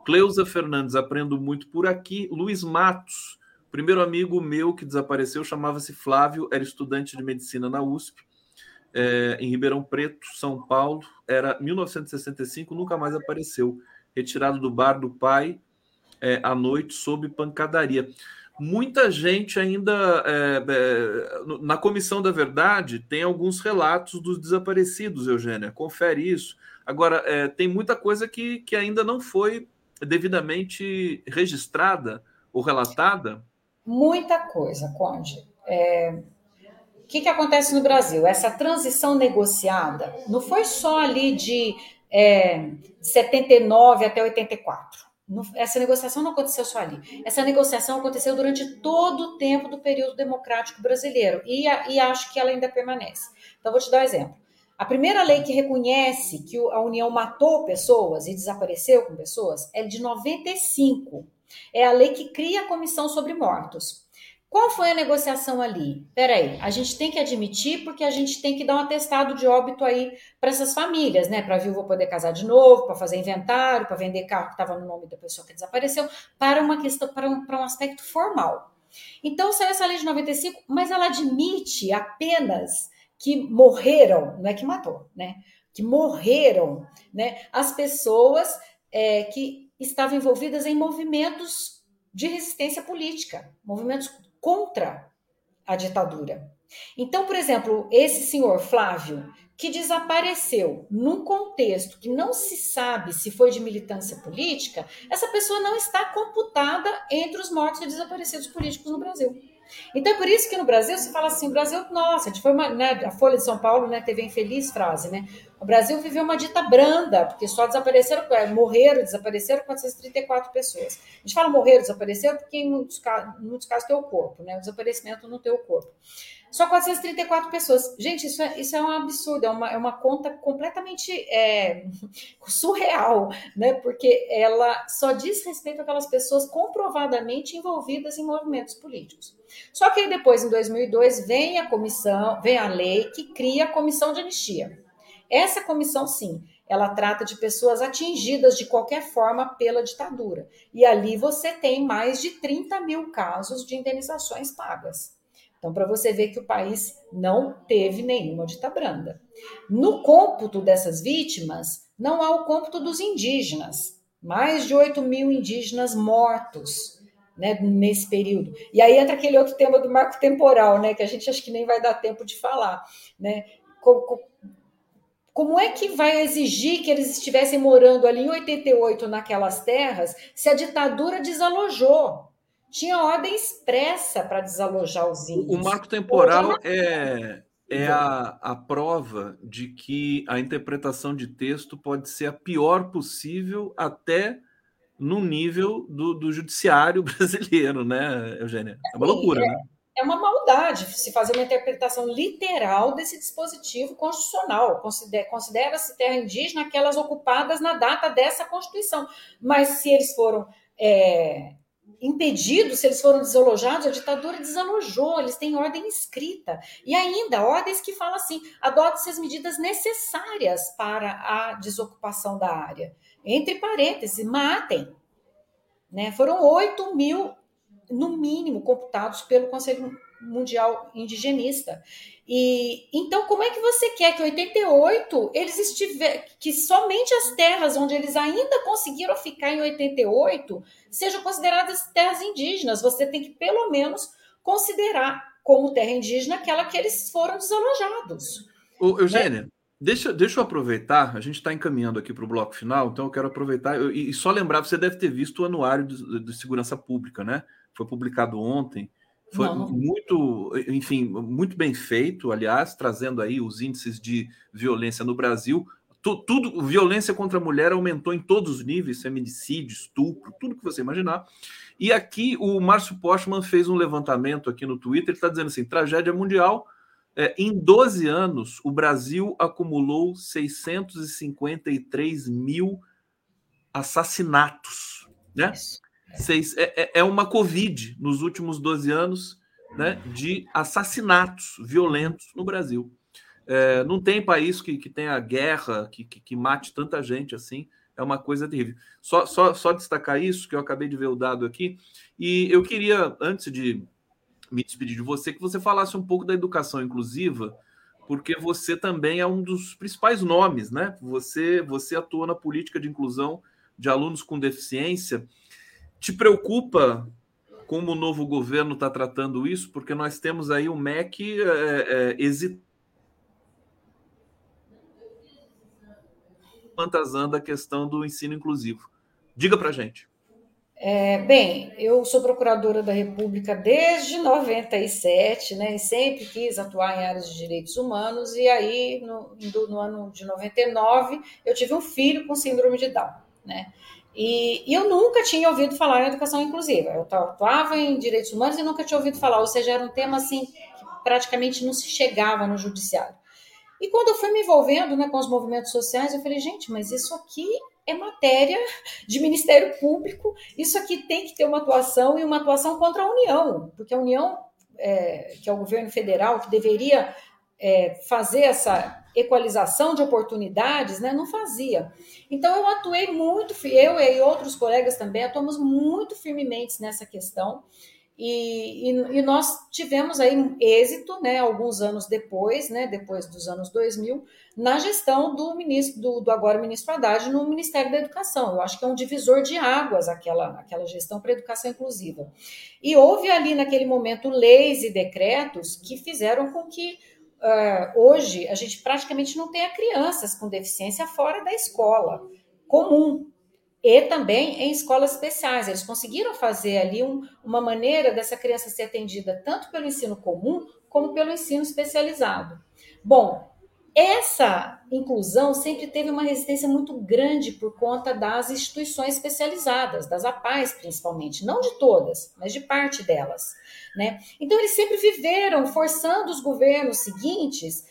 Cleusa 0.05 0.45
Fernandes, 0.45 0.95
aprendo 0.95 1.39
muito 1.39 1.67
por 1.67 1.87
aqui. 1.87 2.27
Luiz 2.31 2.63
Matos, 2.63 3.39
primeiro 3.71 4.01
amigo 4.01 4.41
meu 4.41 4.73
que 4.73 4.85
desapareceu, 4.85 5.43
chamava-se 5.43 5.93
Flávio, 5.93 6.49
era 6.51 6.63
estudante 6.63 7.15
de 7.15 7.23
medicina 7.23 7.69
na 7.69 7.81
USP, 7.81 8.21
é, 8.93 9.37
em 9.39 9.49
Ribeirão 9.49 9.83
Preto, 9.83 10.25
São 10.35 10.61
Paulo. 10.61 11.01
Era 11.27 11.57
1965, 11.59 12.75
nunca 12.75 12.97
mais 12.97 13.15
apareceu. 13.15 13.79
Retirado 14.15 14.59
do 14.59 14.69
bar 14.69 14.99
do 14.99 15.09
pai 15.09 15.59
é, 16.19 16.39
à 16.43 16.53
noite 16.53 16.93
sob 16.93 17.29
pancadaria. 17.29 18.09
Muita 18.59 19.09
gente 19.09 19.59
ainda 19.59 20.23
é, 20.25 20.63
é 20.67 21.57
na 21.61 21.77
Comissão 21.77 22.21
da 22.21 22.31
Verdade 22.31 22.99
tem 22.99 23.23
alguns 23.23 23.59
relatos 23.59 24.21
dos 24.21 24.37
desaparecidos, 24.39 25.27
Eugênia. 25.27 25.71
Confere 25.71 26.29
isso. 26.29 26.57
Agora, 26.85 27.23
é, 27.25 27.47
tem 27.47 27.67
muita 27.67 27.95
coisa 27.95 28.27
que, 28.27 28.59
que 28.59 28.75
ainda 28.75 29.03
não 29.03 29.19
foi 29.19 29.67
devidamente 30.05 31.23
registrada 31.27 32.23
ou 32.51 32.61
relatada? 32.61 33.43
Muita 33.85 34.47
coisa, 34.47 34.93
Conde. 34.97 35.47
É... 35.65 36.21
Que, 37.11 37.19
que 37.19 37.27
acontece 37.27 37.75
no 37.75 37.81
Brasil? 37.81 38.25
Essa 38.25 38.49
transição 38.49 39.15
negociada 39.15 40.15
não 40.29 40.39
foi 40.39 40.63
só 40.63 40.97
ali 40.97 41.33
de 41.33 41.75
é, 42.09 42.71
79 43.01 44.05
até 44.05 44.23
84. 44.23 45.11
Essa 45.53 45.77
negociação 45.77 46.23
não 46.23 46.31
aconteceu 46.31 46.63
só 46.63 46.79
ali. 46.79 47.21
Essa 47.25 47.43
negociação 47.43 47.99
aconteceu 47.99 48.33
durante 48.33 48.77
todo 48.77 49.21
o 49.23 49.37
tempo 49.37 49.67
do 49.67 49.79
período 49.79 50.15
democrático 50.15 50.81
brasileiro 50.81 51.41
e, 51.45 51.65
e 51.89 51.99
acho 51.99 52.31
que 52.31 52.39
ela 52.39 52.49
ainda 52.49 52.69
permanece. 52.69 53.29
Então, 53.59 53.73
vou 53.73 53.81
te 53.81 53.91
dar 53.91 53.99
um 53.99 54.03
exemplo. 54.03 54.35
A 54.77 54.85
primeira 54.85 55.21
lei 55.21 55.43
que 55.43 55.51
reconhece 55.51 56.43
que 56.43 56.57
a 56.57 56.79
União 56.79 57.09
matou 57.09 57.65
pessoas 57.65 58.25
e 58.25 58.33
desapareceu 58.33 59.05
com 59.05 59.17
pessoas 59.17 59.69
é 59.73 59.83
de 59.83 60.01
95. 60.01 61.27
É 61.73 61.85
a 61.85 61.91
lei 61.91 62.13
que 62.13 62.29
cria 62.29 62.61
a 62.61 62.67
Comissão 62.69 63.09
sobre 63.09 63.33
Mortos. 63.33 64.09
Qual 64.51 64.69
foi 64.69 64.91
a 64.91 64.93
negociação 64.93 65.61
ali? 65.61 66.05
Peraí, 66.13 66.59
a 66.59 66.69
gente 66.69 66.97
tem 66.97 67.09
que 67.09 67.17
admitir 67.17 67.85
porque 67.85 68.03
a 68.03 68.11
gente 68.11 68.41
tem 68.41 68.57
que 68.57 68.65
dar 68.65 68.75
um 68.75 68.79
atestado 68.79 69.33
de 69.33 69.47
óbito 69.47 69.85
aí 69.85 70.11
para 70.41 70.49
essas 70.49 70.73
famílias, 70.73 71.29
né? 71.29 71.41
Para 71.41 71.55
a 71.55 71.57
viúva 71.57 71.85
poder 71.85 72.07
casar 72.07 72.33
de 72.33 72.45
novo, 72.45 72.85
para 72.85 72.95
fazer 72.95 73.15
inventário, 73.15 73.87
para 73.87 73.95
vender 73.95 74.25
carro 74.25 74.47
que 74.47 74.61
estava 74.61 74.77
no 74.77 74.85
nome 74.85 75.07
da 75.07 75.15
pessoa 75.15 75.47
que 75.47 75.53
desapareceu, 75.53 76.09
para 76.37 76.61
uma 76.61 76.81
questão, 76.81 77.07
para 77.07 77.29
um, 77.29 77.45
para 77.45 77.61
um 77.61 77.63
aspecto 77.63 78.03
formal. 78.03 78.75
Então 79.23 79.53
saiu 79.53 79.69
essa 79.69 79.85
lei 79.85 79.97
de 79.97 80.03
95, 80.03 80.63
mas 80.67 80.91
ela 80.91 81.05
admite 81.05 81.93
apenas 81.93 82.89
que 83.17 83.37
morreram, 83.37 84.37
não 84.37 84.49
é 84.49 84.53
que 84.53 84.65
matou, 84.65 85.09
né? 85.15 85.35
Que 85.73 85.81
morreram, 85.81 86.85
né? 87.13 87.37
As 87.53 87.71
pessoas 87.71 88.53
é, 88.91 89.23
que 89.23 89.71
estavam 89.79 90.17
envolvidas 90.17 90.65
em 90.65 90.75
movimentos 90.75 91.85
de 92.13 92.27
resistência 92.27 92.81
política, 92.83 93.49
movimentos 93.63 94.09
contra 94.41 95.09
a 95.65 95.77
ditadura. 95.77 96.51
Então, 96.97 97.25
por 97.25 97.35
exemplo, 97.35 97.87
esse 97.91 98.25
senhor 98.25 98.59
Flávio, 98.59 99.31
que 99.57 99.69
desapareceu 99.69 100.87
num 100.89 101.23
contexto 101.23 101.99
que 101.99 102.09
não 102.09 102.33
se 102.33 102.57
sabe 102.57 103.13
se 103.13 103.29
foi 103.29 103.51
de 103.51 103.59
militância 103.59 104.17
política, 104.17 104.87
essa 105.09 105.27
pessoa 105.27 105.59
não 105.59 105.75
está 105.75 106.05
computada 106.05 106.89
entre 107.11 107.39
os 107.39 107.51
mortos 107.51 107.81
e 107.81 107.85
desaparecidos 107.85 108.47
políticos 108.47 108.91
no 108.91 108.97
Brasil. 108.97 109.39
Então 109.95 110.13
é 110.13 110.17
por 110.17 110.27
isso 110.27 110.49
que 110.49 110.57
no 110.57 110.65
Brasil 110.65 110.97
se 110.97 111.11
fala 111.11 111.27
assim, 111.27 111.47
o 111.47 111.51
Brasil, 111.51 111.85
nossa, 111.91 112.29
a 112.29 112.33
gente 112.33 112.41
foi 112.41 112.51
uma, 112.51 112.69
né, 112.69 113.01
a 113.05 113.11
Folha 113.11 113.37
de 113.37 113.43
São 113.43 113.57
Paulo, 113.57 113.87
né, 113.87 114.01
teve 114.01 114.21
a 114.21 114.25
infeliz 114.25 114.71
frase, 114.71 115.09
né? 115.09 115.27
O 115.59 115.65
Brasil 115.65 115.99
viveu 115.99 116.23
uma 116.23 116.35
dita 116.35 116.63
branda, 116.63 117.25
porque 117.25 117.47
só 117.47 117.67
desapareceram, 117.67 118.23
é, 118.31 118.47
morreram, 118.47 119.03
desapareceram 119.03 119.63
434 119.63 120.51
pessoas. 120.51 120.99
A 121.23 121.27
gente 121.27 121.35
fala 121.35 121.49
morreram, 121.49 121.81
desapareceram, 121.81 122.37
porque 122.37 122.57
em 122.57 122.69
muitos, 122.69 122.99
em 123.39 123.45
muitos 123.45 123.67
casos 123.67 123.87
tem 123.87 123.95
o 123.95 124.01
corpo, 124.01 124.41
né? 124.41 124.57
O 124.57 124.59
desaparecimento 124.59 125.27
não 125.27 125.37
tem 125.37 125.51
o 125.51 125.59
corpo. 125.59 125.91
Só 126.51 126.67
434 126.67 127.49
pessoas. 127.49 127.95
Gente, 127.97 128.27
isso 128.27 128.41
é, 128.41 128.59
isso 128.59 128.75
é 128.75 128.81
um 128.81 128.91
absurdo, 128.91 129.45
é 129.45 129.49
uma, 129.49 129.69
é 129.71 129.77
uma 129.77 129.93
conta 129.93 130.29
completamente 130.29 131.11
é, 131.33 131.85
surreal, 132.45 133.29
né? 133.55 133.73
Porque 133.75 134.27
ela 134.29 134.85
só 134.89 135.13
diz 135.13 135.45
respeito 135.45 135.81
àquelas 135.81 136.07
pessoas 136.07 136.45
comprovadamente 136.45 137.55
envolvidas 137.55 138.17
em 138.17 138.25
movimentos 138.25 138.75
políticos. 138.75 139.33
Só 139.71 139.89
que 139.91 140.07
depois, 140.07 140.43
em 140.43 140.49
2002, 140.49 141.25
vem 141.25 141.57
a 141.57 141.69
comissão, 141.69 142.41
vem 142.41 142.57
a 142.57 142.67
lei 142.67 143.09
que 143.11 143.33
cria 143.33 143.65
a 143.65 143.71
comissão 143.71 144.11
de 144.11 144.19
anistia. 144.19 144.77
Essa 145.29 145.63
comissão, 145.63 146.05
sim, 146.05 146.43
ela 146.67 146.89
trata 146.89 147.23
de 147.23 147.37
pessoas 147.37 147.81
atingidas 147.81 148.57
de 148.57 148.65
qualquer 148.65 149.01
forma 149.01 149.55
pela 149.55 149.83
ditadura. 149.83 150.49
E 150.73 150.85
ali 150.85 151.15
você 151.15 151.53
tem 151.53 151.85
mais 151.85 152.21
de 152.21 152.31
30 152.31 152.81
mil 152.81 153.09
casos 153.11 153.65
de 153.65 153.77
indenizações 153.77 154.51
pagas. 154.51 155.20
Então, 155.61 155.71
para 155.71 155.85
você 155.85 156.11
ver 156.11 156.29
que 156.29 156.39
o 156.39 156.45
país 156.47 156.95
não 157.13 157.53
teve 157.67 158.01
nenhuma 158.01 158.47
dita 158.47 158.67
branda. 158.67 159.21
No 159.69 160.01
cômputo 160.01 160.59
dessas 160.59 161.03
vítimas, 161.03 161.87
não 161.99 162.19
há 162.19 162.31
o 162.31 162.45
cômputo 162.45 162.79
dos 162.79 162.99
indígenas. 162.99 164.01
Mais 164.19 164.65
de 164.65 164.73
8 164.73 165.03
mil 165.03 165.31
indígenas 165.31 165.93
mortos 165.93 166.99
né, 167.37 167.59
nesse 167.61 168.09
período. 168.09 168.51
E 168.73 168.81
aí 168.81 168.97
entra 168.97 169.13
aquele 169.13 169.37
outro 169.37 169.55
tema 169.55 169.77
do 169.77 169.87
marco 169.87 170.19
temporal, 170.19 170.81
né, 170.81 170.95
que 170.95 171.03
a 171.03 171.07
gente 171.07 171.29
acha 171.29 171.41
que 171.43 171.51
nem 171.51 171.63
vai 171.63 171.79
dar 171.79 171.93
tempo 171.93 172.25
de 172.25 172.39
falar, 172.39 172.83
né? 173.19 173.45
Como 175.31 175.59
é 175.59 175.73
que 175.73 175.89
vai 175.89 176.21
exigir 176.21 176.81
que 176.81 176.89
eles 176.89 177.11
estivessem 177.11 177.59
morando 177.59 178.07
ali 178.07 178.21
em 178.21 178.29
88 178.31 179.07
naquelas 179.07 179.63
terras 179.63 180.15
se 180.35 180.49
a 180.49 180.55
ditadura 180.55 181.21
desalojou? 181.21 182.30
Tinha 182.71 183.03
ordem 183.03 183.35
expressa 183.35 184.23
para 184.23 184.41
desalojar 184.41 185.09
os 185.09 185.29
índios. 185.29 185.59
O 185.59 185.61
marco 185.61 185.87
temporal 185.87 186.57
é, 186.63 187.43
é 187.69 187.87
a, 187.87 188.39
a 188.41 188.55
prova 188.55 189.37
de 189.43 189.67
que 189.67 190.23
a 190.27 190.39
interpretação 190.39 191.13
de 191.13 191.27
texto 191.27 191.77
pode 191.77 192.09
ser 192.09 192.27
a 192.27 192.33
pior 192.33 192.89
possível 192.89 193.73
até 193.77 194.39
no 194.97 195.19
nível 195.19 195.85
do, 195.89 196.13
do 196.13 196.31
judiciário 196.31 197.03
brasileiro, 197.03 197.83
né, 197.83 198.37
Eugênia? 198.39 198.79
É 198.93 198.97
uma 198.97 199.07
loucura, 199.07 199.43
é, 199.43 199.47
né? 199.47 199.55
É 199.97 200.03
uma 200.03 200.15
maldade 200.15 200.85
se 200.85 201.11
fazer 201.11 201.33
uma 201.33 201.43
interpretação 201.43 202.07
literal 202.07 202.95
desse 202.95 203.19
dispositivo 203.19 203.95
constitucional. 203.95 204.81
Considera-se 204.81 205.97
terra 205.97 206.15
indígena 206.15 206.61
aquelas 206.61 206.95
ocupadas 206.95 207.59
na 207.59 207.73
data 207.73 208.09
dessa 208.09 208.45
Constituição. 208.45 209.05
Mas 209.41 209.67
se 209.79 209.93
eles 209.93 210.15
foram 210.15 210.47
é, 210.79 211.55
impedidos, 212.01 212.79
se 212.79 212.87
eles 212.87 213.01
foram 213.01 213.19
desalojados, 213.19 213.85
a 213.85 213.91
ditadura 213.91 214.37
desalojou, 214.37 215.19
eles 215.19 215.37
têm 215.37 215.55
ordem 215.55 215.87
escrita. 215.87 216.59
E 216.85 216.95
ainda, 216.95 217.43
ordens 217.43 217.79
que 217.81 217.93
falam 217.93 218.15
assim: 218.15 218.41
adote-se 218.59 219.09
as 219.09 219.19
medidas 219.19 219.59
necessárias 219.59 220.75
para 220.77 221.11
a 221.11 221.53
desocupação 221.53 222.37
da 222.37 222.51
área. 222.51 222.95
Entre 223.23 223.55
parênteses, 223.55 224.25
matem. 224.25 224.95
Né? 225.91 226.11
Foram 226.13 226.43
8 226.43 226.95
mil, 226.95 227.33
no 227.89 228.17
mínimo, 228.17 228.61
computados 228.61 229.21
pelo 229.21 229.49
Conselho 229.49 229.95
Mundial 230.21 230.91
Indigenista. 230.93 231.81
E 232.27 232.87
então, 232.93 233.25
como 233.27 233.43
é 233.43 233.49
que 233.49 233.59
você 233.59 233.89
quer 233.89 234.15
que 234.15 234.23
88 234.23 235.31
eles 235.33 235.57
estiver 235.59 236.25
que 236.39 236.53
somente 236.53 237.13
as 237.13 237.35
terras 237.35 237.75
onde 237.75 237.93
eles 237.93 238.15
ainda 238.15 238.63
conseguiram 238.63 239.15
ficar 239.15 239.51
em 239.51 239.61
88 239.61 240.63
sejam 240.89 241.21
consideradas 241.23 241.83
terras 241.93 242.21
indígenas? 242.21 242.81
Você 242.81 243.05
tem 243.05 243.21
que 243.21 243.31
pelo 243.31 243.69
menos 243.69 244.11
considerar 244.41 245.31
como 245.43 245.73
terra 245.73 245.91
indígena 245.91 246.35
aquela 246.35 246.65
que 246.65 246.77
eles 246.77 247.11
foram 247.11 247.37
desalojados. 247.37 248.47
O 248.79 248.99
Eugênia, 248.99 249.43
né? 249.43 249.47
Deixa, 249.79 250.13
deixa 250.13 250.39
eu 250.39 250.43
aproveitar, 250.43 251.17
a 251.17 251.19
gente 251.19 251.37
está 251.37 251.51
encaminhando 251.51 251.97
aqui 251.97 252.13
para 252.13 252.23
o 252.23 252.27
bloco 252.27 252.55
final, 252.55 252.89
então 252.89 253.05
eu 253.05 253.11
quero 253.11 253.25
aproveitar 253.25 253.77
eu, 253.77 253.89
e 253.91 254.13
só 254.13 254.29
lembrar, 254.29 254.63
você 254.63 254.77
deve 254.77 254.97
ter 254.97 255.09
visto 255.09 255.41
o 255.41 255.45
anuário 255.45 255.83
de, 255.85 256.23
de 256.23 256.33
segurança 256.37 256.77
pública, 256.77 257.23
né? 257.23 257.43
Foi 257.75 257.87
publicado 257.87 258.39
ontem, 258.39 258.91
foi 259.33 259.47
não, 259.47 259.59
não. 259.59 259.69
muito, 259.69 260.51
enfim, 260.67 261.05
muito 261.05 261.55
bem 261.55 261.73
feito, 261.73 262.31
aliás, 262.31 262.75
trazendo 262.75 263.21
aí 263.21 263.39
os 263.39 263.61
índices 263.61 263.99
de 263.99 264.29
violência 264.53 265.05
no 265.05 265.15
Brasil. 265.15 265.65
Tu, 266.01 266.15
tudo, 266.23 266.61
violência 266.63 267.13
contra 267.13 267.37
a 267.37 267.41
mulher 267.41 267.71
aumentou 267.71 268.13
em 268.13 268.19
todos 268.19 268.55
os 268.55 268.65
níveis, 268.65 269.01
feminicídio, 269.01 269.73
estupro, 269.73 270.33
tudo 270.39 270.55
que 270.55 270.63
você 270.63 270.81
imaginar. 270.81 271.25
E 271.79 271.91
aqui 271.91 272.35
o 272.39 272.59
Márcio 272.59 272.99
Postman 272.99 273.41
fez 273.41 273.69
um 273.69 273.75
levantamento 273.75 274.49
aqui 274.49 274.65
no 274.65 274.77
Twitter, 274.77 275.09
ele 275.09 275.17
está 275.17 275.29
dizendo 275.29 275.47
assim: 275.47 275.63
tragédia 275.63 276.11
mundial 276.11 276.67
é, 277.15 277.33
em 277.37 277.57
12 277.57 278.07
anos, 278.07 278.59
o 278.63 278.71
Brasil 278.71 279.35
acumulou 279.37 280.15
653 280.15 282.27
mil 282.27 282.81
assassinatos. 283.73 285.07
Né? 285.35 285.51
Seis, 286.15 286.55
é, 286.57 286.83
é, 286.83 286.91
é 286.95 287.03
uma 287.03 287.25
Covid 287.25 287.97
nos 287.99 288.21
últimos 288.21 288.59
12 288.59 288.91
anos 288.91 289.39
né, 289.75 290.01
de 290.13 290.45
assassinatos 290.53 291.55
violentos 291.63 292.27
no 292.35 292.43
Brasil. 292.43 292.91
É, 293.47 293.83
não 293.83 294.01
tem 294.01 294.23
país 294.23 294.61
que, 294.61 294.77
que 294.77 294.89
tenha 294.89 295.19
guerra, 295.19 295.87
que, 295.91 296.03
que, 296.03 296.19
que, 296.19 296.35
mate 296.35 296.73
tanta 296.73 297.01
gente 297.01 297.35
assim. 297.35 297.67
É 297.97 298.03
uma 298.03 298.17
coisa 298.17 298.47
terrível. 298.47 298.75
Só, 299.01 299.25
só, 299.25 299.53
só 299.53 299.73
destacar 299.73 300.21
isso, 300.21 300.47
que 300.47 300.55
eu 300.55 300.59
acabei 300.59 300.87
de 300.87 300.95
ver 300.95 301.07
o 301.07 301.15
dado 301.15 301.45
aqui. 301.45 301.77
E 302.17 302.47
eu 302.51 302.63
queria, 302.63 303.15
antes 303.19 303.51
de, 303.51 303.83
me 304.51 304.63
despedir 304.63 304.95
de 304.95 305.01
você, 305.01 305.33
que 305.33 305.39
você 305.39 305.59
falasse 305.59 305.95
um 305.95 306.05
pouco 306.05 306.25
da 306.25 306.33
educação 306.33 306.81
inclusiva, 306.81 307.55
porque 308.07 308.35
você 308.37 308.75
também 308.75 309.19
é 309.19 309.25
um 309.25 309.41
dos 309.41 309.73
principais 309.75 310.21
nomes, 310.21 310.71
né? 310.71 310.97
Você, 311.01 311.61
você 311.61 311.95
atua 311.95 312.27
na 312.27 312.35
política 312.35 312.79
de 312.79 312.89
inclusão 312.89 313.41
de 313.77 313.89
alunos 313.89 314.21
com 314.21 314.39
deficiência. 314.39 315.27
Te 316.01 316.11
preocupa 316.11 317.07
como 317.67 317.91
o 317.91 317.95
novo 317.95 318.25
governo 318.25 318.73
está 318.73 318.89
tratando 318.89 319.47
isso? 319.47 319.71
Porque 319.71 319.93
nós 319.93 320.17
temos 320.17 320.49
aí 320.49 320.67
o 320.67 320.75
MEC 320.75 321.39
é, 321.39 321.45
é, 321.45 322.15
hesitando 322.17 322.65
a 327.35 327.39
questão 327.39 327.87
do 327.87 328.03
ensino 328.03 328.33
inclusivo. 328.33 328.89
Diga 329.35 329.55
para 329.55 329.71
gente. 329.71 330.09
É, 330.75 331.19
bem, 331.19 331.71
eu 331.77 332.03
sou 332.03 332.23
procuradora 332.23 332.81
da 332.81 332.91
República 332.91 333.53
desde 333.53 334.17
97, 334.17 335.55
né, 335.55 335.75
e 335.75 335.79
sempre 335.79 336.25
quis 336.25 336.57
atuar 336.57 336.97
em 336.97 337.05
áreas 337.05 337.29
de 337.29 337.37
direitos 337.37 337.77
humanos, 337.77 338.35
e 338.35 338.47
aí, 338.47 338.99
no, 339.01 339.37
no 339.69 339.79
ano 339.79 340.11
de 340.11 340.25
99, 340.25 341.21
eu 341.45 341.53
tive 341.53 341.75
um 341.75 341.81
filho 341.81 342.25
com 342.25 342.33
síndrome 342.33 342.79
de 342.79 342.89
Down, 342.89 343.13
né, 343.45 343.71
e, 344.15 344.69
e 344.69 344.73
eu 344.73 344.89
nunca 344.89 345.23
tinha 345.23 345.49
ouvido 345.49 345.75
falar 345.75 346.03
em 346.03 346.07
educação 346.07 346.41
inclusiva, 346.41 346.89
eu 346.89 347.01
atuava 347.01 347.77
em 347.77 347.97
direitos 347.97 348.31
humanos 348.33 348.57
e 348.57 348.63
nunca 348.63 348.83
tinha 348.83 348.97
ouvido 348.97 349.17
falar, 349.17 349.39
ou 349.39 349.47
seja, 349.47 349.71
era 349.71 349.83
um 349.83 349.89
tema, 349.89 350.17
assim, 350.17 350.45
que 350.45 351.03
praticamente 351.03 351.65
não 351.65 351.73
se 351.73 351.87
chegava 351.87 352.45
no 352.45 352.57
judiciário. 352.57 353.15
E 353.79 353.89
quando 353.89 354.09
eu 354.09 354.15
fui 354.15 354.31
me 354.31 354.41
envolvendo 354.41 354.95
né, 354.95 355.09
com 355.09 355.17
os 355.17 355.29
movimentos 355.29 355.71
sociais, 355.71 356.13
eu 356.13 356.21
falei, 356.21 356.39
gente, 356.39 356.71
mas 356.71 356.91
isso 356.91 357.15
aqui 357.15 357.47
é 357.87 357.93
matéria 357.95 358.59
de 359.07 359.19
Ministério 359.19 359.79
Público, 359.79 360.35
isso 360.57 360.77
aqui 360.77 360.97
tem 361.07 361.25
que 361.25 361.35
ter 361.35 361.45
uma 361.45 361.57
atuação 361.57 362.19
e 362.19 362.23
uma 362.23 362.37
atuação 362.37 362.77
contra 362.77 363.03
a 363.03 363.09
União, 363.09 363.71
porque 363.75 363.93
a 363.93 363.97
União, 363.97 364.37
é, 364.77 365.35
que 365.41 365.49
é 365.49 365.53
o 365.53 365.57
governo 365.57 365.89
federal, 365.89 366.39
que 366.39 366.49
deveria 366.49 367.15
é, 367.59 367.99
fazer 368.07 368.41
essa 368.41 369.00
equalização 369.15 369.93
de 369.93 370.01
oportunidades, 370.01 370.99
né, 370.99 371.11
não 371.13 371.25
fazia. 371.25 371.91
Então 372.29 372.55
eu 372.55 372.67
atuei 372.67 373.11
muito, 373.11 373.55
eu 373.67 373.99
e 373.99 374.21
outros 374.21 374.55
colegas 374.55 374.97
também 374.97 375.23
atuamos 375.23 375.57
muito 375.57 376.15
firmemente 376.15 376.81
nessa 376.81 377.05
questão. 377.05 377.63
E, 378.23 378.91
e, 378.91 379.17
e, 379.17 379.21
nós 379.23 379.67
tivemos 379.71 380.19
aí 380.19 380.55
êxito, 380.59 381.19
né, 381.23 381.39
alguns 381.39 381.81
anos 381.81 382.05
depois, 382.05 382.69
né, 382.69 382.85
depois 382.85 383.25
dos 383.25 383.47
anos 383.47 383.69
2000, 383.69 384.23
na 384.55 384.77
gestão 384.77 385.33
do 385.33 385.55
ministro, 385.55 385.99
do, 385.99 386.19
do, 386.19 386.29
agora 386.29 386.61
ministro 386.61 386.93
Haddad 386.93 387.31
no 387.31 387.49
Ministério 387.49 387.91
da 387.91 387.97
Educação. 387.97 388.53
Eu 388.53 388.61
acho 388.61 388.77
que 388.77 388.85
é 388.85 388.87
um 388.87 388.93
divisor 388.93 389.41
de 389.41 389.57
águas 389.57 390.07
aquela, 390.07 390.49
aquela 390.59 390.85
gestão 390.85 391.19
para 391.19 391.31
educação 391.31 391.71
inclusiva. 391.71 392.31
E 392.83 392.95
houve 392.95 393.31
ali 393.31 393.55
naquele 393.55 393.85
momento 393.85 394.29
leis 394.29 394.83
e 394.83 394.91
decretos 394.91 395.75
que 395.77 395.97
fizeram 395.97 396.53
com 396.53 396.67
que 396.67 396.99
uh, 397.41 397.99
hoje 397.99 398.47
a 398.47 398.55
gente 398.55 398.81
praticamente 398.81 399.37
não 399.37 399.51
tenha 399.51 399.69
crianças 399.69 400.35
com 400.35 400.49
deficiência 400.49 401.07
fora 401.07 401.43
da 401.43 401.53
escola 401.53 402.21
comum, 402.67 403.29
e 403.83 404.01
também 404.03 404.61
em 404.61 404.71
escolas 404.71 405.13
especiais. 405.13 405.67
Eles 405.67 405.83
conseguiram 405.83 406.33
fazer 406.33 406.77
ali 406.77 407.03
um, 407.03 407.21
uma 407.43 407.59
maneira 407.59 408.13
dessa 408.13 408.37
criança 408.37 408.69
ser 408.69 408.83
atendida 408.83 409.41
tanto 409.43 409.71
pelo 409.71 409.87
ensino 409.87 410.15
comum 410.15 410.65
como 410.87 411.13
pelo 411.13 411.31
ensino 411.31 411.63
especializado. 411.63 412.59
Bom, 413.03 413.50
essa 413.93 414.81
inclusão 414.91 415.53
sempre 415.53 415.87
teve 415.87 416.09
uma 416.09 416.23
resistência 416.23 416.67
muito 416.67 416.93
grande 417.01 417.51
por 417.51 417.77
conta 417.77 418.13
das 418.13 418.49
instituições 418.49 419.15
especializadas, 419.15 420.07
das 420.07 420.23
APAES 420.23 420.73
principalmente, 420.73 421.45
não 421.45 421.59
de 421.59 421.77
todas, 421.77 422.33
mas 422.37 422.53
de 422.53 422.61
parte 422.61 423.03
delas. 423.03 423.53
Né? 423.95 424.19
Então, 424.39 424.57
eles 424.57 424.75
sempre 424.75 424.97
viveram 424.97 425.67
forçando 425.67 426.31
os 426.31 426.41
governos 426.41 426.99
seguintes, 426.99 427.85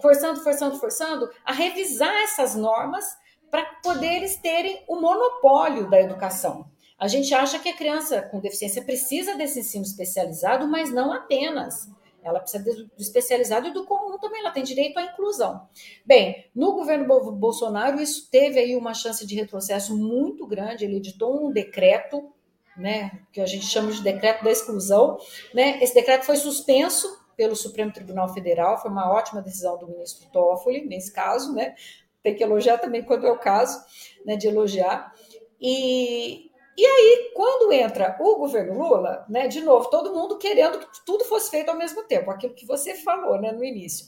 forçando, 0.00 0.42
forçando, 0.42 0.78
forçando, 0.78 1.30
a 1.44 1.52
revisar 1.52 2.14
essas 2.22 2.54
normas 2.54 3.04
para 3.50 3.64
poder 3.82 4.16
eles 4.16 4.36
terem 4.36 4.82
o 4.86 5.00
monopólio 5.00 5.88
da 5.88 6.00
educação. 6.00 6.66
A 6.98 7.08
gente 7.08 7.34
acha 7.34 7.58
que 7.58 7.68
a 7.68 7.76
criança 7.76 8.22
com 8.22 8.40
deficiência 8.40 8.82
precisa 8.82 9.34
desse 9.34 9.60
ensino 9.60 9.84
especializado, 9.84 10.66
mas 10.66 10.90
não 10.92 11.12
apenas. 11.12 11.88
Ela 12.26 12.40
precisa 12.40 12.64
do 12.64 12.90
especializado 12.98 13.68
e 13.68 13.72
do 13.72 13.84
comum 13.84 14.18
também, 14.18 14.40
ela 14.40 14.50
tem 14.50 14.62
direito 14.62 14.98
à 14.98 15.02
inclusão. 15.02 15.68
Bem, 16.04 16.46
no 16.54 16.72
governo 16.72 17.32
Bolsonaro, 17.32 18.00
isso 18.00 18.28
teve 18.30 18.58
aí 18.58 18.76
uma 18.76 18.94
chance 18.94 19.26
de 19.26 19.34
retrocesso 19.34 19.96
muito 19.96 20.46
grande. 20.46 20.84
Ele 20.84 20.96
editou 20.96 21.46
um 21.46 21.52
decreto, 21.52 22.32
né, 22.76 23.20
que 23.32 23.40
a 23.40 23.46
gente 23.46 23.66
chama 23.66 23.92
de 23.92 24.02
decreto 24.02 24.44
da 24.44 24.50
exclusão. 24.50 25.18
Né? 25.54 25.82
Esse 25.82 25.94
decreto 25.94 26.24
foi 26.24 26.36
suspenso 26.36 27.24
pelo 27.36 27.54
Supremo 27.54 27.92
Tribunal 27.92 28.32
Federal, 28.32 28.78
foi 28.78 28.90
uma 28.90 29.12
ótima 29.12 29.42
decisão 29.42 29.78
do 29.78 29.86
ministro 29.86 30.26
Toffoli, 30.30 30.86
nesse 30.86 31.12
caso, 31.12 31.54
né? 31.54 31.74
tem 32.26 32.34
que 32.34 32.42
elogiar 32.42 32.78
também 32.78 33.04
quando 33.04 33.24
é 33.24 33.30
o 33.30 33.38
caso, 33.38 33.80
né, 34.24 34.34
de 34.34 34.48
elogiar. 34.48 35.14
E, 35.60 36.50
E 36.76 36.84
aí, 36.84 37.30
quando 37.34 37.72
entra 37.72 38.16
o 38.20 38.36
governo 38.36 38.78
Lula, 38.78 39.24
né, 39.28 39.48
de 39.48 39.62
novo, 39.62 39.88
todo 39.88 40.12
mundo 40.12 40.36
querendo 40.36 40.78
que 40.78 41.04
tudo 41.06 41.24
fosse 41.24 41.50
feito 41.50 41.70
ao 41.70 41.78
mesmo 41.78 42.02
tempo, 42.02 42.30
aquilo 42.30 42.54
que 42.54 42.66
você 42.66 42.94
falou 42.94 43.40
né, 43.40 43.50
no 43.50 43.64
início. 43.64 44.06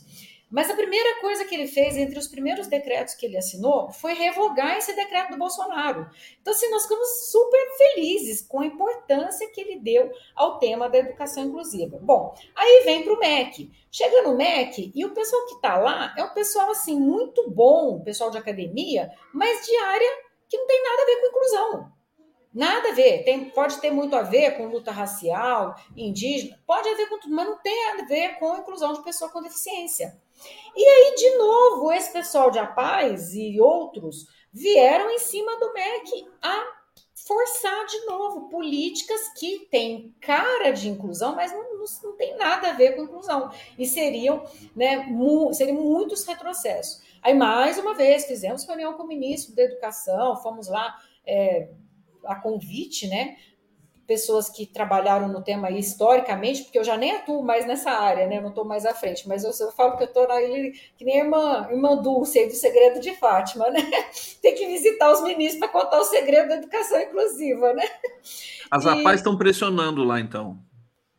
Mas 0.50 0.70
a 0.70 0.74
primeira 0.74 1.20
coisa 1.20 1.44
que 1.44 1.54
ele 1.54 1.66
fez, 1.66 1.96
entre 1.96 2.18
os 2.18 2.26
primeiros 2.26 2.66
decretos 2.66 3.14
que 3.14 3.26
ele 3.26 3.36
assinou, 3.36 3.90
foi 3.90 4.14
revogar 4.14 4.78
esse 4.78 4.94
decreto 4.94 5.32
do 5.32 5.38
Bolsonaro. 5.38 6.08
Então, 6.40 6.54
assim, 6.54 6.70
nós 6.70 6.84
ficamos 6.84 7.30
super 7.30 7.76
felizes 7.76 8.40
com 8.40 8.60
a 8.60 8.66
importância 8.66 9.50
que 9.50 9.60
ele 9.60 9.78
deu 9.78 10.10
ao 10.34 10.58
tema 10.58 10.88
da 10.88 10.98
educação 10.98 11.44
inclusiva. 11.44 11.98
Bom, 12.00 12.34
aí 12.56 12.82
vem 12.84 13.04
para 13.04 13.12
o 13.12 13.18
MEC. 13.18 13.70
Chega 13.90 14.22
no 14.22 14.36
MEC 14.36 14.90
e 14.94 15.04
o 15.04 15.12
pessoal 15.12 15.44
que 15.46 15.54
está 15.54 15.76
lá 15.76 16.14
é 16.16 16.24
um 16.24 16.32
pessoal, 16.32 16.70
assim, 16.70 16.98
muito 16.98 17.50
bom, 17.50 18.00
pessoal 18.00 18.30
de 18.30 18.38
academia, 18.38 19.10
mas 19.34 19.66
de 19.66 19.76
área 19.76 20.10
que 20.48 20.56
não 20.56 20.66
tem 20.66 20.82
nada 20.82 21.02
a 21.02 21.06
ver 21.06 21.20
com 21.20 21.26
inclusão. 21.26 21.97
Nada 22.52 22.90
a 22.90 22.92
ver. 22.92 23.24
Tem, 23.24 23.50
pode 23.50 23.80
ter 23.80 23.90
muito 23.90 24.16
a 24.16 24.22
ver 24.22 24.56
com 24.56 24.66
luta 24.66 24.90
racial, 24.90 25.74
indígena, 25.96 26.58
pode 26.66 26.88
haver 26.88 27.08
com 27.08 27.18
tudo, 27.18 27.34
mas 27.34 27.46
não 27.46 27.58
tem 27.58 27.90
a 27.90 28.04
ver 28.06 28.38
com 28.38 28.52
a 28.52 28.58
inclusão 28.58 28.92
de 28.92 29.02
pessoa 29.02 29.30
com 29.30 29.42
deficiência. 29.42 30.16
E 30.74 30.84
aí, 30.84 31.14
de 31.16 31.36
novo, 31.36 31.92
esse 31.92 32.12
pessoal 32.12 32.50
de 32.50 32.58
Apaz 32.58 33.34
e 33.34 33.60
outros 33.60 34.26
vieram 34.52 35.10
em 35.10 35.18
cima 35.18 35.58
do 35.58 35.72
MEC 35.72 36.26
a 36.40 36.78
forçar 37.26 37.84
de 37.86 38.06
novo 38.06 38.48
políticas 38.48 39.28
que 39.38 39.66
têm 39.70 40.14
cara 40.20 40.70
de 40.70 40.88
inclusão, 40.88 41.34
mas 41.34 41.52
não, 41.52 41.62
não, 41.78 41.84
não 42.04 42.16
tem 42.16 42.36
nada 42.36 42.70
a 42.70 42.72
ver 42.72 42.96
com 42.96 43.02
inclusão. 43.02 43.50
E 43.76 43.86
seriam, 43.86 44.44
né, 44.74 44.96
mu, 44.96 45.52
seriam 45.52 45.76
muitos 45.76 46.24
retrocessos. 46.24 47.02
Aí, 47.20 47.34
mais 47.34 47.76
uma 47.76 47.94
vez, 47.94 48.24
fizemos 48.24 48.64
reunião 48.64 48.94
com 48.94 49.02
o 49.02 49.06
ministro 49.06 49.54
da 49.54 49.62
Educação, 49.62 50.36
fomos 50.36 50.68
lá 50.68 50.96
é, 51.26 51.68
a 52.24 52.34
convite, 52.36 53.06
né, 53.06 53.36
pessoas 54.08 54.48
que 54.48 54.64
trabalharam 54.64 55.28
no 55.28 55.42
tema 55.44 55.68
aí 55.68 55.78
historicamente, 55.78 56.62
porque 56.62 56.78
eu 56.78 56.84
já 56.84 56.96
nem 56.96 57.14
atuo 57.14 57.42
mais 57.42 57.66
nessa 57.66 57.90
área, 57.90 58.26
né? 58.26 58.38
Eu 58.38 58.42
não 58.42 58.48
estou 58.48 58.64
mais 58.64 58.86
à 58.86 58.94
frente, 58.94 59.28
mas 59.28 59.44
eu, 59.44 59.50
eu 59.66 59.70
falo 59.72 59.98
que 59.98 60.02
eu 60.02 60.06
estou 60.06 60.26
que 60.96 61.04
nem 61.04 61.20
a 61.20 61.24
irmã, 61.24 61.68
irmã 61.70 61.94
Dulce 61.94 62.38
aí 62.38 62.46
do 62.46 62.54
Segredo 62.54 63.00
de 63.00 63.14
Fátima, 63.16 63.68
né? 63.68 63.80
Tem 64.40 64.54
que 64.54 64.66
visitar 64.66 65.12
os 65.12 65.22
ministros 65.22 65.58
para 65.58 65.68
contar 65.68 66.00
o 66.00 66.04
segredo 66.04 66.48
da 66.48 66.54
educação 66.54 66.98
inclusiva, 66.98 67.74
né? 67.74 67.84
As 68.70 68.86
rapazes 68.86 69.20
estão 69.20 69.36
pressionando 69.36 70.02
lá, 70.02 70.18
então. 70.18 70.58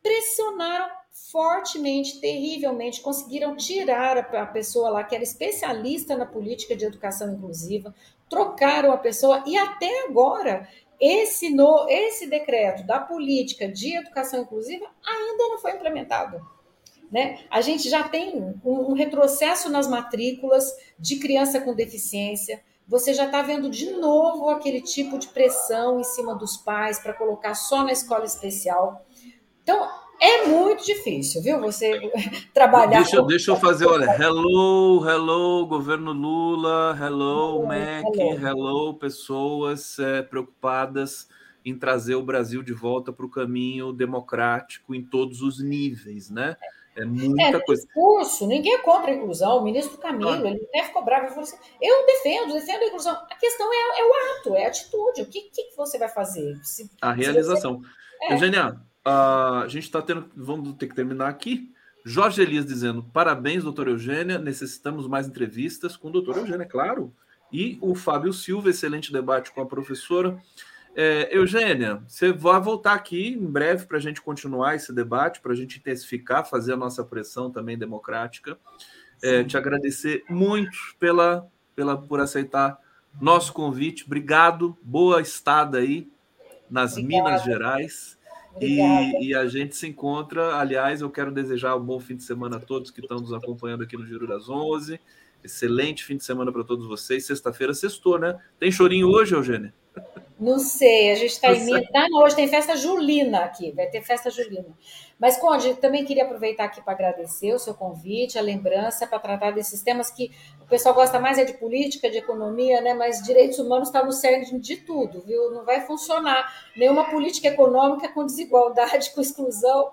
Pressionaram 0.02 0.90
fortemente, 1.30 2.20
terrivelmente, 2.20 3.00
conseguiram 3.00 3.56
tirar 3.56 4.18
a 4.18 4.46
pessoa 4.46 4.90
lá 4.90 5.04
que 5.04 5.14
era 5.14 5.22
especialista 5.22 6.16
na 6.16 6.26
política 6.26 6.74
de 6.74 6.86
educação 6.86 7.32
inclusiva, 7.32 7.94
trocaram 8.28 8.90
a 8.90 8.96
pessoa 8.96 9.44
e 9.46 9.56
até 9.56 10.06
agora 10.06 10.68
esse, 11.00 11.48
no, 11.50 11.86
esse 11.88 12.26
decreto 12.26 12.86
da 12.86 13.00
política 13.00 13.66
de 13.66 13.96
educação 13.96 14.42
inclusiva 14.42 14.86
ainda 15.04 15.48
não 15.48 15.58
foi 15.58 15.72
implementado. 15.72 16.40
Né? 17.10 17.40
A 17.50 17.60
gente 17.60 17.88
já 17.88 18.08
tem 18.08 18.40
um, 18.64 18.90
um 18.90 18.92
retrocesso 18.92 19.68
nas 19.68 19.88
matrículas 19.88 20.70
de 20.98 21.18
criança 21.18 21.60
com 21.60 21.74
deficiência. 21.74 22.62
Você 22.86 23.14
já 23.14 23.26
está 23.26 23.42
vendo 23.42 23.70
de 23.70 23.90
novo 23.92 24.50
aquele 24.50 24.80
tipo 24.80 25.18
de 25.18 25.28
pressão 25.28 26.00
em 26.00 26.04
cima 26.04 26.34
dos 26.34 26.56
pais 26.56 26.98
para 26.98 27.14
colocar 27.14 27.54
só 27.54 27.82
na 27.82 27.92
escola 27.92 28.24
especial. 28.24 29.04
Então, 29.62 29.88
é 30.20 30.46
muito 30.46 30.84
difícil, 30.84 31.42
viu? 31.42 31.60
Você 31.60 31.98
trabalhar. 32.52 33.00
Deixa, 33.00 33.22
deixa 33.22 33.50
eu 33.50 33.56
fazer, 33.56 33.86
olha. 33.86 34.04
Hello, 34.04 35.08
hello, 35.08 35.66
governo 35.66 36.12
Lula, 36.12 36.96
hello, 37.00 37.66
Mac, 37.66 38.04
hello, 38.14 38.46
hello 38.46 38.94
pessoas 38.94 39.98
é, 39.98 40.22
preocupadas 40.22 41.26
em 41.64 41.76
trazer 41.76 42.14
o 42.14 42.22
Brasil 42.22 42.62
de 42.62 42.72
volta 42.72 43.12
para 43.12 43.24
o 43.24 43.30
caminho 43.30 43.92
democrático 43.92 44.94
em 44.94 45.02
todos 45.02 45.42
os 45.42 45.62
níveis, 45.62 46.30
né? 46.30 46.56
É 46.96 47.04
muita 47.04 47.56
é, 47.56 47.60
coisa. 47.60 47.82
discurso, 47.82 48.46
ninguém 48.46 48.74
é 48.74 48.78
contra 48.78 49.10
a 49.10 49.14
inclusão. 49.14 49.58
O 49.58 49.62
ministro 49.62 49.96
Camilo, 49.96 50.46
ele 50.46 50.62
até 50.64 50.84
ficou 50.84 51.04
bravo 51.04 51.26
e 51.26 51.28
falou 51.28 51.44
assim: 51.44 51.56
eu 51.80 52.04
defendo, 52.04 52.52
defendo 52.52 52.82
a 52.82 52.86
inclusão. 52.86 53.14
A 53.14 53.36
questão 53.36 53.72
é, 53.72 54.00
é 54.00 54.04
o 54.04 54.38
ato, 54.38 54.56
é 54.56 54.64
a 54.64 54.68
atitude. 54.68 55.22
O 55.22 55.26
que, 55.26 55.42
que 55.42 55.76
você 55.76 55.98
vai 55.98 56.08
fazer? 56.08 56.58
Se, 56.62 56.90
a 57.00 57.12
realização. 57.12 57.80
Você... 57.80 57.88
É. 58.22 58.34
Eugênia, 58.34 58.78
Uh, 59.06 59.62
a 59.64 59.66
gente 59.68 59.84
está 59.84 60.02
tendo. 60.02 60.30
Vamos 60.36 60.74
ter 60.74 60.86
que 60.86 60.94
terminar 60.94 61.28
aqui. 61.28 61.72
Jorge 62.04 62.42
Elias 62.42 62.66
dizendo: 62.66 63.02
parabéns, 63.02 63.64
doutor 63.64 63.88
Eugênia. 63.88 64.38
Necessitamos 64.38 65.06
mais 65.06 65.26
entrevistas 65.26 65.96
com 65.96 66.08
o 66.08 66.12
doutor 66.12 66.38
Eugênia, 66.38 66.66
claro. 66.66 67.12
E 67.52 67.78
o 67.80 67.94
Fábio 67.94 68.32
Silva, 68.32 68.70
excelente 68.70 69.12
debate 69.12 69.50
com 69.52 69.60
a 69.60 69.66
professora. 69.66 70.40
É, 70.94 71.36
Eugênia, 71.36 72.02
você 72.06 72.32
vai 72.32 72.60
voltar 72.60 72.94
aqui 72.94 73.28
em 73.28 73.46
breve 73.46 73.86
para 73.86 73.96
a 73.96 74.00
gente 74.00 74.20
continuar 74.20 74.74
esse 74.74 74.92
debate, 74.92 75.40
para 75.40 75.52
a 75.52 75.56
gente 75.56 75.78
intensificar, 75.78 76.48
fazer 76.48 76.72
a 76.72 76.76
nossa 76.76 77.04
pressão 77.04 77.50
também 77.50 77.78
democrática. 77.78 78.58
É, 79.22 79.44
te 79.44 79.56
agradecer 79.56 80.24
muito 80.28 80.76
pela, 80.98 81.46
pela 81.76 81.96
por 81.96 82.20
aceitar 82.20 82.78
nosso 83.20 83.52
convite. 83.52 84.04
Obrigado, 84.04 84.76
boa 84.82 85.20
estada 85.20 85.78
aí 85.78 86.08
nas 86.70 86.96
Obrigada. 86.96 87.24
Minas 87.24 87.44
Gerais. 87.44 88.18
E, 88.60 89.28
e, 89.28 89.34
a 89.34 89.46
gente 89.46 89.76
se 89.76 89.86
encontra. 89.86 90.56
Aliás, 90.56 91.00
eu 91.00 91.10
quero 91.10 91.30
desejar 91.30 91.76
um 91.76 91.84
bom 91.84 92.00
fim 92.00 92.16
de 92.16 92.22
semana 92.22 92.56
a 92.56 92.60
todos 92.60 92.90
que 92.90 93.00
estão 93.00 93.18
nos 93.18 93.32
acompanhando 93.32 93.84
aqui 93.84 93.96
no 93.96 94.06
Giro 94.06 94.26
das 94.26 94.48
Onze. 94.48 95.00
Excelente 95.42 96.04
fim 96.04 96.16
de 96.16 96.24
semana 96.24 96.52
para 96.52 96.64
todos 96.64 96.86
vocês. 96.86 97.26
Sexta-feira, 97.26 97.74
sextou, 97.74 98.18
né? 98.18 98.38
Tem 98.58 98.70
chorinho 98.70 99.08
hoje, 99.08 99.34
Eugênia? 99.34 99.74
Não 100.40 100.58
sei, 100.58 101.10
a 101.10 101.14
gente 101.16 101.32
está 101.32 101.52
em 101.52 101.62
Minas. 101.66 101.84
Ah, 101.94 102.08
não, 102.08 102.22
hoje 102.22 102.34
tem 102.34 102.48
festa 102.48 102.74
julina 102.74 103.40
aqui, 103.40 103.72
vai 103.72 103.86
ter 103.88 104.00
festa 104.00 104.30
julina. 104.30 104.74
Mas, 105.18 105.36
Conde, 105.36 105.74
também 105.74 106.02
queria 106.02 106.24
aproveitar 106.24 106.64
aqui 106.64 106.80
para 106.80 106.94
agradecer 106.94 107.52
o 107.52 107.58
seu 107.58 107.74
convite, 107.74 108.38
a 108.38 108.42
lembrança 108.42 109.06
para 109.06 109.18
tratar 109.18 109.50
desses 109.50 109.82
temas 109.82 110.10
que 110.10 110.30
o 110.62 110.66
pessoal 110.66 110.94
gosta 110.94 111.20
mais 111.20 111.36
é 111.36 111.44
de 111.44 111.52
política, 111.58 112.10
de 112.10 112.16
economia, 112.16 112.80
né? 112.80 112.94
Mas 112.94 113.22
direitos 113.22 113.58
humanos 113.58 113.88
está 113.88 114.02
no 114.02 114.12
cerne 114.12 114.58
de 114.58 114.76
tudo, 114.78 115.20
viu? 115.26 115.50
Não 115.50 115.66
vai 115.66 115.82
funcionar 115.82 116.50
nenhuma 116.74 117.10
política 117.10 117.48
econômica 117.48 118.08
com 118.08 118.24
desigualdade, 118.24 119.10
com 119.14 119.20
exclusão. 119.20 119.90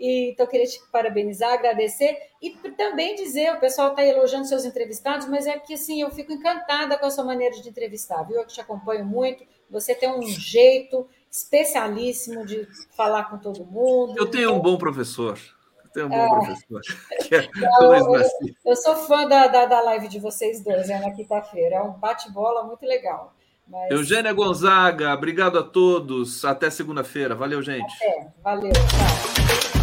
E, 0.00 0.30
então, 0.30 0.46
queria 0.46 0.66
te 0.66 0.80
parabenizar, 0.90 1.52
agradecer 1.52 2.16
e 2.40 2.50
também 2.76 3.14
dizer: 3.14 3.54
o 3.54 3.60
pessoal 3.60 3.90
está 3.90 4.02
elogiando 4.02 4.46
seus 4.46 4.64
entrevistados, 4.64 5.28
mas 5.28 5.46
é 5.46 5.58
que 5.58 5.74
assim, 5.74 6.00
eu 6.00 6.10
fico 6.10 6.32
encantada 6.32 6.96
com 6.96 7.04
a 7.04 7.10
sua 7.10 7.22
maneira 7.22 7.54
de 7.54 7.68
entrevistar, 7.68 8.22
viu? 8.22 8.38
Eu 8.38 8.46
que 8.46 8.54
te 8.54 8.60
acompanho 8.62 9.04
muito, 9.04 9.44
você 9.68 9.94
tem 9.94 10.10
um 10.10 10.22
jeito 10.22 11.06
especialíssimo 11.30 12.46
de 12.46 12.66
falar 12.96 13.24
com 13.24 13.36
todo 13.36 13.64
mundo. 13.64 14.14
Eu 14.16 14.26
tenho 14.26 14.54
um 14.54 14.58
bom 14.58 14.78
professor. 14.78 15.38
Eu 15.84 15.90
tenho 15.92 16.06
um 16.06 16.08
bom 16.08 16.16
é... 16.16 16.28
professor. 16.28 16.80
É 17.32 17.48
eu, 17.84 17.92
eu, 17.94 18.22
eu, 18.66 18.76
sou 18.76 18.96
fã 18.96 19.28
da, 19.28 19.46
da, 19.46 19.64
da, 19.64 19.80
live 19.82 20.08
de 20.08 20.18
vocês 20.18 20.64
dois, 20.64 20.90
é 20.90 20.98
na 20.98 21.12
quinta-feira. 21.12 21.76
É 21.76 21.82
um 21.82 21.92
bate-bola 21.92 22.64
muito 22.64 22.84
legal. 22.84 23.36
Mas... 23.68 23.88
Eugênia 23.92 24.32
Gonzaga, 24.32 25.14
obrigado 25.14 25.56
a 25.56 25.62
todos. 25.62 26.44
Até 26.44 26.70
segunda-feira. 26.70 27.36
Valeu, 27.36 27.62
gente. 27.62 27.94
Até. 27.94 28.32
Valeu. 28.42 28.72
Tchau. 28.72 29.79